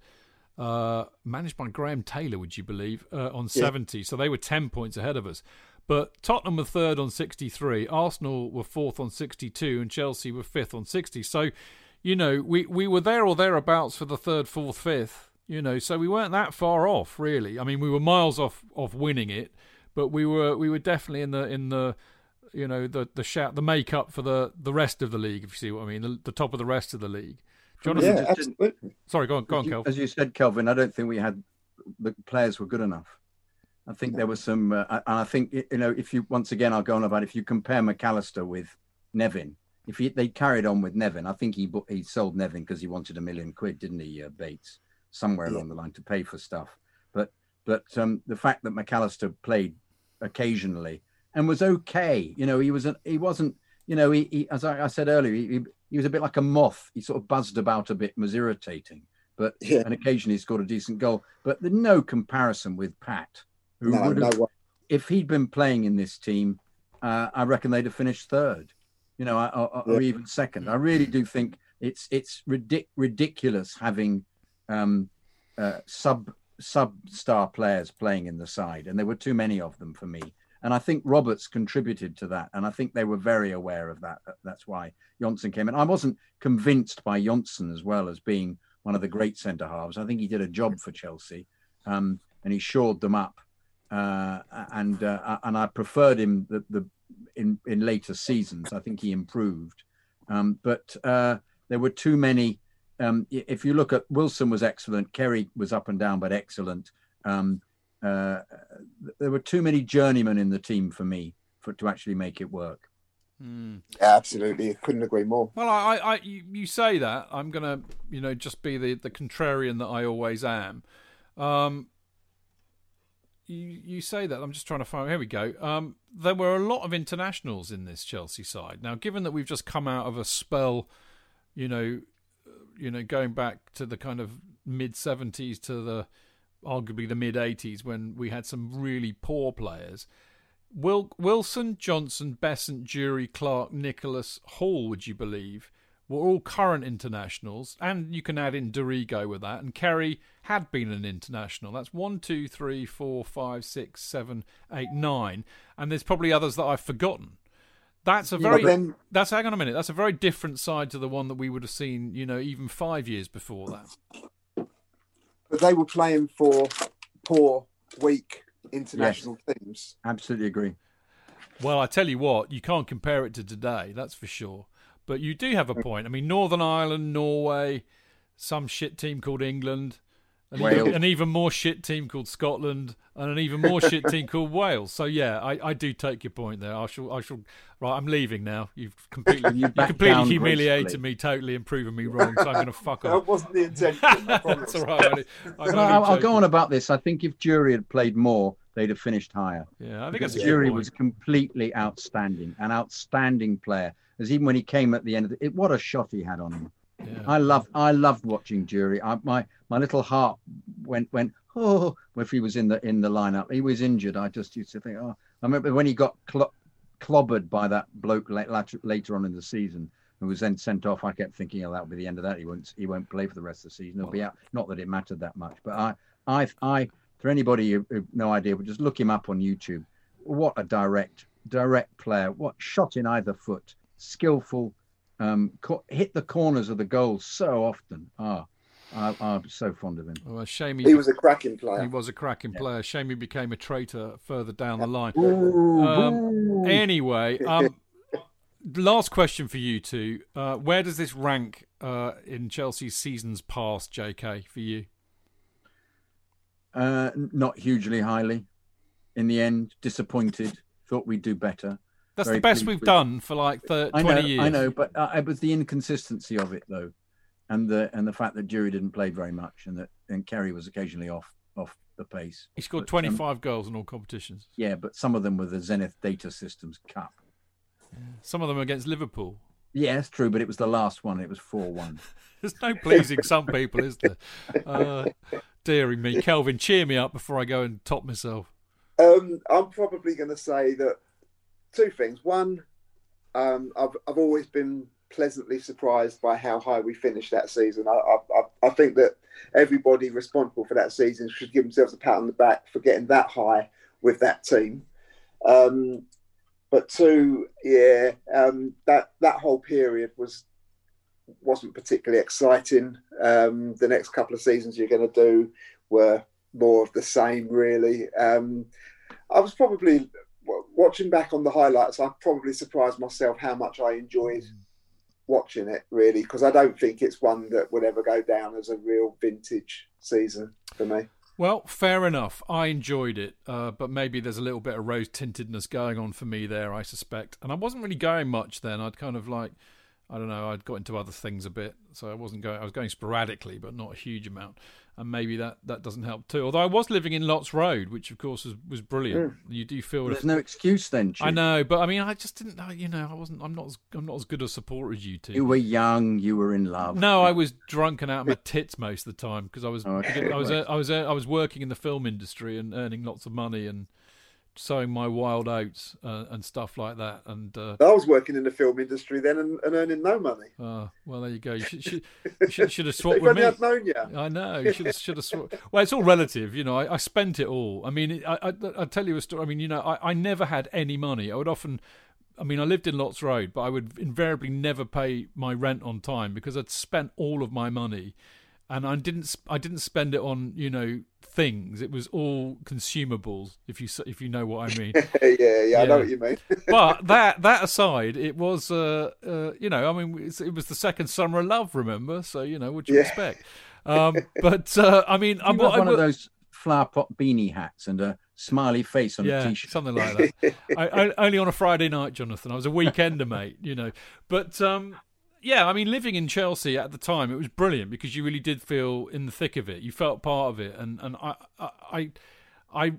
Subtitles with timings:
[0.57, 2.40] uh, managed by Graham Taylor.
[2.40, 3.99] Would you believe uh, on 70?
[3.99, 4.03] Yeah.
[4.03, 5.44] So they were 10 points ahead of us.
[5.90, 10.76] But Tottenham were third on 63, Arsenal were fourth on 62, and Chelsea were fifth
[10.76, 11.24] on 60.
[11.24, 11.49] So,
[12.01, 15.30] you know, we, we were there or thereabouts for the third, fourth, fifth.
[15.47, 17.57] You know, so we weren't that far off, really.
[17.57, 19.51] I mean, we were miles off of winning it,
[19.95, 21.95] but we were we were definitely in the in the
[22.53, 25.43] you know the the shout the make up for the the rest of the league
[25.43, 27.38] if you see what I mean the, the top of the rest of the league.
[27.84, 28.95] Jonathan, yeah, absolutely.
[29.07, 29.89] Sorry, go on, go on, Kelvin.
[29.89, 31.41] As you said, Kelvin, I don't think we had
[31.99, 33.07] the players were good enough.
[33.88, 36.73] I think there was some, uh, and I think you know, if you once again,
[36.73, 38.76] I'll go on about if you compare McAllister with
[39.13, 39.55] Nevin,
[39.90, 42.86] if he, they carried on with Nevin, I think he he sold Nevin because he
[42.86, 44.78] wanted a million quid, didn't he, uh, Bates,
[45.10, 45.57] somewhere yeah.
[45.57, 46.70] along the line to pay for stuff.
[47.11, 47.34] But
[47.66, 49.74] but um, the fact that McAllister played
[50.22, 51.02] occasionally
[51.34, 53.56] and was okay, you know, he was he wasn't,
[53.88, 56.38] you know, he, he as I, I, said earlier, he, he was a bit like
[56.38, 56.91] a moth.
[56.94, 59.02] He sort of buzzed about a bit, was irritating,
[59.38, 59.82] but yeah.
[59.84, 61.24] and occasionally he scored a decent goal.
[61.44, 63.41] But there's no comparison with Pat
[63.82, 64.49] who no, would have, no
[64.88, 66.60] if he'd been playing in this team,
[67.02, 68.72] uh, I reckon they'd have finished third,
[69.19, 70.69] you know, or, or, even second.
[70.69, 74.23] I really do think it's it's ridic- ridiculous having
[74.69, 75.09] um,
[75.57, 79.77] uh, sub sub star players playing in the side, and there were too many of
[79.77, 80.21] them for me.
[80.63, 83.99] And I think Roberts contributed to that, and I think they were very aware of
[84.01, 84.19] that.
[84.43, 85.75] That's why Johnsen came in.
[85.75, 89.97] I wasn't convinced by Johnsen as well as being one of the great centre halves.
[89.97, 91.45] I think he did a job for Chelsea,
[91.85, 93.35] um, and he shored them up
[93.91, 94.39] uh,
[94.71, 96.85] and uh, and I preferred him the, the
[97.36, 98.73] in in later seasons.
[98.73, 99.84] I think he improved,
[100.27, 101.38] um, but uh,
[101.68, 102.60] there were too many.
[102.99, 106.91] Um, if you look at Wilson was excellent, Kerry was up and down but excellent.
[107.23, 107.61] Um,
[108.03, 108.40] uh,
[109.19, 112.52] there were too many journeymen in the team for me for to actually make it
[112.52, 112.90] work.
[113.41, 113.81] Mm.
[114.02, 115.49] Absolutely, couldn't agree more.
[115.56, 119.10] Well, I, I, you, you say that I'm gonna, you know, just be the the
[119.10, 120.84] contrarian that I always am.
[121.38, 121.88] Um,
[123.48, 124.41] you, you say that.
[124.41, 125.10] I'm just trying to find.
[125.10, 125.53] Here we go.
[125.61, 128.80] Um, there were a lot of internationals in this Chelsea side.
[128.81, 130.90] Now, given that we've just come out of a spell,
[131.56, 132.02] you know,
[132.48, 136.07] uh, you know, going back to the kind of mid '70s to the
[136.64, 140.07] arguably the mid '80s when we had some really poor players.
[140.73, 144.88] Wil- Wilson, Johnsen, Beasant, Durie, Clarke, Nicholas, Hall.
[144.90, 145.72] Would you believe?
[146.10, 149.61] Were all current internationals, and you can add in Dorigo with that.
[149.61, 151.72] And Kerry had been an international.
[151.72, 155.45] That's one, two, three, four, five, six, seven, eight, nine,
[155.77, 157.38] and there's probably others that I've forgotten.
[158.03, 158.61] That's a very.
[158.64, 159.73] Yeah, then, that's hang on a minute.
[159.73, 162.40] That's a very different side to the one that we would have seen, you know,
[162.40, 164.68] even five years before that.
[165.49, 166.68] But they were playing for
[167.23, 167.68] poor,
[168.02, 169.95] weak international yes, teams.
[170.03, 170.76] Absolutely agree.
[171.61, 173.91] Well, I tell you what, you can't compare it to today.
[173.95, 174.68] That's for sure.
[175.10, 175.81] But you do have a mm.
[175.81, 176.06] point.
[176.06, 177.81] I mean, Northern Ireland, Norway,
[178.38, 179.98] some shit team called England,
[180.52, 184.27] an, even, an even more shit team called Scotland, and an even more shit team
[184.31, 184.94] called Wales.
[184.94, 186.76] So yeah, I, I do take your point there.
[186.76, 187.40] I shall I shall
[187.80, 187.98] right.
[187.98, 188.69] I'm leaving now.
[188.76, 191.02] You've completely you, you completely humiliated gracefully.
[191.02, 192.36] me, totally, and proven me wrong.
[192.38, 193.26] So I'm going to fuck off.
[193.26, 194.27] That wasn't the intention.
[194.27, 195.26] That's all right.
[195.57, 196.91] I, I'll, I'll go on about this.
[196.91, 199.65] I think if Durie had played more, they'd have finished higher.
[199.80, 204.63] Yeah, I think because Durie was completely outstanding, an outstanding player as even when he
[204.63, 206.71] came at the end of it, what a shot he had on him.
[207.05, 207.23] Yeah.
[207.27, 209.01] I loved I loved watching Durie.
[209.01, 210.37] I, my my little heart
[210.83, 213.51] went went oh if he was in the in the lineup.
[213.51, 214.17] He was injured.
[214.17, 216.53] I just used to think oh I remember when he got cl-
[216.99, 219.89] clobbered by that bloke later, later on in the season
[220.19, 221.05] who was then sent off.
[221.05, 222.37] I kept thinking oh that'll be the end of that.
[222.37, 224.01] He won't he won't play for the rest of the season.
[224.01, 224.35] He'll be out.
[224.51, 225.93] Not that it mattered that much, but I
[226.27, 226.89] I I
[227.19, 229.85] for anybody who, who no idea, but just look him up on YouTube.
[230.23, 232.31] What a direct direct player.
[232.31, 234.73] What shot in either foot skillful,
[235.19, 238.09] um, co- hit the corners of the goals so often.
[238.17, 238.45] Ah,
[238.95, 240.15] I, am so fond of him.
[240.26, 241.81] Well, shame he, he, was a cracking player.
[241.81, 242.59] He was a cracking yeah.
[242.59, 242.84] player.
[242.84, 244.85] Shame he became a traitor further down yeah.
[244.85, 245.13] the line.
[245.17, 247.76] Ooh, um, anyway, um,
[248.76, 253.91] last question for you two: uh, Where does this rank uh, in Chelsea's seasons past,
[253.91, 254.45] J.K.
[254.51, 254.85] For you?
[256.73, 258.45] Uh, not hugely highly.
[259.15, 260.59] In the end, disappointed.
[260.88, 261.77] Thought we'd do better.
[262.25, 264.39] That's the best we've done for like 30, I 20 know, years.
[264.41, 266.91] I know, but uh, it was the inconsistency of it, though.
[267.49, 270.51] and the and the fact that Durie didn't play very much, and that and Kerry
[270.51, 272.47] was occasionally off off the pace.
[272.55, 274.47] He scored But, um, 25 goals in all competitions.
[274.55, 277.13] Yeah, but some of them were the Zenith Data Systems Cup.
[278.21, 279.37] Some of them against Liverpool.
[279.73, 281.19] Yeah, it's true, but it was the last one.
[281.19, 281.99] It was four one.
[282.41, 284.17] There's no pleasing some people, is there?
[284.65, 285.05] Uh,
[285.63, 288.51] dearie me, Kelvin, cheer me up before I go and top myself.
[288.97, 290.97] Um, I'm probably going to say that
[291.73, 292.19] two things.
[292.23, 292.63] One,
[293.35, 297.87] um, I've I've always been pleasantly surprised by how high we finished that season.
[297.87, 299.15] I I, I- think that
[299.55, 303.07] everybody responsible for that season should give themselves a pat on the back for getting
[303.07, 303.69] that high
[304.01, 304.83] with that team.
[305.45, 306.03] Um,
[306.71, 310.43] but two, yeah, um, that that whole period was
[311.41, 312.97] wasn't particularly exciting.
[313.21, 315.51] Um, the next couple of seasons you're going to do
[315.89, 316.23] were
[316.53, 318.11] more of the same, really.
[318.13, 318.65] Um,
[319.31, 320.09] I was probably
[320.76, 321.99] watching back on the highlights.
[321.99, 324.43] I probably surprised myself how much I enjoyed
[325.27, 328.69] watching it, really, because I don't think it's one that would ever go down as
[328.69, 331.07] a real vintage season for me.
[331.38, 332.43] Well, fair enough.
[332.49, 336.11] I enjoyed it, uh, but maybe there's a little bit of rose tintedness going on
[336.11, 337.38] for me there, I suspect.
[337.41, 338.81] And I wasn't really going much then.
[338.81, 339.53] I'd kind of like,
[340.10, 342.60] I don't know, I'd got into other things a bit, so I wasn't going.
[342.60, 344.57] I was going sporadically, but not a huge amount.
[344.98, 346.44] And maybe that that doesn't help too.
[346.44, 349.34] Although I was living in Lots Road, which of course was, was brilliant.
[349.34, 349.53] Hmm.
[349.53, 351.15] You do feel There's no excuse then.
[351.22, 352.57] I know, but I mean, I just didn't.
[352.57, 353.41] know, You know, I wasn't.
[353.41, 353.68] I'm not.
[353.68, 355.34] As, I'm not as good a supporter as you two.
[355.34, 356.19] You were young.
[356.19, 356.98] You were in love.
[356.98, 359.69] No, I was drunk and out of my tits most of the time because I
[359.69, 360.31] was Oh, okay.
[360.31, 363.31] I was I was I was working in the film industry and earning lots of
[363.31, 363.88] money and
[364.60, 367.22] sowing my wild oats uh, and stuff like that.
[367.26, 370.48] And uh, I was working in the film industry then and, and earning no money.
[370.60, 371.53] uh, well, there you go.
[371.53, 372.03] You should should,
[372.49, 373.44] should, should have swapped with me.
[373.44, 373.94] I'd known you.
[374.15, 374.60] I know.
[374.60, 375.56] You should have, should have swapped.
[375.72, 376.77] Well, it's all relative, you know.
[376.77, 377.84] I, I spent it all.
[377.86, 379.44] I mean, I, I I tell you a story.
[379.44, 381.31] I mean, you know, I, I never had any money.
[381.31, 381.80] I would often.
[382.38, 385.84] I mean, I lived in Lots Road, but I would invariably never pay my rent
[385.84, 388.15] on time because I'd spent all of my money,
[388.69, 389.35] and I didn't.
[389.49, 391.81] I didn't spend it on you know things.
[391.81, 393.57] It was all consumables.
[393.67, 394.93] If you if you know what I mean.
[395.21, 396.37] yeah, yeah, I know what you mean.
[396.67, 400.67] but that that aside, it was uh, uh you know I mean it's, it was
[400.67, 402.21] the second summer of love, remember?
[402.21, 403.01] So you know what you Yeah.
[403.01, 403.43] expect.
[403.85, 407.87] Um, but uh, I mean, You I'm have one of those flower pot beanie hats
[407.87, 409.71] and a smiley face on yeah, a t-shirt.
[409.71, 410.55] something like that.
[410.77, 412.51] I, I, only on a Friday night, Jonathan.
[412.51, 413.57] I was a weekender, mate.
[413.61, 413.91] You know,
[414.27, 414.95] but um,
[415.41, 418.40] yeah, I mean, living in Chelsea at the time, it was brilliant because you really
[418.40, 419.82] did feel in the thick of it.
[419.82, 421.36] You felt part of it, and and I
[421.90, 422.11] I
[422.74, 422.94] I.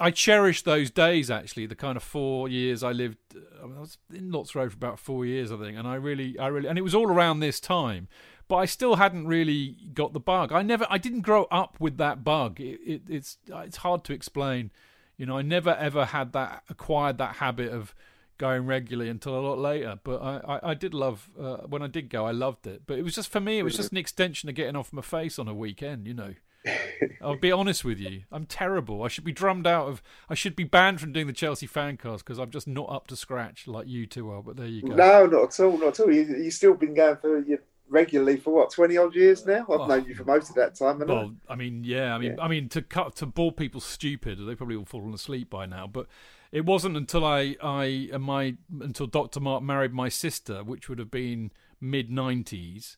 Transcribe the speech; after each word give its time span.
I 0.00 0.12
cherish 0.12 0.62
those 0.62 0.92
days 0.92 1.28
actually. 1.28 1.66
The 1.66 1.74
kind 1.74 1.96
of 1.96 2.04
four 2.04 2.48
years 2.48 2.84
I 2.84 2.92
lived, 2.92 3.16
uh, 3.34 3.64
I, 3.64 3.66
mean, 3.66 3.76
I 3.78 3.80
was 3.80 3.98
in 4.14 4.30
Lots 4.30 4.54
Road 4.54 4.70
for 4.70 4.76
about 4.76 5.00
four 5.00 5.26
years, 5.26 5.50
I 5.50 5.56
think, 5.56 5.76
and 5.76 5.88
I 5.88 5.96
really, 5.96 6.38
I 6.38 6.46
really, 6.46 6.68
and 6.68 6.78
it 6.78 6.82
was 6.82 6.94
all 6.94 7.08
around 7.08 7.40
this 7.40 7.58
time. 7.58 8.06
But 8.46 8.58
I 8.58 8.64
still 8.66 8.94
hadn't 8.94 9.26
really 9.26 9.76
got 9.94 10.12
the 10.12 10.20
bug. 10.20 10.52
I 10.52 10.62
never, 10.62 10.86
I 10.88 10.98
didn't 10.98 11.22
grow 11.22 11.48
up 11.50 11.80
with 11.80 11.96
that 11.96 12.22
bug. 12.22 12.60
It, 12.60 12.78
it, 12.86 13.02
it's, 13.08 13.38
it's 13.48 13.78
hard 13.78 14.04
to 14.04 14.12
explain. 14.12 14.70
You 15.16 15.26
know, 15.26 15.36
I 15.36 15.42
never 15.42 15.74
ever 15.74 16.04
had 16.04 16.32
that 16.32 16.62
acquired 16.70 17.18
that 17.18 17.36
habit 17.36 17.72
of 17.72 17.92
going 18.38 18.66
regularly 18.66 19.10
until 19.10 19.38
a 19.38 19.42
lot 19.42 19.58
later. 19.58 19.98
But 20.02 20.22
I, 20.22 20.36
I, 20.56 20.70
I 20.70 20.74
did 20.74 20.94
love 20.94 21.28
uh, 21.38 21.58
when 21.68 21.82
I 21.82 21.86
did 21.86 22.08
go. 22.08 22.24
I 22.24 22.30
loved 22.30 22.66
it. 22.66 22.82
But 22.86 22.98
it 22.98 23.02
was 23.02 23.14
just 23.14 23.30
for 23.30 23.40
me. 23.40 23.58
It 23.58 23.62
was 23.64 23.76
just 23.76 23.92
an 23.92 23.98
extension 23.98 24.48
of 24.48 24.54
getting 24.54 24.76
off 24.76 24.92
my 24.92 25.02
face 25.02 25.38
on 25.38 25.48
a 25.48 25.54
weekend. 25.54 26.06
You 26.06 26.14
know. 26.14 26.34
I'll 27.22 27.36
be 27.38 27.52
honest 27.52 27.84
with 27.84 27.98
you. 28.00 28.22
I'm 28.32 28.44
terrible. 28.44 29.02
I 29.02 29.08
should 29.08 29.24
be 29.24 29.32
drummed 29.32 29.66
out 29.66 29.86
of. 29.88 30.02
I 30.28 30.34
should 30.34 30.56
be 30.56 30.64
banned 30.64 31.00
from 31.00 31.12
doing 31.12 31.26
the 31.26 31.32
Chelsea 31.32 31.66
fan 31.66 31.96
cast 31.96 32.24
because 32.24 32.38
I'm 32.38 32.50
just 32.50 32.66
not 32.66 32.90
up 32.90 33.06
to 33.08 33.16
scratch 33.16 33.66
like 33.66 33.86
you 33.86 34.06
two 34.06 34.30
are. 34.30 34.42
But 34.42 34.56
there 34.56 34.66
you 34.66 34.82
go. 34.82 34.94
No, 34.94 35.26
not 35.26 35.44
at 35.60 35.60
all, 35.64 35.78
not 35.78 35.98
at 35.98 36.00
all. 36.00 36.12
You, 36.12 36.22
you've 36.22 36.54
still 36.54 36.74
been 36.74 36.94
going 36.94 37.16
for 37.16 37.38
you 37.40 37.58
regularly 37.88 38.36
for 38.36 38.52
what 38.52 38.70
twenty 38.70 38.96
odd 38.98 39.14
years 39.14 39.46
now. 39.46 39.60
I've 39.62 39.80
Oh. 39.80 39.86
known 39.86 40.04
you 40.04 40.14
for 40.14 40.24
most 40.24 40.50
of 40.50 40.56
that 40.56 40.74
time. 40.74 40.98
haven't 40.98 41.10
I? 41.10 41.14
Well, 41.14 41.34
I 41.48 41.54
mean, 41.54 41.84
yeah, 41.84 42.14
I 42.14 42.18
mean, 42.18 42.34
Yeah. 42.36 42.42
I 42.44 42.48
mean, 42.48 42.68
to 42.70 42.82
cut 42.82 43.14
to 43.16 43.26
bore 43.26 43.52
people 43.52 43.80
stupid, 43.80 44.38
they 44.44 44.54
probably 44.54 44.76
all 44.76 44.84
fallen 44.84 45.14
asleep 45.14 45.48
by 45.50 45.64
now. 45.64 45.86
But 45.86 46.06
it 46.52 46.64
wasn't 46.64 46.96
until 46.96 47.24
I, 47.24 47.56
I, 47.62 48.10
my, 48.18 48.54
until 48.80 49.06
Doctor 49.06 49.40
Mark 49.40 49.62
married 49.62 49.92
my 49.92 50.08
sister, 50.08 50.64
which 50.64 50.88
would 50.88 50.98
have 50.98 51.10
been 51.10 51.52
mid 51.80 52.10
'90s, 52.10 52.96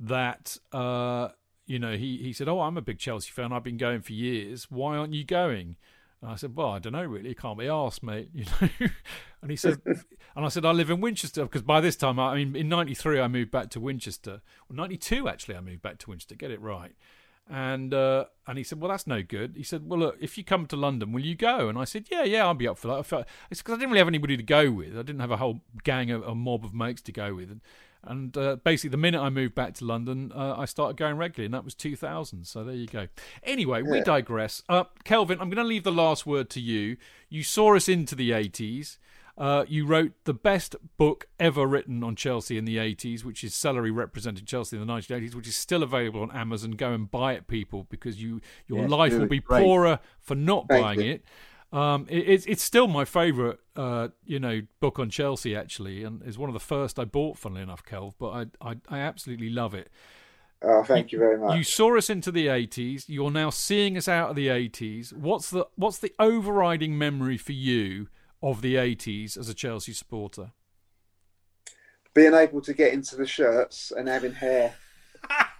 that, 0.00 0.56
uh, 0.72 1.28
you 1.66 1.78
know, 1.78 1.96
he 1.96 2.18
he 2.18 2.32
said, 2.32 2.48
"Oh, 2.48 2.60
I'm 2.60 2.76
a 2.76 2.82
big 2.82 2.98
Chelsea 2.98 3.30
fan. 3.30 3.52
I've 3.52 3.64
been 3.64 3.76
going 3.76 4.00
for 4.00 4.12
years. 4.12 4.70
Why 4.70 4.96
aren't 4.96 5.14
you 5.14 5.24
going?" 5.24 5.76
And 6.22 6.30
I 6.30 6.36
said, 6.36 6.56
"Well, 6.56 6.70
I 6.70 6.78
don't 6.78 6.94
know 6.94 7.04
really. 7.04 7.34
Can't 7.34 7.58
be 7.58 7.68
asked, 7.68 8.02
mate." 8.02 8.30
You 8.34 8.44
know. 8.44 8.88
and 9.42 9.50
he 9.50 9.56
said, 9.56 9.80
and 9.86 10.44
I 10.44 10.48
said, 10.48 10.64
"I 10.64 10.72
live 10.72 10.90
in 10.90 11.00
Winchester 11.00 11.42
because 11.42 11.62
by 11.62 11.80
this 11.80 11.96
time, 11.96 12.18
I, 12.18 12.32
I 12.32 12.36
mean, 12.36 12.56
in 12.56 12.68
'93, 12.68 13.20
I 13.20 13.28
moved 13.28 13.50
back 13.50 13.70
to 13.70 13.80
Winchester. 13.80 14.40
Well, 14.68 14.76
'92 14.76 15.28
actually, 15.28 15.56
I 15.56 15.60
moved 15.60 15.82
back 15.82 15.98
to 15.98 16.10
Winchester. 16.10 16.34
Get 16.34 16.50
it 16.50 16.60
right." 16.60 16.92
And 17.50 17.94
uh, 17.94 18.26
and 18.46 18.58
he 18.58 18.64
said, 18.64 18.80
"Well, 18.80 18.90
that's 18.90 19.06
no 19.06 19.22
good." 19.22 19.54
He 19.56 19.62
said, 19.62 19.88
"Well, 19.88 19.98
look, 19.98 20.16
if 20.20 20.36
you 20.36 20.44
come 20.44 20.66
to 20.66 20.76
London, 20.76 21.12
will 21.12 21.24
you 21.24 21.34
go?" 21.34 21.68
And 21.68 21.78
I 21.78 21.84
said, 21.84 22.06
"Yeah, 22.10 22.24
yeah, 22.24 22.44
I'll 22.44 22.54
be 22.54 22.68
up 22.68 22.76
for 22.76 22.88
that." 22.88 22.98
I 22.98 23.02
felt 23.02 23.26
it's 23.50 23.62
because 23.62 23.74
I 23.74 23.76
didn't 23.76 23.90
really 23.90 24.00
have 24.00 24.08
anybody 24.08 24.36
to 24.36 24.42
go 24.42 24.70
with. 24.70 24.98
I 24.98 25.02
didn't 25.02 25.20
have 25.20 25.30
a 25.30 25.38
whole 25.38 25.60
gang, 25.82 26.10
a, 26.10 26.20
a 26.20 26.34
mob 26.34 26.64
of 26.64 26.74
mates 26.74 27.00
to 27.02 27.12
go 27.12 27.34
with. 27.34 27.50
And, 27.50 27.60
and 28.04 28.36
uh, 28.36 28.56
basically, 28.56 28.90
the 28.90 28.98
minute 28.98 29.20
I 29.20 29.30
moved 29.30 29.54
back 29.54 29.74
to 29.74 29.84
London, 29.84 30.30
uh, 30.34 30.56
I 30.58 30.66
started 30.66 30.96
going 30.98 31.16
regularly, 31.16 31.46
and 31.46 31.54
that 31.54 31.64
was 31.64 31.74
2000. 31.74 32.44
So 32.46 32.64
there 32.64 32.74
you 32.74 32.86
go. 32.86 33.08
Anyway, 33.42 33.82
we 33.82 34.02
digress. 34.02 34.62
Uh, 34.68 34.84
Kelvin, 35.04 35.40
I'm 35.40 35.48
going 35.48 35.64
to 35.64 35.68
leave 35.68 35.84
the 35.84 35.92
last 35.92 36.26
word 36.26 36.50
to 36.50 36.60
you. 36.60 36.96
You 37.28 37.42
saw 37.42 37.74
us 37.74 37.88
into 37.88 38.14
the 38.14 38.30
80s. 38.30 38.98
Uh, 39.38 39.64
you 39.68 39.86
wrote 39.86 40.10
the 40.24 40.34
best 40.34 40.74
book 40.96 41.28
ever 41.38 41.64
written 41.64 42.02
on 42.02 42.16
Chelsea 42.16 42.58
in 42.58 42.64
the 42.64 42.76
80s, 42.76 43.22
which 43.24 43.44
is 43.44 43.54
Celery 43.54 43.92
Represented 43.92 44.48
Chelsea 44.48 44.76
in 44.76 44.84
the 44.84 44.92
1980s, 44.92 45.32
which 45.32 45.46
is 45.46 45.54
still 45.56 45.84
available 45.84 46.22
on 46.22 46.32
Amazon. 46.32 46.72
Go 46.72 46.92
and 46.92 47.08
buy 47.08 47.34
it, 47.34 47.46
people, 47.46 47.86
because 47.88 48.20
you 48.20 48.40
your 48.66 48.80
Yes, 48.82 48.90
life 48.90 49.12
will 49.16 49.26
be 49.26 49.38
Great. 49.38 49.62
poorer 49.62 50.00
for 50.20 50.34
not 50.34 50.66
Thank 50.68 50.82
buying 50.82 51.00
you. 51.00 51.12
it. 51.12 51.24
Um, 51.72 52.06
it, 52.08 52.28
it's 52.28 52.46
it's 52.46 52.62
still 52.64 52.88
my 52.88 53.04
favourite, 53.04 53.58
uh, 53.76 54.08
you 54.24 54.40
know, 54.40 54.62
book 54.80 54.98
on 54.98 55.08
Chelsea 55.08 55.54
actually, 55.54 56.02
and 56.02 56.20
is 56.24 56.36
one 56.36 56.48
of 56.48 56.54
the 56.54 56.60
first 56.60 56.98
I 56.98 57.04
bought. 57.04 57.38
Funnily 57.38 57.62
enough, 57.62 57.84
Kelv, 57.84 58.14
but 58.18 58.50
I 58.60 58.70
I, 58.70 58.76
I 58.88 58.98
absolutely 58.98 59.50
love 59.50 59.72
it. 59.72 59.88
Oh, 60.62 60.82
thank 60.82 61.12
you 61.12 61.18
very 61.20 61.38
much. 61.38 61.56
You 61.56 61.62
saw 61.62 61.96
us 61.96 62.10
into 62.10 62.32
the 62.32 62.48
80s. 62.48 63.04
You're 63.06 63.30
now 63.30 63.50
seeing 63.50 63.96
us 63.96 64.08
out 64.08 64.30
of 64.30 64.34
the 64.34 64.48
80s. 64.48 65.12
What's 65.12 65.50
the 65.50 65.68
what's 65.76 65.98
the 65.98 66.12
overriding 66.18 66.98
memory 66.98 67.36
for 67.36 67.52
you 67.52 68.08
of 68.42 68.62
the 68.62 68.76
80s 68.76 69.36
as 69.36 69.48
a 69.48 69.54
Chelsea 69.54 69.92
supporter? 69.92 70.52
being 72.18 72.34
able 72.34 72.60
to 72.60 72.74
get 72.74 72.92
into 72.92 73.14
the 73.14 73.24
shirts 73.24 73.92
and 73.96 74.08
having 74.08 74.32
hair. 74.32 74.74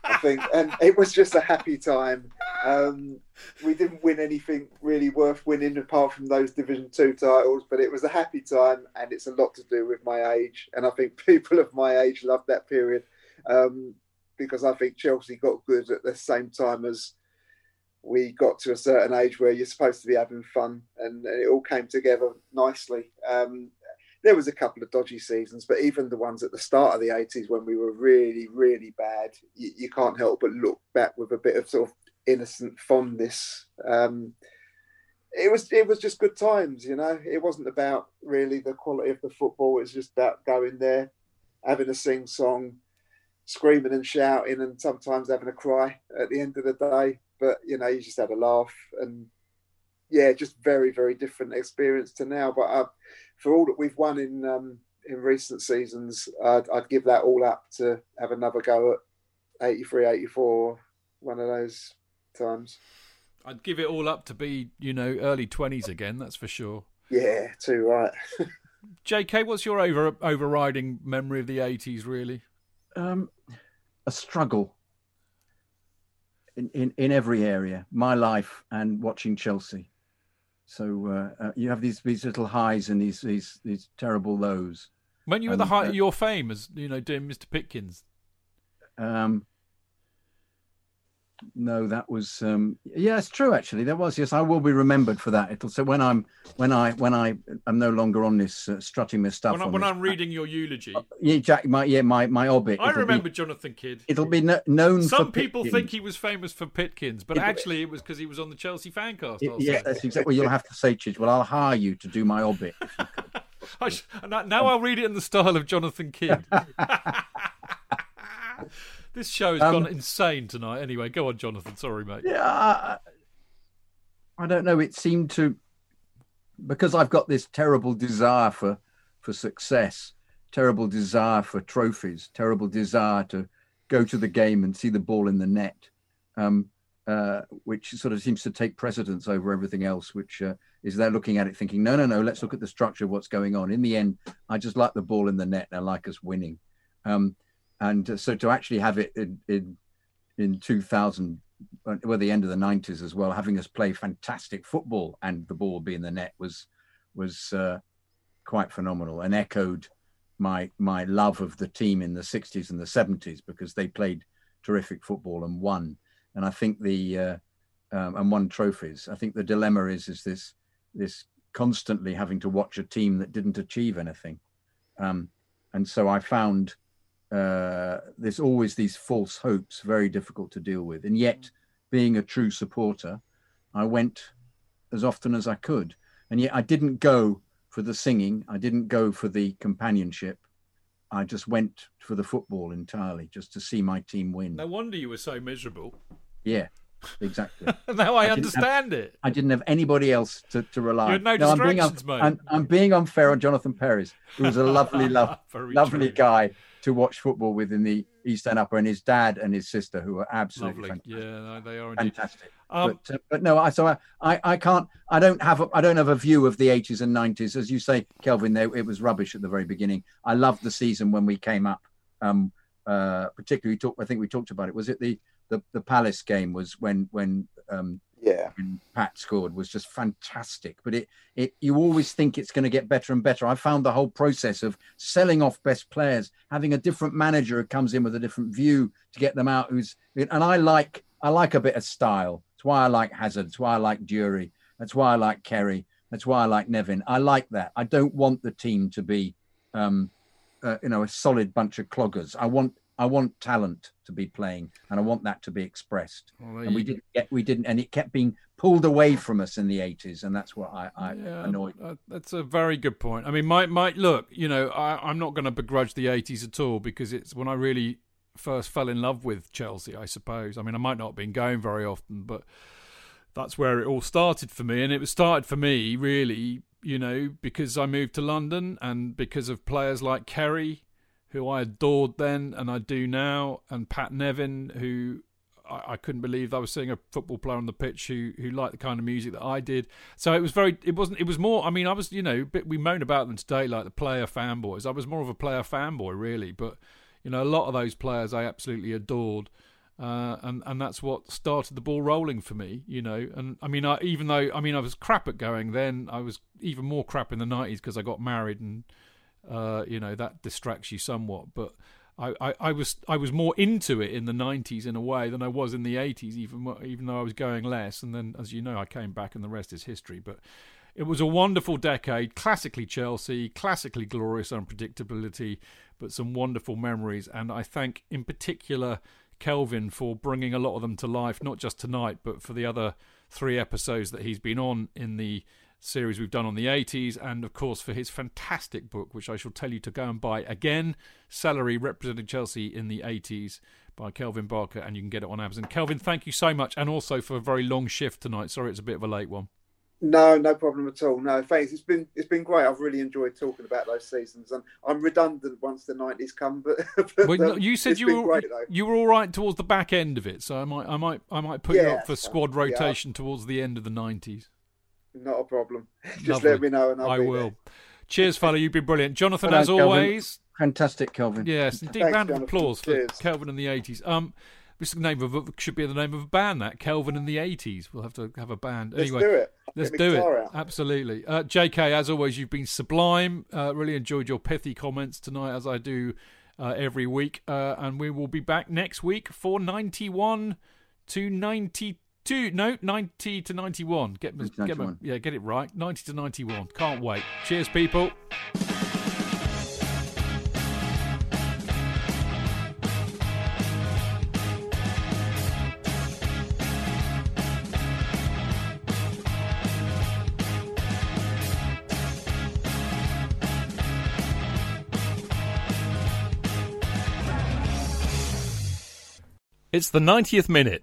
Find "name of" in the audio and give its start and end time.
374.94-375.34, 375.94-376.22